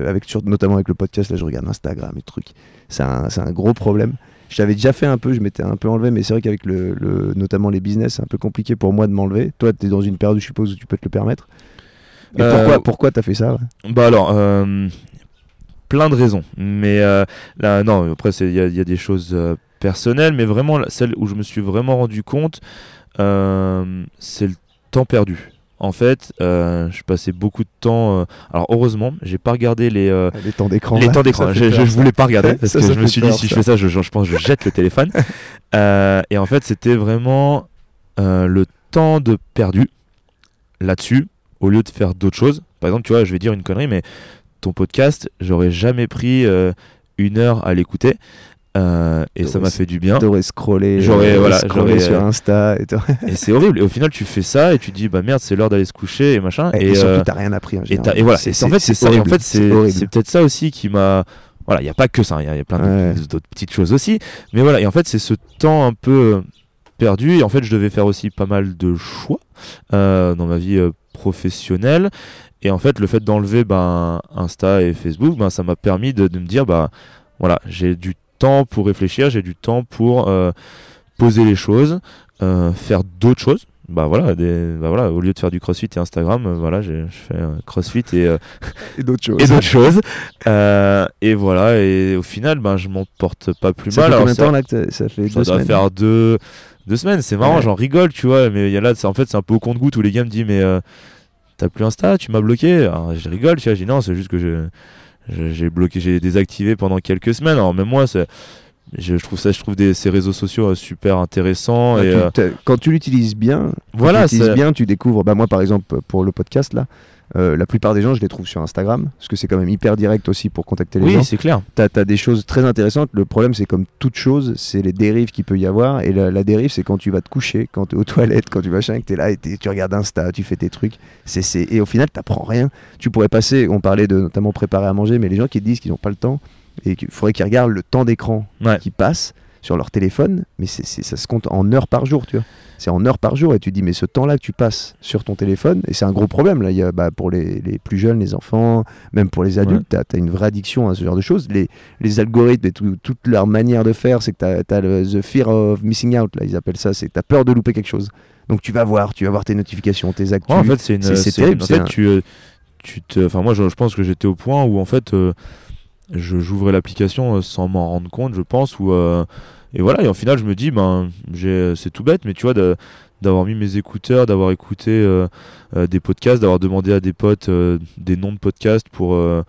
avec, 0.09 0.35
notamment 0.45 0.75
avec 0.75 0.89
le 0.89 0.95
podcast, 0.95 1.31
là, 1.31 1.37
je 1.37 1.45
regarde 1.45 1.69
Instagram 1.69 2.13
et 2.19 2.23
trucs. 2.23 2.49
C'est 2.89 3.03
un, 3.03 3.29
un, 3.37 3.53
gros 3.53 3.75
problème. 3.75 4.15
Je 4.49 4.63
l'avais 4.63 4.75
déjà 4.75 4.93
fait 4.93 5.07
un 5.07 5.19
peu, 5.19 5.33
je 5.33 5.41
m'étais 5.41 5.63
un 5.63 5.77
peu 5.77 5.89
enlevé, 5.89 6.11
mais 6.11 6.23
c'est 6.23 6.35
vrai 6.35 6.41
qu'avec 6.41 6.65
le, 6.65 7.33
notamment 7.35 7.71
les 7.71 7.81
business, 7.81 8.15
c'est 8.15 8.23
un 8.23 8.27
peu 8.29 8.39
compliqué 8.39 8.77
pour 8.77 8.93
moi 8.93 9.07
de 9.07 9.13
m'enlever. 9.13 9.53
Toi, 9.59 9.73
tu 9.73 9.87
es 9.87 9.89
dans 9.89 10.01
une 10.01 10.19
période, 10.19 10.39
je 10.39 10.45
suppose, 10.45 10.73
où 10.73 10.77
tu 10.77 10.87
peux 10.87 10.97
te 10.97 11.05
le 11.05 11.11
permettre. 11.11 11.49
Mais 12.35 12.45
euh, 12.45 12.57
pourquoi, 12.57 12.83
pourquoi 12.83 13.11
tu 13.11 13.19
as 13.19 13.23
fait 13.23 13.35
ça 13.35 13.57
Bah 13.89 14.07
alors, 14.07 14.31
euh, 14.33 14.89
plein 15.89 16.09
de 16.09 16.15
raisons. 16.15 16.43
Mais 16.57 17.01
euh, 17.01 17.25
là, 17.59 17.83
non, 17.83 18.13
après, 18.13 18.31
il 18.31 18.51
y, 18.51 18.77
y, 18.77 18.81
a 18.81 18.85
des 18.85 18.97
choses 18.97 19.37
personnelles, 19.81 20.35
mais 20.35 20.45
vraiment, 20.45 20.81
celle 20.89 21.13
où 21.17 21.27
je 21.27 21.35
me 21.35 21.43
suis 21.43 21.61
vraiment 21.61 21.97
rendu 21.97 22.23
compte, 22.23 22.61
c'est 23.17 24.47
le 24.47 24.55
temps 24.97 25.05
perdu. 25.05 25.51
En 25.79 25.93
fait, 25.93 26.33
euh, 26.41 26.91
je 26.91 27.03
passais 27.03 27.33
beaucoup 27.33 27.63
de 27.63 27.69
temps. 27.81 28.21
Euh, 28.21 28.25
alors 28.51 28.67
heureusement, 28.71 29.13
j'ai 29.21 29.37
pas 29.37 29.53
regardé 29.53 29.91
les 29.91 30.09
euh, 30.09 30.31
les 30.43 30.53
temps 30.53 30.71
d'écran. 30.71 30.99
Les 30.99 31.09
temps 31.09 31.23
d'écran. 31.23 31.53
Je, 31.53 31.71
je, 31.71 31.83
voulais 31.83 32.13
pas 32.13 32.25
regarder 32.25 32.55
parce 32.61 32.73
que 32.73 32.81
je 32.81 32.99
me 32.99 33.07
suis 33.07 33.21
dit 33.21 33.31
si 33.35 33.47
je 33.47 33.55
fais 33.55 33.63
ça, 33.63 33.77
je, 33.77 33.87
je, 33.87 34.11
pense 34.11 34.27
que 34.27 34.39
je 34.39 34.39
jette 34.39 34.65
le 34.65 34.71
téléphone. 34.71 35.11
et 36.31 36.39
en 36.39 36.47
fait, 36.47 36.65
c'était 36.65 36.97
vraiment 36.97 37.69
le 38.17 38.65
temps 38.91 39.21
de 39.21 39.37
perdu 39.53 39.91
là-dessus 40.81 41.29
au 41.61 41.69
lieu 41.69 41.83
de 41.83 41.91
faire 41.91 42.15
d'autres 42.15 42.39
choses. 42.39 42.63
Par 42.81 42.89
exemple, 42.89 43.05
tu 43.05 43.13
vois, 43.13 43.25
je 43.25 43.33
vais 43.33 43.39
dire 43.39 43.53
une 43.53 43.63
connerie, 43.63 43.89
mais 43.89 44.01
ton 44.63 44.73
podcast, 44.73 45.31
j'aurais 45.41 45.71
jamais 45.71 46.07
pris 46.07 46.47
une 47.19 47.37
heure 47.37 47.67
à 47.67 47.75
l'écouter. 47.75 48.17
Euh, 48.77 49.25
et 49.35 49.47
ça 49.47 49.59
m'a 49.59 49.71
fait 49.71 49.87
du 49.87 49.99
bien. 49.99 50.19
T'aurais 50.19 50.43
scrollé, 50.43 51.01
j'aurais 51.01 51.37
voilà, 51.39 51.59
scrollé 51.59 51.99
sur 51.99 52.15
euh, 52.15 52.27
Insta. 52.27 52.77
Et, 52.77 52.87
et 53.29 53.37
c'est 53.37 53.53
horrible. 53.53 53.79
Et 53.79 53.83
au 53.83 53.89
final, 53.89 54.11
tu 54.11 54.25
fais 54.25 54.43
ça 54.43 54.75
et 54.75 54.79
tu 54.79 54.91
dis 54.91 55.09
bah 55.09 55.23
merde, 55.23 55.41
c'est 55.41 55.57
l'heure 55.57 55.71
d'aller 55.71 55.85
se 55.85 55.93
coucher 55.93 56.35
et 56.35 56.41
machin. 56.41 56.71
Et, 56.73 56.95
surtout, 56.95 57.09
euh, 57.09 57.23
t'as 57.25 57.35
rien 57.35 57.53
appris. 57.53 57.79
et, 57.89 57.95
et, 57.95 58.23
voilà. 58.23 58.35
en 58.35 58.37
fait, 58.37 58.39
c'est 58.79 58.95
ça. 58.95 59.09
En 59.09 59.25
fait, 59.25 59.41
c'est 59.41 60.07
peut-être 60.09 60.29
ça 60.29 60.43
aussi 60.43 60.71
qui 60.71 60.89
m'a. 60.89 61.25
Voilà, 61.67 61.81
il 61.81 61.85
n'y 61.85 61.91
a 61.91 61.95
pas 61.95 62.07
que 62.07 62.23
ça. 62.23 62.39
Il 62.41 62.47
y, 62.47 62.49
a 62.49 62.65
plein 62.65 63.13
d'autres 63.29 63.49
petites 63.51 63.73
choses 63.73 63.93
aussi. 63.93 64.21
Mais 64.53 64.63
voilà. 64.63 64.81
Et 64.81 64.87
en 64.87 64.93
fait, 64.93 65.09
c'est 65.09 65.19
ce 65.19 65.35
temps 65.59 65.85
un 65.85 65.95
peu 65.95 66.43
perdu. 66.97 67.39
Et 67.39 67.43
en 67.43 67.49
fait, 67.49 67.65
je 67.65 67.73
devais 67.75 67.91
faire 67.91 68.07
aussi 68.07 68.31
pas 68.31 68.47
mal 68.47 68.77
de 68.77 68.95
choix 68.95 69.41
dans 69.91 70.47
ma 70.47 70.59
vie 70.59 70.81
professionnelle. 71.13 72.11
Et 72.63 72.71
en 72.71 72.79
fait, 72.79 73.01
le 73.01 73.07
fait 73.07 73.23
d'enlever 73.23 73.65
ben, 73.65 74.21
Insta 74.35 74.83
et 74.83 74.93
Facebook, 74.93 75.37
ben, 75.37 75.51
ça 75.51 75.63
m'a 75.63 75.77
permis 75.77 76.15
de, 76.15 76.29
de 76.29 76.39
me 76.39 76.47
dire 76.47 76.67
bah 76.67 76.91
voilà, 77.39 77.59
j'ai 77.67 77.97
du 77.97 78.15
temps 78.39 78.65
pour 78.65 78.87
réfléchir, 78.87 79.31
j'ai 79.31 79.43
du 79.43 79.55
temps 79.55 79.85
pour 79.85 80.29
euh, 80.29 80.53
poser 81.19 81.45
les 81.45 81.57
choses, 81.57 82.01
euh, 82.43 82.73
faire 82.73 83.03
d'autres 83.05 83.41
choses. 83.41 83.67
Bah 83.89 84.07
voilà, 84.07 84.35
des, 84.35 84.75
bah 84.81 84.89
voilà, 84.89 85.13
au 85.13 85.21
lieu 85.21 85.33
de 85.33 85.39
faire 85.39 85.53
du 85.53 85.61
crossfit 85.61 85.89
et 85.95 85.99
Instagram, 85.99 86.45
euh, 86.45 86.55
voilà, 86.55 86.83
je 86.83 87.07
fais 87.09 87.37
crossfit 87.67 88.05
et, 88.15 88.29
et 88.99 89.03
d'autres 89.05 89.23
choses. 89.25 89.41
Et 89.41 89.47
d'autres 89.47 89.63
choses. 89.63 90.01
et 91.21 91.35
voilà, 91.35 91.79
et 91.81 92.17
au 92.17 92.23
final, 92.23 92.59
ben, 92.59 92.77
je 92.77 92.89
m'en 92.89 93.05
porte 93.19 93.51
pas 93.61 93.73
plus 93.73 93.93
ça 93.93 94.03
mal. 94.03 94.13
Fait 94.13 94.19
combien 94.19 94.33
de 94.33 94.39
temps 94.39 94.51
là 94.51 94.63
que 94.63 94.91
ça 94.93 95.09
fait 95.09 95.29
Ça 95.29 95.43
doit 95.43 95.61
faire 95.61 95.91
deux, 95.93 96.39
deux 96.89 96.97
semaines. 96.97 97.23
C'est 97.23 97.37
marrant, 97.37 97.61
j'en 97.61 97.75
rigole, 97.75 98.13
tu 98.13 98.27
vois, 98.27 98.51
mais 98.51 98.73
y 98.73 98.77
a 98.77 98.81
là, 98.81 98.93
en 99.05 99.15
fait, 99.15 99.29
c'est 99.29 99.37
un 99.37 99.43
peu 99.43 99.55
au 99.55 99.61
compte-goutte 99.61 99.97
où 99.97 100.03
les 100.03 100.11
gars 100.11 100.25
me 100.25 100.31
disent, 100.31 100.47
mais 100.49 100.63
t'as 101.57 101.69
plus 101.69 101.85
Insta, 101.85 102.19
tu 102.19 102.33
m'as 102.33 102.41
bloqué. 102.41 102.87
Alors, 102.87 103.15
je 103.15 103.29
rigole, 103.29 103.57
tu 103.57 103.69
vois, 103.69 103.75
je 103.75 103.85
dis 103.85 103.87
non, 103.87 104.01
c'est 104.01 104.15
juste 104.15 104.29
que 104.29 104.39
je 104.39 104.67
j'ai 105.29 105.71
bloqué, 105.71 106.01
j'ai 106.01 106.21
désactivé 106.21 106.77
pendant 106.77 106.99
quelques 106.99 107.35
semaines. 107.35 107.55
Alors 107.55 107.75
même 107.75 107.89
moi, 107.89 108.05
je, 108.97 109.17
trouve 109.17 109.39
ça, 109.39 109.53
je 109.53 109.61
trouve 109.61 109.77
des, 109.77 109.95
ces 109.95 110.11
réseaux 110.11 110.33
sociaux 110.33 110.69
euh, 110.69 110.75
super 110.75 111.19
intéressants. 111.19 111.99
et, 111.99 112.07
euh, 112.07 112.31
quand 112.65 112.79
tu 112.79 112.91
l'utilises 112.91 113.35
bien, 113.35 113.73
voilà, 113.93 114.29
tu 114.29 114.39
bien, 114.55 114.73
tu 114.73 114.87
découvres. 114.87 115.25
Bah 115.25 115.35
moi, 115.35 115.47
par 115.47 115.61
exemple, 115.61 116.01
pour 116.07 116.25
le 116.25 116.33
podcast 116.33 116.73
là, 116.73 116.87
euh, 117.35 117.57
la 117.57 117.67
plupart 117.67 117.93
des 117.93 118.03
gens, 118.03 118.15
je 118.15 118.21
les 118.21 118.29
trouve 118.29 118.47
sur 118.47 118.63
Instagram, 118.63 119.11
parce 119.19 119.29
que 119.29 119.35
c'est 119.35 119.49
quand 119.49 119.59
même 119.59 119.69
hyper 119.69 119.97
direct 119.97 120.29
aussi 120.29 120.49
pour 120.49 120.65
contacter 120.65 121.01
les 121.01 121.11
gens. 121.11 121.19
Oui, 121.19 121.25
c'est 121.25 121.37
clair. 121.37 121.61
Tu 121.75 121.83
as, 121.83 122.05
des 122.05 122.17
choses 122.17 122.47
très 122.47 122.65
intéressantes. 122.65 123.11
Le 123.13 123.25
problème, 123.25 123.53
c'est 123.53 123.67
comme 123.67 123.85
toute 123.99 124.17
chose, 124.17 124.55
c'est 124.57 124.81
les 124.81 124.93
dérives 124.93 125.31
qu'il 125.31 125.45
peut 125.45 125.59
y 125.59 125.67
avoir. 125.67 126.03
Et 126.03 126.13
la, 126.13 126.45
dérive, 126.45 126.71
c'est 126.71 126.85
quand 126.85 126.99
tu 126.99 127.11
vas 127.11 127.21
te 127.21 127.29
coucher, 127.29 127.69
quand 127.73 127.87
tu 127.87 127.97
es 127.97 127.99
aux 127.99 128.05
toilettes, 128.05 128.49
quand 128.49 128.61
tu 128.61 128.71
vas 128.71 128.81
que 128.81 129.01
tu 129.01 129.13
es 129.13 129.17
là 129.17 129.31
et 129.31 129.37
tu 129.37 129.69
regardes 129.69 129.95
Insta, 129.95 130.31
tu 130.31 130.45
fais 130.45 130.57
tes 130.57 130.71
trucs. 130.71 130.95
c'est 131.25 131.73
Et 131.73 131.81
au 131.81 131.87
final, 131.87 132.09
tu 132.13 132.21
rien. 132.47 132.71
Tu 132.99 133.11
pourrais 133.11 133.29
passer, 133.29 133.67
on 133.69 133.81
parlait 133.81 134.07
de 134.07 134.21
notamment 134.21 134.53
préparer 134.53 134.87
à 134.87 134.93
manger, 134.93 135.19
mais 135.19 135.29
les 135.29 135.37
gens 135.37 135.49
qui 135.49 135.61
te 135.61 135.65
disent 135.65 135.81
qu'ils 135.81 135.91
n'ont 135.91 135.97
pas 135.97 136.11
le 136.11 136.17
temps, 136.17 136.41
et 136.85 136.95
qu'il 136.95 137.09
faudrait 137.11 137.33
qu'ils 137.33 137.45
regardent 137.45 137.73
le 137.73 137.83
temps 137.83 138.05
d'écran 138.05 138.47
qui 138.81 138.91
passe 138.91 139.35
sur 139.67 139.77
leur 139.77 139.91
téléphone, 139.91 140.45
mais 140.61 140.67
c'est 140.67 140.87
ça 140.87 141.17
se 141.17 141.27
compte 141.27 141.49
en 141.51 141.73
heures 141.73 141.89
par 141.89 142.07
jour, 142.07 142.25
tu 142.25 142.37
vois. 142.37 142.47
C'est 142.79 142.91
en 142.91 143.05
heures 143.05 143.19
par 143.19 143.35
jour 143.35 143.53
et 143.53 143.59
tu 143.59 143.73
dis 143.73 143.83
mais 143.83 143.95
ce 143.95 144.07
temps-là 144.07 144.37
que 144.37 144.43
tu 144.43 144.53
passes 144.53 144.95
sur 145.01 145.25
ton 145.25 145.35
téléphone 145.35 145.83
et 145.89 145.93
c'est 145.93 146.05
un 146.05 146.13
gros 146.13 146.29
problème 146.29 146.63
là. 146.63 146.71
Il 146.71 146.77
y 146.77 146.83
a, 146.83 146.93
bah, 146.93 147.11
pour 147.11 147.33
les, 147.33 147.61
les, 147.63 147.79
plus 147.79 147.99
jeunes 147.99 148.21
les 148.21 148.35
enfants 148.35 148.85
même 149.13 149.29
pour 149.29 149.43
les 149.43 149.59
adultes 149.59 149.89
tu 149.89 149.97
as, 149.97 150.19
une 150.19 150.31
vraie 150.31 150.47
addiction 150.47 150.89
à 150.89 150.95
ce 150.95 151.03
genre 151.03 151.17
de 151.17 151.21
choses. 151.21 151.49
Les, 151.51 151.69
les 152.01 152.21
algorithmes 152.21 152.67
et 152.67 152.71
toute 152.71 153.27
leur 153.27 153.49
manière 153.49 153.83
de 153.83 153.93
faire 153.93 154.23
c'est 154.23 154.33
que 154.33 154.63
tu 154.63 154.75
as, 154.75 154.81
le 154.81 155.05
the 155.05 155.23
fear 155.23 155.49
of 155.49 155.83
missing 155.83 156.17
out 156.17 156.37
là. 156.37 156.45
Ils 156.45 156.55
appellent 156.55 156.77
ça 156.77 156.95
c'est 156.95 157.13
tu 157.13 157.19
as 157.19 157.25
peur 157.25 157.45
de 157.45 157.53
louper 157.53 157.73
quelque 157.73 157.89
chose. 157.89 158.11
Donc 158.49 158.63
tu 158.63 158.71
vas 158.71 158.85
voir 158.85 159.15
tu 159.15 159.25
vas 159.25 159.31
voir 159.31 159.45
tes 159.45 159.57
notifications 159.57 160.13
tes 160.13 160.33
actus. 160.33 160.55
En 160.55 160.63
fait 160.63 160.79
c'est 160.79 161.33
terrible 161.33 161.63
en 161.63 161.67
fait 161.67 161.85
tu, 161.87 162.07
euh, 162.07 162.21
tu 162.85 163.03
te, 163.03 163.25
enfin 163.27 163.43
moi 163.43 163.55
je, 163.55 163.69
je 163.69 163.75
pense 163.75 163.97
que 163.97 164.05
j'étais 164.05 164.29
au 164.29 164.37
point 164.37 164.63
où 164.63 164.79
en 164.79 164.85
fait 164.85 165.13
euh, 165.13 165.33
je 166.13 166.39
j'ouvrais 166.39 166.73
l'application 166.73 167.37
euh, 167.37 167.43
sans 167.43 167.69
m'en 167.69 167.89
rendre 167.91 168.11
compte, 168.11 168.35
je 168.35 168.43
pense, 168.43 168.79
ou 168.79 168.93
euh, 168.93 169.25
et 169.75 169.83
voilà 169.83 170.03
et 170.03 170.09
au 170.09 170.15
final 170.15 170.39
je 170.39 170.45
me 170.45 170.55
dis 170.55 170.71
ben 170.71 171.11
j'ai 171.33 171.75
c'est 171.77 171.91
tout 171.91 172.05
bête, 172.05 172.25
mais 172.25 172.35
tu 172.35 172.43
vois 172.43 172.55
de- 172.55 172.77
d'avoir 173.23 173.45
mis 173.45 173.55
mes 173.55 173.77
écouteurs, 173.77 174.27
d'avoir 174.27 174.51
écouté 174.51 174.91
euh, 174.91 175.27
euh, 175.77 175.87
des 175.87 176.01
podcasts, 176.01 176.41
d'avoir 176.41 176.59
demandé 176.59 176.93
à 176.93 177.01
des 177.01 177.13
potes 177.13 177.49
euh, 177.49 177.79
des 177.99 178.17
noms 178.17 178.33
de 178.33 178.39
podcasts 178.39 178.89
pour 178.91 179.15
euh, 179.15 179.43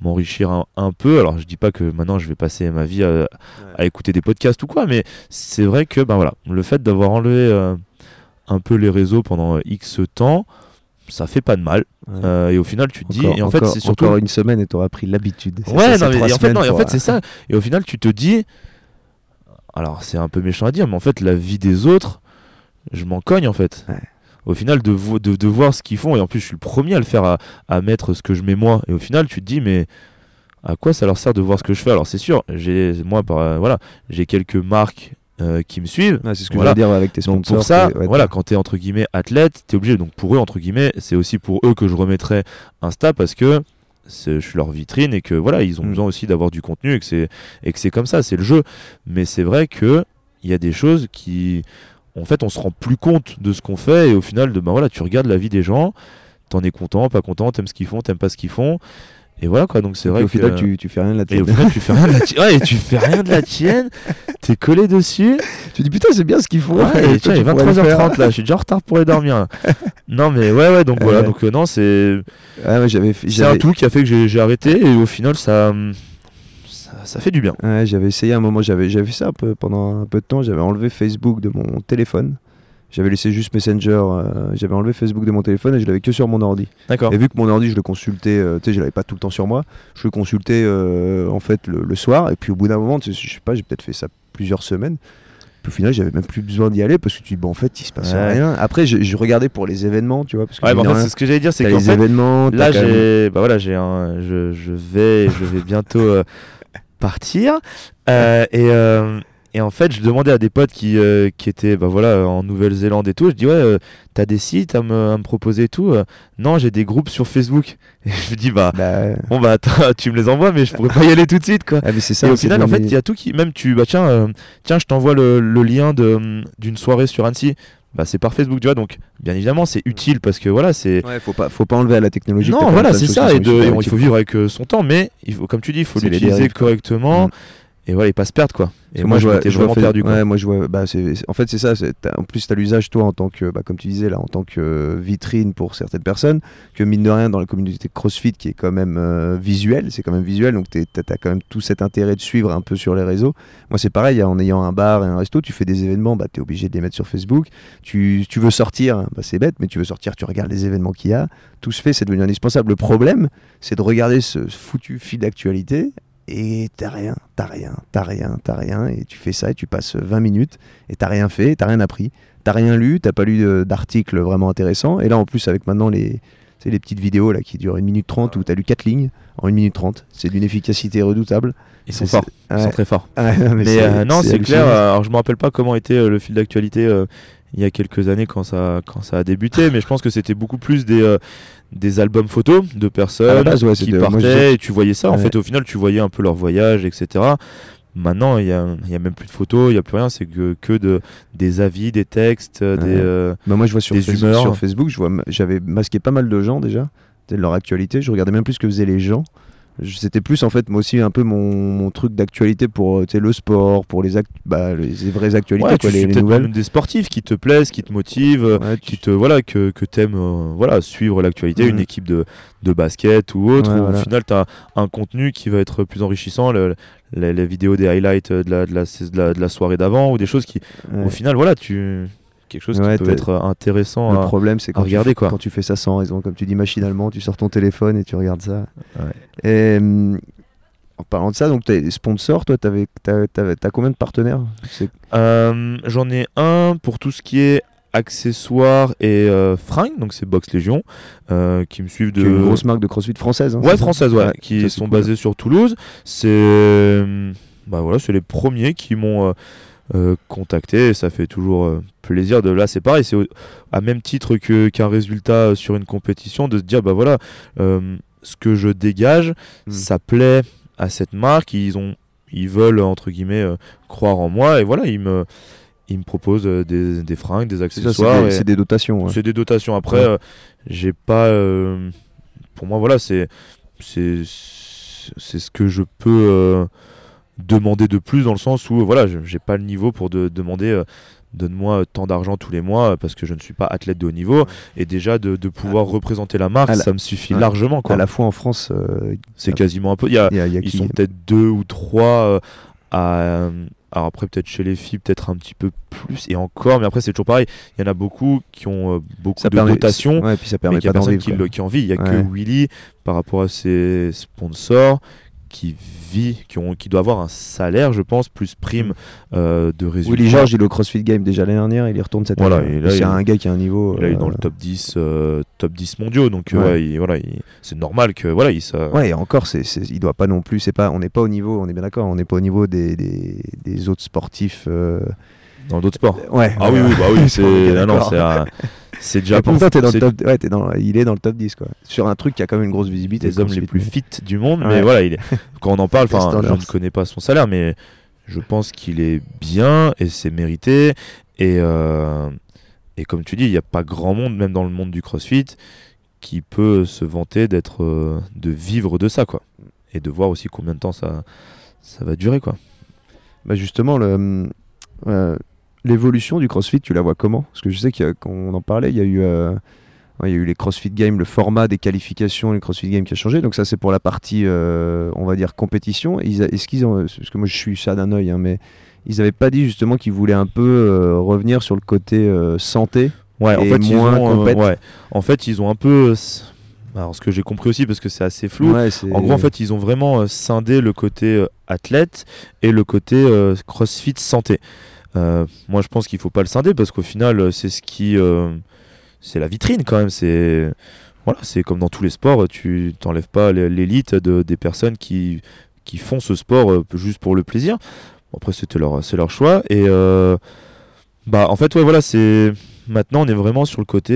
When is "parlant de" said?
241.02-241.36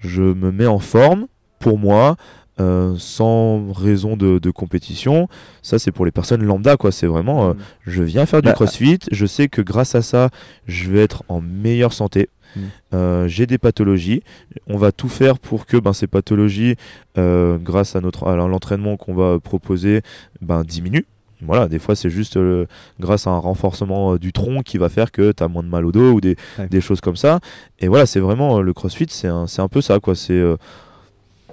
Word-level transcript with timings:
je 0.00 0.22
me 0.22 0.50
mets 0.50 0.66
en 0.66 0.78
forme 0.78 1.26
pour 1.60 1.78
moi. 1.78 2.16
Euh, 2.62 2.94
sans 2.98 3.72
raison 3.72 4.16
de, 4.16 4.38
de 4.38 4.50
compétition, 4.50 5.28
ça 5.62 5.78
c'est 5.78 5.92
pour 5.92 6.04
les 6.04 6.10
personnes 6.12 6.42
lambda 6.44 6.76
quoi. 6.76 6.92
C'est 6.92 7.06
vraiment, 7.06 7.48
euh, 7.50 7.52
je 7.86 8.02
viens 8.02 8.24
faire 8.26 8.40
du 8.42 8.46
Bah, 8.46 8.54
crossfit, 8.54 8.98
je 9.10 9.26
sais 9.26 9.48
que 9.48 9.60
grâce 9.62 9.94
à 9.94 10.02
ça, 10.02 10.30
je 10.66 10.90
vais 10.90 11.00
être 11.02 11.22
en 11.28 11.40
meilleure 11.40 11.92
santé. 11.92 12.28
Mm. 12.54 12.60
Euh, 12.94 13.28
j'ai 13.28 13.46
des 13.46 13.58
pathologies. 13.58 14.22
On 14.66 14.76
va 14.76 14.92
tout 14.92 15.08
faire 15.08 15.38
pour 15.38 15.66
que 15.66 15.76
ben, 15.76 15.92
ces 15.92 16.06
pathologies, 16.06 16.76
grâce 17.16 17.96
à 17.96 18.00
notre 18.00 18.26
à 18.28 18.36
l'entraînement 18.36 18.96
qu'on 18.96 19.14
va 19.14 19.38
proposer, 19.40 20.02
ben, 20.40 20.62
diminuent. 20.62 21.06
Voilà, 21.44 21.66
des 21.68 21.80
fois 21.80 21.96
c'est 21.96 22.08
juste 22.10 22.36
euh, 22.36 22.66
grâce 23.00 23.26
à 23.26 23.30
un 23.30 23.38
renforcement 23.38 24.14
euh, 24.14 24.18
du 24.18 24.32
tronc 24.32 24.62
qui 24.62 24.78
va 24.78 24.88
faire 24.88 25.10
que 25.10 25.32
tu 25.32 25.42
as 25.42 25.48
moins 25.48 25.64
de 25.64 25.68
mal 25.68 25.84
au 25.84 25.90
dos 25.90 26.12
ou 26.12 26.20
des, 26.20 26.36
Ouais. 26.58 26.68
des 26.68 26.80
choses 26.80 27.00
comme 27.00 27.16
ça. 27.16 27.40
Et 27.80 27.88
voilà, 27.88 28.06
c'est 28.06 28.20
vraiment 28.20 28.58
euh, 28.58 28.62
le 28.62 28.72
crossfit, 28.72 29.06
c'est 29.08 29.26
un, 29.28 29.48
c'est 29.48 29.60
un 29.60 29.66
peu 29.68 29.80
ça 29.80 29.98
quoi. 29.98 30.14
C'est 30.14 30.40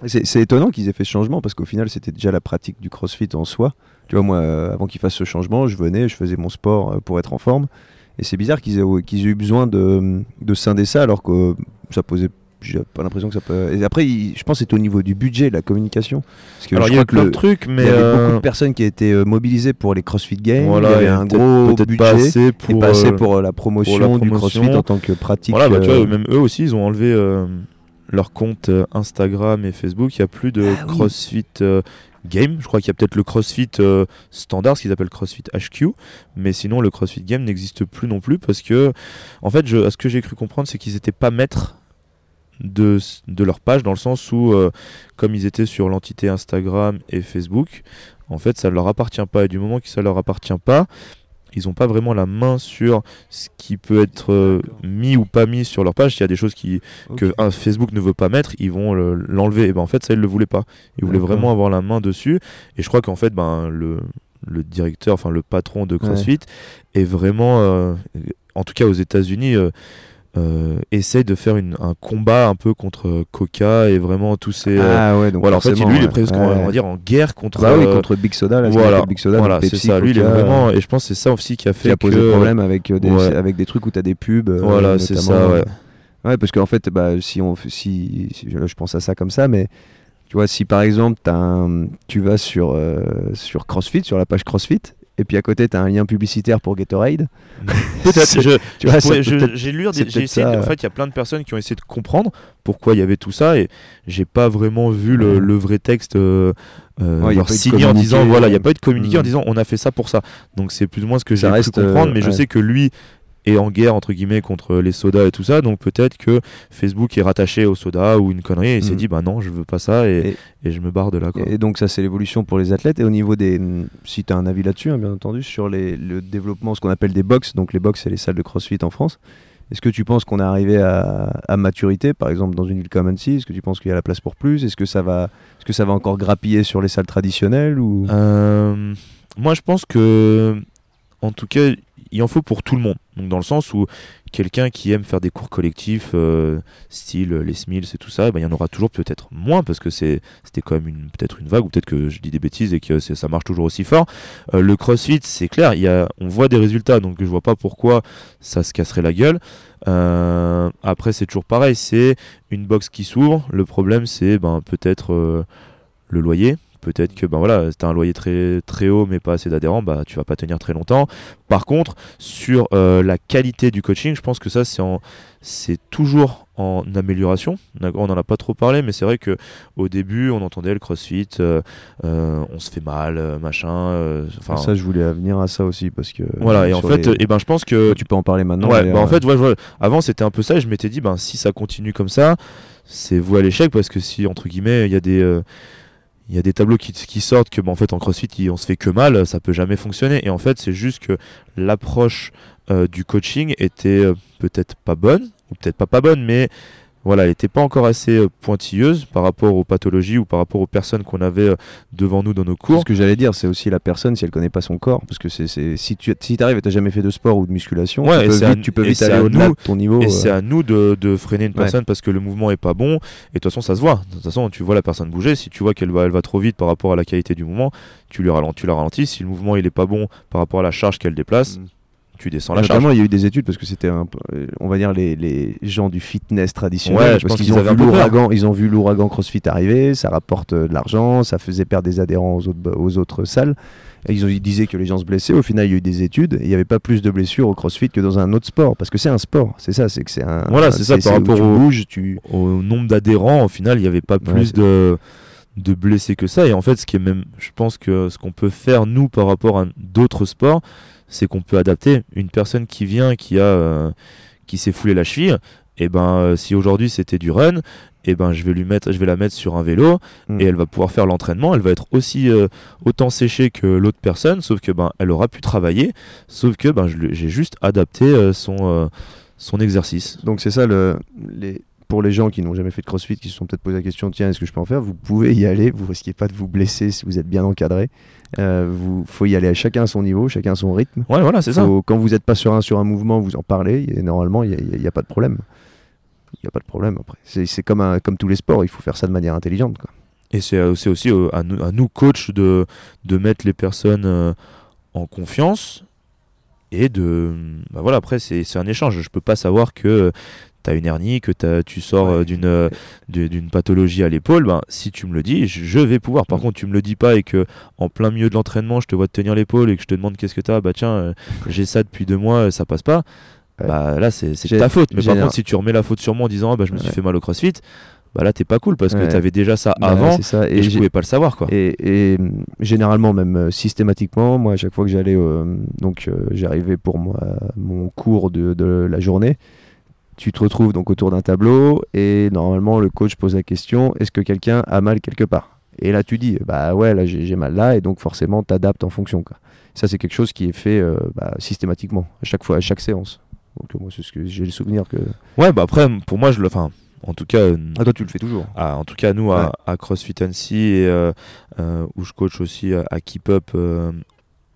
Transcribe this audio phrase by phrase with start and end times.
[0.08, 2.90] C'est étonnant qu'ils aient fait ce changement parce qu'au final, c'était déjà la pratique du
[2.90, 3.74] crossfit en soi.
[4.08, 6.94] Tu vois, moi, euh, avant qu'ils fassent ce changement, je venais, je faisais mon sport
[6.94, 7.68] euh, pour être en forme.
[8.18, 11.32] Et c'est bizarre qu'ils aient, qu'ils aient eu besoin de, de scinder ça alors que
[11.32, 11.54] euh,
[11.92, 12.30] ça posait.
[12.62, 13.74] J'ai pas l'impression que ça peut.
[13.74, 16.24] Et après, il- je pense que c'est au niveau du budget, de la communication.
[16.58, 17.98] Parce que alors je il y a plein le- de trucs, mais il y avait
[18.02, 20.66] euh, beaucoup de personnes qui étaient mobilisées pour les CrossFit Games.
[20.68, 23.54] voilà, il y avait un gros budget pas assez pour, et pas assez pour la
[23.54, 24.30] promotion, pour la du.
[24.32, 25.56] CrossFit en tant que pratique.
[25.56, 27.14] Voilà, bah, tu vois, même eux aussi, ils ont enlevé
[28.10, 30.16] leur compte euh, Instagram et Facebook.
[30.16, 30.86] Il n'y a plus de Ah.
[30.86, 31.82] CrossFit euh,
[32.26, 32.58] Game.
[32.60, 35.88] Je crois qu'il y a peut-être le CrossFit euh, standard, ce qu'ils appellent CrossFit HQ.
[36.36, 38.94] Mais sinon, le CrossFit Game n'existe plus non plus parce que,
[39.42, 41.76] en fait, je, à ce que j'ai cru comprendre, c'est qu'ils n'étaient pas maîtres
[42.60, 43.00] de,
[43.38, 44.72] leur page dans le sens où, euh,
[45.16, 47.84] comme ils étaient sur l'entité Instagram et Facebook,
[48.30, 49.46] en fait, ça ne leur appartient pas.
[49.46, 50.86] Et du moment que ça leur appartient pas,
[51.54, 55.46] ils n'ont pas vraiment la main sur ce qui peut être euh, mis ou pas
[55.46, 56.14] mis sur leur page.
[56.14, 56.82] S'il y a des choses qui,
[57.18, 59.68] que un Facebook ne veut pas mettre, ils vont le- l'enlever.
[59.68, 60.64] Et ben en fait, ça, ils le voulaient pas.
[60.98, 62.40] Ils voulaient vraiment avoir la main dessus.
[62.78, 64.00] Et je crois qu'en fait, ben le,
[64.48, 66.40] le directeur, enfin le patron de CrossFit,
[66.96, 67.94] est vraiment, euh,
[68.56, 69.70] en tout cas aux États-Unis, euh,
[70.38, 74.78] euh, essaye de faire une- un combat un peu contre Coca et vraiment tous ces.
[74.78, 76.40] euh, Ah ouais, donc voilà, en fait, lui, il est presque, Ouais.
[76.40, 77.62] on va dire, en guerre contre.
[77.62, 80.00] Bah oui, euh, contre Big Soda, là, voilà, Big Soda, voilà, c'est Pepsi, ça.
[80.00, 81.80] Lui, il est Coca, vraiment, et je pense que c'est ça aussi qui a qui
[81.80, 82.32] fait a posé que.
[82.32, 83.36] problème avec, euh, des, ouais.
[83.36, 84.50] avec des trucs où tu as des pubs.
[84.50, 85.64] euh, Voilà, c'est ça, ouais.
[86.26, 89.48] Ouais, parce qu'en fait, bah, si on, si, si- je pense à ça comme ça,
[89.48, 89.68] mais
[90.28, 93.00] tu vois, si par exemple t'as un- tu vas sur, euh,
[93.34, 94.82] sur CrossFit, sur la page CrossFit,
[95.20, 97.28] et puis à côté tu as un lien publicitaire pour Gatorade,
[98.42, 100.28] j'ai lu, j'ai essayé.
[100.28, 102.32] ça, en fait, il y a plein de personnes qui ont essayé de comprendre
[102.64, 103.68] pourquoi il y avait tout ça, et
[104.08, 106.54] j'ai pas vraiment vu le, vrai texte euh,
[107.02, 109.22] euh, Ouais, leur signer en disant voilà, il n'y a pas eu de communiqué en
[109.22, 109.24] mm.
[109.24, 110.22] disant on a fait ça pour ça.
[110.56, 112.60] Donc c'est plus ou moins ce que j'ai pu comprendre, euh, mais je sais que
[112.60, 112.92] lui
[113.46, 117.18] est en guerre entre guillemets contre les sodas et tout ça, donc peut-être que Facebook
[117.18, 118.98] est rattaché au soda ou une connerie et il s'est Mm.
[118.98, 121.32] dit bah non, je veux pas ça et, et je me barre de là.
[121.32, 121.44] Quoi.
[121.48, 123.00] Et donc ça c'est l'évolution pour les athlètes.
[123.00, 123.60] Et au niveau des,
[124.04, 126.90] si tu as un avis là-dessus, hein, bien entendu, sur les, le développement, ce qu'on
[126.90, 129.20] appelle des box, donc les box c'est les salles de CrossFit en France.
[129.72, 132.90] Est-ce que tu penses qu'on est arrivé à, à, maturité, par exemple dans une ville
[132.90, 133.36] comme Annecy?
[133.36, 134.64] Est-ce que tu penses qu'il y a la place pour plus?
[134.66, 135.26] Est-ce que ça va,
[135.60, 138.08] est-ce que ça va encore grappiller sur les salles traditionnelles ou?
[138.10, 138.96] Euh,
[139.38, 140.60] Moi, je pense que,
[141.22, 141.70] en tout cas,
[142.12, 142.98] il en faut pour tout le monde.
[143.16, 143.86] Donc dans le sens où
[144.32, 146.60] quelqu'un qui aime faire des cours collectifs, euh,
[146.90, 149.80] style les Smills et tout ça, ben, il y en aura toujours peut-être moins parce
[149.80, 150.22] que c'était
[150.64, 153.28] quand même peut-être une vague ou peut-être que je dis des bêtises et que ça
[153.28, 154.06] marche toujours aussi fort.
[154.54, 155.74] Euh, le CrossFit, c'est clair,
[156.20, 158.02] on voit des résultats, donc je vois pas pourquoi
[158.40, 159.40] ça se casserait la gueule.
[159.88, 162.16] Euh, après, c'est toujours pareil, c'est
[162.52, 163.48] une box qui s'ouvre.
[163.52, 165.46] Le problème, c'est ben, peut-être
[166.10, 169.34] le loyer peut-être que ben voilà, tu as un loyer très, très haut mais pas
[169.34, 171.08] assez d'adhérents, bah, tu vas pas tenir très longtemps.
[171.48, 174.84] Par contre, sur euh, la qualité du coaching, je pense que ça c'est,
[175.42, 177.58] c'est toujours en amélioration.
[177.82, 179.38] On n'en a pas trop parlé, mais c'est vrai que
[179.78, 181.62] au début, on entendait le CrossFit, euh,
[182.04, 184.26] euh, on se fait mal, machin.
[184.38, 186.24] Enfin, ça, je voulais venir à ça aussi parce que.
[186.40, 188.70] Voilà, et en fait, et eh ben, je pense que tu peux en parler maintenant.
[188.70, 191.18] Ouais, bah, en fait, ouais, avant c'était un peu ça, et je m'étais dit, ben,
[191.18, 192.36] si ça continue comme ça,
[192.86, 195.42] c'est vous à l'échec parce que si entre guillemets, il y a des
[196.30, 198.78] il y a des tableaux qui, sortent que en fait en crossfit on se fait
[198.78, 200.26] que mal, ça peut jamais fonctionner.
[200.26, 201.18] Et en fait c'est juste que
[201.58, 202.32] l'approche
[202.70, 206.50] euh, du coaching était euh, peut-être pas bonne, ou peut-être pas pas bonne, mais
[207.10, 210.62] voilà, elle n'était pas encore assez euh, pointilleuse par rapport aux pathologies ou par rapport
[210.62, 211.56] aux personnes qu'on avait euh,
[211.92, 212.82] devant nous dans nos cours.
[212.82, 215.18] Ce que j'allais dire, c'est aussi la personne si elle connaît pas son corps, parce
[215.18, 218.04] que c'est si tu si arrives et t'as jamais fait de sport ou de musculation,
[218.04, 220.04] tu, peux vite, tu peux vite aller au-delà de ton niveau.
[220.04, 220.10] Et euh.
[220.10, 222.98] c'est à nous de, de, freiner une personne parce que le mouvement est pas bon.
[222.98, 224.04] Et de toute façon, ça se voit.
[224.12, 225.36] De toute façon, tu vois la personne bouger.
[225.36, 227.44] Si tu vois qu'elle va, elle va trop vite par rapport à la qualité du
[227.44, 227.72] mouvement,
[228.12, 229.08] tu lui ralentis, tu la ralentis.
[229.08, 231.58] Si le mouvement il est pas bon par rapport à la charge qu'elle déplace.
[231.58, 231.66] Mm
[232.20, 233.90] tu descends la Notamment, il y a eu des études parce que c'était,
[234.60, 237.20] on va dire, les, les, gens du fitness traditionnel.
[237.22, 240.74] parce qu'ils ont, vu l'ouragan, ils ont vu l'ouragan CrossFit arriver, ça rapporte euh, de
[240.74, 243.56] l'argent, ça faisait perdre des adhérents aux autres, aux autres salles.
[244.08, 245.34] Et ils, ont, ils disaient que les gens se blessaient.
[245.34, 246.38] Au final, il y a eu des études.
[246.42, 248.78] Il n'y avait pas plus de blessures au CrossFit que dans un autre sport.
[248.78, 249.56] Parce que c'est un sport.
[249.58, 249.90] C'est ça.
[249.90, 250.46] C'est que c'est un.
[250.50, 250.98] Voilà, c'est ça.
[250.98, 252.20] Par rapport au, tu...
[252.32, 254.98] au nombre d'adhérents, au final, il n'y avait pas plus de
[255.58, 256.48] de blessés que ça.
[256.48, 259.10] Et en fait, ce qui est même, je pense que ce qu'on peut faire nous
[259.10, 260.62] par rapport à d'autres sports,
[261.10, 263.92] c'est qu'on peut adapter une personne qui vient, qui a, euh,
[264.48, 265.38] qui s'est foulé la cheville.
[265.78, 267.58] Et eh ben, euh, si aujourd'hui c'était du run,
[268.06, 270.42] et eh ben, je vais lui mettre, je vais la mettre sur un vélo hmm.
[270.42, 271.54] et elle va pouvoir faire l'entraînement.
[271.54, 272.48] Elle va être aussi euh,
[272.86, 275.94] autant séchée que l'autre personne, sauf que ben, elle aura pu travailler,
[276.28, 278.90] sauf que ben, j'ai juste adapté son
[279.40, 280.18] son exercice.
[280.24, 281.00] Donc c'est ça le,
[281.32, 283.76] les, pour les gens qui n'ont jamais fait de crossfit, qui se sont peut-être posé
[283.76, 284.80] la question tiens, est-ce que je peux en faire?
[284.80, 287.90] Vous pouvez y aller, vous risquez pas de vous blesser si vous êtes bien encadré.
[288.38, 291.04] Il euh, faut y aller à chacun à son niveau, chacun à son rythme.
[291.10, 291.68] Ouais, voilà, c'est ça.
[291.86, 294.88] Quand vous n'êtes pas serein sur un mouvement, vous en parlez, et normalement, il n'y
[294.88, 295.40] a, pas de problème.
[296.36, 297.18] Il n'y a pas de problème après.
[297.24, 299.80] C'est comme, comme tous les sports, il faut faire ça de manière intelligente.
[299.80, 299.90] Quoi.
[300.30, 302.68] Et c'est aussi euh, à, nous, à nous, coachs, de,
[303.04, 304.34] de mettre les personnes euh,
[304.94, 305.84] en confiance
[306.72, 307.34] et de
[307.72, 310.12] bah voilà après c'est un échange je peux pas savoir que
[310.64, 311.32] tu as une hernie, que
[311.62, 312.70] tu sors euh, d'une euh,
[313.08, 316.26] d'une pathologie à l'épaule, ben, si tu me le dis, je, vais pouvoir.
[316.26, 316.42] Par mm.
[316.42, 317.46] contre, tu me le dis pas et que
[317.78, 319.96] en plein milieu de l'entraînement, je te vois te tenir l'épaule et que je te
[319.96, 321.14] demande qu'est-ce que tu as, bah tiens, euh,
[321.48, 323.04] j'ai ça depuis deux mois, ça passe pas.
[323.60, 324.94] Bah là, c'est ta faute.
[324.94, 326.72] Mais par contre, si tu remets la faute sur moi en disant, ah, bah, je
[326.72, 327.54] me suis fait mal au crossfit,
[328.16, 330.50] bah là t'es pas cool parce que tu avais déjà ça bah, avant ça.
[330.50, 331.48] Et, je pouvais pas le savoir quoi.
[331.52, 332.18] Et,
[332.60, 335.18] généralement même systématiquement, moi à chaque fois que j'allais
[335.80, 337.20] donc j'arrivais pour moi
[337.56, 339.38] mon cours de, de, la journée,
[340.20, 344.12] tu te retrouves donc autour d'un tableau et normalement le coach pose la question est-ce
[344.12, 345.60] que quelqu'un a mal quelque part?
[345.80, 348.84] Et là tu dis bah ouais là j'ai mal là et donc forcément tu adaptes
[348.84, 349.24] en fonction.
[349.24, 349.38] Quoi.
[349.76, 352.82] Ça c'est quelque chose qui est fait euh, bah, systématiquement à chaque fois à chaque
[352.82, 353.22] séance.
[353.60, 354.98] Donc moi c'est ce que j'ai le souvenir que.
[355.38, 356.70] Ouais bah après pour moi je le enfin
[357.08, 357.38] en tout cas.
[357.38, 358.46] Euh, ah, toi, tu le fais toujours.
[358.58, 361.14] Ah, en tout cas, nous, à, CrossFit Annecy, et, euh,
[361.96, 363.52] où je coach aussi à Keep Up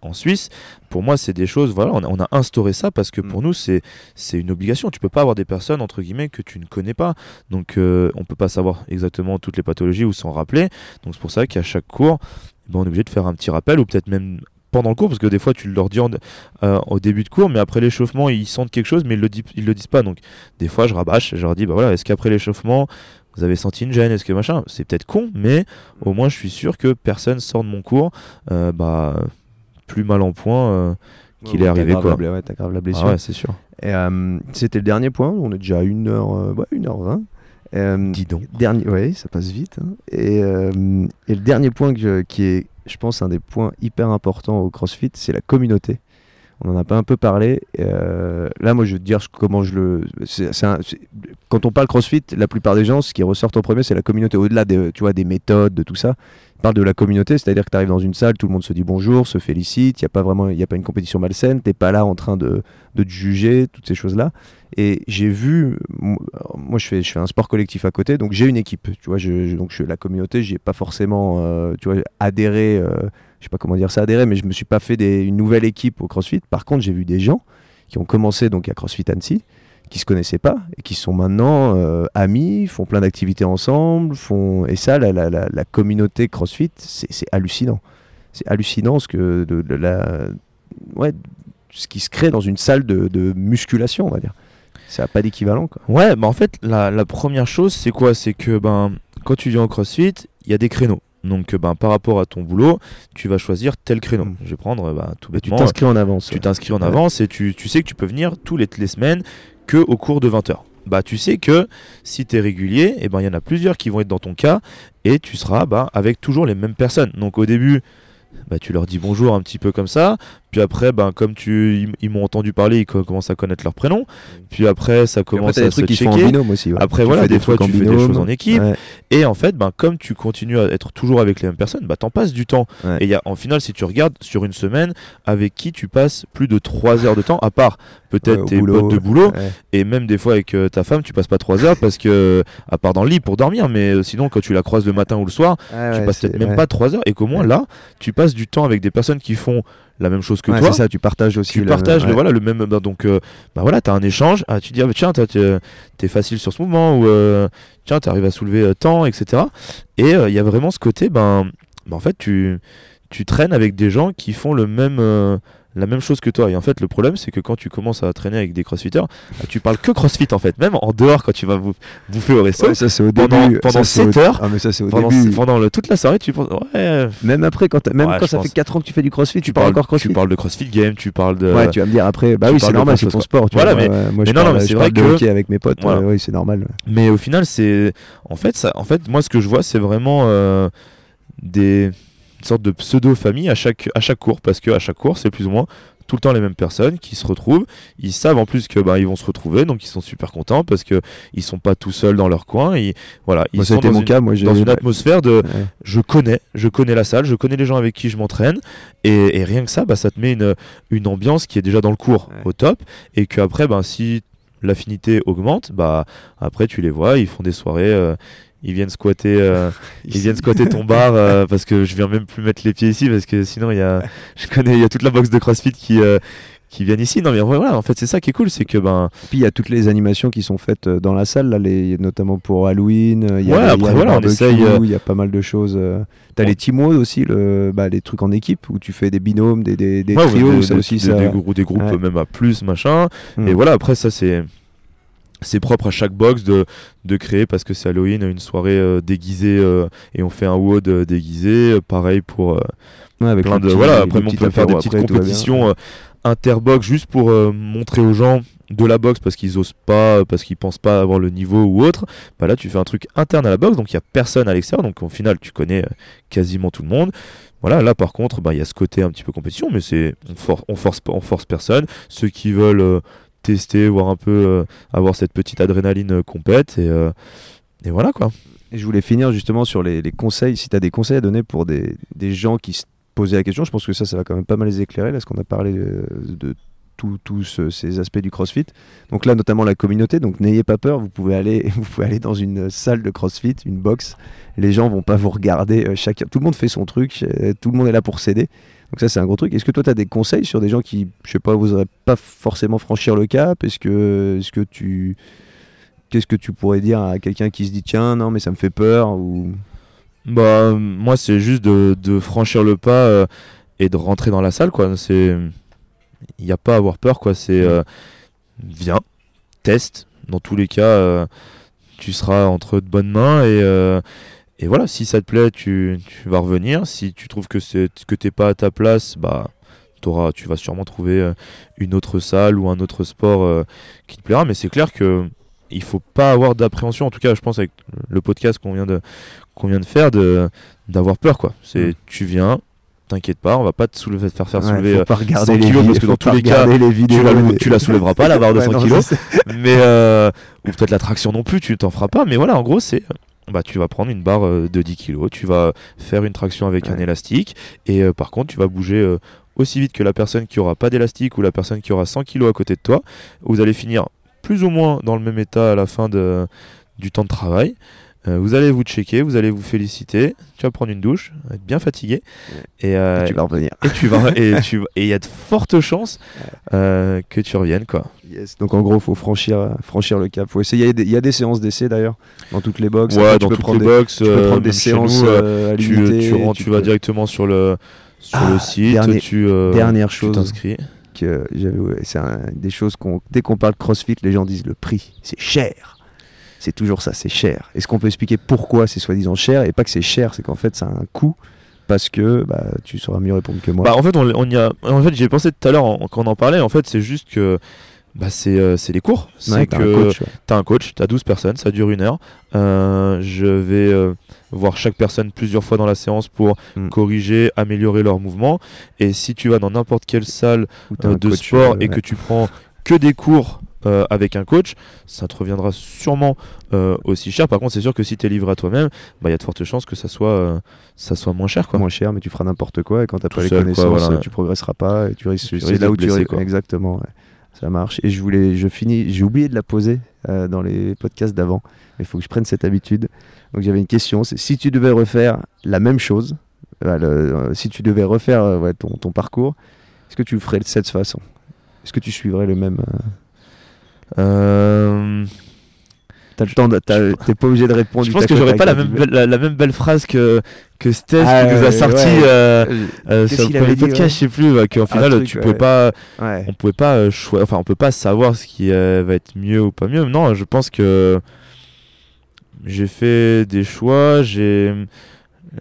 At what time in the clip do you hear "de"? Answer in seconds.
13.04-13.10, 17.24-17.30, 27.64-27.70, 55.74-55.84, 56.76-56.82, 62.38-62.64, 62.96-63.04, 89.44-89.76, 92.88-93.34, 110.20-110.28, 136.48-136.60, 137.16-137.24, 138.92-139.00, 180.30-180.36, 181.38-181.52, 192.62-192.72, 205.22-205.44, 225.30-225.38, 235.30-235.42, 246.44-246.66, 247.06-247.18, 253.60-253.70, 258.70-258.86, 285.74-286.56, 293.04-293.12, 311.64-312.20, 313.90-313.98, 322.80-322.88, 338.86-339.02, 339.82-339.86, 340.12-340.50, 348.54-348.62, 354.72-354.82, 362.76-362.82, 366.10-366.48, 367.24-367.28, 375.20-375.26, 421.18-421.30, 429.38-429.44, 439.48-439.54, 450.60-450.66, 457.68-457.74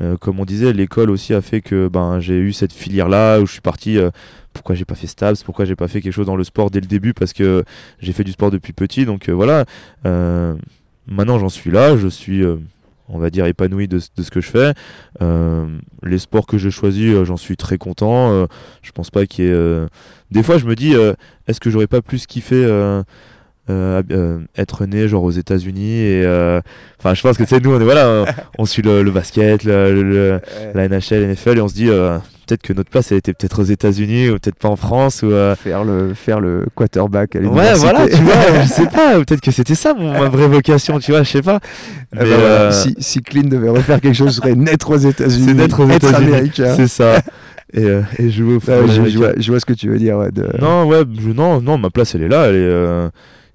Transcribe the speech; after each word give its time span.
euh, 0.01 0.17
comme 0.17 0.41
on 0.41 0.45
disait, 0.45 0.73
l'école 0.73 1.11
aussi 1.11 1.35
a 1.35 1.43
fait 1.43 1.61
que 1.61 1.89
ben 1.89 2.19
j'ai 2.21 2.39
eu 2.39 2.53
cette 2.53 2.73
filière 2.73 3.09
là 3.09 3.41
où 3.41 3.47
je 3.47 3.53
suis 3.53 3.61
parti. 3.61 3.99
euh, 3.99 4.11
pourquoi 4.55 4.75
j'ai 4.75 4.85
pas 4.85 4.95
fait 4.95 5.07
Stabs 5.07 5.37
Pourquoi 5.45 5.65
j'ai 5.65 5.77
pas 5.77 5.89
fait 5.89 6.01
quelque 6.03 6.13
chose 6.13 6.27
dans 6.27 6.37
le 6.37 6.45
sport 6.45 6.71
dès 6.71 6.81
le 6.81 6.87
début 6.87 7.15
Parce 7.15 7.33
que 7.33 7.65
j'ai 8.01 8.13
fait 8.13 8.25
du 8.25 8.33
sport 8.33 8.51
depuis 8.51 8.73
petit, 8.73 9.07
donc 9.07 9.29
euh, 9.29 9.33
voilà. 9.33 9.65
Maintenant 11.09 11.39
j'en 11.39 11.49
suis 11.49 11.71
là, 11.71 11.97
je 11.97 12.07
suis, 12.07 12.45
on 13.09 13.19
va 13.19 13.31
dire, 13.31 13.47
épanoui 13.47 13.89
de, 13.89 13.99
ce 13.99 14.31
que 14.31 14.41
je 14.41 14.51
fais. 14.51 14.75
Les 16.03 16.19
sports 16.19 16.47
que 16.47 16.59
j'ai 16.59 16.71
choisis, 16.71 17.25
j'en 17.25 17.37
suis 17.37 17.57
très 17.57 17.79
content. 17.79 18.47
Je 18.83 18.93
pense 18.93 19.11
pas 19.11 19.27
qu'il 19.27 19.47
y 19.47 19.49
ait. 19.49 19.87
Des 20.31 20.43
fois, 20.43 20.59
je 20.59 20.67
me 20.67 20.77
dis, 20.77 20.95
est-ce 21.49 21.61
que 21.61 21.71
j'aurais 21.71 21.87
pas 21.87 22.03
plus 22.03 22.27
kiffé 22.27 22.65
euh, 23.73 24.03
euh, 24.13 24.39
être 24.57 24.87
né 24.87 25.09
genre 25.09 25.25
aux 25.25 25.31
États-Unis 25.31 25.99
et 26.01 26.23
euh, 26.25 26.61
enfin 26.99 27.15
je 27.15 27.23
pense 27.23 27.37
que 27.37 27.45
sais 27.45 27.61
nous 27.61 27.75
on 27.75 27.81
est 27.81 27.85
voilà 27.85 28.07
euh, 28.07 28.25
on 28.59 28.65
suit 28.67 28.83
le, 28.83 29.03
le 29.03 29.11
basket 29.11 29.65
le, 29.65 29.93
le- 29.93 30.03
le- 30.03 30.41
la 30.75 30.89
NHL 30.89 31.31
NFL 31.33 31.59
et 31.59 31.61
on 31.61 31.69
se 31.69 31.75
dit 31.75 31.87
peut-être 31.87 32.63
que 32.63 32.73
notre 32.73 32.91
place 32.91 33.11
elle 33.13 33.19
était 33.19 33.33
peut-être 33.33 33.61
aux 33.61 33.65
États-Unis 33.65 34.29
ou 34.31 34.33
peut-être 34.35 34.57
pas 34.59 34.69
en 34.69 34.77
France 34.77 35.23
ou 35.23 35.31
Faire 35.57 35.85
le, 35.85 36.13
faire 36.15 36.41
le 36.41 36.67
quarterback 36.75 37.37
à 37.37 37.41
ouais 37.41 37.75
voilà 37.75 38.07
tu 38.09 38.17
vois 38.23 38.63
je 38.63 38.69
sais 38.69 38.87
pas 38.93 39.15
peut-être 39.19 39.41
que 39.41 39.51
c'était 39.51 39.75
ça 39.75 39.95
mon, 39.95 40.13
ma 40.13 40.29
vraie 40.29 40.49
vocation 40.49 40.99
tu 40.99 41.13
vois 41.13 41.23
je 41.23 41.31
sais 41.31 41.43
pas 41.43 41.61
Mais, 42.13 42.25
voilà, 42.25 42.35
euh, 42.45 42.71
si, 42.73 42.95
si 42.99 43.23
Clint 43.23 43.49
devait 43.49 43.71
refaire 43.71 44.01
quelque 44.01 44.17
chose, 44.17 44.31
ce 44.35 44.41
serait 44.41 44.55
naître 44.55 44.91
aux 44.91 44.97
États-Unis. 44.99 45.45
c'est 45.49 45.55
d'être 45.55 45.83
aux 45.85 45.89
États-Unis 45.89 46.51
c'est 46.55 46.89
ça 46.89 47.17
et, 47.75 47.85
euh, 47.85 48.03
et 48.19 48.29
jouer 48.31 48.57
au 48.57 48.59
Ouais, 48.59 48.87
je, 49.09 49.17
vois, 49.19 49.31
je 49.39 49.51
vois 49.51 49.59
ce 49.61 49.65
que 49.65 49.73
tu 49.73 49.89
veux 49.89 49.97
dire. 49.97 50.19
ouais, 50.19 50.31
de- 50.31 50.47
Non, 50.61 50.85
ouais, 50.85 51.05
je- 51.19 51.31
non, 51.31 51.63
non, 51.63 51.79
ma 51.79 51.89
place 51.89 52.15
elle 52.15 52.25
est 52.25 52.29
là. 52.29 52.45
Elle 52.49 52.57
est, 52.57 52.59
euh, 52.59 53.09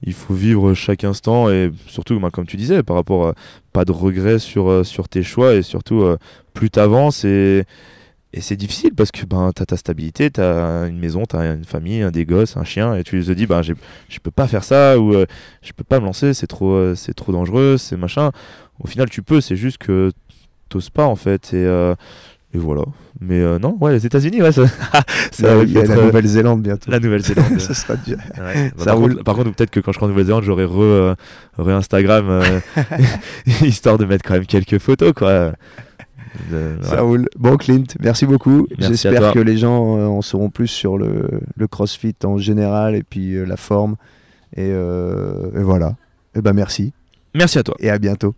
il 0.03 0.13
faut 0.13 0.33
vivre 0.33 0.73
chaque 0.73 1.03
instant 1.03 1.49
et 1.49 1.71
surtout, 1.87 2.19
bah, 2.19 2.29
comme 2.31 2.45
tu 2.45 2.57
disais, 2.57 2.83
par 2.83 2.95
rapport 2.95 3.29
à 3.29 3.33
pas 3.73 3.85
de 3.85 3.91
regrets 3.91 4.39
sur, 4.39 4.69
euh, 4.69 4.83
tes 5.09 5.23
choix 5.23 5.55
et 5.55 5.61
surtout 5.63 6.01
euh, 6.01 6.17
plus 6.53 6.69
t'avances 6.69 7.25
et, 7.25 7.65
c'est 8.39 8.55
difficile 8.55 8.93
parce 8.93 9.09
que 9.09 9.25
ben 9.25 9.51
t'as 9.55 9.65
ta 9.65 9.77
stabilité, 9.77 10.29
t'as 10.29 10.87
une 10.87 10.99
maison, 10.99 11.23
t'as 11.25 11.55
une 11.55 11.63
famille, 11.63 12.05
des 12.11 12.23
gosses, 12.23 12.55
un 12.55 12.63
chien 12.63 12.93
et 12.93 13.03
tu 13.03 13.23
te 13.23 13.31
dis 13.31 13.47
ben 13.47 13.63
je 13.63 13.73
peux 14.21 14.29
pas 14.29 14.47
faire 14.47 14.63
ça 14.63 14.99
ou 14.99 15.15
euh, 15.15 15.25
je 15.63 15.71
peux 15.71 15.83
pas 15.83 15.99
me 15.99 16.05
lancer, 16.05 16.35
c'est 16.35 16.45
trop, 16.45 16.73
euh, 16.73 16.93
c'est 16.93 17.15
trop 17.15 17.31
dangereux, 17.31 17.77
c'est 17.77 17.97
machin. 17.97 18.31
Au 18.79 18.85
final, 18.85 19.09
tu 19.09 19.23
peux, 19.23 19.41
c'est 19.41 19.55
juste 19.55 19.79
que 19.79 20.11
t'oses 20.69 20.91
pas 20.91 21.07
en 21.07 21.15
fait 21.15 21.51
et 21.55 21.65
et 22.53 22.57
voilà. 22.57 22.83
Mais 23.19 23.39
euh, 23.41 23.59
non, 23.59 23.77
ouais, 23.81 23.91
les 23.91 24.05
États-Unis, 24.05 24.41
ouais, 24.41 24.51
ça, 24.51 24.63
ça 25.31 25.63
y 25.65 25.77
a 25.77 25.83
la 25.83 25.93
euh, 25.95 26.05
Nouvelle-Zélande 26.05 26.61
bientôt. 26.61 26.89
la 26.89 26.99
Nouvelle-Zélande. 26.99 27.59
ça 27.59 27.73
sera 27.73 27.95
dur. 27.97 28.17
Ouais. 28.37 28.69
Bah, 28.77 28.83
Ça 28.83 28.85
par, 28.85 28.97
roule. 28.97 29.11
contre, 29.13 29.23
par 29.23 29.35
contre, 29.35 29.51
peut-être 29.53 29.69
que 29.69 29.79
quand 29.81 29.91
je 29.91 29.97
serai 29.97 30.05
en 30.05 30.09
Nouvelle-Zélande, 30.09 30.43
j'aurai 30.43 30.65
re, 30.65 30.81
euh, 30.81 31.15
re 31.57 31.69
Instagram 31.69 32.25
euh, 32.29 32.59
histoire 33.61 33.97
de 33.97 34.05
mettre 34.05 34.23
quand 34.25 34.35
même 34.35 34.45
quelques 34.45 34.77
photos, 34.79 35.13
quoi. 35.13 35.51
De- 36.51 36.77
Ça 36.83 37.01
roule. 37.01 37.27
Bon, 37.37 37.57
Clint, 37.57 37.83
merci 37.99 38.25
beaucoup. 38.25 38.67
J'espère 38.77 39.33
que 39.33 39.39
les 39.39 39.57
gens 39.57 39.75
en 39.77 40.21
sauront 40.21 40.49
plus 40.49 40.67
sur 40.67 40.97
le, 40.97 41.41
le 41.55 41.67
CrossFit 41.67 42.15
en 42.23 42.37
général 42.37 42.95
et 42.95 43.03
puis 43.03 43.43
la 43.45 43.57
forme. 43.57 43.95
Et, 44.55 44.69
et 44.69 45.63
voilà. 45.63 45.95
Et 46.35 46.41
ben 46.41 46.53
merci. 46.53 46.93
Merci 47.33 47.57
à 47.57 47.63
toi. 47.63 47.75
Et 47.79 47.89
à 47.89 47.97
bientôt. 47.97 48.35